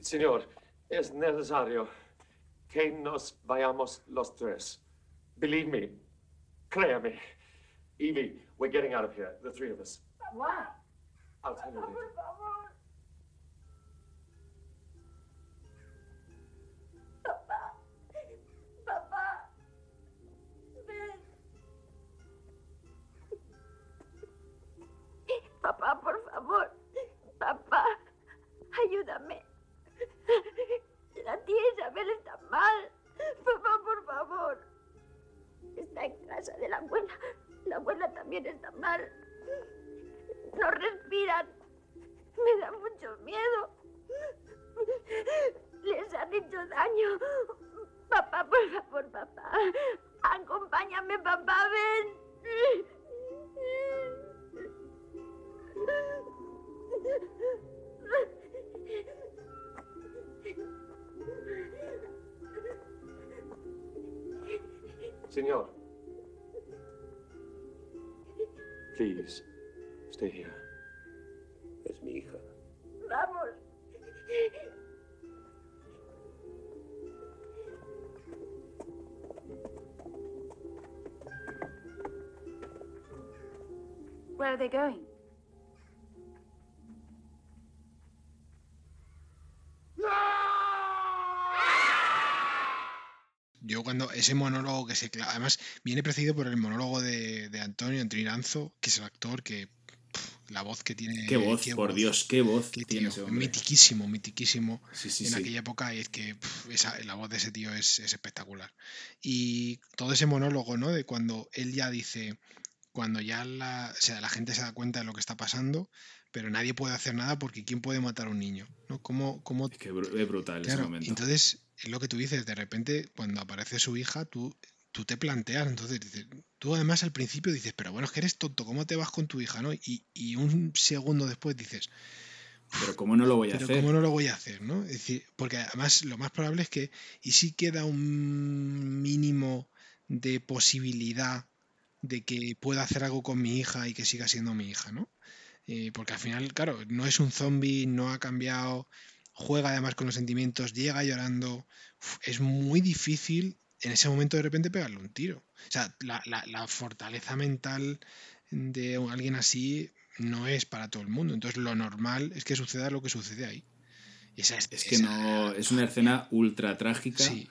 Señor, 0.00 0.48
es 0.88 1.12
necesario 1.12 1.88
que 2.70 2.90
nos 2.90 3.36
vayamos 3.44 4.02
los 4.08 4.34
tres. 4.34 4.80
Believe 5.36 5.70
me, 5.70 5.90
créame. 6.68 7.20
Evie, 8.00 8.32
we're 8.56 8.68
getting 8.68 8.94
out 8.94 9.04
of 9.04 9.14
here, 9.14 9.32
the 9.44 9.52
three 9.52 9.70
of 9.70 9.78
us. 9.78 10.00
Why? 10.32 10.64
I'll 11.44 11.54
tell 11.54 11.70
you 11.70 11.80
later. 11.80 11.92
Papá. 17.22 17.76
Papá. 18.86 19.26
Ven. 20.88 21.20
Papá, 25.62 26.00
por 26.00 26.16
favor. 26.32 26.70
Papá, 27.38 27.84
ayúdame. 28.80 29.44
La 31.26 31.36
tía 31.44 31.62
Isabel 31.74 32.08
está 32.18 32.38
mal. 32.50 32.90
Papá, 33.44 33.80
por 33.84 34.04
favor. 34.06 34.58
Está 35.76 36.04
en 36.06 36.26
casa 36.26 36.56
de 36.56 36.68
la 36.68 36.78
abuela. 36.78 37.12
La 37.70 37.76
abuela 37.76 38.12
también 38.12 38.44
está 38.46 38.72
mal. 38.72 39.00
No 40.58 40.70
respiran. 40.72 41.46
Me 42.36 42.60
da 42.60 42.72
mucho 42.72 43.16
miedo. 43.22 43.70
Les 45.84 46.14
han 46.14 46.34
hecho 46.34 46.66
daño. 46.66 47.18
Papá, 48.08 48.44
por 48.44 48.70
favor, 48.70 49.08
papá. 49.12 49.52
Acompáñame, 50.22 51.16
papá, 51.20 51.68
ven. 51.70 52.20
Señor. 65.28 65.79
Please, 68.96 69.42
stay 70.10 70.30
here. 70.30 70.54
Es 71.86 72.02
mi 72.02 72.12
hija. 72.18 72.38
Vamos. 73.08 73.50
Where 84.36 84.54
are 84.54 84.56
they 84.56 84.68
going? 84.68 85.09
Yo 93.80 93.84
cuando 93.84 94.10
ese 94.12 94.34
monólogo 94.34 94.86
que 94.86 94.94
se... 94.94 95.10
cla- 95.10 95.26
Además, 95.28 95.58
viene 95.84 96.02
precedido 96.02 96.34
por 96.34 96.46
el 96.46 96.56
monólogo 96.56 97.00
de, 97.00 97.48
de 97.48 97.60
Antonio 97.60 98.00
Antonio 98.02 98.72
que 98.80 98.90
es 98.90 98.98
el 98.98 99.04
actor 99.04 99.42
que... 99.42 99.68
la 100.48 100.62
voz 100.62 100.82
que 100.82 100.94
tiene... 100.94 101.26
Qué 101.26 101.36
voz, 101.36 101.62
por 101.74 101.94
Dios, 101.94 102.26
qué 102.28 102.42
voz 102.42 102.70
qué 102.70 102.84
tiene 102.84 103.08
ese 103.08 103.24
mitiquísimo, 103.26 104.06
mitiquísimo 104.08 104.82
Sí, 104.92 105.08
sí, 105.10 105.24
en 105.26 105.30
sí. 105.32 105.36
aquella 105.36 105.60
época 105.60 105.94
y 105.94 106.00
es 106.00 106.08
que 106.08 106.34
pf, 106.34 106.72
esa, 106.74 106.98
la 107.04 107.14
voz 107.14 107.30
de 107.30 107.36
ese 107.36 107.52
tío 107.52 107.72
es, 107.72 107.98
es 108.00 108.12
espectacular. 108.12 108.72
Y 109.22 109.78
todo 109.96 110.12
ese 110.12 110.26
monólogo, 110.26 110.76
¿no? 110.76 110.88
De 110.90 111.04
cuando 111.04 111.48
él 111.52 111.72
ya 111.72 111.90
dice, 111.90 112.38
cuando 112.92 113.20
ya 113.20 113.44
la, 113.44 113.94
o 113.96 114.00
sea, 114.00 114.20
la 114.20 114.28
gente 114.28 114.54
se 114.54 114.62
da 114.62 114.72
cuenta 114.72 114.98
de 115.00 115.04
lo 115.06 115.12
que 115.14 115.20
está 115.20 115.36
pasando, 115.36 115.88
pero 116.32 116.50
nadie 116.50 116.74
puede 116.74 116.94
hacer 116.94 117.14
nada 117.14 117.38
porque 117.38 117.64
¿quién 117.64 117.80
puede 117.80 118.00
matar 118.00 118.26
a 118.26 118.30
un 118.30 118.38
niño? 118.38 118.68
¿no? 118.88 119.00
¿Cómo, 119.02 119.42
cómo 119.42 119.68
Es 119.70 119.78
que 119.78 119.88
es 119.90 120.28
brutal 120.28 120.60
ese 120.62 120.70
Claro, 120.70 120.84
momento. 120.84 121.08
entonces 121.08 121.60
es 121.82 121.88
lo 121.88 122.00
que 122.00 122.08
tú 122.08 122.16
dices, 122.16 122.46
de 122.46 122.54
repente 122.54 123.08
cuando 123.16 123.40
aparece 123.40 123.78
su 123.78 123.96
hija, 123.96 124.24
tú, 124.24 124.54
tú 124.92 125.04
te 125.04 125.16
planteas, 125.16 125.66
entonces 125.66 126.00
dices, 126.00 126.26
tú 126.58 126.74
además 126.74 127.02
al 127.02 127.12
principio 127.12 127.52
dices, 127.52 127.72
pero 127.74 127.92
bueno, 127.92 128.06
es 128.06 128.12
que 128.12 128.20
eres 128.20 128.36
tonto, 128.36 128.64
¿cómo 128.64 128.86
te 128.86 128.96
vas 128.96 129.10
con 129.10 129.26
tu 129.26 129.40
hija? 129.40 129.62
¿no? 129.62 129.72
Y, 129.72 130.04
y 130.12 130.36
un 130.36 130.72
segundo 130.74 131.26
después 131.26 131.56
dices, 131.56 131.90
Pero 132.80 132.96
¿cómo 132.96 133.16
no 133.16 133.26
lo 133.26 133.36
voy 133.36 133.48
a 133.48 133.52
pero 133.52 133.64
hacer? 133.64 133.76
¿cómo 133.76 133.92
no 133.92 134.00
lo 134.00 134.10
voy 134.10 134.28
a 134.28 134.34
hacer? 134.34 134.62
¿no? 134.62 134.82
Es 134.82 134.92
decir, 134.92 135.24
porque 135.36 135.56
además 135.56 136.04
lo 136.04 136.18
más 136.18 136.30
probable 136.30 136.62
es 136.62 136.68
que, 136.68 136.90
y 137.22 137.32
si 137.32 137.52
queda 137.52 137.84
un 137.84 139.00
mínimo 139.02 139.68
de 140.08 140.40
posibilidad 140.40 141.46
de 142.02 142.24
que 142.24 142.56
pueda 142.58 142.82
hacer 142.82 143.04
algo 143.04 143.22
con 143.22 143.40
mi 143.40 143.58
hija 143.58 143.88
y 143.88 143.94
que 143.94 144.04
siga 144.04 144.28
siendo 144.28 144.54
mi 144.54 144.68
hija, 144.68 144.90
¿no? 144.92 145.08
Eh, 145.66 145.92
porque 145.92 146.14
al 146.14 146.18
final, 146.18 146.52
claro, 146.52 146.78
no 146.88 147.06
es 147.06 147.20
un 147.20 147.30
zombie, 147.30 147.86
no 147.86 148.12
ha 148.12 148.18
cambiado, 148.18 148.88
juega 149.40 149.70
además 149.70 149.94
con 149.94 150.06
los 150.06 150.14
sentimientos, 150.14 150.72
llega 150.74 151.02
llorando. 151.02 151.66
Uf, 152.00 152.18
es 152.22 152.40
muy 152.40 152.80
difícil 152.80 153.58
en 153.82 153.92
ese 153.92 154.08
momento 154.08 154.36
de 154.36 154.42
repente 154.44 154.70
pegarle 154.70 154.98
un 154.98 155.08
tiro. 155.08 155.38
O 155.38 155.70
sea, 155.70 155.96
la, 156.00 156.22
la- 156.26 156.44
la 156.46 156.66
fortaleza 156.68 157.34
mental 157.36 157.98
de 158.50 158.96
alguien 159.10 159.34
así 159.36 159.90
no 160.18 160.46
es 160.46 160.66
para 160.66 160.88
todo 160.88 161.02
el 161.02 161.08
mundo. 161.08 161.34
Entonces 161.34 161.56
lo 161.58 161.74
normal 161.74 162.32
es 162.34 162.44
que 162.44 162.56
suceda 162.56 162.90
lo 162.90 163.00
que 163.02 163.08
sucede 163.08 163.46
ahí. 163.46 163.64
Esa 164.36 164.56
Es 164.56 164.84
que 164.84 164.98
no. 164.98 165.52
Es 165.52 165.70
una 165.72 165.84
escena 165.84 166.28
ultra 166.30 166.76
trágica. 166.78 167.24
Sí, 167.24 167.48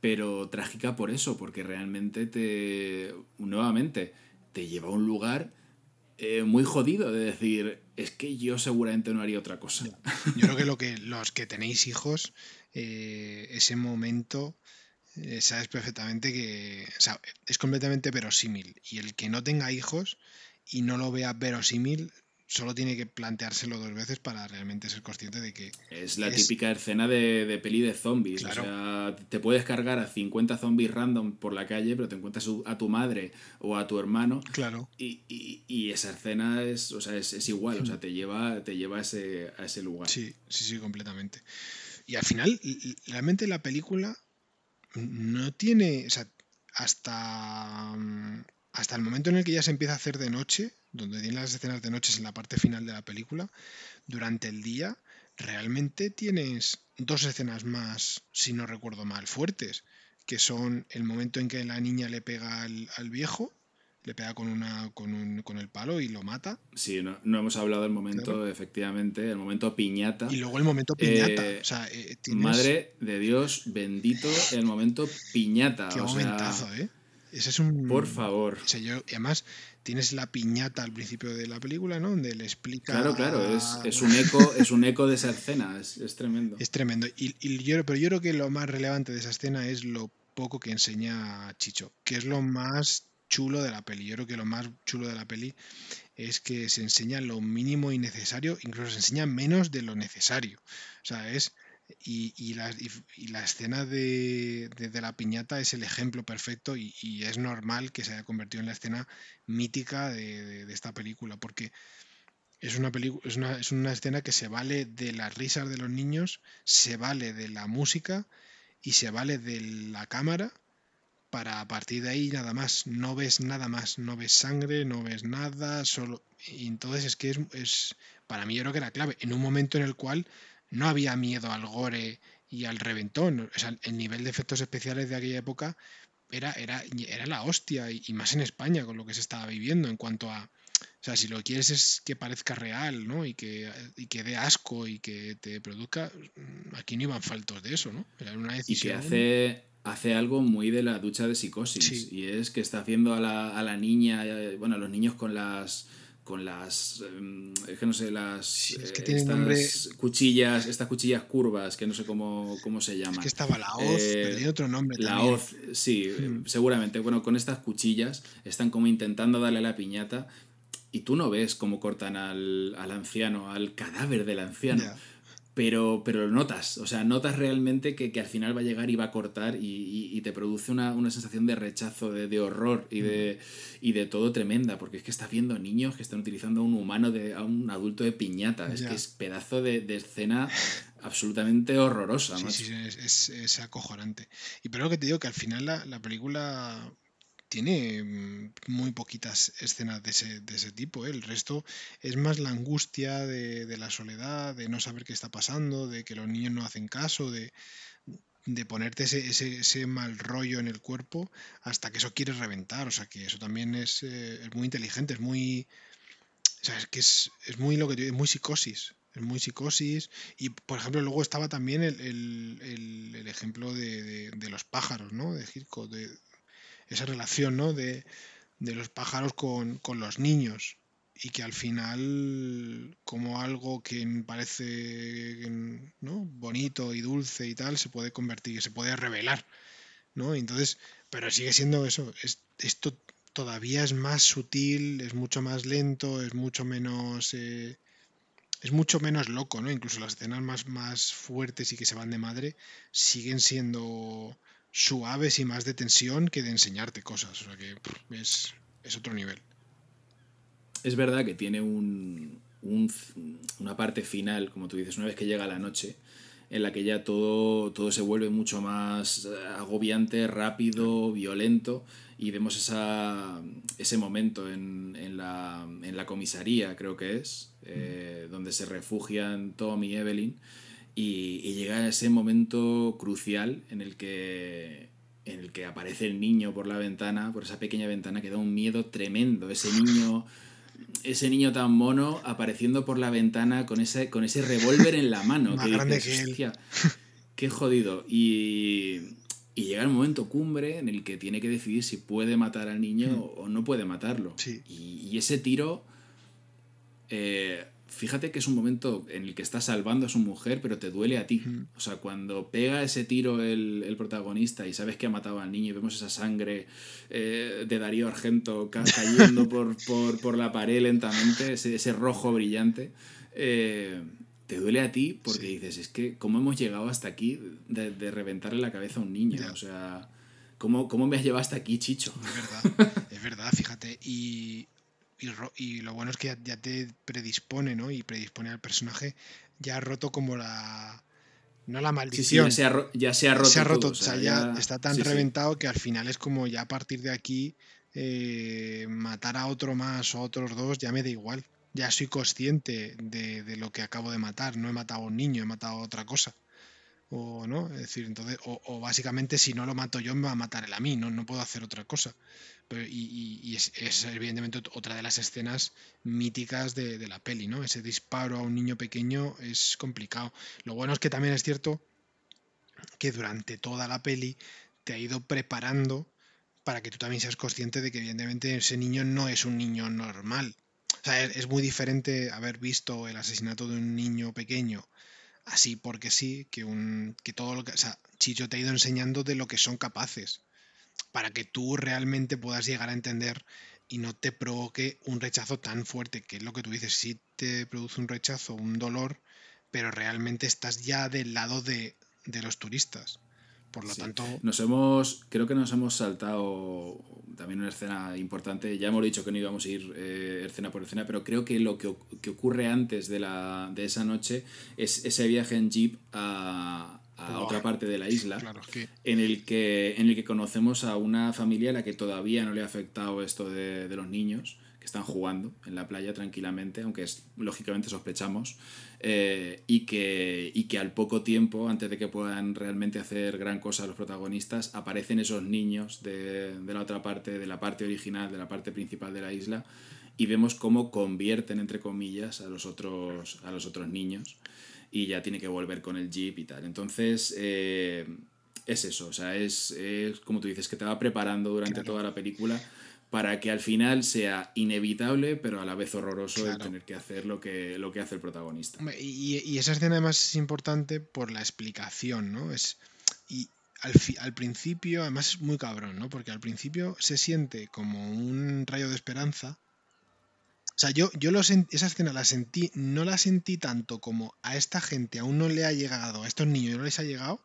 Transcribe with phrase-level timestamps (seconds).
[0.00, 3.14] Pero trágica por eso, porque realmente te.
[3.38, 4.14] Nuevamente,
[4.52, 5.52] te lleva a un lugar
[6.18, 7.82] eh, muy jodido de decir.
[7.96, 9.86] Es que yo seguramente no haría otra cosa.
[10.36, 12.34] Yo creo que, lo que los que tenéis hijos,
[12.74, 14.56] eh, ese momento,
[15.16, 16.86] eh, sabes perfectamente que
[17.46, 18.80] es completamente verosímil.
[18.88, 20.18] Y el que no tenga hijos
[20.66, 22.12] y no lo vea verosímil,
[22.50, 26.36] solo tiene que planteárselo dos veces para realmente ser consciente de que Es la Es-
[26.36, 28.40] típica escena de, de peli de zombies.
[28.42, 28.62] Claro.
[28.62, 32.48] O sea, te puedes cargar a 50 zombies random por la calle, pero te encuentras
[32.64, 34.40] a tu madre o a tu hermano.
[34.52, 34.88] Claro.
[34.96, 38.64] Y, y- y esa escena es, o sea, es, es igual, o sea, te lleva,
[38.64, 40.08] te lleva a, ese, a ese lugar.
[40.08, 41.42] Sí, sí, sí, completamente.
[42.06, 42.58] Y al final,
[43.08, 44.16] realmente la película
[44.94, 46.26] no tiene, o sea,
[46.74, 50.72] hasta, mm, hasta el momento en el que ya se empieza a hacer de noche,
[50.92, 53.48] donde tiene las escenas de noche en la parte final de la película,
[54.06, 54.96] durante el día,
[55.36, 59.84] realmente tienes dos escenas más, si no recuerdo mal, fuertes,
[60.26, 63.54] que son el momento en que la niña le pega al, al viejo,
[64.04, 67.38] le pega con, una, con, un- con el palo y lo mata, Sí, no, no
[67.40, 68.46] hemos hablado del momento, Claro.
[68.48, 70.28] efectivamente, el momento piñata.
[70.30, 71.46] y luego el momento piñata.
[71.50, 75.88] Eh, o sea, eh, tienes- Madre de Dios, bendito el momento piñata.
[75.92, 76.88] Qué o sea, ¿eh?
[77.32, 77.88] Ese es un.
[77.88, 78.58] por favor.
[78.74, 79.44] Y además,
[79.82, 82.10] tienes la piñata al principio de la película, ¿no?
[82.10, 82.92] Donde le explica.
[82.92, 86.56] Claro, claro, es, es un eco, es un eco de esa escena, es, es tremendo.
[86.58, 87.06] Es tremendo.
[87.16, 90.10] Y, y yo, pero yo creo que lo más relevante de esa escena es lo
[90.34, 94.06] poco que enseña Chicho, que es lo más chulo de la peli.
[94.06, 95.54] Yo creo que lo más chulo de la peli
[96.16, 100.58] es que se enseña lo mínimo y necesario, incluso se enseña menos de lo necesario.
[100.58, 101.52] O sea, es
[102.00, 102.70] y, la,
[103.44, 104.70] escena de,
[105.00, 106.94] la piñata es el ejemplo perfecto y,
[107.24, 109.08] es normal que se haya convertido en la escena
[109.46, 111.72] mítica de, esta película, porque
[112.60, 115.78] es una, pelicu- es, una, es una escena que se vale de las risas de
[115.78, 118.26] los niños, se vale de la música
[118.82, 120.52] y se vale de la cámara
[121.30, 122.86] para a partir de ahí nada más.
[122.86, 126.22] No ves nada más, no ves sangre, no ves nada, solo...
[126.46, 127.96] Y entonces es que es, es-
[128.26, 130.26] para mí yo creo que era clave, en un momento en el cual
[130.70, 133.50] no había miedo al gore y al reventón.
[133.54, 135.76] O sea, el nivel de efectos especiales de aquella época
[136.30, 139.46] era, era, era la hostia, y, y más en España, con lo que se estaba
[139.46, 140.50] viviendo en cuanto a...
[140.80, 143.24] O sea, si lo quieres es que parezca real, ¿no?
[143.24, 146.12] Y que, y que dé asco y que te produzca...
[146.74, 148.04] Aquí no iban faltos de eso, ¿no?
[148.18, 151.84] Era una Y que hace, hace algo muy de la ducha de psicosis.
[151.84, 152.08] Sí.
[152.10, 155.14] Y es que está haciendo a la, a la niña, eh, bueno, a los niños
[155.14, 155.88] con las
[156.28, 160.86] con las em, es que no sé las es que eh, estas nombre- cuchillas estas
[160.86, 164.34] cuchillas curvas que no sé cómo, cómo se llaman Es que estaba la hoz, Eh,
[164.36, 165.34] pero otro nombre la también.
[165.34, 166.44] hoz sí Hmm.
[166.44, 170.28] seguramente bueno con estas cuchillas están como intentando darle a la piñata
[170.92, 174.82] y tú no ves cómo cortan al, al anciano al cadáver del anciano.
[175.58, 178.90] Pero, pero lo notas, o sea, notas realmente que, que al final va a llegar
[178.90, 182.28] y va a cortar y, y- y te produce una, una sensación de rechazo, de,
[182.28, 183.40] de horror y de,
[183.80, 186.74] y de todo tremenda, porque es que estás viendo niños que están utilizando a un
[186.74, 188.88] humano, de, a un adulto de piñata, es Ya.
[188.90, 190.48] que es pedazo de, de escena
[191.02, 194.28] absolutamente horrorosa, sí, sí, es, es- es acojonante.
[194.62, 196.92] Y pero lo que te digo, que al final la, la película
[197.48, 201.06] tiene mm, muy poquitas escenas de ese, de ese tipo.
[201.06, 201.10] ¿eh?
[201.10, 201.64] El resto
[202.00, 206.04] es más la angustia de, de la soledad, de no saber qué está pasando, de
[206.04, 207.52] que los niños no hacen caso, de,
[208.46, 211.30] de ponerte ese, ese, ese mal rollo en el cuerpo
[211.62, 212.88] hasta que eso quiere reventar.
[212.88, 215.66] O sea, que eso también es, eh, es muy inteligente, es muy...
[216.62, 218.94] O sea, es que es, es muy lo que es muy psicosis.
[219.14, 220.10] Es muy psicosis.
[220.36, 222.58] Y, por ejemplo, luego estaba también el, el-
[223.16, 225.34] el- ejemplo de, de- de los pájaros, ¿no?
[225.34, 226.08] De Hitchcock, de
[226.88, 227.72] esa relación, ¿no?
[227.72, 228.04] De,
[228.58, 230.78] de los pájaros con, con los niños.
[231.20, 235.48] Y que al final, como algo que parece
[236.00, 236.24] ¿no?
[236.26, 239.44] bonito y dulce y tal, se puede convertir, se puede revelar.
[240.14, 240.34] ¿no?
[240.34, 240.78] Entonces,
[241.10, 242.12] pero sigue siendo eso.
[242.22, 242.96] Es, esto
[243.32, 247.34] todavía es más sutil, es mucho más lento, es mucho menos.
[247.34, 247.78] eh,
[248.60, 249.70] es mucho menos loco, ¿no?
[249.70, 252.56] Incluso las escenas más, más fuertes y que se van de madre
[252.90, 254.36] siguen siendo
[254.82, 257.42] suaves y más de tensión que de enseñarte cosas.
[257.42, 257.74] O sea que
[258.16, 259.38] es, es otro nivel.
[260.84, 262.92] Es verdad que tiene un, un-
[263.58, 265.96] una parte final, como tú dices, una vez que llega la noche,
[266.50, 271.84] en la que ya todo, todo se vuelve mucho más eh, agobiante, rápido, violento,
[272.16, 273.42] y vemos esa,
[273.78, 279.52] ese momento en, en la, en la comisaría, creo que es, eh, donde se refugian
[279.54, 280.36] Tom y Evelyn,
[280.98, 284.88] y, y llega ese momento crucial en el que
[285.24, 288.38] en el que aparece el niño por la ventana, por esa pequeña ventana que da
[288.38, 289.50] un miedo tremendo.
[289.50, 290.24] Ese niño,
[291.04, 295.22] ese niño tan mono apareciendo por la ventana con ese, con ese revólver en la
[295.22, 295.54] mano.
[295.56, 296.30] Más que grande dices, que él.
[296.30, 296.52] "Hostia,
[297.36, 298.06] qué jodido.
[298.08, 299.00] Y,
[299.54, 302.80] y llega el momento cumbre en el que tiene que decidir si puede matar al
[302.80, 303.40] niño Hmm.
[303.40, 304.32] o no puede matarlo.
[304.38, 304.62] Sí.
[304.66, 305.84] Y, y ese tiro,
[307.10, 310.78] eh, fíjate que es un momento en el que está salvando a su mujer, pero
[310.78, 311.42] te duele a ti.
[311.76, 315.50] O sea, cuando pega ese tiro el, el protagonista y sabes que ha matado al
[315.50, 316.66] niño y vemos esa sangre
[317.10, 322.32] eh, de Darío Argento ca- cayendo por, por, por la pared lentamente, ese, ese rojo
[322.32, 322.92] brillante,
[323.34, 324.02] eh,
[324.46, 327.38] te duele a ti porque dices, es que cómo hemos llegado hasta aquí
[327.68, 329.40] de, de reventarle la cabeza a un niño.
[329.52, 330.08] O sea,
[330.56, 332.14] ¿cómo, ¿cómo me has llevado hasta aquí, Chicho?
[332.24, 333.98] Es verdad, es verdad, fíjate.
[334.02, 334.68] Y,
[335.20, 337.90] y, lo bueno es que ya, ya te predispone, ¿no?
[337.90, 339.14] Y predispone al personaje.
[339.58, 341.02] Ya ha roto como la.
[341.66, 342.46] No la Sí, sí, maldición.
[342.46, 343.50] ya se ha, ya se ha roto.
[343.50, 345.08] se ha roto, todo, o sea, ya está tan sí, sí.
[345.08, 347.56] reventado que al final es como ya a partir de aquí
[347.94, 351.44] eh, matar a otro más o a otros dos ya me da igual.
[351.74, 354.56] Ya soy consciente de, de lo que acabo de matar.
[354.56, 356.34] No he matado a un niño, he matado a otra cosa.
[357.10, 360.34] O no, es decir, entonces, o, básicamente si no lo mato yo me va a
[360.44, 362.14] matar él a mí, no, no puedo hacer otra cosa.
[362.68, 365.72] Pero, y y- es, evidentemente ot- otra de las escenas
[366.04, 367.64] míticas de, de la peli, ¿no?
[367.64, 370.32] Ese disparo a un niño pequeño es complicado.
[370.64, 371.80] Lo bueno es que también es cierto
[372.98, 374.36] que durante toda la peli
[374.84, 376.06] te ha ido preparando
[376.64, 379.88] para que tú también seas consciente de que evidentemente ese niño no es un niño
[379.90, 380.56] normal.
[380.94, 384.86] O sea, es muy diferente haber visto el asesinato de un niño pequeño
[385.50, 387.72] así porque sí, que, un, que todo lo que...
[387.72, 390.42] O sea, Chicho te ha ido enseñando de lo que son capaces,
[391.12, 393.44] para que tú realmente puedas llegar a entender
[393.88, 397.20] y no te provoque un rechazo tan fuerte, que es lo que tú dices, sí
[397.36, 399.20] te produce un rechazo, un dolor,
[399.70, 401.96] pero realmente estás ya del lado de,
[402.26, 403.20] de los turistas.
[403.80, 404.24] Por lo tanto.
[404.42, 405.24] Nos hemos.
[405.28, 407.00] Creo que nos hemos saltado
[407.36, 408.76] también una escena importante.
[408.78, 411.58] Ya hemos dicho que no íbamos a ir eh, escena por escena, pero creo que
[411.60, 414.44] lo que, que, ocurre antes de, la, de esa noche
[414.76, 418.38] es ese viaje en Jeep a, a otra parte de la isla,
[419.04, 422.52] en, el que, en el que conocemos a una familia a la que todavía no
[422.52, 426.82] le ha afectado esto de, de los niños que están jugando en la playa tranquilamente,
[426.82, 428.56] aunque es, lógicamente sospechamos,
[429.00, 433.60] eh, y, que, y que al poco tiempo, antes de que puedan realmente hacer gran
[433.60, 438.30] cosa los protagonistas, aparecen esos niños de, de la otra parte, de la parte original,
[438.30, 439.64] de la parte principal de la isla,
[440.16, 444.36] y vemos cómo convierten, entre comillas, a los otros, a los otros niños
[444.90, 446.64] y ya tiene que volver con el jeep y tal.
[446.64, 448.06] Entonces, eh,
[448.66, 452.02] es eso, o sea, es, es, como tú dices, que te va preparando durante toda
[452.02, 452.60] la película
[453.10, 457.24] para que al final sea inevitable, pero a la vez horroroso el tener que hacer
[457.24, 458.78] lo que, lo que hace el protagonista.
[458.98, 462.52] Y, y, esa escena además es importante por la explicación, ¿no?
[462.52, 462.78] Es,
[463.28, 463.48] y
[463.80, 466.10] al, al principio, además es muy cabrón, ¿no?
[466.10, 469.58] Porque al principio se siente como un rayo de esperanza.
[470.78, 474.56] O sea, yo, yo lo esa escena la sentí, no la sentí tanto como a
[474.56, 477.42] esta gente aún no le ha llegado, a estos niños no les ha llegado,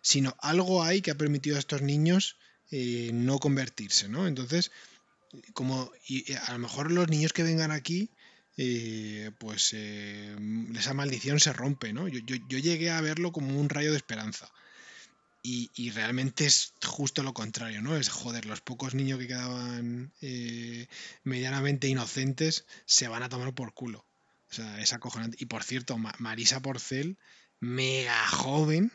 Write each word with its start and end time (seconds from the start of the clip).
sino 0.00 0.36
algo 0.40 0.82
hay 0.82 1.02
que 1.02 1.10
ha 1.10 1.16
permitido 1.16 1.56
a 1.56 1.58
estos 1.58 1.82
niños 1.82 2.38
eh, 2.70 3.10
no 3.14 3.38
convertirse, 3.38 4.08
¿no? 4.08 4.26
Entonces, 4.26 4.70
como 5.54 5.90
y 6.06 6.32
a 6.32 6.52
lo 6.52 6.58
mejor 6.58 6.92
los 6.92 7.08
niños 7.08 7.32
que 7.32 7.42
vengan 7.42 7.70
aquí, 7.70 8.10
eh, 8.56 9.30
pues 9.38 9.70
eh, 9.72 10.36
esa 10.76 10.94
maldición 10.94 11.40
se 11.40 11.52
rompe, 11.52 11.92
¿no? 11.92 12.08
Yo, 12.08 12.20
yo, 12.20 12.58
llegué 12.58 12.90
a 12.90 13.00
verlo 13.00 13.32
como 13.32 13.58
un 13.58 13.68
rayo 13.68 13.90
de 13.90 13.96
esperanza. 13.96 14.50
Y, 15.42 15.70
y, 15.74 15.90
realmente 15.90 16.44
es 16.44 16.74
justo 16.84 17.22
lo 17.22 17.32
contrario, 17.32 17.80
¿no? 17.80 17.96
Es 17.96 18.08
joder, 18.10 18.44
los 18.44 18.60
pocos 18.60 18.94
niños 18.94 19.18
que 19.18 19.28
quedaban 19.28 20.12
medianamente 21.22 21.88
inocentes 21.88 22.66
se 22.86 23.08
van 23.08 23.22
a 23.22 23.28
tomar 23.28 23.54
por 23.54 23.72
culo. 23.72 24.04
O 24.50 24.54
sea, 24.54 24.80
es 24.80 24.92
acojonante. 24.92 25.36
Y 25.40 25.46
por 25.46 25.62
cierto, 25.62 25.96
Marisa 26.18 26.60
Porcel, 26.60 27.18
mega 27.60 28.26
joven, 28.26 28.92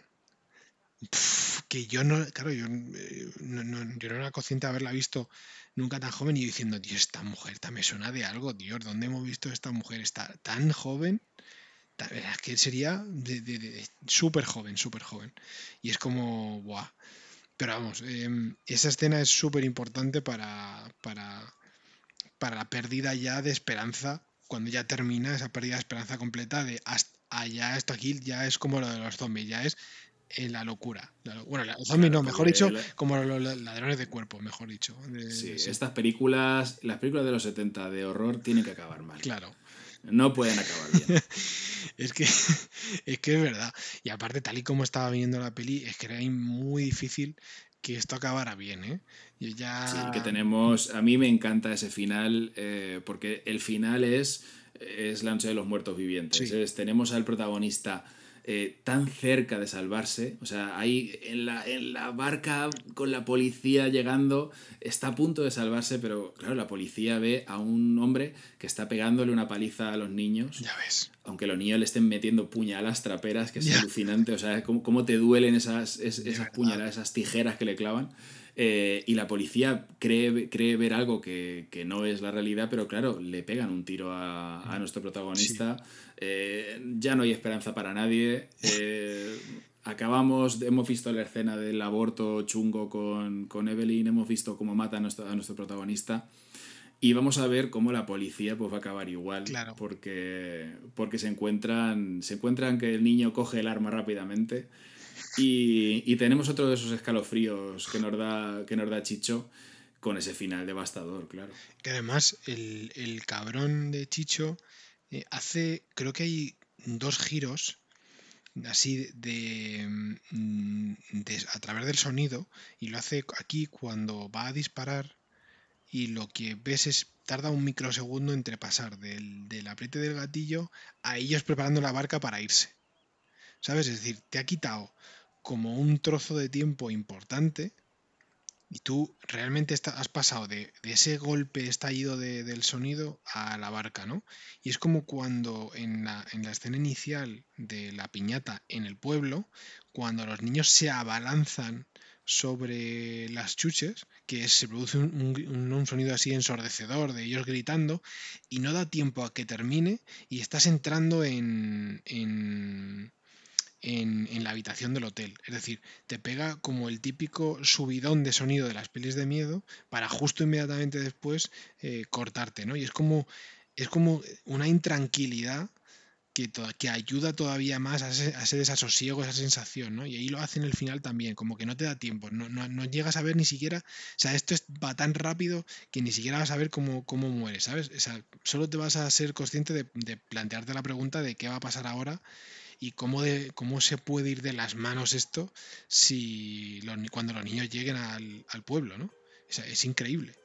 que 1.67 1.87
yo 1.87 2.03
no, 2.03 2.25
claro, 2.27 2.51
yo 2.51 2.65
eh, 2.67 3.31
no, 3.39 3.97
yo 3.97 4.09
era 4.09 4.31
consciente 4.31 4.67
de 4.67 4.71
haberla 4.71 4.91
visto 4.91 5.29
nunca 5.75 5.99
tan 5.99 6.11
joven 6.11 6.37
y 6.37 6.45
diciendo, 6.45 6.79
Dios, 6.79 7.01
esta 7.01 7.23
mujer 7.23 7.57
me 7.71 7.83
suena 7.83 8.11
de 8.11 8.25
algo, 8.25 8.53
Dios, 8.53 8.79
¿dónde 8.81 9.07
hemos 9.07 9.23
visto 9.23 9.49
esta 9.49 9.71
mujer? 9.71 10.01
Está 10.01 10.33
tan 10.43 10.71
joven, 10.71 11.21
es 11.97 12.37
que 12.39 12.57
sería 12.57 13.03
de, 13.07 13.87
súper 14.07 14.45
joven, 14.45 14.77
súper 14.77 15.03
joven. 15.03 15.33
Y 15.81 15.89
es 15.89 15.97
como, 15.97 16.61
guau. 16.61 16.87
Pero 17.57 17.73
vamos, 17.73 18.01
em, 18.01 18.55
esa 18.65 18.89
escena 18.89 19.21
es 19.21 19.29
súper 19.29 19.63
importante 19.63 20.21
para, 20.21 20.91
para, 21.01 21.53
para 22.39 22.55
la 22.55 22.69
pérdida 22.69 23.13
ya 23.13 23.41
de 23.41 23.51
esperanza, 23.51 24.25
cuando 24.47 24.69
ya 24.71 24.85
termina 24.85 25.35
esa 25.35 25.49
pérdida 25.49 25.75
de 25.75 25.79
esperanza 25.79 26.17
completa 26.17 26.63
de 26.63 26.81
hasta 26.85 27.11
allá, 27.29 27.77
esto 27.77 27.93
aquí 27.93 28.19
ya 28.19 28.45
es 28.45 28.57
como 28.57 28.79
lo 28.79 28.89
de 28.89 28.99
los 28.99 29.17
zombies, 29.17 29.47
ya 29.47 29.63
es 29.63 29.77
en 30.35 30.51
la 30.51 30.63
locura. 30.63 31.13
bueno, 31.47 31.65
los 31.65 31.87
zombies 31.87 32.11
no, 32.11 32.23
mejor 32.23 32.47
dicho, 32.47 32.69
como 32.95 33.17
los 33.17 33.57
ladrones 33.61 33.97
de 33.97 34.07
cuerpo, 34.07 34.39
mejor 34.39 34.69
dicho. 34.69 34.95
sí, 35.29 35.51
estas 35.51 35.91
películas, 35.91 36.79
las 36.83 36.97
películas 36.97 37.25
de 37.25 37.31
los 37.31 37.43
70 37.43 37.89
de 37.89 38.05
horror 38.05 38.41
tienen 38.41 38.63
que 38.63 38.71
acabar 38.71 39.03
mal. 39.03 39.19
Claro. 39.21 39.53
No 40.03 40.33
pueden 40.33 40.59
acabar 40.59 40.89
bien. 40.91 41.21
es, 41.97 42.13
que, 42.13 42.23
es 43.05 43.19
que 43.19 43.35
es 43.35 43.41
verdad. 43.41 43.73
Y 44.03 44.09
aparte, 44.09 44.41
tal 44.41 44.57
y 44.57 44.63
como 44.63 44.83
estaba 44.83 45.09
viendo 45.09 45.39
la 45.39 45.55
peli, 45.55 45.83
es 45.85 45.97
que 45.97 46.07
era 46.07 46.19
muy 46.29 46.83
difícil 46.83 47.35
que 47.81 47.95
esto 47.95 48.15
acabara 48.15 48.55
bien, 48.55 48.83
¿eh? 48.83 48.99
ya... 49.39 49.87
Sí, 49.87 49.97
que 50.13 50.21
tenemos... 50.21 50.91
A 50.91 51.01
mí 51.01 51.17
me 51.17 51.27
encanta 51.27 51.73
ese 51.73 51.89
final, 51.89 52.53
eh, 52.55 53.01
porque 53.05 53.43
el 53.45 53.59
final 53.59 54.05
es, 54.05 54.45
es 54.79 55.23
la 55.23 55.31
noche 55.31 55.49
de 55.49 55.53
los 55.53 55.67
muertos 55.67 55.97
vivientes. 55.97 56.75
tenemos 56.75 57.11
al 57.11 57.25
protagonista 57.25 58.05
eh, 58.45 58.77
tan 58.83 59.07
cerca 59.07 59.57
de 59.57 59.67
salvarse. 59.67 60.35
O 60.41 60.45
sea, 60.45 60.77
ahí 60.77 61.17
en 61.23 61.45
la, 61.45 61.65
en 61.65 61.93
la 61.93 62.11
barca 62.11 62.69
con 62.93 63.09
la 63.09 63.23
policía 63.23 63.87
llegando, 63.87 64.51
está 64.81 65.07
a 65.07 65.15
punto 65.15 65.43
de 65.43 65.51
salvarse, 65.51 65.97
pero 65.97 66.33
claro, 66.37 66.53
la 66.53 66.67
policía 66.67 67.19
ve 67.19 67.45
a 67.47 67.57
un 67.57 67.97
hombre 67.99 68.33
que 68.57 68.67
está 68.67 68.89
pegándole 68.89 69.31
una 69.31 69.47
paliza 69.47 69.93
a 69.93 69.97
los 69.97 70.09
niños. 70.09 70.59
Ya 70.59 70.75
ves. 70.77 71.11
Aunque 71.23 71.47
los 71.47 71.57
niños 71.57 71.79
le 71.79 71.85
estén 71.85 72.07
metiendo 72.09 72.49
puñalas 72.49 73.01
traperas, 73.01 73.53
que 73.53 73.59
es 73.59 73.79
alucinante. 73.79 74.33
O 74.33 74.37
sea, 74.37 74.61
cómo, 74.63 74.83
cómo 74.83 75.05
te 75.05 75.15
duelen 75.15 75.55
esas, 75.55 75.99
esas 75.99 76.49
puñalas, 76.49 76.89
esas 76.89 77.13
tijeras 77.13 77.55
que 77.55 77.63
le 77.63 77.77
clavan. 77.77 78.09
Eh, 78.55 79.03
y 79.07 79.15
la 79.15 79.25
policía 79.25 79.87
cree, 79.99 80.49
cree 80.49 80.75
ver 80.75 80.93
algo 80.93 81.21
que, 81.21 81.67
que, 81.71 81.85
no 81.85 82.05
es 82.05 82.21
la 82.21 82.29
realidad, 82.29 82.67
pero 82.69 82.87
claro, 82.87 83.19
le 83.19 83.41
pegan 83.41 83.71
un 83.71 83.83
tiro 83.83 84.11
a, 84.11 84.61
a 84.61 84.79
nuestro 84.79 85.01
protagonista. 85.01 85.77
Eh, 86.25 86.81
ya 86.99 87.15
no 87.15 87.23
hay 87.23 87.31
esperanza 87.31 87.75
para 87.75 87.93
nadie. 87.93 88.47
Eh, 88.61 89.37
acabamos, 89.83 90.61
hemos 90.61 90.87
visto 90.87 91.11
la 91.11 91.23
escena 91.23 91.57
del 91.57 91.81
aborto 91.81 92.43
chungo 92.43 92.89
con, 92.89 93.45
con 93.47 93.67
Evelyn, 93.67 94.07
hemos 94.07 94.27
visto 94.27 94.57
cómo 94.57 94.73
mata 94.73 94.97
a 94.97 94.99
nuestro, 95.01 95.27
a 95.27 95.35
nuestro 95.35 95.55
protagonista. 95.55 96.29
Y 97.01 97.11
vamos 97.11 97.37
a 97.39 97.47
ver 97.47 97.69
cómo 97.69 97.91
la 97.91 98.05
policía 98.05 98.57
pues, 98.57 98.71
va 98.71 98.77
a 98.77 98.79
acabar 98.79 99.09
igual. 99.09 99.43
Claro. 99.43 99.75
Porque, 99.77 100.71
porque 100.95 101.19
se, 101.19 101.27
encuentran, 101.27 102.23
se 102.23 102.35
encuentran 102.35 102.77
que 102.77 102.95
el 102.95 103.03
niño 103.03 103.33
coge 103.33 103.59
el 103.59 103.67
arma 103.67 103.91
rápidamente. 103.91 104.69
Y, 105.37 106.03
y, 106.05 106.15
tenemos 106.15 106.47
otro 106.47 106.69
de 106.69 106.75
esos 106.75 106.91
escalofríos 106.93 107.89
que 107.89 107.99
nos 107.99 108.17
da, 108.17 108.65
que 108.65 108.77
nos 108.77 108.89
da 108.89 109.03
Chicho 109.03 109.49
con 109.99 110.15
ese 110.17 110.33
final 110.33 110.65
devastador, 110.65 111.27
claro. 111.27 111.51
Que 111.81 111.89
además 111.89 112.37
el, 112.45 112.91
el 112.95 113.25
cabrón 113.25 113.91
de 113.91 114.07
Chicho 114.07 114.57
eh, 115.13 115.25
hace, 115.29 115.83
creo 115.93 116.11
que 116.11 116.23
hay 116.23 116.55
dos 116.85 117.19
giros 117.19 117.77
así 118.65 119.11
de, 119.13 119.85
mm, 120.31 120.93
de, 121.11 121.45
a 121.53 121.59
través 121.59 121.85
del 121.85 121.97
sonido 121.97 122.49
y 122.79 122.87
lo 122.87 122.97
hace 122.97 123.23
aquí 123.37 123.67
cuando 123.67 124.29
va 124.31 124.47
a 124.47 124.53
disparar 124.53 125.15
y 125.91 126.07
lo 126.07 126.27
que 126.29 126.55
ves 126.55 126.87
es 126.87 127.07
tarda 127.25 127.51
un 127.51 127.63
microsegundo 127.63 128.33
entre 128.33 128.57
pasar 128.57 128.97
del, 128.97 129.47
del 129.47 129.67
apriete 129.67 129.99
del 129.99 130.15
gatillo 130.15 130.71
a 131.03 131.17
ellos 131.17 131.43
preparando 131.43 131.79
la 131.79 131.91
barca 131.91 132.19
para 132.19 132.41
irse. 132.41 132.69
¿Sabes? 133.59 133.85
Es 133.87 134.01
decir, 134.01 134.19
te 134.31 134.39
ha 134.39 134.45
quitado 134.45 134.95
como 135.43 135.77
un 135.79 135.99
trozo 135.99 136.35
de 136.35 136.49
tiempo 136.49 136.89
importante 136.89 137.73
y 138.73 138.79
tú 138.79 139.15
realmente 139.21 139.75
has 139.75 140.07
pasado 140.07 140.47
de, 140.47 140.73
ese 140.81 141.17
golpe 141.17 141.67
estallido 141.67 142.17
del 142.17 142.63
sonido 142.63 143.21
a 143.25 143.55
la 143.59 143.69
barca, 143.69 144.07
¿no? 144.07 144.25
Y 144.63 144.71
es 144.71 144.79
como 144.79 145.05
cuando 145.05 145.71
en 145.75 146.05
la, 146.05 146.25
en 146.31 146.41
la, 146.41 146.51
escena 146.51 146.77
inicial 146.77 147.45
de 147.55 147.91
la 147.91 148.07
piñata 148.07 148.63
en 148.67 148.85
el 148.85 148.97
pueblo, 148.97 149.47
cuando 149.91 150.25
los 150.25 150.41
niños 150.41 150.69
se 150.69 150.89
abalanzan 150.89 151.85
sobre 152.25 153.29
las 153.29 153.55
chuches, 153.55 154.07
que 154.25 154.47
se 154.47 154.67
produce 154.67 154.97
un, 154.97 155.71
un, 155.71 155.85
sonido 155.85 156.15
así 156.15 156.33
ensordecedor 156.33 157.13
de 157.13 157.25
ellos 157.25 157.45
gritando, 157.45 158.01
y 158.49 158.57
no 158.57 158.73
da 158.73 158.89
tiempo 158.89 159.23
a 159.23 159.33
que 159.33 159.45
termine 159.45 160.01
y 160.29 160.39
estás 160.39 160.65
entrando 160.65 161.23
en, 161.23 162.01
en 162.05 163.13
en, 163.83 164.43
la 164.43 164.51
habitación 164.51 164.93
del 164.93 165.03
hotel. 165.03 165.35
Es 165.45 165.53
decir, 165.53 165.81
te 166.07 166.17
pega 166.17 166.55
como 166.61 166.89
el 166.89 167.01
típico 167.01 167.63
subidón 167.63 168.23
de 168.23 168.33
sonido 168.33 168.67
de 168.67 168.73
las 168.73 168.89
pelis 168.89 169.15
de 169.15 169.25
miedo 169.25 169.63
para 169.89 170.09
justo 170.09 170.43
inmediatamente 170.43 170.99
después 170.99 171.51
eh, 171.81 172.05
cortarte, 172.09 172.65
¿no? 172.65 172.75
Y 172.75 172.83
es 172.83 172.91
como, 172.91 173.27
es 173.75 173.89
como 173.89 174.21
una 174.45 174.67
intranquilidad 174.67 175.69
que, 176.33 176.49
que 176.79 176.89
ayuda 176.89 177.33
todavía 177.33 177.77
más 177.77 178.01
a 178.01 178.09
ese, 178.09 178.57
desasosiego, 178.57 179.21
esa 179.21 179.33
sensación, 179.33 179.95
¿no? 179.95 180.05
Y 180.05 180.15
ahí 180.15 180.29
lo 180.29 180.39
hace 180.39 180.59
en 180.59 180.65
el 180.65 180.73
final 180.73 181.01
también, 181.01 181.35
como 181.35 181.57
que 181.57 181.65
no 181.65 181.77
te 181.77 181.85
da 181.85 181.99
tiempo, 181.99 182.31
no, 182.31 182.49
no, 182.49 182.85
llegas 182.85 183.17
a 183.17 183.21
ver 183.21 183.35
ni 183.35 183.45
siquiera, 183.45 183.79
o 183.79 183.83
sea, 184.17 184.33
esto 184.33 184.55
va 184.83 184.95
tan 184.95 185.13
rápido 185.13 185.65
que 185.91 186.01
ni 186.01 186.11
siquiera 186.11 186.39
vas 186.39 186.51
a 186.51 186.57
ver 186.57 186.71
cómo, 186.71 187.05
cómo 187.05 187.29
muere, 187.29 187.59
¿sabes? 187.59 187.91
O 187.95 187.99
sea, 187.99 188.23
solo 188.43 188.67
te 188.67 188.77
vas 188.77 188.95
a 188.95 189.09
ser 189.11 189.33
consciente 189.33 189.73
de, 189.73 189.85
plantearte 190.17 190.73
la 190.73 190.81
pregunta 190.81 191.21
de 191.21 191.35
qué 191.35 191.49
va 191.49 191.57
a 191.57 191.59
pasar 191.59 191.85
ahora 191.85 192.21
y 192.79 192.91
cómo, 192.91 193.21
de, 193.21 193.51
cómo 193.53 193.81
se 193.81 193.97
puede 193.97 194.29
ir 194.29 194.41
de 194.41 194.53
las 194.53 194.75
manos 194.75 195.13
esto 195.13 195.51
si 195.87 196.81
cuando 197.11 197.33
los 197.33 197.43
niños 197.43 197.69
lleguen 197.69 197.95
al, 197.95 198.45
al 198.49 198.63
pueblo, 198.63 198.97
¿no? 198.97 199.05
O 199.05 199.55
sea, 199.55 199.65
es 199.65 199.85
increíble. 199.85 200.35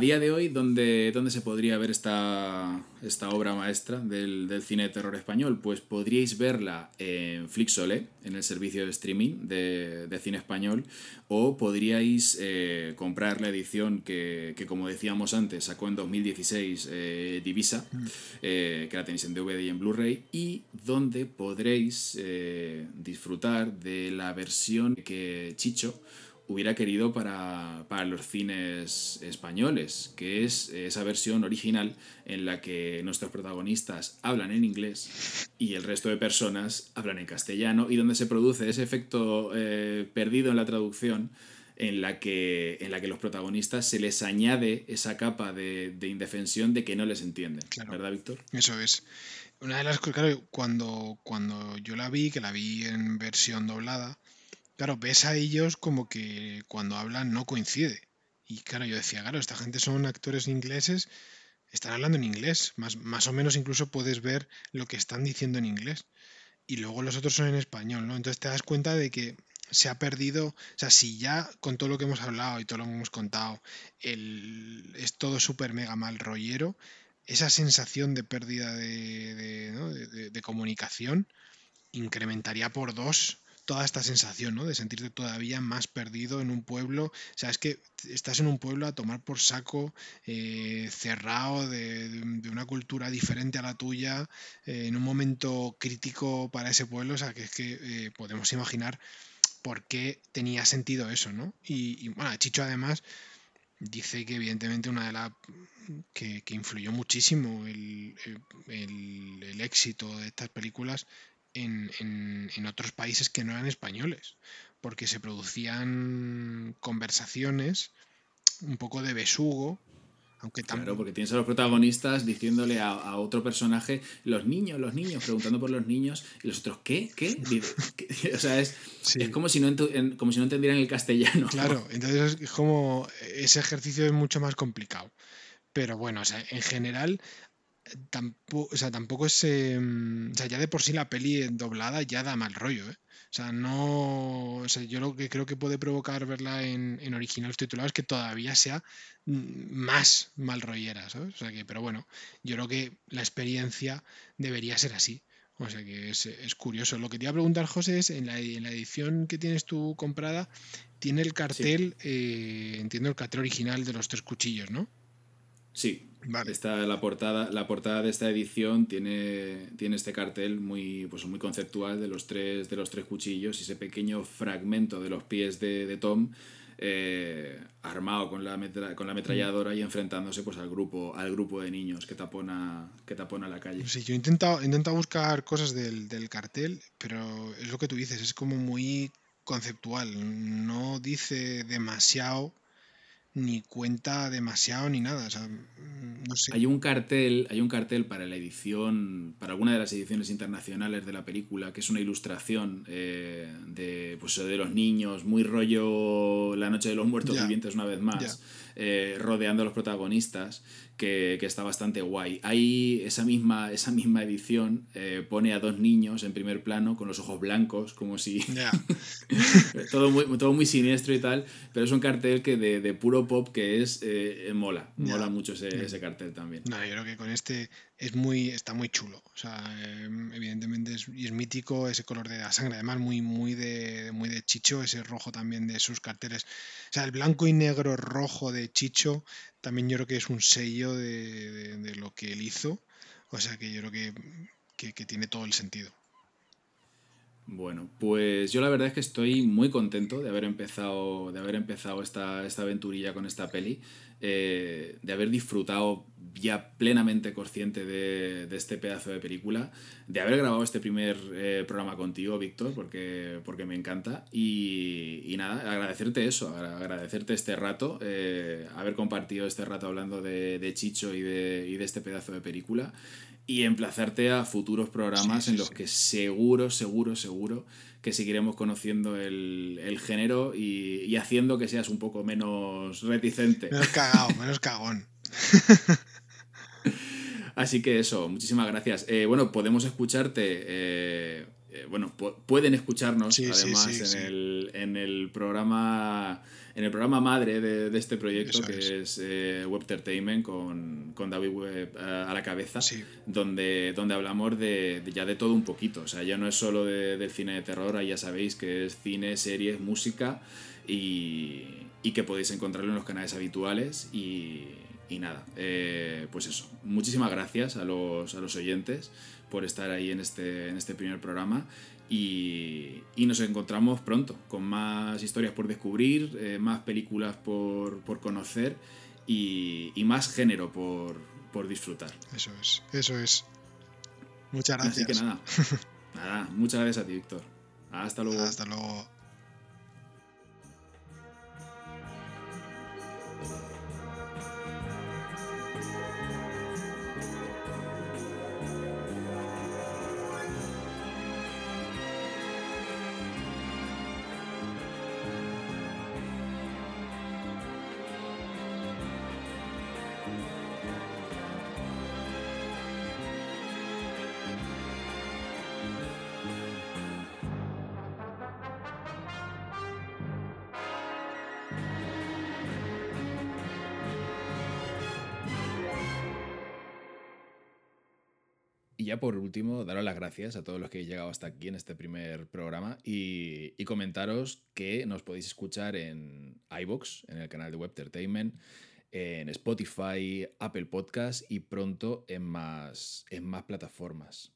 Día 0.00 0.18
de 0.18 0.32
hoy, 0.32 0.48
¿dónde, 0.48 1.12
dónde 1.12 1.30
se 1.30 1.42
podría 1.42 1.76
ver 1.76 1.90
esta, 1.90 2.82
esta 3.02 3.28
obra 3.28 3.54
maestra 3.54 4.00
del, 4.00 4.62
cine 4.62 4.84
de 4.84 4.88
terror 4.88 5.14
español? 5.14 5.60
Pues 5.62 5.80
podríais 5.80 6.38
verla 6.38 6.90
en 6.98 7.48
Flixolé, 7.48 8.08
en 8.24 8.34
el 8.34 8.42
servicio 8.42 8.84
de 8.84 8.90
streaming 8.90 9.46
de, 9.46 10.18
cine 10.22 10.38
español, 10.38 10.84
o 11.28 11.56
podríais 11.56 12.38
eh, 12.40 12.94
comprar 12.96 13.40
la 13.40 13.48
edición 13.48 14.00
que, 14.00 14.54
como 14.66 14.88
decíamos 14.88 15.34
antes, 15.34 15.64
sacó 15.64 15.86
en 15.86 15.96
2016 15.96 16.88
eh, 16.90 17.42
Divisa, 17.44 17.86
eh, 18.42 18.88
que 18.90 18.96
la 18.96 19.04
tenéis 19.04 19.24
en 19.24 19.34
DVD 19.34 19.60
y 19.60 19.68
en 19.68 19.78
Blu-ray, 19.78 20.24
y 20.32 20.62
donde 20.84 21.26
podréis 21.26 22.18
disfrutar 22.94 23.78
de 23.78 24.10
la 24.10 24.32
versión 24.32 24.96
que 24.96 25.52
Chicho 25.56 26.00
hubiera 26.50 26.74
querido 26.74 27.12
para, 27.12 27.86
los 28.04 28.26
cines 28.26 29.20
españoles, 29.22 30.12
que 30.16 30.44
es 30.44 30.70
esa 30.70 31.04
versión 31.04 31.44
original 31.44 31.94
en 32.24 32.44
la 32.44 32.60
que 32.60 33.02
nuestros 33.04 33.30
protagonistas 33.30 34.18
hablan 34.22 34.50
en 34.50 34.64
inglés 34.64 35.48
y 35.58 35.74
el 35.74 35.84
resto 35.84 36.08
de 36.08 36.16
personas 36.16 36.90
hablan 36.96 37.18
en 37.18 37.26
castellano 37.26 37.86
y 37.88 37.94
donde 37.94 38.16
se 38.16 38.26
produce 38.26 38.68
ese 38.68 38.82
efecto 38.82 39.52
eh, 39.54 40.08
perdido 40.12 40.50
en 40.50 40.56
la 40.56 40.64
traducción 40.64 41.30
en 41.76 42.00
la, 42.00 42.18
que, 42.18 42.78
en 42.80 42.90
la 42.90 43.00
que 43.00 43.06
los 43.06 43.20
protagonistas 43.20 43.88
se 43.88 44.00
les 44.00 44.22
añade 44.22 44.84
esa 44.88 45.16
capa 45.16 45.52
de, 45.52 45.96
indefensión 46.02 46.74
de 46.74 46.82
que 46.82 46.96
no 46.96 47.06
les 47.06 47.22
entienden. 47.22 47.62
¿Verdad, 47.88 48.10
Víctor? 48.10 48.38
Eso 48.50 48.78
es. 48.80 49.04
Una 49.60 49.78
de 49.78 49.84
las 49.84 49.98
cosas, 49.98 50.14
claro, 50.14 50.42
cuando, 50.50 51.18
cuando 51.22 51.78
yo 51.78 51.94
la 51.94 52.10
vi, 52.10 52.32
que 52.32 52.40
la 52.40 52.50
vi 52.50 52.86
en 52.86 53.18
versión 53.18 53.68
doblada, 53.68 54.18
claro, 54.80 54.96
ves 54.96 55.26
a 55.26 55.34
ellos 55.34 55.76
como 55.76 56.08
que 56.08 56.62
cuando 56.66 56.96
hablan 56.96 57.32
no 57.32 57.44
coincide. 57.44 58.00
Y 58.46 58.62
claro, 58.62 58.86
yo 58.86 58.96
decía, 58.96 59.20
claro, 59.20 59.38
esta 59.38 59.54
gente 59.54 59.78
son 59.78 60.06
actores 60.06 60.48
ingleses, 60.48 61.10
están 61.70 61.92
hablando 61.92 62.16
en 62.16 62.24
inglés, 62.24 62.72
más, 62.76 62.96
más 62.96 63.26
o 63.26 63.34
menos 63.34 63.56
incluso 63.56 63.90
puedes 63.90 64.22
ver 64.22 64.48
lo 64.72 64.86
que 64.86 64.96
están 64.96 65.22
diciendo 65.22 65.58
en 65.58 65.66
inglés. 65.66 66.06
Y 66.66 66.78
luego 66.78 67.02
los 67.02 67.14
otros 67.14 67.34
son 67.34 67.48
en 67.48 67.56
español, 67.56 68.06
¿no? 68.06 68.16
Entonces 68.16 68.40
te 68.40 68.48
das 68.48 68.62
cuenta 68.62 68.94
de 68.96 69.10
que 69.10 69.36
se 69.70 69.90
ha 69.90 69.98
perdido, 69.98 70.46
o 70.46 70.54
sea, 70.76 70.88
si 70.88 71.18
ya 71.18 71.50
con 71.60 71.76
todo 71.76 71.90
lo 71.90 71.98
que 71.98 72.06
hemos 72.06 72.22
hablado 72.22 72.58
y 72.58 72.64
todo 72.64 72.78
lo 72.78 72.84
que 72.86 72.92
hemos 72.92 73.10
contado, 73.10 73.60
el, 73.98 74.94
es 74.96 75.18
todo 75.18 75.40
súper 75.40 75.74
mega 75.74 75.94
mal 75.94 76.18
rollero, 76.18 76.74
esa 77.26 77.50
sensación 77.50 78.14
de 78.14 78.24
pérdida 78.24 78.74
de, 78.74 80.30
de 80.30 80.40
comunicación 80.40 81.28
incrementaría 81.92 82.70
por 82.70 82.94
dos 82.94 83.42
toda 83.70 83.84
esta 83.84 84.02
sensación, 84.02 84.56
¿no? 84.56 84.64
De 84.64 84.74
sentirte 84.74 85.10
todavía 85.10 85.60
más 85.60 85.86
perdido 85.86 86.40
en 86.40 86.50
un 86.50 86.64
pueblo. 86.64 87.04
O 87.04 87.12
sea, 87.36 87.50
es 87.50 87.58
que 87.58 87.78
estás 88.08 88.40
en 88.40 88.48
un 88.48 88.58
pueblo 88.58 88.84
a 88.84 88.96
tomar 88.96 89.22
por 89.22 89.38
saco, 89.38 89.94
eh, 90.26 90.88
cerrado, 90.90 91.70
de, 91.70 92.20
una 92.50 92.66
cultura 92.66 93.10
diferente 93.10 93.60
a 93.60 93.62
la 93.62 93.76
tuya, 93.76 94.28
eh, 94.66 94.86
en 94.88 94.96
un 94.96 95.04
momento 95.04 95.76
crítico 95.78 96.50
para 96.50 96.70
ese 96.70 96.84
pueblo. 96.86 97.14
O 97.14 97.16
sea, 97.16 97.32
que 97.32 97.44
es 97.44 97.52
que 97.52 97.78
eh, 97.80 98.10
podemos 98.10 98.52
imaginar 98.52 98.98
por 99.62 99.84
qué 99.86 100.20
tenía 100.32 100.64
sentido 100.64 101.08
eso, 101.08 101.32
¿no? 101.32 101.54
Y, 101.62 102.08
bueno, 102.08 102.34
Chicho 102.38 102.64
además 102.64 103.04
dice 103.78 104.26
que 104.26 104.34
evidentemente 104.34 104.90
una 104.90 105.06
de 105.06 105.12
las 105.12 105.30
que, 106.12 106.42
influyó 106.48 106.90
muchísimo 106.90 107.68
el, 107.68 108.16
el, 108.66 109.60
éxito 109.60 110.18
de 110.18 110.26
estas 110.26 110.48
películas 110.48 111.06
en, 111.54 111.90
en, 111.98 112.66
otros 112.66 112.92
países 112.92 113.28
que 113.30 113.44
no 113.44 113.52
eran 113.52 113.66
españoles, 113.66 114.36
porque 114.80 115.06
se 115.06 115.20
producían 115.20 116.76
conversaciones 116.80 117.92
un 118.62 118.76
poco 118.76 119.02
de 119.02 119.14
besugo. 119.14 119.80
Aunque 120.42 120.62
Claro, 120.62 120.96
porque 120.96 121.12
tienes 121.12 121.30
a 121.32 121.36
los 121.36 121.44
protagonistas 121.44 122.24
diciéndole 122.24 122.80
a, 122.80 123.16
otro 123.16 123.42
personaje, 123.42 124.00
los 124.24 124.46
niños, 124.46 124.80
los 124.80 124.94
niños, 124.94 125.22
preguntando 125.22 125.60
por 125.60 125.68
los 125.68 125.86
niños, 125.86 126.24
y 126.42 126.48
los 126.48 126.60
otros, 126.60 126.78
¿qué? 126.82 127.10
¿Qué? 127.14 127.36
O 128.34 128.38
sea, 128.38 128.58
es, 128.58 128.74
es 129.16 129.28
como, 129.28 129.50
si 129.50 129.60
no 129.60 129.76
como 130.16 130.32
si 130.32 130.38
no 130.38 130.44
entendieran 130.44 130.78
el 130.78 130.88
castellano. 130.88 131.46
Claro, 131.48 131.86
entonces 131.90 132.38
es 132.40 132.50
como 132.50 133.06
ese 133.34 133.60
ejercicio 133.60 134.06
es 134.06 134.12
mucho 134.12 134.40
más 134.40 134.54
complicado. 134.54 135.10
Pero 135.72 135.98
bueno, 135.98 136.22
o 136.22 136.24
sea, 136.24 136.42
en 136.50 136.62
general 136.62 137.20
tampoco, 138.10 138.74
o 138.74 138.76
sea, 138.76 138.90
tampoco 138.90 139.26
es. 139.26 139.44
Em, 139.44 140.32
o 140.32 140.34
sea, 140.34 140.46
ya 140.46 140.58
de 140.58 140.68
por 140.68 140.82
sí 140.82 140.92
la 140.92 141.08
peli 141.08 141.48
doblada 141.52 142.02
ya 142.02 142.22
da 142.22 142.36
mal 142.36 142.54
rollo, 142.54 142.88
¿eh? 142.90 142.96
O 143.30 143.32
sea, 143.32 143.52
no. 143.52 144.56
O 144.56 144.68
sea, 144.68 144.82
yo 144.82 145.00
lo 145.00 145.14
que 145.14 145.28
creo 145.28 145.46
que 145.46 145.56
puede 145.56 145.78
provocar 145.78 146.26
verla 146.26 146.64
en, 146.64 146.98
en 147.02 147.14
originales 147.14 147.56
titulados 147.56 147.90
es 147.90 147.92
que 147.92 148.02
todavía 148.02 148.54
sea 148.54 148.82
mm, 149.26 149.70
más 149.70 150.32
mal 150.36 150.60
rollera, 150.60 151.08
¿sabes? 151.08 151.34
O 151.34 151.38
sea 151.38 151.52
que, 151.52 151.64
pero 151.64 151.80
bueno, 151.80 152.06
yo 152.42 152.56
creo 152.56 152.68
que 152.68 152.98
la 153.06 153.20
experiencia 153.20 154.02
debería 154.36 154.78
ser 154.78 154.94
así. 154.94 155.22
O 155.60 155.68
sea 155.68 155.84
que 155.84 156.08
es, 156.08 156.54
curioso. 156.56 156.98
Lo 156.98 157.10
que 157.10 157.18
te 157.18 157.26
iba 157.26 157.30
a 157.30 157.34
preguntar, 157.34 157.66
José, 157.66 157.98
es 157.98 158.08
en 158.08 158.26
la, 158.26 158.38
en 158.40 158.62
la 158.62 158.70
edición 158.70 159.26
que 159.26 159.36
tienes 159.36 159.66
tú 159.66 159.94
comprada, 159.94 160.48
tiene 160.98 161.20
el 161.20 161.34
cartel, 161.34 161.96
eh, 162.02 162.78
entiendo 162.80 163.10
el 163.10 163.14
cartel 163.14 163.40
original 163.40 163.84
de 163.84 163.92
los 163.92 164.08
tres 164.08 164.22
cuchillos, 164.22 164.70
¿no? 164.70 164.88
Sí, 165.74 166.09
Vale. 166.26 166.52
la 166.86 167.00
portada, 167.00 167.50
la 167.50 167.66
portada 167.66 168.02
de 168.02 168.10
esta 168.10 168.28
edición 168.28 168.86
tiene, 168.86 169.68
tiene 169.76 169.96
este 169.96 170.12
cartel 170.12 170.60
muy, 170.60 171.06
pues 171.06 171.24
muy 171.26 171.38
conceptual 171.38 172.00
de 172.00 172.08
los 172.08 172.26
tres, 172.26 172.68
de 172.68 172.76
los 172.76 172.90
tres 172.90 173.04
cuchillos 173.06 173.58
y 173.58 173.62
ese 173.62 173.76
pequeño 173.76 174.24
fragmento 174.24 175.00
de 175.00 175.08
los 175.08 175.22
pies 175.24 175.60
de, 175.60 175.96
Tom 175.96 176.30
eh, 176.78 177.62
armado 177.82 178.30
con 178.30 178.44
la, 178.44 178.58
con 178.94 179.06
la 179.06 179.12
ametralladora 179.12 179.74
y 179.74 179.82
enfrentándose 179.82 180.42
pues 180.42 180.56
al 180.58 180.70
grupo, 180.70 181.14
al 181.14 181.32
grupo 181.32 181.60
de 181.60 181.70
niños 181.70 182.06
que 182.06 182.14
tapona, 182.14 182.90
que 183.06 183.14
tapona 183.14 183.48
la 183.48 183.60
calle. 183.60 183.86
Sí, 183.86 184.02
yo 184.02 184.14
he 184.14 184.16
intentado, 184.16 184.60
he 184.60 184.64
intentado 184.64 184.96
buscar 184.96 185.44
cosas 185.44 185.74
del, 185.74 186.08
del 186.08 186.28
cartel, 186.28 186.80
pero 186.98 187.54
es 187.60 187.68
lo 187.68 187.78
que 187.78 187.88
tú 187.88 187.96
dices, 187.96 188.20
es 188.20 188.34
como 188.34 188.56
muy 188.56 189.10
conceptual, 189.44 190.66
no 190.66 191.00
dice 191.00 191.64
demasiado 191.64 192.52
ni 193.34 193.62
cuenta 193.62 194.30
demasiado 194.30 194.88
ni 194.90 195.00
nada. 195.00 195.26
O 195.26 195.30
sea, 195.30 195.48
no 195.48 196.36
sé. 196.36 196.52
Hay 196.54 196.66
un 196.66 196.80
cartel, 196.80 197.46
hay 197.50 197.60
un 197.60 197.68
cartel 197.68 198.06
para 198.06 198.26
la 198.26 198.36
edición, 198.36 199.34
para 199.38 199.52
alguna 199.52 199.72
de 199.72 199.78
las 199.78 199.92
ediciones 199.92 200.30
internacionales 200.30 201.06
de 201.06 201.12
la 201.12 201.24
película, 201.24 201.72
que 201.72 201.80
es 201.80 201.90
una 201.90 202.00
ilustración 202.00 202.84
eh, 202.88 203.52
de, 203.66 204.16
pues, 204.20 204.36
de 204.36 204.56
los 204.56 204.70
niños, 204.70 205.24
muy 205.24 205.42
rollo 205.42 206.56
La 206.56 206.70
Noche 206.70 206.88
de 206.88 206.94
los 206.94 207.06
Muertos. 207.06 207.40
Vivientes 207.40 207.74
una 207.74 207.84
vez 207.84 208.00
más. 208.00 208.42
Eh, 208.82 209.16
rodeando 209.18 209.60
a 209.62 209.64
los 209.66 209.74
protagonistas, 209.74 210.64
que, 210.96 211.36
que 211.38 211.46
está 211.46 211.62
bastante 211.62 212.00
guay. 212.00 212.40
Ahí 212.42 213.02
esa 213.04 213.24
misma, 213.24 213.72
esa 213.72 213.90
misma 213.90 214.22
edición 214.22 214.86
eh, 214.94 215.24
pone 215.28 215.52
a 215.52 215.60
dos 215.60 215.78
niños 215.78 216.22
en 216.24 216.32
primer 216.32 216.62
plano 216.62 216.96
con 216.96 217.08
los 217.08 217.18
ojos 217.18 217.40
blancos, 217.40 217.92
como 217.92 218.16
si 218.16 218.40
todo 219.90 220.10
muy, 220.10 220.24
todo 220.38 220.52
muy 220.54 220.66
siniestro 220.66 221.14
y 221.14 221.18
tal, 221.18 221.44
pero 221.72 221.84
es 221.84 221.92
un 221.92 222.00
cartel 222.00 222.42
que 222.42 222.56
de, 222.56 222.80
de 222.80 222.94
puro 222.94 223.26
pop 223.28 223.48
que 223.52 223.82
es 223.82 224.00
eh, 224.02 224.50
mola, 224.54 224.90
mola 224.96 225.28
mucho 225.28 225.52
ese, 225.52 225.68
ese 225.68 226.00
cartel 226.00 226.32
también. 226.32 226.62
No, 226.68 226.82
yo 226.84 226.92
creo 226.92 227.04
que 227.04 227.16
con 227.16 227.30
este 227.30 227.68
es 228.00 228.14
muy, 228.16 228.48
está 228.50 228.74
muy 228.74 228.88
chulo. 228.88 229.18
O 229.18 229.36
sea, 229.36 229.62
eh, 229.84 230.08
evidentemente 230.34 230.92
es, 230.94 231.06
es 231.08 231.32
mítico 231.32 231.88
ese 231.88 232.02
color 232.04 232.28
de 232.28 232.38
la 232.38 232.50
sangre, 232.50 232.74
además 232.74 232.98
muy, 232.98 233.20
muy 233.22 233.54
de, 233.54 234.10
muy 234.12 234.28
de 234.28 234.42
Chicho, 234.42 234.82
ese 234.82 235.02
rojo 235.04 235.30
también 235.30 235.66
de 235.68 235.78
sus 235.78 236.00
carteles. 236.00 236.44
O 236.44 236.92
sea, 236.92 237.04
el 237.04 237.12
blanco 237.12 237.46
y 237.46 237.52
negro 237.52 237.96
rojo 237.96 238.50
de 238.52 238.72
Chicho 238.72 239.24
también 239.60 239.88
yo 239.88 239.96
creo 239.98 240.06
que 240.08 240.16
es 240.16 240.28
un 240.30 240.40
sello 240.40 240.94
de, 240.94 241.76
de- 241.78 241.94
lo 241.96 242.12
que 242.14 242.32
él 242.32 242.42
hizo. 242.42 242.80
O 243.30 243.38
sea 243.38 243.56
que 243.58 243.70
yo 243.72 243.80
creo 243.80 243.92
que, 243.92 244.14
que- 244.76 244.92
que 244.94 245.06
tiene 245.06 245.26
todo 245.28 245.44
el 245.44 245.52
sentido. 245.52 245.92
Bueno, 247.46 247.90
pues 247.98 248.52
yo 248.52 248.60
la 248.60 248.68
verdad 248.68 248.86
es 248.88 248.92
que 248.94 249.00
estoy 249.00 249.42
muy 249.42 249.70
contento 249.70 250.22
de 250.22 250.28
haber 250.28 250.44
empezado, 250.44 251.32
de 251.32 251.40
haber 251.40 251.56
empezado 251.56 252.00
esta, 252.02 252.46
esta 252.46 252.62
aventurilla 252.62 253.12
con 253.12 253.26
esta 253.26 253.50
peli, 253.50 253.80
eh, 254.20 254.98
de 255.02 255.12
haber 255.12 255.30
disfrutado 255.30 256.06
ya 256.34 256.70
plenamente 256.78 257.32
consciente 257.34 257.84
de, 257.84 258.46
de 258.46 258.56
este 258.56 258.78
pedazo 258.78 259.10
de 259.10 259.18
película, 259.18 259.70
de 260.06 260.20
haber 260.20 260.36
grabado 260.38 260.62
este 260.62 260.80
primer 260.80 261.16
eh, 261.32 261.64
programa 261.66 261.96
contigo, 261.96 262.38
Víctor, 262.38 262.72
porque, 262.74 263.40
porque 263.44 263.64
me 263.66 263.74
encanta. 263.74 264.24
Y, 264.32 265.22
y 265.26 265.36
nada, 265.36 265.70
agradecerte 265.70 266.26
eso, 266.26 266.56
agra- 266.56 266.76
agradecerte 266.78 267.34
este 267.34 267.56
rato, 267.56 267.98
eh, 268.00 268.66
haber 268.76 268.94
compartido 268.94 269.46
este 269.46 269.64
rato 269.64 269.86
hablando 269.86 270.22
de, 270.22 270.58
de 270.58 270.74
Chicho 270.74 271.14
y 271.14 271.20
de, 271.20 271.66
y 271.68 271.76
de 271.76 271.84
este 271.84 272.00
pedazo 272.00 272.32
de 272.32 272.40
película. 272.40 272.92
Y 273.46 273.62
emplazarte 273.64 274.30
a 274.30 274.44
futuros 274.44 274.88
programas 274.90 275.44
Sí, 275.44 275.50
sí, 275.50 275.50
en 275.50 275.58
los 275.58 275.68
sí. 275.68 275.74
que 275.74 275.86
seguro, 275.88 276.70
seguro, 276.70 277.16
seguro 277.16 277.66
que 278.00 278.12
seguiremos 278.12 278.54
conociendo 278.54 279.16
el, 279.16 279.80
el 279.82 279.98
género 279.98 280.54
y, 280.54 281.02
y 281.06 281.16
haciendo 281.16 281.58
que 281.58 281.66
seas 281.68 281.88
un 281.88 281.98
poco 281.98 282.22
menos 282.24 283.02
reticente. 283.02 283.68
Menos 283.72 283.88
cagado, 283.88 284.28
menos 284.38 284.60
cagón. 284.60 285.04
Así 287.60 287.82
que 287.82 287.98
eso, 287.98 288.28
muchísimas 288.28 288.66
gracias. 288.68 289.04
Eh, 289.08 289.26
bueno, 289.26 289.52
podemos 289.52 289.84
escucharte. 289.84 290.42
eh, 290.66 291.44
eh, 291.72 291.86
bueno, 291.88 292.12
pu- 292.18 292.34
pueden 292.46 292.74
escucharnos 292.74 293.34
Sí, 293.34 293.44
además 293.44 293.84
sí, 293.84 294.16
en. 294.18 294.24
El, 294.26 294.70
en 294.74 294.96
el 294.96 295.30
programa 295.32 296.42
en 296.74 296.84
el 296.84 296.90
programa 296.90 297.20
madre 297.20 297.60
de, 297.60 297.90
de 297.90 297.98
este 297.98 298.16
proyecto 298.16 298.58
Eso 298.58 298.66
que 298.66 298.78
es. 298.78 298.90
es, 298.90 299.20
eh, 299.22 299.64
Web 299.68 299.82
Entertainment 299.82 300.44
con, 300.44 301.12
con 301.14 301.28
David 301.28 301.48
Webb 301.50 301.96
eh, 301.98 302.24
a 302.28 302.32
la 302.32 302.42
cabeza 302.42 302.80
Sí. 302.80 303.02
donde, 303.26 303.92
donde 303.94 304.14
hablamos 304.14 304.56
de, 304.58 305.00
de 305.04 305.12
ya 305.12 305.26
de 305.26 305.34
todo 305.34 305.52
un 305.52 305.64
poquito 305.64 306.02
o 306.02 306.06
sea 306.08 306.22
ya 306.22 306.36
no 306.38 306.46
es 306.48 306.54
solo 306.54 306.84
de- 306.84 307.18
del 307.18 307.30
cine 307.30 307.54
de 307.54 307.62
terror 307.62 307.96
ahí 307.96 308.08
ya 308.08 308.16
sabéis 308.16 308.54
que 308.54 308.86
es 308.86 308.96
cine 309.02 309.36
series 309.36 309.80
música 309.80 310.42
y, 310.86 311.64
y 312.02 312.12
que 312.12 312.22
podéis 312.24 312.50
encontrarlo 312.52 312.90
en 312.90 312.96
los 312.96 313.04
canales 313.04 313.34
habituales 313.34 314.08
y, 314.12 314.64
y 315.10 315.18
nada, 315.18 315.44
eh, 315.56 316.28
pues 316.30 316.46
eso. 316.46 316.70
Muchísimas 316.84 317.30
gracias 317.30 317.76
a 317.76 317.84
los, 317.84 318.34
a 318.34 318.40
los 318.40 318.56
oyentes 318.56 319.10
por 319.50 319.64
estar 319.64 319.90
ahí 319.90 320.10
en 320.12 320.20
este, 320.20 320.68
en 320.68 320.76
este 320.76 320.94
primer 320.94 321.20
programa 321.20 321.66
y, 322.08 323.02
y 323.16 323.26
nos 323.26 323.40
encontramos 323.40 324.00
pronto 324.00 324.36
con 324.48 324.62
más 324.62 325.22
historias 325.22 325.52
por 325.52 325.66
descubrir, 325.66 326.38
eh, 326.40 326.58
más 326.58 326.80
películas 326.80 327.36
por, 327.36 328.00
por 328.00 328.20
conocer 328.20 328.76
y, 329.26 329.92
y 329.94 330.04
más 330.04 330.32
género 330.32 330.72
por, 330.72 331.20
por 331.52 331.66
disfrutar. 331.66 332.12
Eso 332.34 332.52
es, 332.60 332.82
eso 332.92 333.18
es. 333.18 333.44
Muchas 334.52 334.78
gracias. 334.78 334.96
Así 334.96 335.06
que 335.06 335.24
nada, 335.24 335.40
nada, 336.14 336.48
muchas 336.52 336.80
gracias 336.80 337.04
a 337.04 337.06
ti, 337.06 337.14
Víctor. 337.14 337.42
Hasta 337.92 338.22
luego. 338.22 338.42
Hasta 338.42 338.64
luego. 338.64 339.19
Por 379.20 379.36
último, 379.36 379.84
daros 379.84 380.02
las 380.02 380.16
gracias 380.16 380.56
a 380.56 380.64
todos 380.64 380.80
los 380.80 380.90
que 380.90 380.98
habéis 380.98 381.08
llegado 381.08 381.28
hasta 381.28 381.46
aquí 381.46 381.68
en 381.68 381.74
este 381.74 381.94
primer 381.94 382.48
programa 382.48 382.98
y, 383.04 383.84
comentaros 383.84 384.64
que 384.74 385.04
nos 385.06 385.22
podéis 385.22 385.46
escuchar 385.46 385.96
en 385.96 386.60
iBox, 386.70 387.24
en 387.28 387.38
el 387.38 387.48
canal 387.48 387.70
de 387.70 387.76
Web 387.76 387.90
Entertainment, 387.90 388.54
en 389.12 389.48
Spotify, 389.48 390.46
Apple 390.58 390.86
Podcast 390.86 391.42
y 391.50 391.60
pronto 391.60 392.24
en 392.28 392.42
más, 392.42 393.26
en 393.30 393.44
más 393.44 393.64
plataformas. 393.64 394.52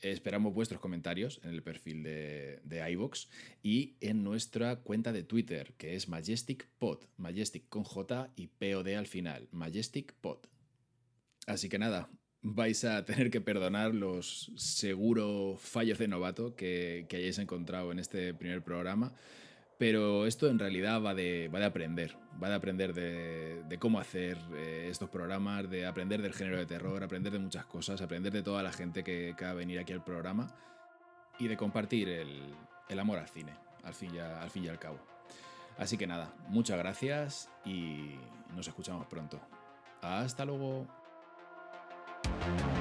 Esperamos 0.00 0.54
vuestros 0.54 0.80
comentarios 0.80 1.40
en 1.44 1.50
el 1.50 1.62
perfil 1.62 2.02
de, 2.02 2.60
de 2.64 2.90
iVoox 2.92 3.28
y 3.62 3.96
en 4.00 4.24
nuestra 4.24 4.76
cuenta 4.76 5.12
de 5.12 5.24
Twitter, 5.24 5.74
que 5.76 5.94
es 5.94 6.08
Majestic 6.08 6.68
Pod, 6.78 7.04
Majestic 7.16 7.68
con 7.68 7.84
J 7.84 8.32
y 8.34 8.46
POD 8.46 8.94
al 8.94 9.06
final, 9.06 9.48
Majestic 9.50 10.14
Pod. 10.14 10.38
Así 11.46 11.68
que 11.68 11.78
nada, 11.78 12.08
vais 12.42 12.84
a 12.84 13.04
tener 13.04 13.30
que 13.30 13.40
perdonar 13.40 13.94
los 13.94 14.50
seguro 14.56 15.56
fallos 15.58 15.98
de 15.98 16.08
novato 16.08 16.56
que, 16.56 17.06
que 17.08 17.16
hayáis 17.16 17.38
encontrado 17.38 17.92
en 17.92 17.98
este 17.98 18.34
primer 18.34 18.62
programa. 18.62 19.12
Pero 19.78 20.26
esto 20.26 20.48
en 20.48 20.58
realidad 20.58 21.02
va 21.02 21.14
de, 21.14 21.48
va 21.48 21.58
de 21.58 21.64
aprender, 21.64 22.14
va 22.42 22.50
de 22.50 22.54
aprender 22.54 22.92
de, 22.92 23.62
de 23.66 23.78
cómo 23.78 23.98
hacer 23.98 24.36
eh, 24.54 24.88
estos 24.90 25.08
programas, 25.08 25.70
de 25.70 25.86
aprender 25.86 26.20
del 26.20 26.34
género 26.34 26.58
de 26.58 26.66
terror, 26.66 27.02
aprender 27.02 27.32
de 27.32 27.38
muchas 27.38 27.64
cosas, 27.64 28.02
aprender 28.02 28.30
de 28.30 28.42
toda 28.42 28.62
la 28.62 28.72
gente 28.72 29.02
que, 29.02 29.34
que 29.38 29.44
va 29.46 29.52
a 29.52 29.54
venir 29.54 29.78
aquí 29.78 29.94
al 29.94 30.04
programa 30.04 30.54
y 31.38 31.48
de 31.48 31.56
compartir 31.56 32.10
el, 32.10 32.42
el 32.90 32.98
amor 32.98 33.18
al 33.18 33.28
cine, 33.28 33.54
al 33.82 33.94
fin, 33.94 34.12
ya, 34.12 34.42
al 34.42 34.50
fin 34.50 34.64
y 34.64 34.68
al 34.68 34.78
cabo. 34.78 34.98
Así 35.78 35.96
que 35.96 36.06
nada, 36.06 36.34
muchas 36.48 36.76
gracias 36.76 37.48
y 37.64 38.16
nos 38.54 38.68
escuchamos 38.68 39.06
pronto. 39.06 39.40
Hasta 40.02 40.44
luego. 40.44 40.99
Bye. 42.40 42.79